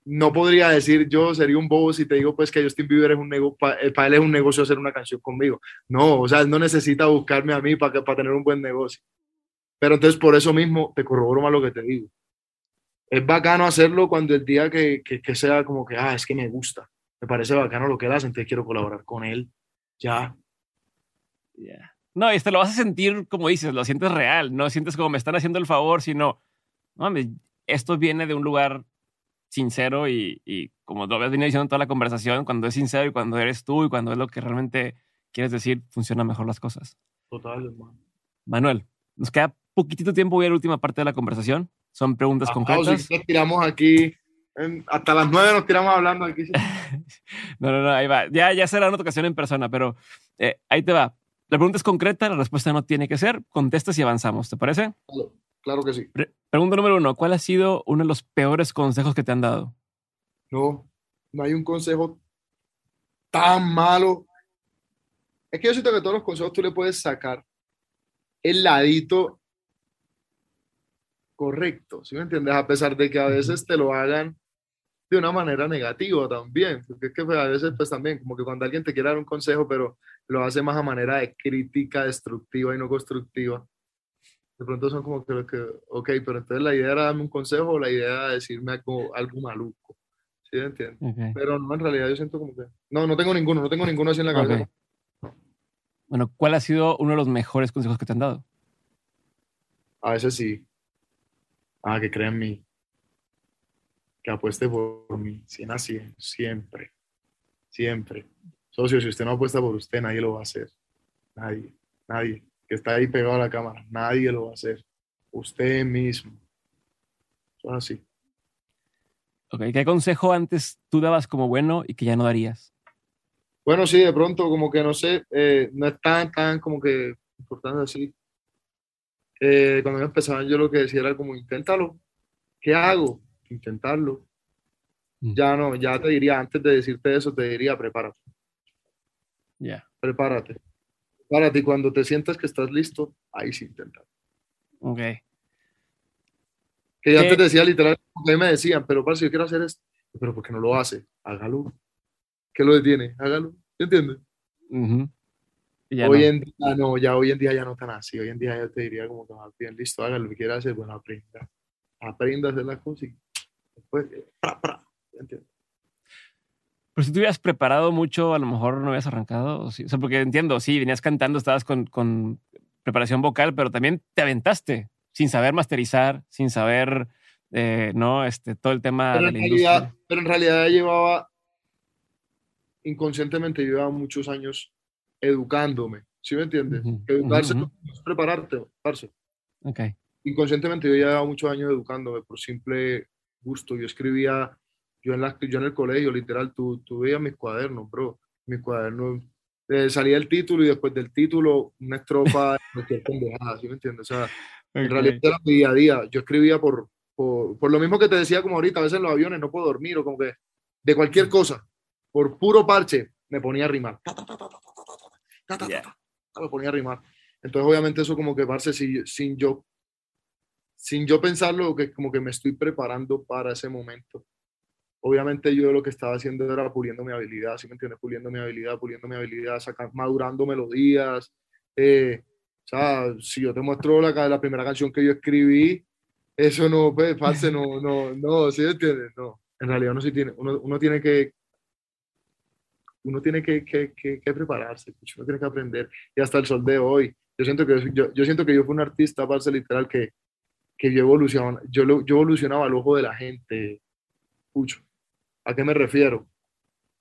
no 0.05 0.33
podría 0.33 0.69
decir 0.69 1.09
yo 1.09 1.35
sería 1.35 1.57
un 1.57 1.69
bobo 1.69 1.93
si 1.93 2.07
te 2.07 2.17
digo 2.17 2.37
pues 2.37 2.51
que 2.51 2.63
Justin 2.63 2.87
Bieber 2.87 3.13
es 3.13 3.19
un 3.19 3.29
negocio, 3.29 3.57
eh, 3.81 3.91
para 3.91 4.09
él 4.09 4.15
es 4.15 4.21
un 4.21 4.31
negocio 4.31 4.63
hacer 4.63 4.79
una 4.79 4.93
canción 4.93 5.21
conmigo. 5.21 5.61
No, 5.89 6.21
o 6.21 6.29
sea, 6.29 6.41
él 6.41 6.51
no 6.51 6.59
necesita 6.59 7.07
buscarme 7.07 7.55
a 7.55 7.61
mí 7.61 7.77
para, 7.77 8.05
para 8.05 8.17
tener 8.17 8.33
un 8.33 8.45
buen 8.45 8.61
negocio. 8.61 9.03
Pero 9.79 9.95
entonces 9.95 10.21
por 10.21 10.35
eso 10.35 10.53
mismo 10.53 10.93
te 10.95 11.05
corroboro 11.05 11.41
más 11.41 11.53
lo 11.53 11.63
que 11.63 11.71
te 11.71 11.83
digo. 11.83 12.09
Es 13.09 13.25
bacano 13.25 13.65
hacerlo 13.65 14.09
cuando 14.09 14.35
el 14.35 14.45
día 14.45 14.71
que, 14.71 15.03
que, 15.03 15.35
sea 15.35 15.65
como 15.65 15.85
que, 15.85 15.97
ah, 15.97 16.15
es 16.15 16.25
que 16.27 16.35
me 16.35 16.49
gusta, 16.49 16.89
me 17.21 17.29
parece 17.29 17.55
bacano 17.55 17.87
lo 17.87 17.99
que 17.99 18.07
él 18.07 18.13
hace, 18.13 18.27
entonces 18.27 18.49
quiero 18.49 18.65
colaborar 18.65 19.05
con 19.05 19.25
él. 19.25 19.49
Ya. 19.99 20.35
No, 22.15 22.33
y 22.33 22.37
este 22.37 22.51
lo 22.51 22.59
vas 22.59 22.71
a 22.71 22.83
sentir, 22.83 23.27
como 23.29 23.49
dices, 23.49 23.73
lo 23.73 23.85
sientes 23.85 24.11
real, 24.13 24.55
no 24.55 24.71
sientes 24.71 24.97
como 24.97 25.11
me 25.11 25.19
están 25.19 25.37
haciendo 25.37 25.59
el 25.59 25.67
favor, 25.67 26.03
sino, 26.03 26.43
no, 26.95 27.11
esto 27.67 27.99
viene 27.99 28.27
de 28.27 28.35
un 28.35 28.43
lugar 28.43 28.85
sincero 29.49 30.09
y, 30.09 30.41
y 30.45 30.71
como 30.85 31.07
lo 31.07 31.17
habías 31.17 31.31
venido 31.31 31.47
diciendo 31.47 31.63
en 31.63 31.69
toda 31.69 31.79
la 31.79 31.87
conversación, 31.87 32.45
cuando 32.45 32.67
es 32.67 32.75
sincero 32.75 33.07
y 33.07 33.13
cuando 33.13 33.39
eres 33.39 33.65
tú 33.65 33.85
y 33.85 33.89
cuando 33.89 34.13
es 34.13 34.19
lo 34.19 34.27
que 34.27 34.41
realmente 34.41 34.97
quieres 35.33 35.53
decir, 35.53 35.83
funcionan 35.91 36.27
mejor 36.27 36.47
las 36.47 36.61
cosas. 36.61 36.97
Total, 37.29 37.65
hermano. 37.65 37.99
Manuel, 38.45 38.87
nos 39.17 39.31
queda 39.31 39.55
poquitito 39.75 40.13
tiempo, 40.13 40.37
voy 40.37 40.47
a 40.47 40.49
la 40.49 40.55
última 40.55 40.79
parte 40.79 41.01
de 41.01 41.05
la 41.07 41.13
conversación. 41.13 41.71
Son 41.93 42.17
preguntas 42.17 42.49
ah, 42.51 42.55
concretas. 42.55 43.11
nos 43.11 43.27
tiramos 43.27 43.65
aquí, 43.65 44.15
hasta 44.87 45.15
las 45.15 45.31
nueve 45.31 45.53
nos 45.53 45.67
tiramos 45.67 45.95
hablando 45.95 46.25
aquí. 46.25 46.45
no, 47.59 47.71
no, 47.71 47.83
no, 47.83 47.91
ahí 47.91 48.07
va. 48.07 48.29
Ya, 48.31 48.53
ya 48.53 48.67
será 48.67 48.89
una 48.89 48.97
ocasión 48.97 49.25
en 49.27 49.35
persona, 49.35 49.69
pero 49.69 49.97
eh, 50.39 50.59
ahí 50.69 50.83
te 50.83 50.93
va. 50.93 51.15
La 51.49 51.59
pregunta 51.59 51.77
es 51.77 51.83
concreta, 51.83 52.29
la 52.29 52.37
respuesta 52.37 52.73
no 52.73 52.85
tiene 52.85 53.09
que 53.09 53.19
ser. 53.19 53.43
Contestas 53.49 53.99
y 53.99 54.03
avanzamos, 54.03 54.49
¿te 54.49 54.57
parece? 54.57 54.95
Claro 55.63 55.83
que 55.83 55.95
sí. 55.95 56.11
pregunta 56.51 56.77
número 56.77 56.97
uno, 56.97 57.15
¿cuál 57.15 57.33
ha 57.33 57.39
sido 57.39 57.83
uno 57.87 58.05
de 58.05 58.09
los 58.09 58.23
peores 58.23 58.73
consejos 58.73 59.15
que 59.15 59.23
te 59.23 59.33
han 59.33 59.41
dado? 59.41 59.75
No, 60.51 60.89
no 61.33 61.43
hay 61.43 61.55
un 61.55 61.65
consejo 61.65 62.21
tan 63.31 63.73
malo. 63.73 64.27
Es 65.51 65.61
que 65.61 65.69
yo 65.69 65.73
siento 65.73 65.93
que 65.93 66.01
todos 66.01 66.15
los 66.15 66.23
consejos 66.23 66.53
tú 66.53 66.63
le 66.63 66.73
puedes 66.73 67.01
sacar 67.01 67.45
el 68.43 68.63
ladito 68.63 69.41
correcto, 71.37 72.05
¿sí 72.05 72.15
me 72.15 72.23
entiendes? 72.23 72.55
A 72.55 72.67
pesar 72.67 72.97
de 72.97 73.11
que 73.11 73.19
a 73.19 73.27
veces 73.27 73.65
te 73.65 73.77
lo 73.77 73.93
hagan 73.93 74.37
de 75.11 75.19
una 75.19 75.33
manera 75.33 75.69
negativa 75.69 76.29
también, 76.29 76.85
porque 76.87 77.07
es 77.07 77.13
que 77.13 77.25
pues, 77.25 77.39
a 77.39 77.49
veces 77.49 77.73
pues 77.77 77.91
también, 77.91 78.19
como 78.19 78.37
que 78.37 78.45
cuando 78.45 78.65
alguien 78.65 78.83
te 78.85 78.93
quiere 78.95 79.11
dar 79.11 79.19
un 79.19 79.25
consejo, 79.25 79.67
pero 79.69 79.99
lo 80.29 80.43
hace 80.43 80.63
más 80.63 80.77
a 80.77 80.83
manera 80.83 81.17
de 81.19 81.35
crítica 81.35 82.05
destructiva 82.05 82.75
y 82.75 82.79
no 82.79 82.89
constructiva, 82.89 83.67
de 84.63 84.67
pronto 84.67 84.89
son 84.89 85.03
como 85.03 85.25
que, 85.25 85.45
que, 85.45 85.61
ok, 85.89 86.11
pero 86.25 86.39
entonces 86.39 86.63
la 86.63 86.75
idea 86.75 86.93
era 86.93 87.05
darme 87.05 87.23
un 87.23 87.29
consejo 87.29 87.71
o 87.71 87.79
la 87.81 87.91
idea 87.91 88.07
era 88.07 88.29
decirme 88.29 88.73
algo, 88.73 89.15
algo 89.15 89.41
maluco. 89.41 89.97
¿Sí 90.49 90.59
entiendes? 90.59 91.33
Pero 91.35 91.59
no, 91.59 91.75
en 91.75 91.81
realidad 91.81 92.09
yo 92.09 92.17
siento 92.17 92.39
como 92.39 92.55
que, 92.55 92.63
no, 92.91 93.07
no 93.07 93.17
tengo 93.17 93.35
ninguno, 93.35 93.61
no 93.61 93.69
tengo 93.69 93.85
ninguno 93.85 94.13
así 94.13 94.21
en 94.21 94.27
la 94.27 94.35
cabeza. 94.35 94.71
Bueno, 96.07 96.33
¿cuál 96.37 96.55
ha 96.55 96.61
sido 96.61 96.97
uno 96.99 97.11
de 97.11 97.17
los 97.17 97.27
mejores 97.27 97.73
consejos 97.73 97.99
que 97.99 98.07
te 98.07 98.13
han 98.13 98.21
dado? 98.21 98.45
A 100.01 100.13
veces 100.13 100.35
sí. 100.35 100.65
Ah, 101.83 101.99
que 102.01 102.11
crea 102.11 102.29
en 102.29 102.39
mí. 102.39 102.65
Que 104.23 104.31
apueste 104.31 104.69
por 104.69 105.19
mí. 105.19 105.43
100 105.47 105.71
a 105.73 105.79
100, 105.79 106.15
siempre. 106.19 106.93
Siempre. 107.69 108.27
Socio, 108.71 109.01
si 109.01 109.09
usted 109.09 109.25
no 109.25 109.33
apuesta 109.33 109.61
por 109.61 109.75
usted, 109.75 110.01
nadie 110.01 110.21
lo 110.21 110.35
va 110.35 110.41
a 110.41 110.43
hacer. 110.43 110.71
Nadie. 111.35 111.75
Nadie 112.07 112.45
que 112.73 112.77
está 112.77 112.95
ahí 112.95 113.07
pegado 113.07 113.35
a 113.35 113.39
la 113.39 113.51
cámara. 113.51 113.85
Nadie 113.91 114.33
lo 114.33 114.45
va 114.47 114.53
a 114.53 114.55
hacer. 114.55 114.83
Usted 115.31 115.85
mismo. 115.85 116.33
Es 117.63 117.71
así. 117.71 118.03
Ok, 119.51 119.65
¿qué 119.75 119.85
consejo 119.85 120.33
antes 120.33 120.81
tú 120.89 121.03
dabas 121.03 121.27
como 121.27 121.49
bueno 121.49 121.85
y 121.87 121.93
que 121.93 122.07
ya 122.07 122.17
no 122.17 122.25
darías? 122.25 122.73
Bueno, 123.63 123.87
sí, 123.87 124.01
de 124.01 124.13
pronto, 124.15 124.49
como 124.49 124.71
que 124.71 124.83
no 124.83 124.95
sé, 124.95 125.23
eh, 125.31 125.69
no 125.75 125.87
es 125.87 126.01
tan, 126.01 126.33
tan 126.33 126.61
como 126.61 126.81
que 126.81 127.15
importante 127.39 127.83
así. 127.83 128.15
Eh, 129.39 129.81
cuando 129.83 130.01
yo 130.01 130.07
empezaba, 130.07 130.43
yo 130.43 130.57
lo 130.57 130.71
que 130.71 130.79
decía 130.79 131.01
era 131.01 131.15
como, 131.15 131.37
inténtalo. 131.37 132.01
¿Qué 132.59 132.75
hago? 132.75 133.21
Intentarlo. 133.51 134.25
Mm. 135.21 135.35
Ya 135.35 135.57
no, 135.59 135.75
ya 135.75 136.01
te 136.01 136.09
diría, 136.09 136.41
antes 136.41 136.63
de 136.63 136.77
decirte 136.77 137.15
eso, 137.15 137.35
te 137.35 137.51
diría, 137.51 137.77
prepárate. 137.77 138.19
Ya. 139.59 139.87
Prepárate. 140.01 140.57
Para 141.33 141.51
ti, 141.51 141.63
cuando 141.63 141.91
te 141.91 142.05
sientas 142.05 142.37
que 142.37 142.45
estás 142.45 142.71
listo, 142.71 143.17
ahí 143.33 143.55
sí 143.55 143.65
intenta. 143.65 144.05
Ok. 144.81 144.99
Que 147.01 147.15
ya 147.15 147.21
antes 147.21 147.39
te 147.39 147.43
decía 147.45 147.65
literal, 147.65 147.95
a 148.15 148.31
mí 148.31 148.37
me 148.37 148.49
decían, 148.49 148.85
pero 148.87 149.03
para 149.03 149.17
si 149.17 149.25
yo 149.25 149.31
quiero 149.31 149.45
hacer 149.45 149.63
esto, 149.63 149.83
pero 150.21 150.35
¿por 150.35 150.45
qué 150.45 150.53
no 150.53 150.61
lo 150.61 150.75
hace? 150.75 151.07
Hágalo. 151.25 151.73
¿Qué 152.53 152.63
lo 152.63 152.75
detiene? 152.75 153.15
Hágalo. 153.19 153.55
¿Entiendes? 153.79 154.19
hoy 156.07 156.25
en 156.25 156.41
día 156.41 156.77
no, 156.77 156.99
ya 156.99 157.17
hoy 157.17 157.31
en 157.31 157.39
día 157.39 157.55
ya 157.55 157.65
no 157.65 157.77
tan 157.77 157.89
así. 157.89 158.19
Hoy 158.19 158.29
en 158.29 158.39
día 158.39 158.55
ya 158.59 158.69
te 158.69 158.83
diría 158.83 159.09
como 159.09 159.27
que 159.27 159.33
más 159.33 159.57
bien, 159.59 159.75
listo, 159.75 160.05
haga 160.05 160.19
lo 160.19 160.29
que 160.29 160.37
quiera 160.37 160.57
hacer, 160.57 160.75
bueno, 160.75 160.93
aprenda. 160.93 161.49
Aprenda 161.99 162.51
a 162.51 162.53
hacer 162.53 162.67
las 162.67 162.79
cosas 162.81 163.05
y 163.05 163.17
después, 163.75 164.05
pra, 164.39 164.61
pra, 164.61 164.87
¿entiendes? 165.19 165.49
Pero 166.95 167.05
si 167.05 167.13
tú 167.13 167.19
hubieras 167.19 167.39
preparado 167.39 167.91
mucho, 167.91 168.35
a 168.35 168.39
lo 168.39 168.47
mejor 168.47 168.79
no 168.79 168.89
habías 168.89 169.07
arrancado. 169.07 169.61
O, 169.61 169.71
sea, 169.71 169.99
porque 169.99 170.21
entiendo, 170.21 170.61
sí, 170.61 170.79
venías 170.79 171.01
cantando, 171.01 171.39
estabas 171.39 171.65
con, 171.65 171.87
con, 171.87 172.41
preparación 172.83 173.23
vocal, 173.23 173.55
pero 173.55 173.71
también 173.71 174.03
te 174.15 174.23
aventaste 174.23 174.89
sin 175.13 175.29
saber 175.29 175.53
masterizar, 175.53 176.25
sin 176.29 176.51
saber, 176.51 177.09
eh, 177.53 177.93
¿no? 177.95 178.25
Este, 178.25 178.55
todo 178.55 178.73
el 178.73 178.83
tema 178.83 179.15
pero 179.15 179.27
de 179.27 179.33
la 179.33 179.39
industria. 179.39 179.95
Pero 180.07 180.21
en 180.21 180.27
realidad 180.27 180.69
llevaba, 180.69 181.31
inconscientemente 182.83 183.63
llevaba 183.63 183.91
muchos 183.91 184.29
años 184.29 184.73
educándome, 185.21 186.05
¿sí 186.21 186.35
me 186.35 186.43
entiendes? 186.43 186.83
Educarse 187.07 187.55
es 187.93 188.01
prepararte, 188.01 188.65
parce. 188.83 189.13
Ok. 189.63 189.81
Inconscientemente 190.25 190.89
yo 190.89 190.95
llevaba 190.95 191.25
muchos 191.25 191.51
años 191.51 191.71
educándome 191.71 192.23
por 192.23 192.39
simple 192.39 193.09
gusto. 193.41 193.77
Yo 193.77 193.87
escribía, 193.87 194.57
yo 195.03 195.15
en, 195.15 195.21
la, 195.21 195.37
yo 195.41 195.59
en 195.59 195.65
el 195.65 195.75
colegio, 195.75 196.11
literal, 196.13 196.55
tú, 196.55 196.83
tú 196.85 197.01
veías 197.01 197.21
mis 197.21 197.37
cuadernos, 197.37 197.91
bro. 197.91 198.21
Mis 198.47 198.61
cuadernos, 198.61 199.23
eh, 199.69 199.91
salía 199.91 200.17
el 200.17 200.29
título 200.29 200.65
y 200.65 200.69
después 200.69 200.93
del 200.95 201.13
título 201.13 201.75
una 201.81 201.97
estrofa, 201.97 202.57
cualquier 202.73 203.03
pendejada, 203.03 203.59
¿sí 203.59 203.69
me 203.69 203.75
entiendes? 203.75 204.11
O 204.11 204.15
sea, 204.15 204.29
en 204.75 204.91
realidad 204.91 205.19
era 205.23 205.39
mi 205.45 205.55
día 205.55 205.71
a 205.71 205.75
día. 205.75 206.09
Yo 206.11 206.21
escribía 206.21 206.61
por, 206.61 206.89
por, 207.15 207.59
por, 207.59 207.71
lo 207.71 207.79
mismo 207.79 207.99
que 207.99 208.09
te 208.09 208.17
decía 208.17 208.43
como 208.43 208.57
ahorita, 208.57 208.81
a 208.81 208.85
veces 208.85 208.97
en 208.97 209.03
los 209.03 209.13
aviones 209.13 209.41
no 209.41 209.51
puedo 209.51 209.67
dormir 209.67 209.99
o 209.99 210.05
como 210.05 210.19
que 210.19 210.35
de 210.83 210.95
cualquier 210.95 211.29
cosa, 211.29 211.67
por 212.11 212.39
puro 212.39 212.67
parche, 212.67 213.13
me 213.29 213.41
ponía 213.41 213.65
a 213.65 213.69
rimar. 213.69 214.01
Me 216.41 216.49
ponía 216.49 216.69
a 216.69 216.73
rimar. 216.73 217.01
Entonces, 217.43 217.69
obviamente, 217.69 218.03
eso 218.03 218.17
como 218.17 218.35
que, 218.35 218.47
parce, 218.47 218.73
sin, 218.73 219.07
sin 219.07 219.37
yo 219.37 219.65
sin 220.83 221.07
yo 221.07 221.21
pensarlo, 221.21 221.77
que 221.77 221.93
como 221.93 222.11
que 222.11 222.21
me 222.21 222.33
estoy 222.33 222.53
preparando 222.53 223.23
para 223.23 223.53
ese 223.53 223.69
momento. 223.69 224.27
Obviamente 225.03 225.55
yo 225.55 225.73
lo 225.73 225.83
que 225.83 225.91
estaba 225.91 226.17
haciendo 226.17 226.51
era 226.53 226.73
puliendo 226.73 227.05
mi 227.05 227.13
habilidad, 227.13 227.59
¿sí 227.59 227.67
me 227.67 227.75
entiendes? 227.75 227.99
Puliendo 228.01 228.31
mi 228.31 228.39
habilidad, 228.39 228.79
puliendo 228.79 229.09
mi 229.09 229.17
habilidad, 229.17 229.59
sacar, 229.59 229.91
madurando 229.93 230.47
melodías. 230.47 231.33
Eh, 231.77 232.23
o 232.25 232.69
sea, 232.69 233.15
si 233.21 233.43
yo 233.43 233.53
te 233.53 233.61
muestro 233.61 234.01
la, 234.01 234.29
la 234.29 234.41
primera 234.41 234.65
canción 234.65 234.93
que 234.93 235.05
yo 235.05 235.13
escribí, 235.13 235.85
eso 236.37 236.69
no, 236.69 236.95
pues, 236.95 237.17
parce, 237.17 237.51
no, 237.51 237.81
no, 237.81 238.15
no, 238.15 238.51
¿sí 238.51 238.63
me 238.63 238.71
entiendes? 238.71 239.13
No, 239.17 239.41
en 239.61 239.69
realidad 239.69 239.93
uno 239.93 240.01
sí 240.01 240.13
tiene, 240.13 240.33
uno, 240.37 240.61
uno 240.61 240.79
tiene 240.79 241.01
que, 241.01 241.33
uno 243.05 243.21
tiene 243.21 243.43
que, 243.43 243.65
que, 243.65 243.93
que, 243.95 244.21
que, 244.21 244.35
prepararse, 244.35 244.95
uno 245.17 245.25
tiene 245.25 245.41
que 245.41 245.47
aprender. 245.47 245.91
Y 246.15 246.21
hasta 246.21 246.39
el 246.39 246.47
sol 246.47 246.65
de 246.65 246.79
hoy, 246.79 247.15
yo 247.37 247.45
siento 247.45 247.67
que 247.67 247.91
yo, 247.93 248.13
yo 248.15 248.25
siento 248.25 248.47
que 248.47 248.55
yo 248.55 248.65
fui 248.65 248.75
un 248.75 248.81
artista, 248.81 249.27
parce, 249.27 249.51
literal, 249.51 249.89
que 249.89 250.11
que 250.83 250.93
yo 250.93 250.99
evolucionaba, 250.99 251.61
yo, 251.71 251.85
yo 252.05 252.17
evolucionaba 252.17 252.67
al 252.67 252.75
ojo 252.75 252.97
de 252.97 253.03
la 253.03 253.15
gente. 253.15 253.81
Pucho. 254.53 254.81
¿A 255.45 255.55
qué 255.55 255.65
me 255.65 255.75
refiero? 255.75 256.29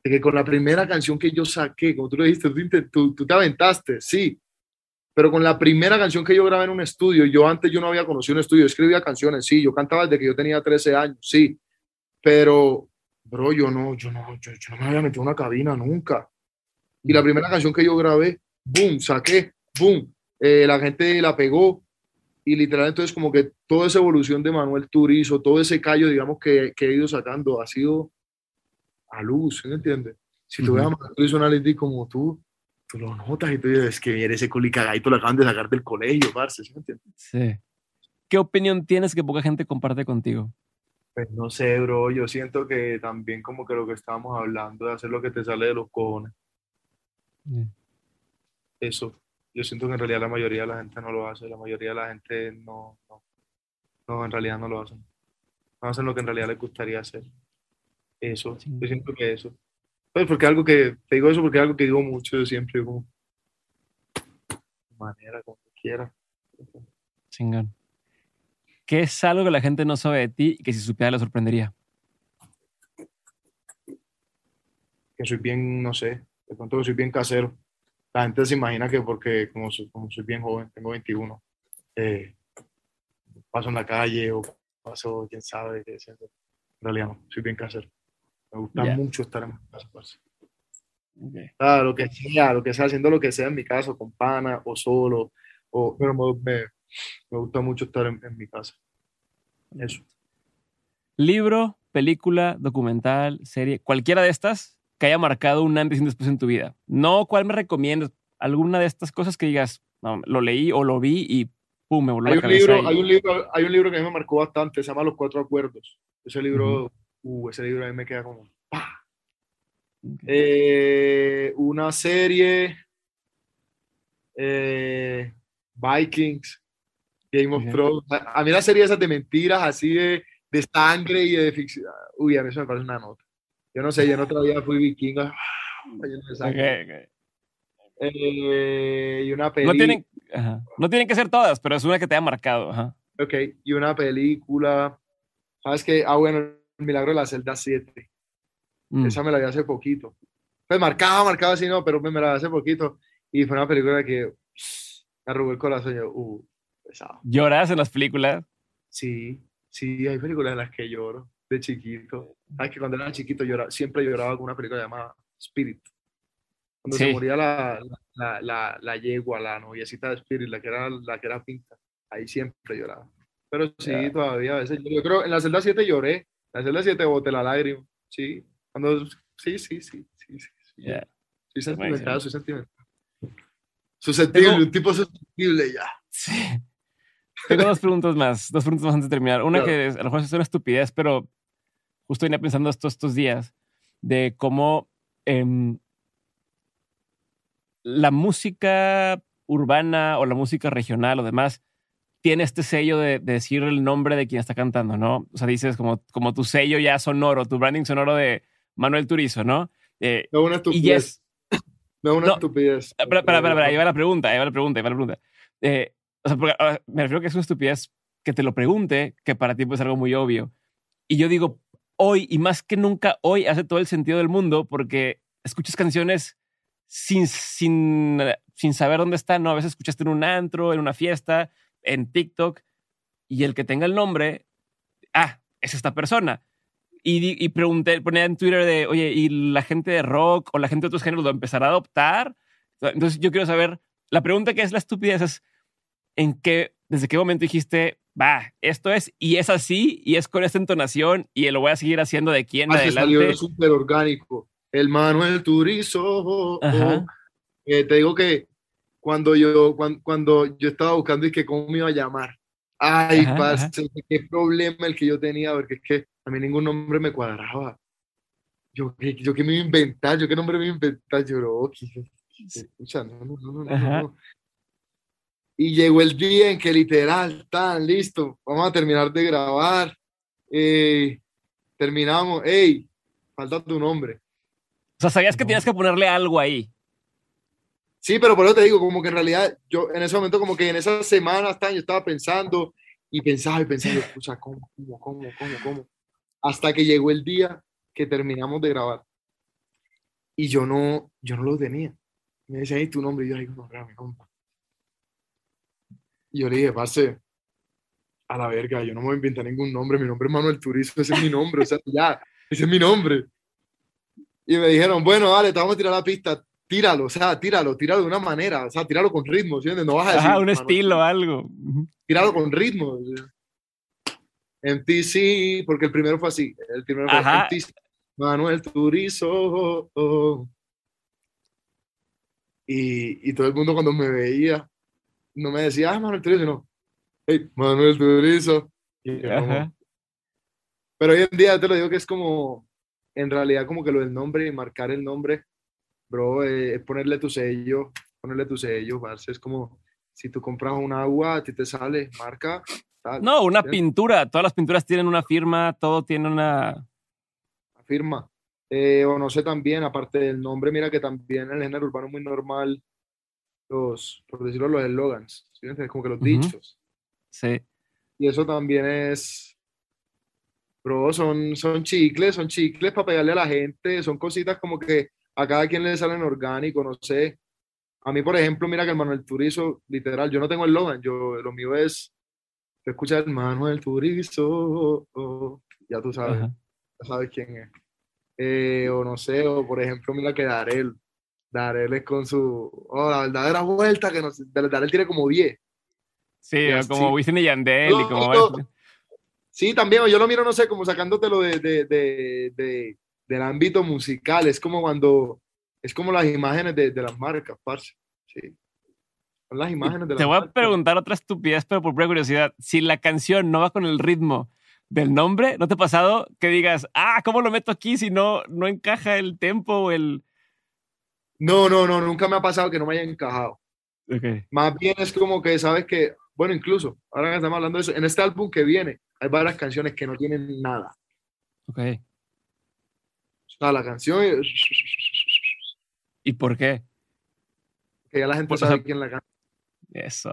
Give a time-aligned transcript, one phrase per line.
[0.04, 2.50] De que con la primera canción que yo saqué, como tú lo dijiste,
[2.92, 4.40] tú, tú, te aventaste, sí,
[5.14, 7.88] pero con la primera canción que yo grabé en un estudio, yo antes yo no
[7.88, 11.18] había conocido un estudio, escribía canciones, sí, yo cantaba desde que yo tenía 13 años,
[11.22, 11.60] sí,
[12.22, 12.90] pero,
[13.26, 16.28] bro, yo no, yo no, yo, no me había metido en una cabina nunca.
[17.04, 21.84] Y la primera canción que yo grabé, boom, saqué, boom, eh, la gente la pegó,
[22.44, 26.40] y literal entonces como que toda esa evolución de Manuel Turizo, todo ese callo, digamos,
[26.40, 28.12] que, que he ido sacando, ha sido
[29.12, 30.16] a luz, ¿me entiendes?
[30.48, 32.42] Si tú ves a Manuel Turizo Analytics como tú,
[32.88, 35.84] tú lo notas y tú dices, que viene ese colicagadito lo acaban de sacar del
[35.84, 37.08] colegio, parce, ¿sí me entiendes?
[37.16, 37.56] Sí.
[38.28, 40.54] ¿Qué opinión tienes que poca gente comparte contigo?
[41.14, 44.94] Pues no sé, bro, yo siento que también como que lo que estábamos hablando de
[44.94, 46.32] hacer lo que te sale de los cojones.
[48.80, 49.20] Eso,
[49.54, 51.90] yo siento que en realidad la mayoría de la gente no lo hace, la mayoría
[51.90, 53.22] de la gente no, no,
[54.08, 55.04] no en realidad no lo hacen.
[55.82, 57.24] No hacen lo que en realidad les gustaría hacer.
[58.22, 59.54] Eso, yo siento que eso.
[60.14, 62.86] Pues porque algo que, te digo eso porque es algo que digo mucho, yo siempre
[62.86, 63.06] como,
[64.98, 66.14] manera, como quiera.
[67.30, 67.74] Chingón.
[68.86, 71.20] ¿Qué es algo que la gente no sabe de ti y que si supiera le
[71.20, 71.74] sorprendería?
[75.18, 77.58] Que soy bien, no sé, de pronto que soy bien casero
[78.14, 81.42] la gente se imagina que porque como soy, como soy bien joven, tengo 21,
[81.96, 82.36] eh,
[83.50, 84.42] paso en la calle o
[84.82, 86.18] paso, quién sabe, qué en
[86.82, 87.90] realidad no, soy bien casero.
[88.52, 89.88] Me gusta mucho estar en mi casa,
[91.84, 94.62] lo que sea, lo que sea, haciendo lo que sea en mi casa, con pana
[94.66, 95.32] o solo,
[95.70, 96.66] o, pero me,
[97.30, 98.74] me, gusta mucho estar en, en mi casa.
[99.78, 100.02] Eso.
[101.18, 106.30] Libro, película, documental, serie, cualquiera de estas que haya marcado un antes y un después
[106.30, 106.76] en tu vida.
[106.88, 111.00] No cuál me recomiendas, alguna de estas cosas que digas, no, lo leí o lo
[111.00, 111.50] vi y
[111.88, 112.74] pum, me voló hay la cabeza.
[112.74, 115.04] Libro, hay, un libro, hay un libro que a mí me marcó bastante, se llama
[115.04, 116.00] Los Cuatro Acuerdos.
[116.24, 116.90] Ese libro, uh,
[117.50, 118.50] ese libro a mí me queda como,
[120.26, 122.78] eh, una serie,
[124.36, 125.34] eh,
[125.76, 126.62] Vikings,
[127.32, 128.04] Game of Thrones.
[128.10, 131.86] A, mí la serie esas de mentiras, así de, de sangre y de ficción,
[132.18, 133.24] uy, a mí eso me parece una nota.
[133.74, 135.32] Yo no sé, yo en otra vida fui vikingo.
[136.42, 137.06] Okay, okay.
[138.00, 139.74] Eh, y una película.
[139.74, 140.06] No tienen,
[140.78, 142.72] no tienen que ser todas, pero es una que te ha marcado.
[142.72, 142.96] Ajá.
[143.20, 143.34] Ok,
[143.64, 145.00] y una película.
[145.64, 146.04] ¿Sabes qué?
[146.06, 148.10] Ah, bueno, Milagro de la Celda 7.
[148.90, 149.06] Mm.
[149.06, 150.18] Esa me la vi hace poquito.
[150.68, 153.00] Pues marcaba, marcaba así, no, pero me la vi hace poquito.
[153.32, 154.34] Y fue una película que
[155.26, 155.96] me arrugó el corazón.
[155.96, 156.48] Yo, uh,
[156.84, 157.20] pesado.
[157.24, 158.44] ¿Lloras en las películas?
[158.90, 162.38] Sí, sí, hay películas en las que lloro de chiquito.
[162.56, 165.82] Sabes que cuando era chiquito lloraba, siempre lloraba con una película llamada Spirit.
[166.82, 167.80] Cuando se moría la,
[168.16, 171.78] la, la, la, yegua, la noviecita de Spirit, la que era, la que era pinta,
[172.10, 173.08] ahí siempre lloraba.
[173.50, 174.80] Pero sí, todavía a veces.
[174.84, 178.46] Yo, creo, en la celda 7 lloré, celda 7 boté la lágrima, sí.
[178.72, 179.06] Cuando,
[179.38, 180.50] sí, sí, sí, sí, sí.
[180.76, 180.84] sí.
[181.48, 182.70] Soy sentimental, soy sentimental.
[184.00, 185.86] Susceptible, un tipo susceptible ya.
[186.10, 186.32] Sí.
[187.48, 189.44] Tengo dos preguntas más, dos preguntas más antes de terminar.
[189.44, 191.30] Una que a lo mejor es una estupidez, pero
[192.08, 193.54] justo venía pensando estos, estos días
[194.02, 194.90] de cómo
[195.26, 195.80] em,
[197.84, 201.62] la música urbana o la música regional o demás
[202.22, 205.28] tiene este sello de, decir el nombre de quien está cantando, ¿no?
[205.34, 208.44] O sea, dices como, como tu sello ya sonoro, tu branding sonoro de
[208.76, 209.72] Manuel Turizo, ¿no?
[210.00, 211.22] Eh, no, una estupidez.
[212.04, 212.94] no, una estupidez.
[212.98, 215.20] Espera, espera, espera, ahí va la pregunta, ahí va la pregunta, ahí va la pregunta.
[215.62, 215.94] Eh,
[216.24, 216.56] o sea, porque,
[216.88, 217.92] me refiero que es una estupidez
[218.24, 220.52] que te lo pregunte, que para ti pues es algo muy obvio.
[221.08, 221.60] Y yo digo,
[221.98, 226.38] hoy y más que nunca hoy hace todo el sentido del mundo porque escuchas canciones
[226.86, 228.22] sin, sin,
[228.54, 229.50] sin saber dónde están, ¿no?
[229.50, 231.50] A veces escuchaste en un antro, en una fiesta,
[231.84, 232.62] en TikTok,
[233.28, 234.46] y el que tenga el nombre,
[235.14, 236.44] ah, es esta persona.
[237.04, 240.68] Y, y pregunté, ponía en Twitter de, oye, ¿y la gente de rock o la
[240.68, 242.36] gente de otros géneros lo empezará a adoptar?
[242.82, 243.80] Entonces yo quiero saber,
[244.10, 245.44] la pregunta que es la estupidez es,
[246.16, 250.44] ¿en qué, desde qué momento dijiste, va, esto es, y es así, y es con
[250.44, 253.16] esta entonación, y lo voy a seguir haciendo de aquí en ah, adelante?
[253.16, 254.50] Salió súper orgánico.
[254.72, 256.60] El Manuel Turizo.
[257.66, 258.48] Eh, te digo que
[259.02, 262.38] cuando yo, cuando, yo estaba buscando y que cómo me iba a llamar.
[262.78, 263.26] Ay,
[264.08, 267.78] qué problema el que yo tenía, porque es que a mí ningún nombre me cuadraba.
[268.74, 271.40] Yo, yo qué me iba a inventar, yo qué nombre me iba a inventar, yo,
[271.40, 271.70] no,
[273.26, 274.18] no, no, no,
[275.58, 279.98] Y llegó el día en que literal, tan listo, vamos a terminar de grabar.
[280.50, 281.20] Eh,
[281.76, 282.88] terminamos, hey,
[283.36, 284.16] falta tu nombre.
[284.16, 286.72] O sea, sabías que tienes que ponerle algo ahí.
[288.02, 290.58] Sí, pero por eso te digo, como que en realidad yo en ese momento, como
[290.58, 292.74] que en esas semanas yo estaba pensando
[293.12, 295.88] y pensaba y pensaba, escucha, ¿cómo, cómo, cómo, cómo, cómo?
[296.42, 297.64] Hasta que llegó el día
[297.94, 299.04] que terminamos de grabar.
[300.36, 301.94] Y yo no, yo no lo tenía.
[302.48, 304.28] Me decía, ahí tu nombre, y yo, ay, no, mi compa.
[306.32, 307.20] Y yo le dije, pase,
[308.28, 310.60] a la verga, yo no me voy a inventar ningún nombre, mi nombre es Manuel
[310.60, 312.20] Turizo, ese es mi nombre, o sea, ya,
[312.50, 313.26] ese es mi nombre.
[314.48, 317.76] Y me dijeron, bueno, dale, te vamos a tirar la pista, tíralo, o sea, tíralo,
[317.76, 319.70] tíralo de una manera, o sea, tíralo con ritmo, ¿sí?
[319.86, 320.30] No vas a decir.
[320.30, 321.50] Ajá, un estilo, algo.
[322.08, 322.98] Tíralo con ritmo.
[324.64, 326.56] MTC, porque el primero fue así.
[326.74, 327.74] El primero fue MTC,
[328.16, 329.92] Manuel Turizo.
[332.66, 334.66] Y, y, todo el mundo cuando me veía,
[335.36, 336.70] no me decía, ah, Manuel Turizo, no.
[337.28, 338.72] Hey, Manuel Turizo.
[339.04, 339.74] Pero
[341.14, 342.66] hoy en día te lo digo que es como,
[343.14, 345.44] en realidad, como que lo del nombre y marcar el nombre
[346.12, 349.32] bro, eh, es ponerle tu sello, ponerle tu sello, parce.
[349.32, 349.80] Es como
[350.14, 352.62] si tú compras un agua, a ti te sale marca.
[353.22, 354.30] no, una pintura.
[354.30, 356.86] Todas las pinturas tienen una firma, todo tiene una.
[357.86, 358.30] firma.
[358.70, 362.08] Eh, o no sé también, aparte del nombre, mira que también en el género urbano
[362.08, 362.82] muy normal,
[363.70, 365.68] los, por decirlo, los eslogans, ¿sí?
[365.88, 366.80] como que los dichos.
[367.30, 367.60] Sí.
[368.18, 369.58] Y eso también es,
[370.84, 375.10] bro, son, son chicles, son chicles para pegarle a la gente, son cositas como que
[375.36, 377.40] a cada quien le salen orgánico, no sé.
[378.04, 381.02] A mí, por ejemplo, mira que el Manuel Turizo, literal, yo no tengo el Logan,
[381.02, 382.12] yo, lo mío es,
[382.84, 385.08] te escucha el Manuel Turizo,
[385.88, 387.70] ya tú sabes, ya sabes quién es.
[388.38, 390.96] Eh, o no sé, o por ejemplo, mira que Darel,
[391.52, 395.60] Darel es con su, oh, la verdadera vuelta, que no, Darel tiene como 10.
[396.40, 398.58] Sí, como Wisin y Yandel y como...
[399.52, 401.86] Sí, también, yo lo miro, no sé, como sacándotelo de, de,
[402.56, 402.98] de
[403.32, 404.46] del ámbito musical.
[404.48, 405.42] Es como cuando,
[405.82, 407.94] es como las imágenes de, de las marcas, parce.
[408.26, 408.42] Sí.
[409.48, 412.54] Son las imágenes de Te voy a preguntar otra estupidez, pero por pura curiosidad.
[412.60, 414.52] Si la canción no va con el ritmo
[414.90, 418.44] del nombre, ¿no te ha pasado que digas, ah, ¿cómo lo meto aquí si no,
[418.50, 420.26] no encaja el tempo o el...
[421.40, 423.62] No, no, no, nunca me ha pasado que no me haya encajado.
[424.14, 424.44] Okay.
[424.52, 427.96] Más bien es como que, sabes que, bueno, incluso, ahora que estamos hablando de eso,
[427.96, 430.94] en este álbum que viene, hay varias canciones que no tienen nada.
[433.62, 434.42] Ok la canción.
[436.24, 436.82] ¿Y por qué?
[438.10, 439.26] Que ya la gente sabe quién la canta.
[439.94, 440.32] Eso.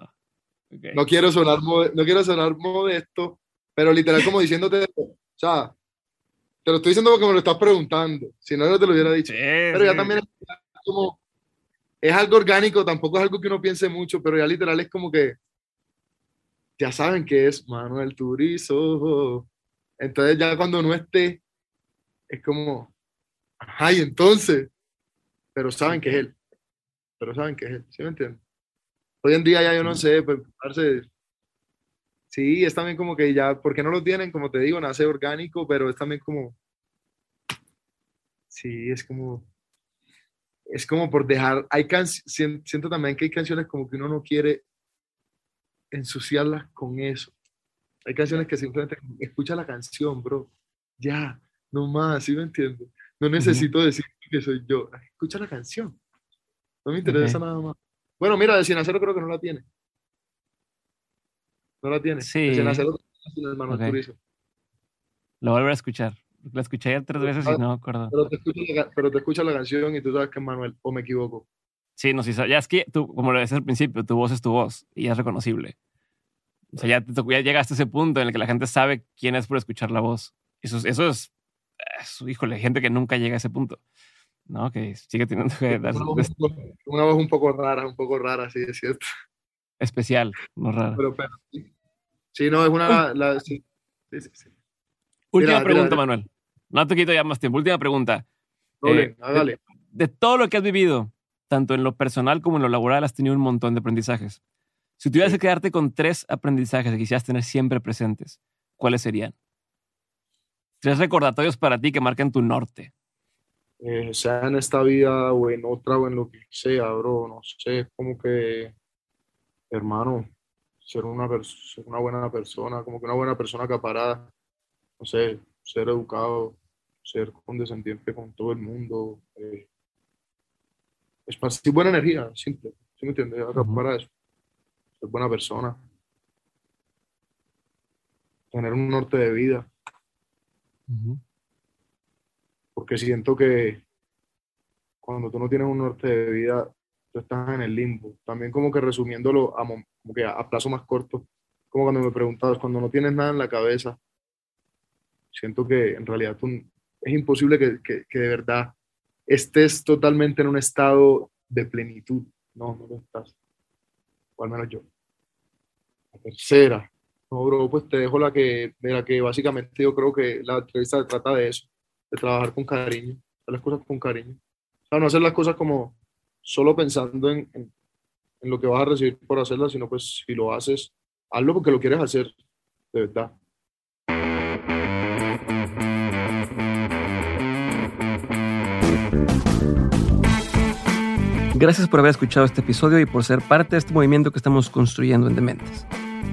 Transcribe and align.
No, 0.95 1.07
quiero 1.07 1.33
sonar 1.33 1.59
no 1.63 2.05
quiero 2.05 2.23
sonar 2.23 2.57
modesto, 2.57 3.39
pero 3.75 3.93
literal 3.93 4.23
como 4.25 4.41
diciéndote, 4.41 4.87
o 4.97 5.17
sea, 5.35 5.75
te 6.63 6.71
lo 6.71 6.77
estoy 6.77 6.91
diciendo 6.91 7.11
porque 7.11 7.27
me 7.27 7.33
lo 7.33 7.39
estás 7.39 7.57
preguntando, 7.57 8.29
si 8.39 8.57
no, 8.57 8.69
no 8.69 8.79
te 8.79 8.87
lo 8.87 8.93
hubiera 8.93 9.13
dicho. 9.13 9.33
pero 9.33 9.85
ya 9.85 9.97
también 9.97 10.21
es 10.21 10.27
como, 10.85 11.19
es 12.01 12.13
algo 12.13 12.37
orgánico, 12.37 12.85
tampoco 12.85 13.17
es 13.17 13.23
algo 13.23 13.41
que 13.41 13.49
uno 13.49 13.61
piense 13.61 13.89
mucho, 13.89 14.23
pero 14.23 14.37
ya 14.37 14.47
literal 14.47 14.79
es 14.81 14.91
como 14.91 15.11
que 15.11 15.35
ya 16.79 16.93
saben 16.93 17.25
que 17.25 17.47
es 17.47 17.67
Manuel 17.67 18.15
Turizo. 18.15 19.47
Entonces 19.99 20.39
ya 20.39 20.57
cuando 20.57 20.83
no 20.83 20.95
esté, 20.95 21.43
es 22.29 22.43
como, 22.43 22.95
Ay, 23.59 24.01
entonces, 24.01 24.71
pero 25.53 25.71
saben 25.71 26.01
que 26.01 26.11
es 26.11 26.15
él. 26.17 26.37
Pero 27.19 27.35
saben 27.35 27.57
que 27.57 27.65
es 27.67 27.71
él, 27.73 27.87
¿sí 27.91 28.03
me 28.03 28.09
entiendes? 28.11 28.41
Hoy 29.23 29.35
en 29.35 29.45
día 29.45 29.63
ya 29.63 29.75
yo 29.75 29.83
no 29.83 29.95
sé, 29.95 30.23
pues, 30.23 30.41
sí, 32.29 32.65
es 32.65 32.75
también 32.75 32.97
como 32.97 33.17
que 33.17 33.35
ya, 33.35 33.61
porque 33.61 33.83
no 33.83 33.91
lo 33.91 34.03
tienen, 34.03 34.31
como 34.31 34.51
te 34.51 34.61
digo, 34.61 34.81
nace 34.81 35.05
orgánico, 35.05 35.67
pero 35.67 35.91
es 35.91 35.97
también 35.97 36.21
como, 36.21 36.57
sí, 38.49 38.91
es 38.91 39.03
como, 39.05 39.45
es 40.67 40.87
como 40.87 41.11
por 41.11 41.27
dejar, 41.27 41.67
hay 41.71 41.89
siento 42.05 42.89
también 42.89 43.17
que 43.17 43.25
hay 43.25 43.31
canciones 43.31 43.67
como 43.67 43.89
que 43.89 43.97
uno 43.97 44.09
no 44.09 44.23
quiere 44.23 44.65
ensuciarlas 45.91 46.69
con 46.73 46.99
eso. 47.01 47.33
Hay 48.05 48.15
canciones 48.15 48.47
que 48.47 48.57
simplemente 48.57 48.99
escucha 49.19 49.57
la 49.57 49.67
canción, 49.67 50.23
bro, 50.23 50.51
ya, 50.97 51.41
no 51.73 51.89
más, 51.89 52.25
¿sí 52.25 52.35
me 52.35 52.43
entiendes? 52.45 52.89
No 53.21 53.29
necesito 53.29 53.81
decir 53.81 54.05
que 54.31 54.41
soy 54.41 54.65
yo. 54.67 54.91
Escucha 55.13 55.39
la 55.39 55.49
canción. 55.49 55.99
No 56.85 56.93
me 56.93 56.99
interesa 56.99 57.39
nada 57.39 57.61
más. 57.61 57.77
Bueno, 58.19 58.37
mira, 58.37 58.57
de 58.57 58.65
Sin 58.65 58.79
Acero 58.79 59.01
creo 59.01 59.15
que 59.15 59.21
no 59.21 59.29
la 59.29 59.39
tiene. 59.39 59.65
No 61.83 61.91
la 61.91 62.01
tiene. 62.01 62.21
Sí. 62.21 62.49
De 62.49 62.55
Sin 62.57 62.69
Acero 62.69 62.99
el 63.37 63.57
Manuel 63.57 63.79
Turizo. 63.79 64.19
Lo 65.41 65.53
voy 65.53 65.63
a 65.63 65.73
escuchar. 65.73 66.15
La 66.53 66.61
escuché 66.61 66.93
ya 66.93 67.03
tres 67.03 67.23
veces 67.23 67.45
y 67.47 67.59
no 67.59 67.69
me 67.69 67.75
acuerdo. 67.75 68.09
Pero 68.11 68.29
te, 68.29 68.37
escucha 68.37 68.61
la, 68.75 68.91
pero 68.91 69.11
te 69.11 69.45
la 69.45 69.53
canción 69.53 69.95
y 69.95 70.01
tú 70.01 70.13
sabes 70.13 70.31
que 70.31 70.39
es 70.39 70.45
Manuel, 70.45 70.77
o 70.83 70.93
me 70.93 71.01
equivoco. 71.01 71.47
Sí, 71.95 72.15
no, 72.15 72.23
sí, 72.23 72.33
ya 72.33 72.59
es 72.59 72.69
que 72.69 72.87
tú, 72.93 73.13
como 73.13 73.33
lo 73.33 73.41
decías 73.41 73.59
al 73.59 73.65
principio, 73.65 74.05
tu 74.05 74.15
voz 74.15 74.31
es 74.31 74.41
tu 74.41 74.53
voz 74.53 74.87
y 74.95 75.09
es 75.09 75.17
reconocible. 75.17 75.77
O 76.73 76.79
sea, 76.79 76.89
ya, 76.89 77.05
ya 77.05 77.41
llegaste 77.41 77.75
a 77.75 77.77
ese 77.77 77.87
punto 77.87 78.21
en 78.21 78.29
el 78.29 78.33
que 78.33 78.39
la 78.39 78.47
gente 78.47 78.67
sabe 78.67 79.05
quién 79.17 79.35
es 79.35 79.47
por 79.47 79.57
escuchar 79.57 79.91
la 79.91 80.01
voz. 80.01 80.35
Eso, 80.63 80.79
eso 80.87 81.09
es 81.09 81.33
híjole, 82.27 82.59
gente 82.59 82.81
que 82.81 82.91
nunca 82.91 83.17
llega 83.17 83.35
a 83.35 83.39
ese 83.39 83.51
punto, 83.51 83.81
¿no? 84.47 84.71
Que 84.71 84.95
sigue 84.97 85.27
teniendo 85.27 85.55
que 85.59 85.79
dar... 85.79 85.95
Una, 86.87 87.05
voz 87.05 87.17
un 87.17 87.29
poco 87.29 87.53
rara, 87.53 87.87
un 87.87 87.97
poco 87.97 88.19
rara, 88.19 88.51
sí, 88.51 88.61
es 88.67 88.79
cierto. 88.79 89.07
Especial, 89.79 90.33
no 90.57 90.73
rara. 90.73 90.97
Pero, 90.97 91.15
sí. 92.33 92.51
no, 92.51 92.65
es 92.65 92.71
una... 92.71 93.15
La, 93.15 93.39
sí, 93.41 93.65
sí, 94.11 94.51
Última 95.31 95.55
Mira, 95.55 95.65
pregunta, 95.65 95.91
mira. 95.91 95.97
Manuel. 95.97 96.31
No 96.71 96.87
te 96.87 96.97
quito 96.97 97.13
ya 97.13 97.25
más 97.25 97.39
tiempo. 97.39 97.59
Última 97.59 97.79
pregunta. 97.79 98.27
Dale, 98.81 99.03
Eh, 99.03 99.17
hágale. 99.21 99.61
De 99.91 100.09
todo 100.09 100.37
lo 100.37 100.49
que 100.49 100.57
has 100.57 100.63
vivido, 100.63 101.13
tanto 101.49 101.75
en 101.75 101.83
lo 101.83 101.97
personal 101.97 102.41
como 102.41 102.57
en 102.57 102.63
lo 102.63 102.69
laboral, 102.69 103.05
has 103.05 103.15
tenido 103.15 103.35
un 103.35 103.41
montón 103.41 103.75
de 103.75 103.81
aprendizajes. 103.81 104.43
Si 104.97 105.11
tuvieras 105.11 105.33
que 105.33 105.39
quedarte 105.39 105.71
con 105.71 105.93
tres 105.93 106.27
aprendizajes 106.29 106.93
que 106.93 106.99
quisieras 106.99 107.25
tener 107.25 107.43
siempre 107.43 107.81
presentes, 107.81 108.41
¿cuáles 108.77 109.03
serían? 109.03 109.35
Tres 110.81 110.99
recordatorios 110.99 111.57
para 111.57 111.81
ti 111.81 111.91
que 111.91 112.01
marcan 112.01 112.31
tu 112.31 112.41
norte. 112.41 112.93
Eh, 113.81 114.13
sea 114.13 114.47
en 114.47 114.57
esta 114.57 114.83
vida 114.83 115.33
o 115.33 115.51
en 115.51 115.63
otra 115.65 115.99
o 115.99 116.09
en 116.09 116.17
lo 116.17 116.29
que 116.31 116.41
sea, 116.51 116.91
bro, 116.93 117.29
no 117.29 117.41
sé, 117.43 117.81
es 117.81 117.89
como 117.95 118.19
que, 118.19 118.75
hermano, 119.71 120.29
ser 120.81 121.05
una, 121.05 121.29
ser 121.45 121.85
una 121.87 121.99
buena 121.99 122.31
persona, 122.31 122.83
como 122.83 122.99
que 122.99 123.05
una 123.05 123.15
buena 123.15 123.37
persona 123.37 123.65
acaparada, 123.65 124.29
no 124.99 125.07
sé, 125.07 125.39
ser 125.63 125.89
educado, 125.89 126.57
ser 127.05 127.33
condescendiente 127.45 128.13
con 128.13 128.33
todo 128.33 128.51
el 128.51 128.59
mundo, 128.59 129.21
eh, 129.37 129.69
esparcir 131.27 131.73
buena 131.73 131.91
energía, 131.91 132.31
simple, 132.35 132.73
¿sí 132.97 133.07
me 133.07 133.11
entiendes? 133.11 133.43
Acaparar 133.43 134.01
eso, 134.01 134.09
ser 134.99 135.09
buena 135.09 135.29
persona, 135.29 135.77
tener 138.51 138.73
un 138.73 138.89
norte 138.89 139.17
de 139.17 139.33
vida. 139.33 139.71
Porque 142.75 142.97
siento 142.99 143.37
que 143.37 143.83
cuando 145.01 145.31
tú 145.31 145.39
no 145.39 145.49
tienes 145.49 145.67
un 145.69 145.79
norte 145.79 146.07
de 146.09 146.31
vida, 146.31 146.71
tú 147.13 147.19
estás 147.21 147.49
en 147.55 147.63
el 147.63 147.75
limbo. 147.75 148.17
También 148.25 148.51
como 148.53 148.71
que 148.71 148.81
resumiéndolo 148.81 149.59
a, 149.59 149.65
mo- 149.65 149.83
como 150.03 150.15
que 150.15 150.25
a 150.25 150.49
plazo 150.49 150.69
más 150.69 150.83
corto, 150.83 151.27
como 151.69 151.85
cuando 151.85 152.01
me 152.01 152.11
preguntabas, 152.13 152.59
cuando 152.59 152.81
no 152.81 152.91
tienes 152.91 153.13
nada 153.13 153.31
en 153.31 153.39
la 153.39 153.49
cabeza, 153.49 153.99
siento 155.33 155.67
que 155.67 155.95
en 155.95 156.07
realidad 156.07 156.37
tú, 156.37 156.47
es 156.49 157.13
imposible 157.13 157.59
que, 157.59 157.81
que- 157.83 158.05
que 158.09 158.19
de 158.19 158.29
verdad 158.29 158.73
estés 159.27 159.83
totalmente 159.85 160.43
en 160.43 160.49
un 160.49 160.59
estado 160.59 161.31
de 161.49 161.65
plenitud. 161.67 162.23
No, 162.55 162.77
no 162.77 162.87
lo 162.89 162.97
estás. 162.97 163.35
O 164.37 164.45
al 164.45 164.51
menos 164.51 164.69
yo. 164.69 164.83
La 166.13 166.21
tercera. 166.21 166.91
No, 167.31 167.45
bro, 167.45 167.69
pues 167.69 167.89
te 167.89 167.99
dejo 167.99 168.19
la 168.19 168.33
que, 168.33 168.75
de 168.79 168.93
la 168.93 169.05
que 169.05 169.21
básicamente 169.21 169.83
yo 169.83 169.95
creo 169.95 170.13
que 170.13 170.41
la 170.45 170.59
entrevista 170.59 171.07
trata 171.07 171.35
de 171.35 171.49
eso 171.49 171.67
de 172.11 172.19
trabajar 172.19 172.55
con 172.55 172.65
cariño, 172.65 173.15
hacer 173.43 173.53
las 173.53 173.61
cosas 173.61 173.81
con 173.87 173.99
cariño. 174.01 174.33
O 174.85 174.87
sea, 174.89 174.99
no 174.99 175.07
hacer 175.07 175.21
las 175.21 175.33
cosas 175.35 175.55
como 175.57 175.95
solo 176.41 176.75
pensando 176.75 177.31
en, 177.31 177.51
en- 177.53 177.73
en 178.41 178.51
lo 178.51 178.61
que 178.61 178.67
vas 178.69 178.83
a 178.83 178.85
recibir 178.87 179.19
por 179.27 179.39
hacerlas, 179.41 179.73
sino 179.73 179.89
pues 179.89 180.23
si 180.25 180.33
lo 180.35 180.53
haces, 180.53 180.95
hazlo 181.31 181.55
porque 181.55 181.73
lo 181.73 181.81
quieres 181.81 182.01
hacer, 182.01 182.33
de 182.93 183.01
verdad. 183.01 183.33
Gracias 191.55 191.89
por 191.89 192.01
haber 192.01 192.11
escuchado 192.11 192.47
este 192.47 192.61
episodio 192.61 193.01
y 193.01 193.07
por 193.07 193.25
ser 193.25 193.41
parte 193.43 193.71
de 193.75 193.79
este 193.79 193.93
movimiento 193.93 194.31
que 194.31 194.39
estamos 194.39 194.71
construyendo 194.71 195.27
en 195.27 195.35
Dementes. 195.35 195.87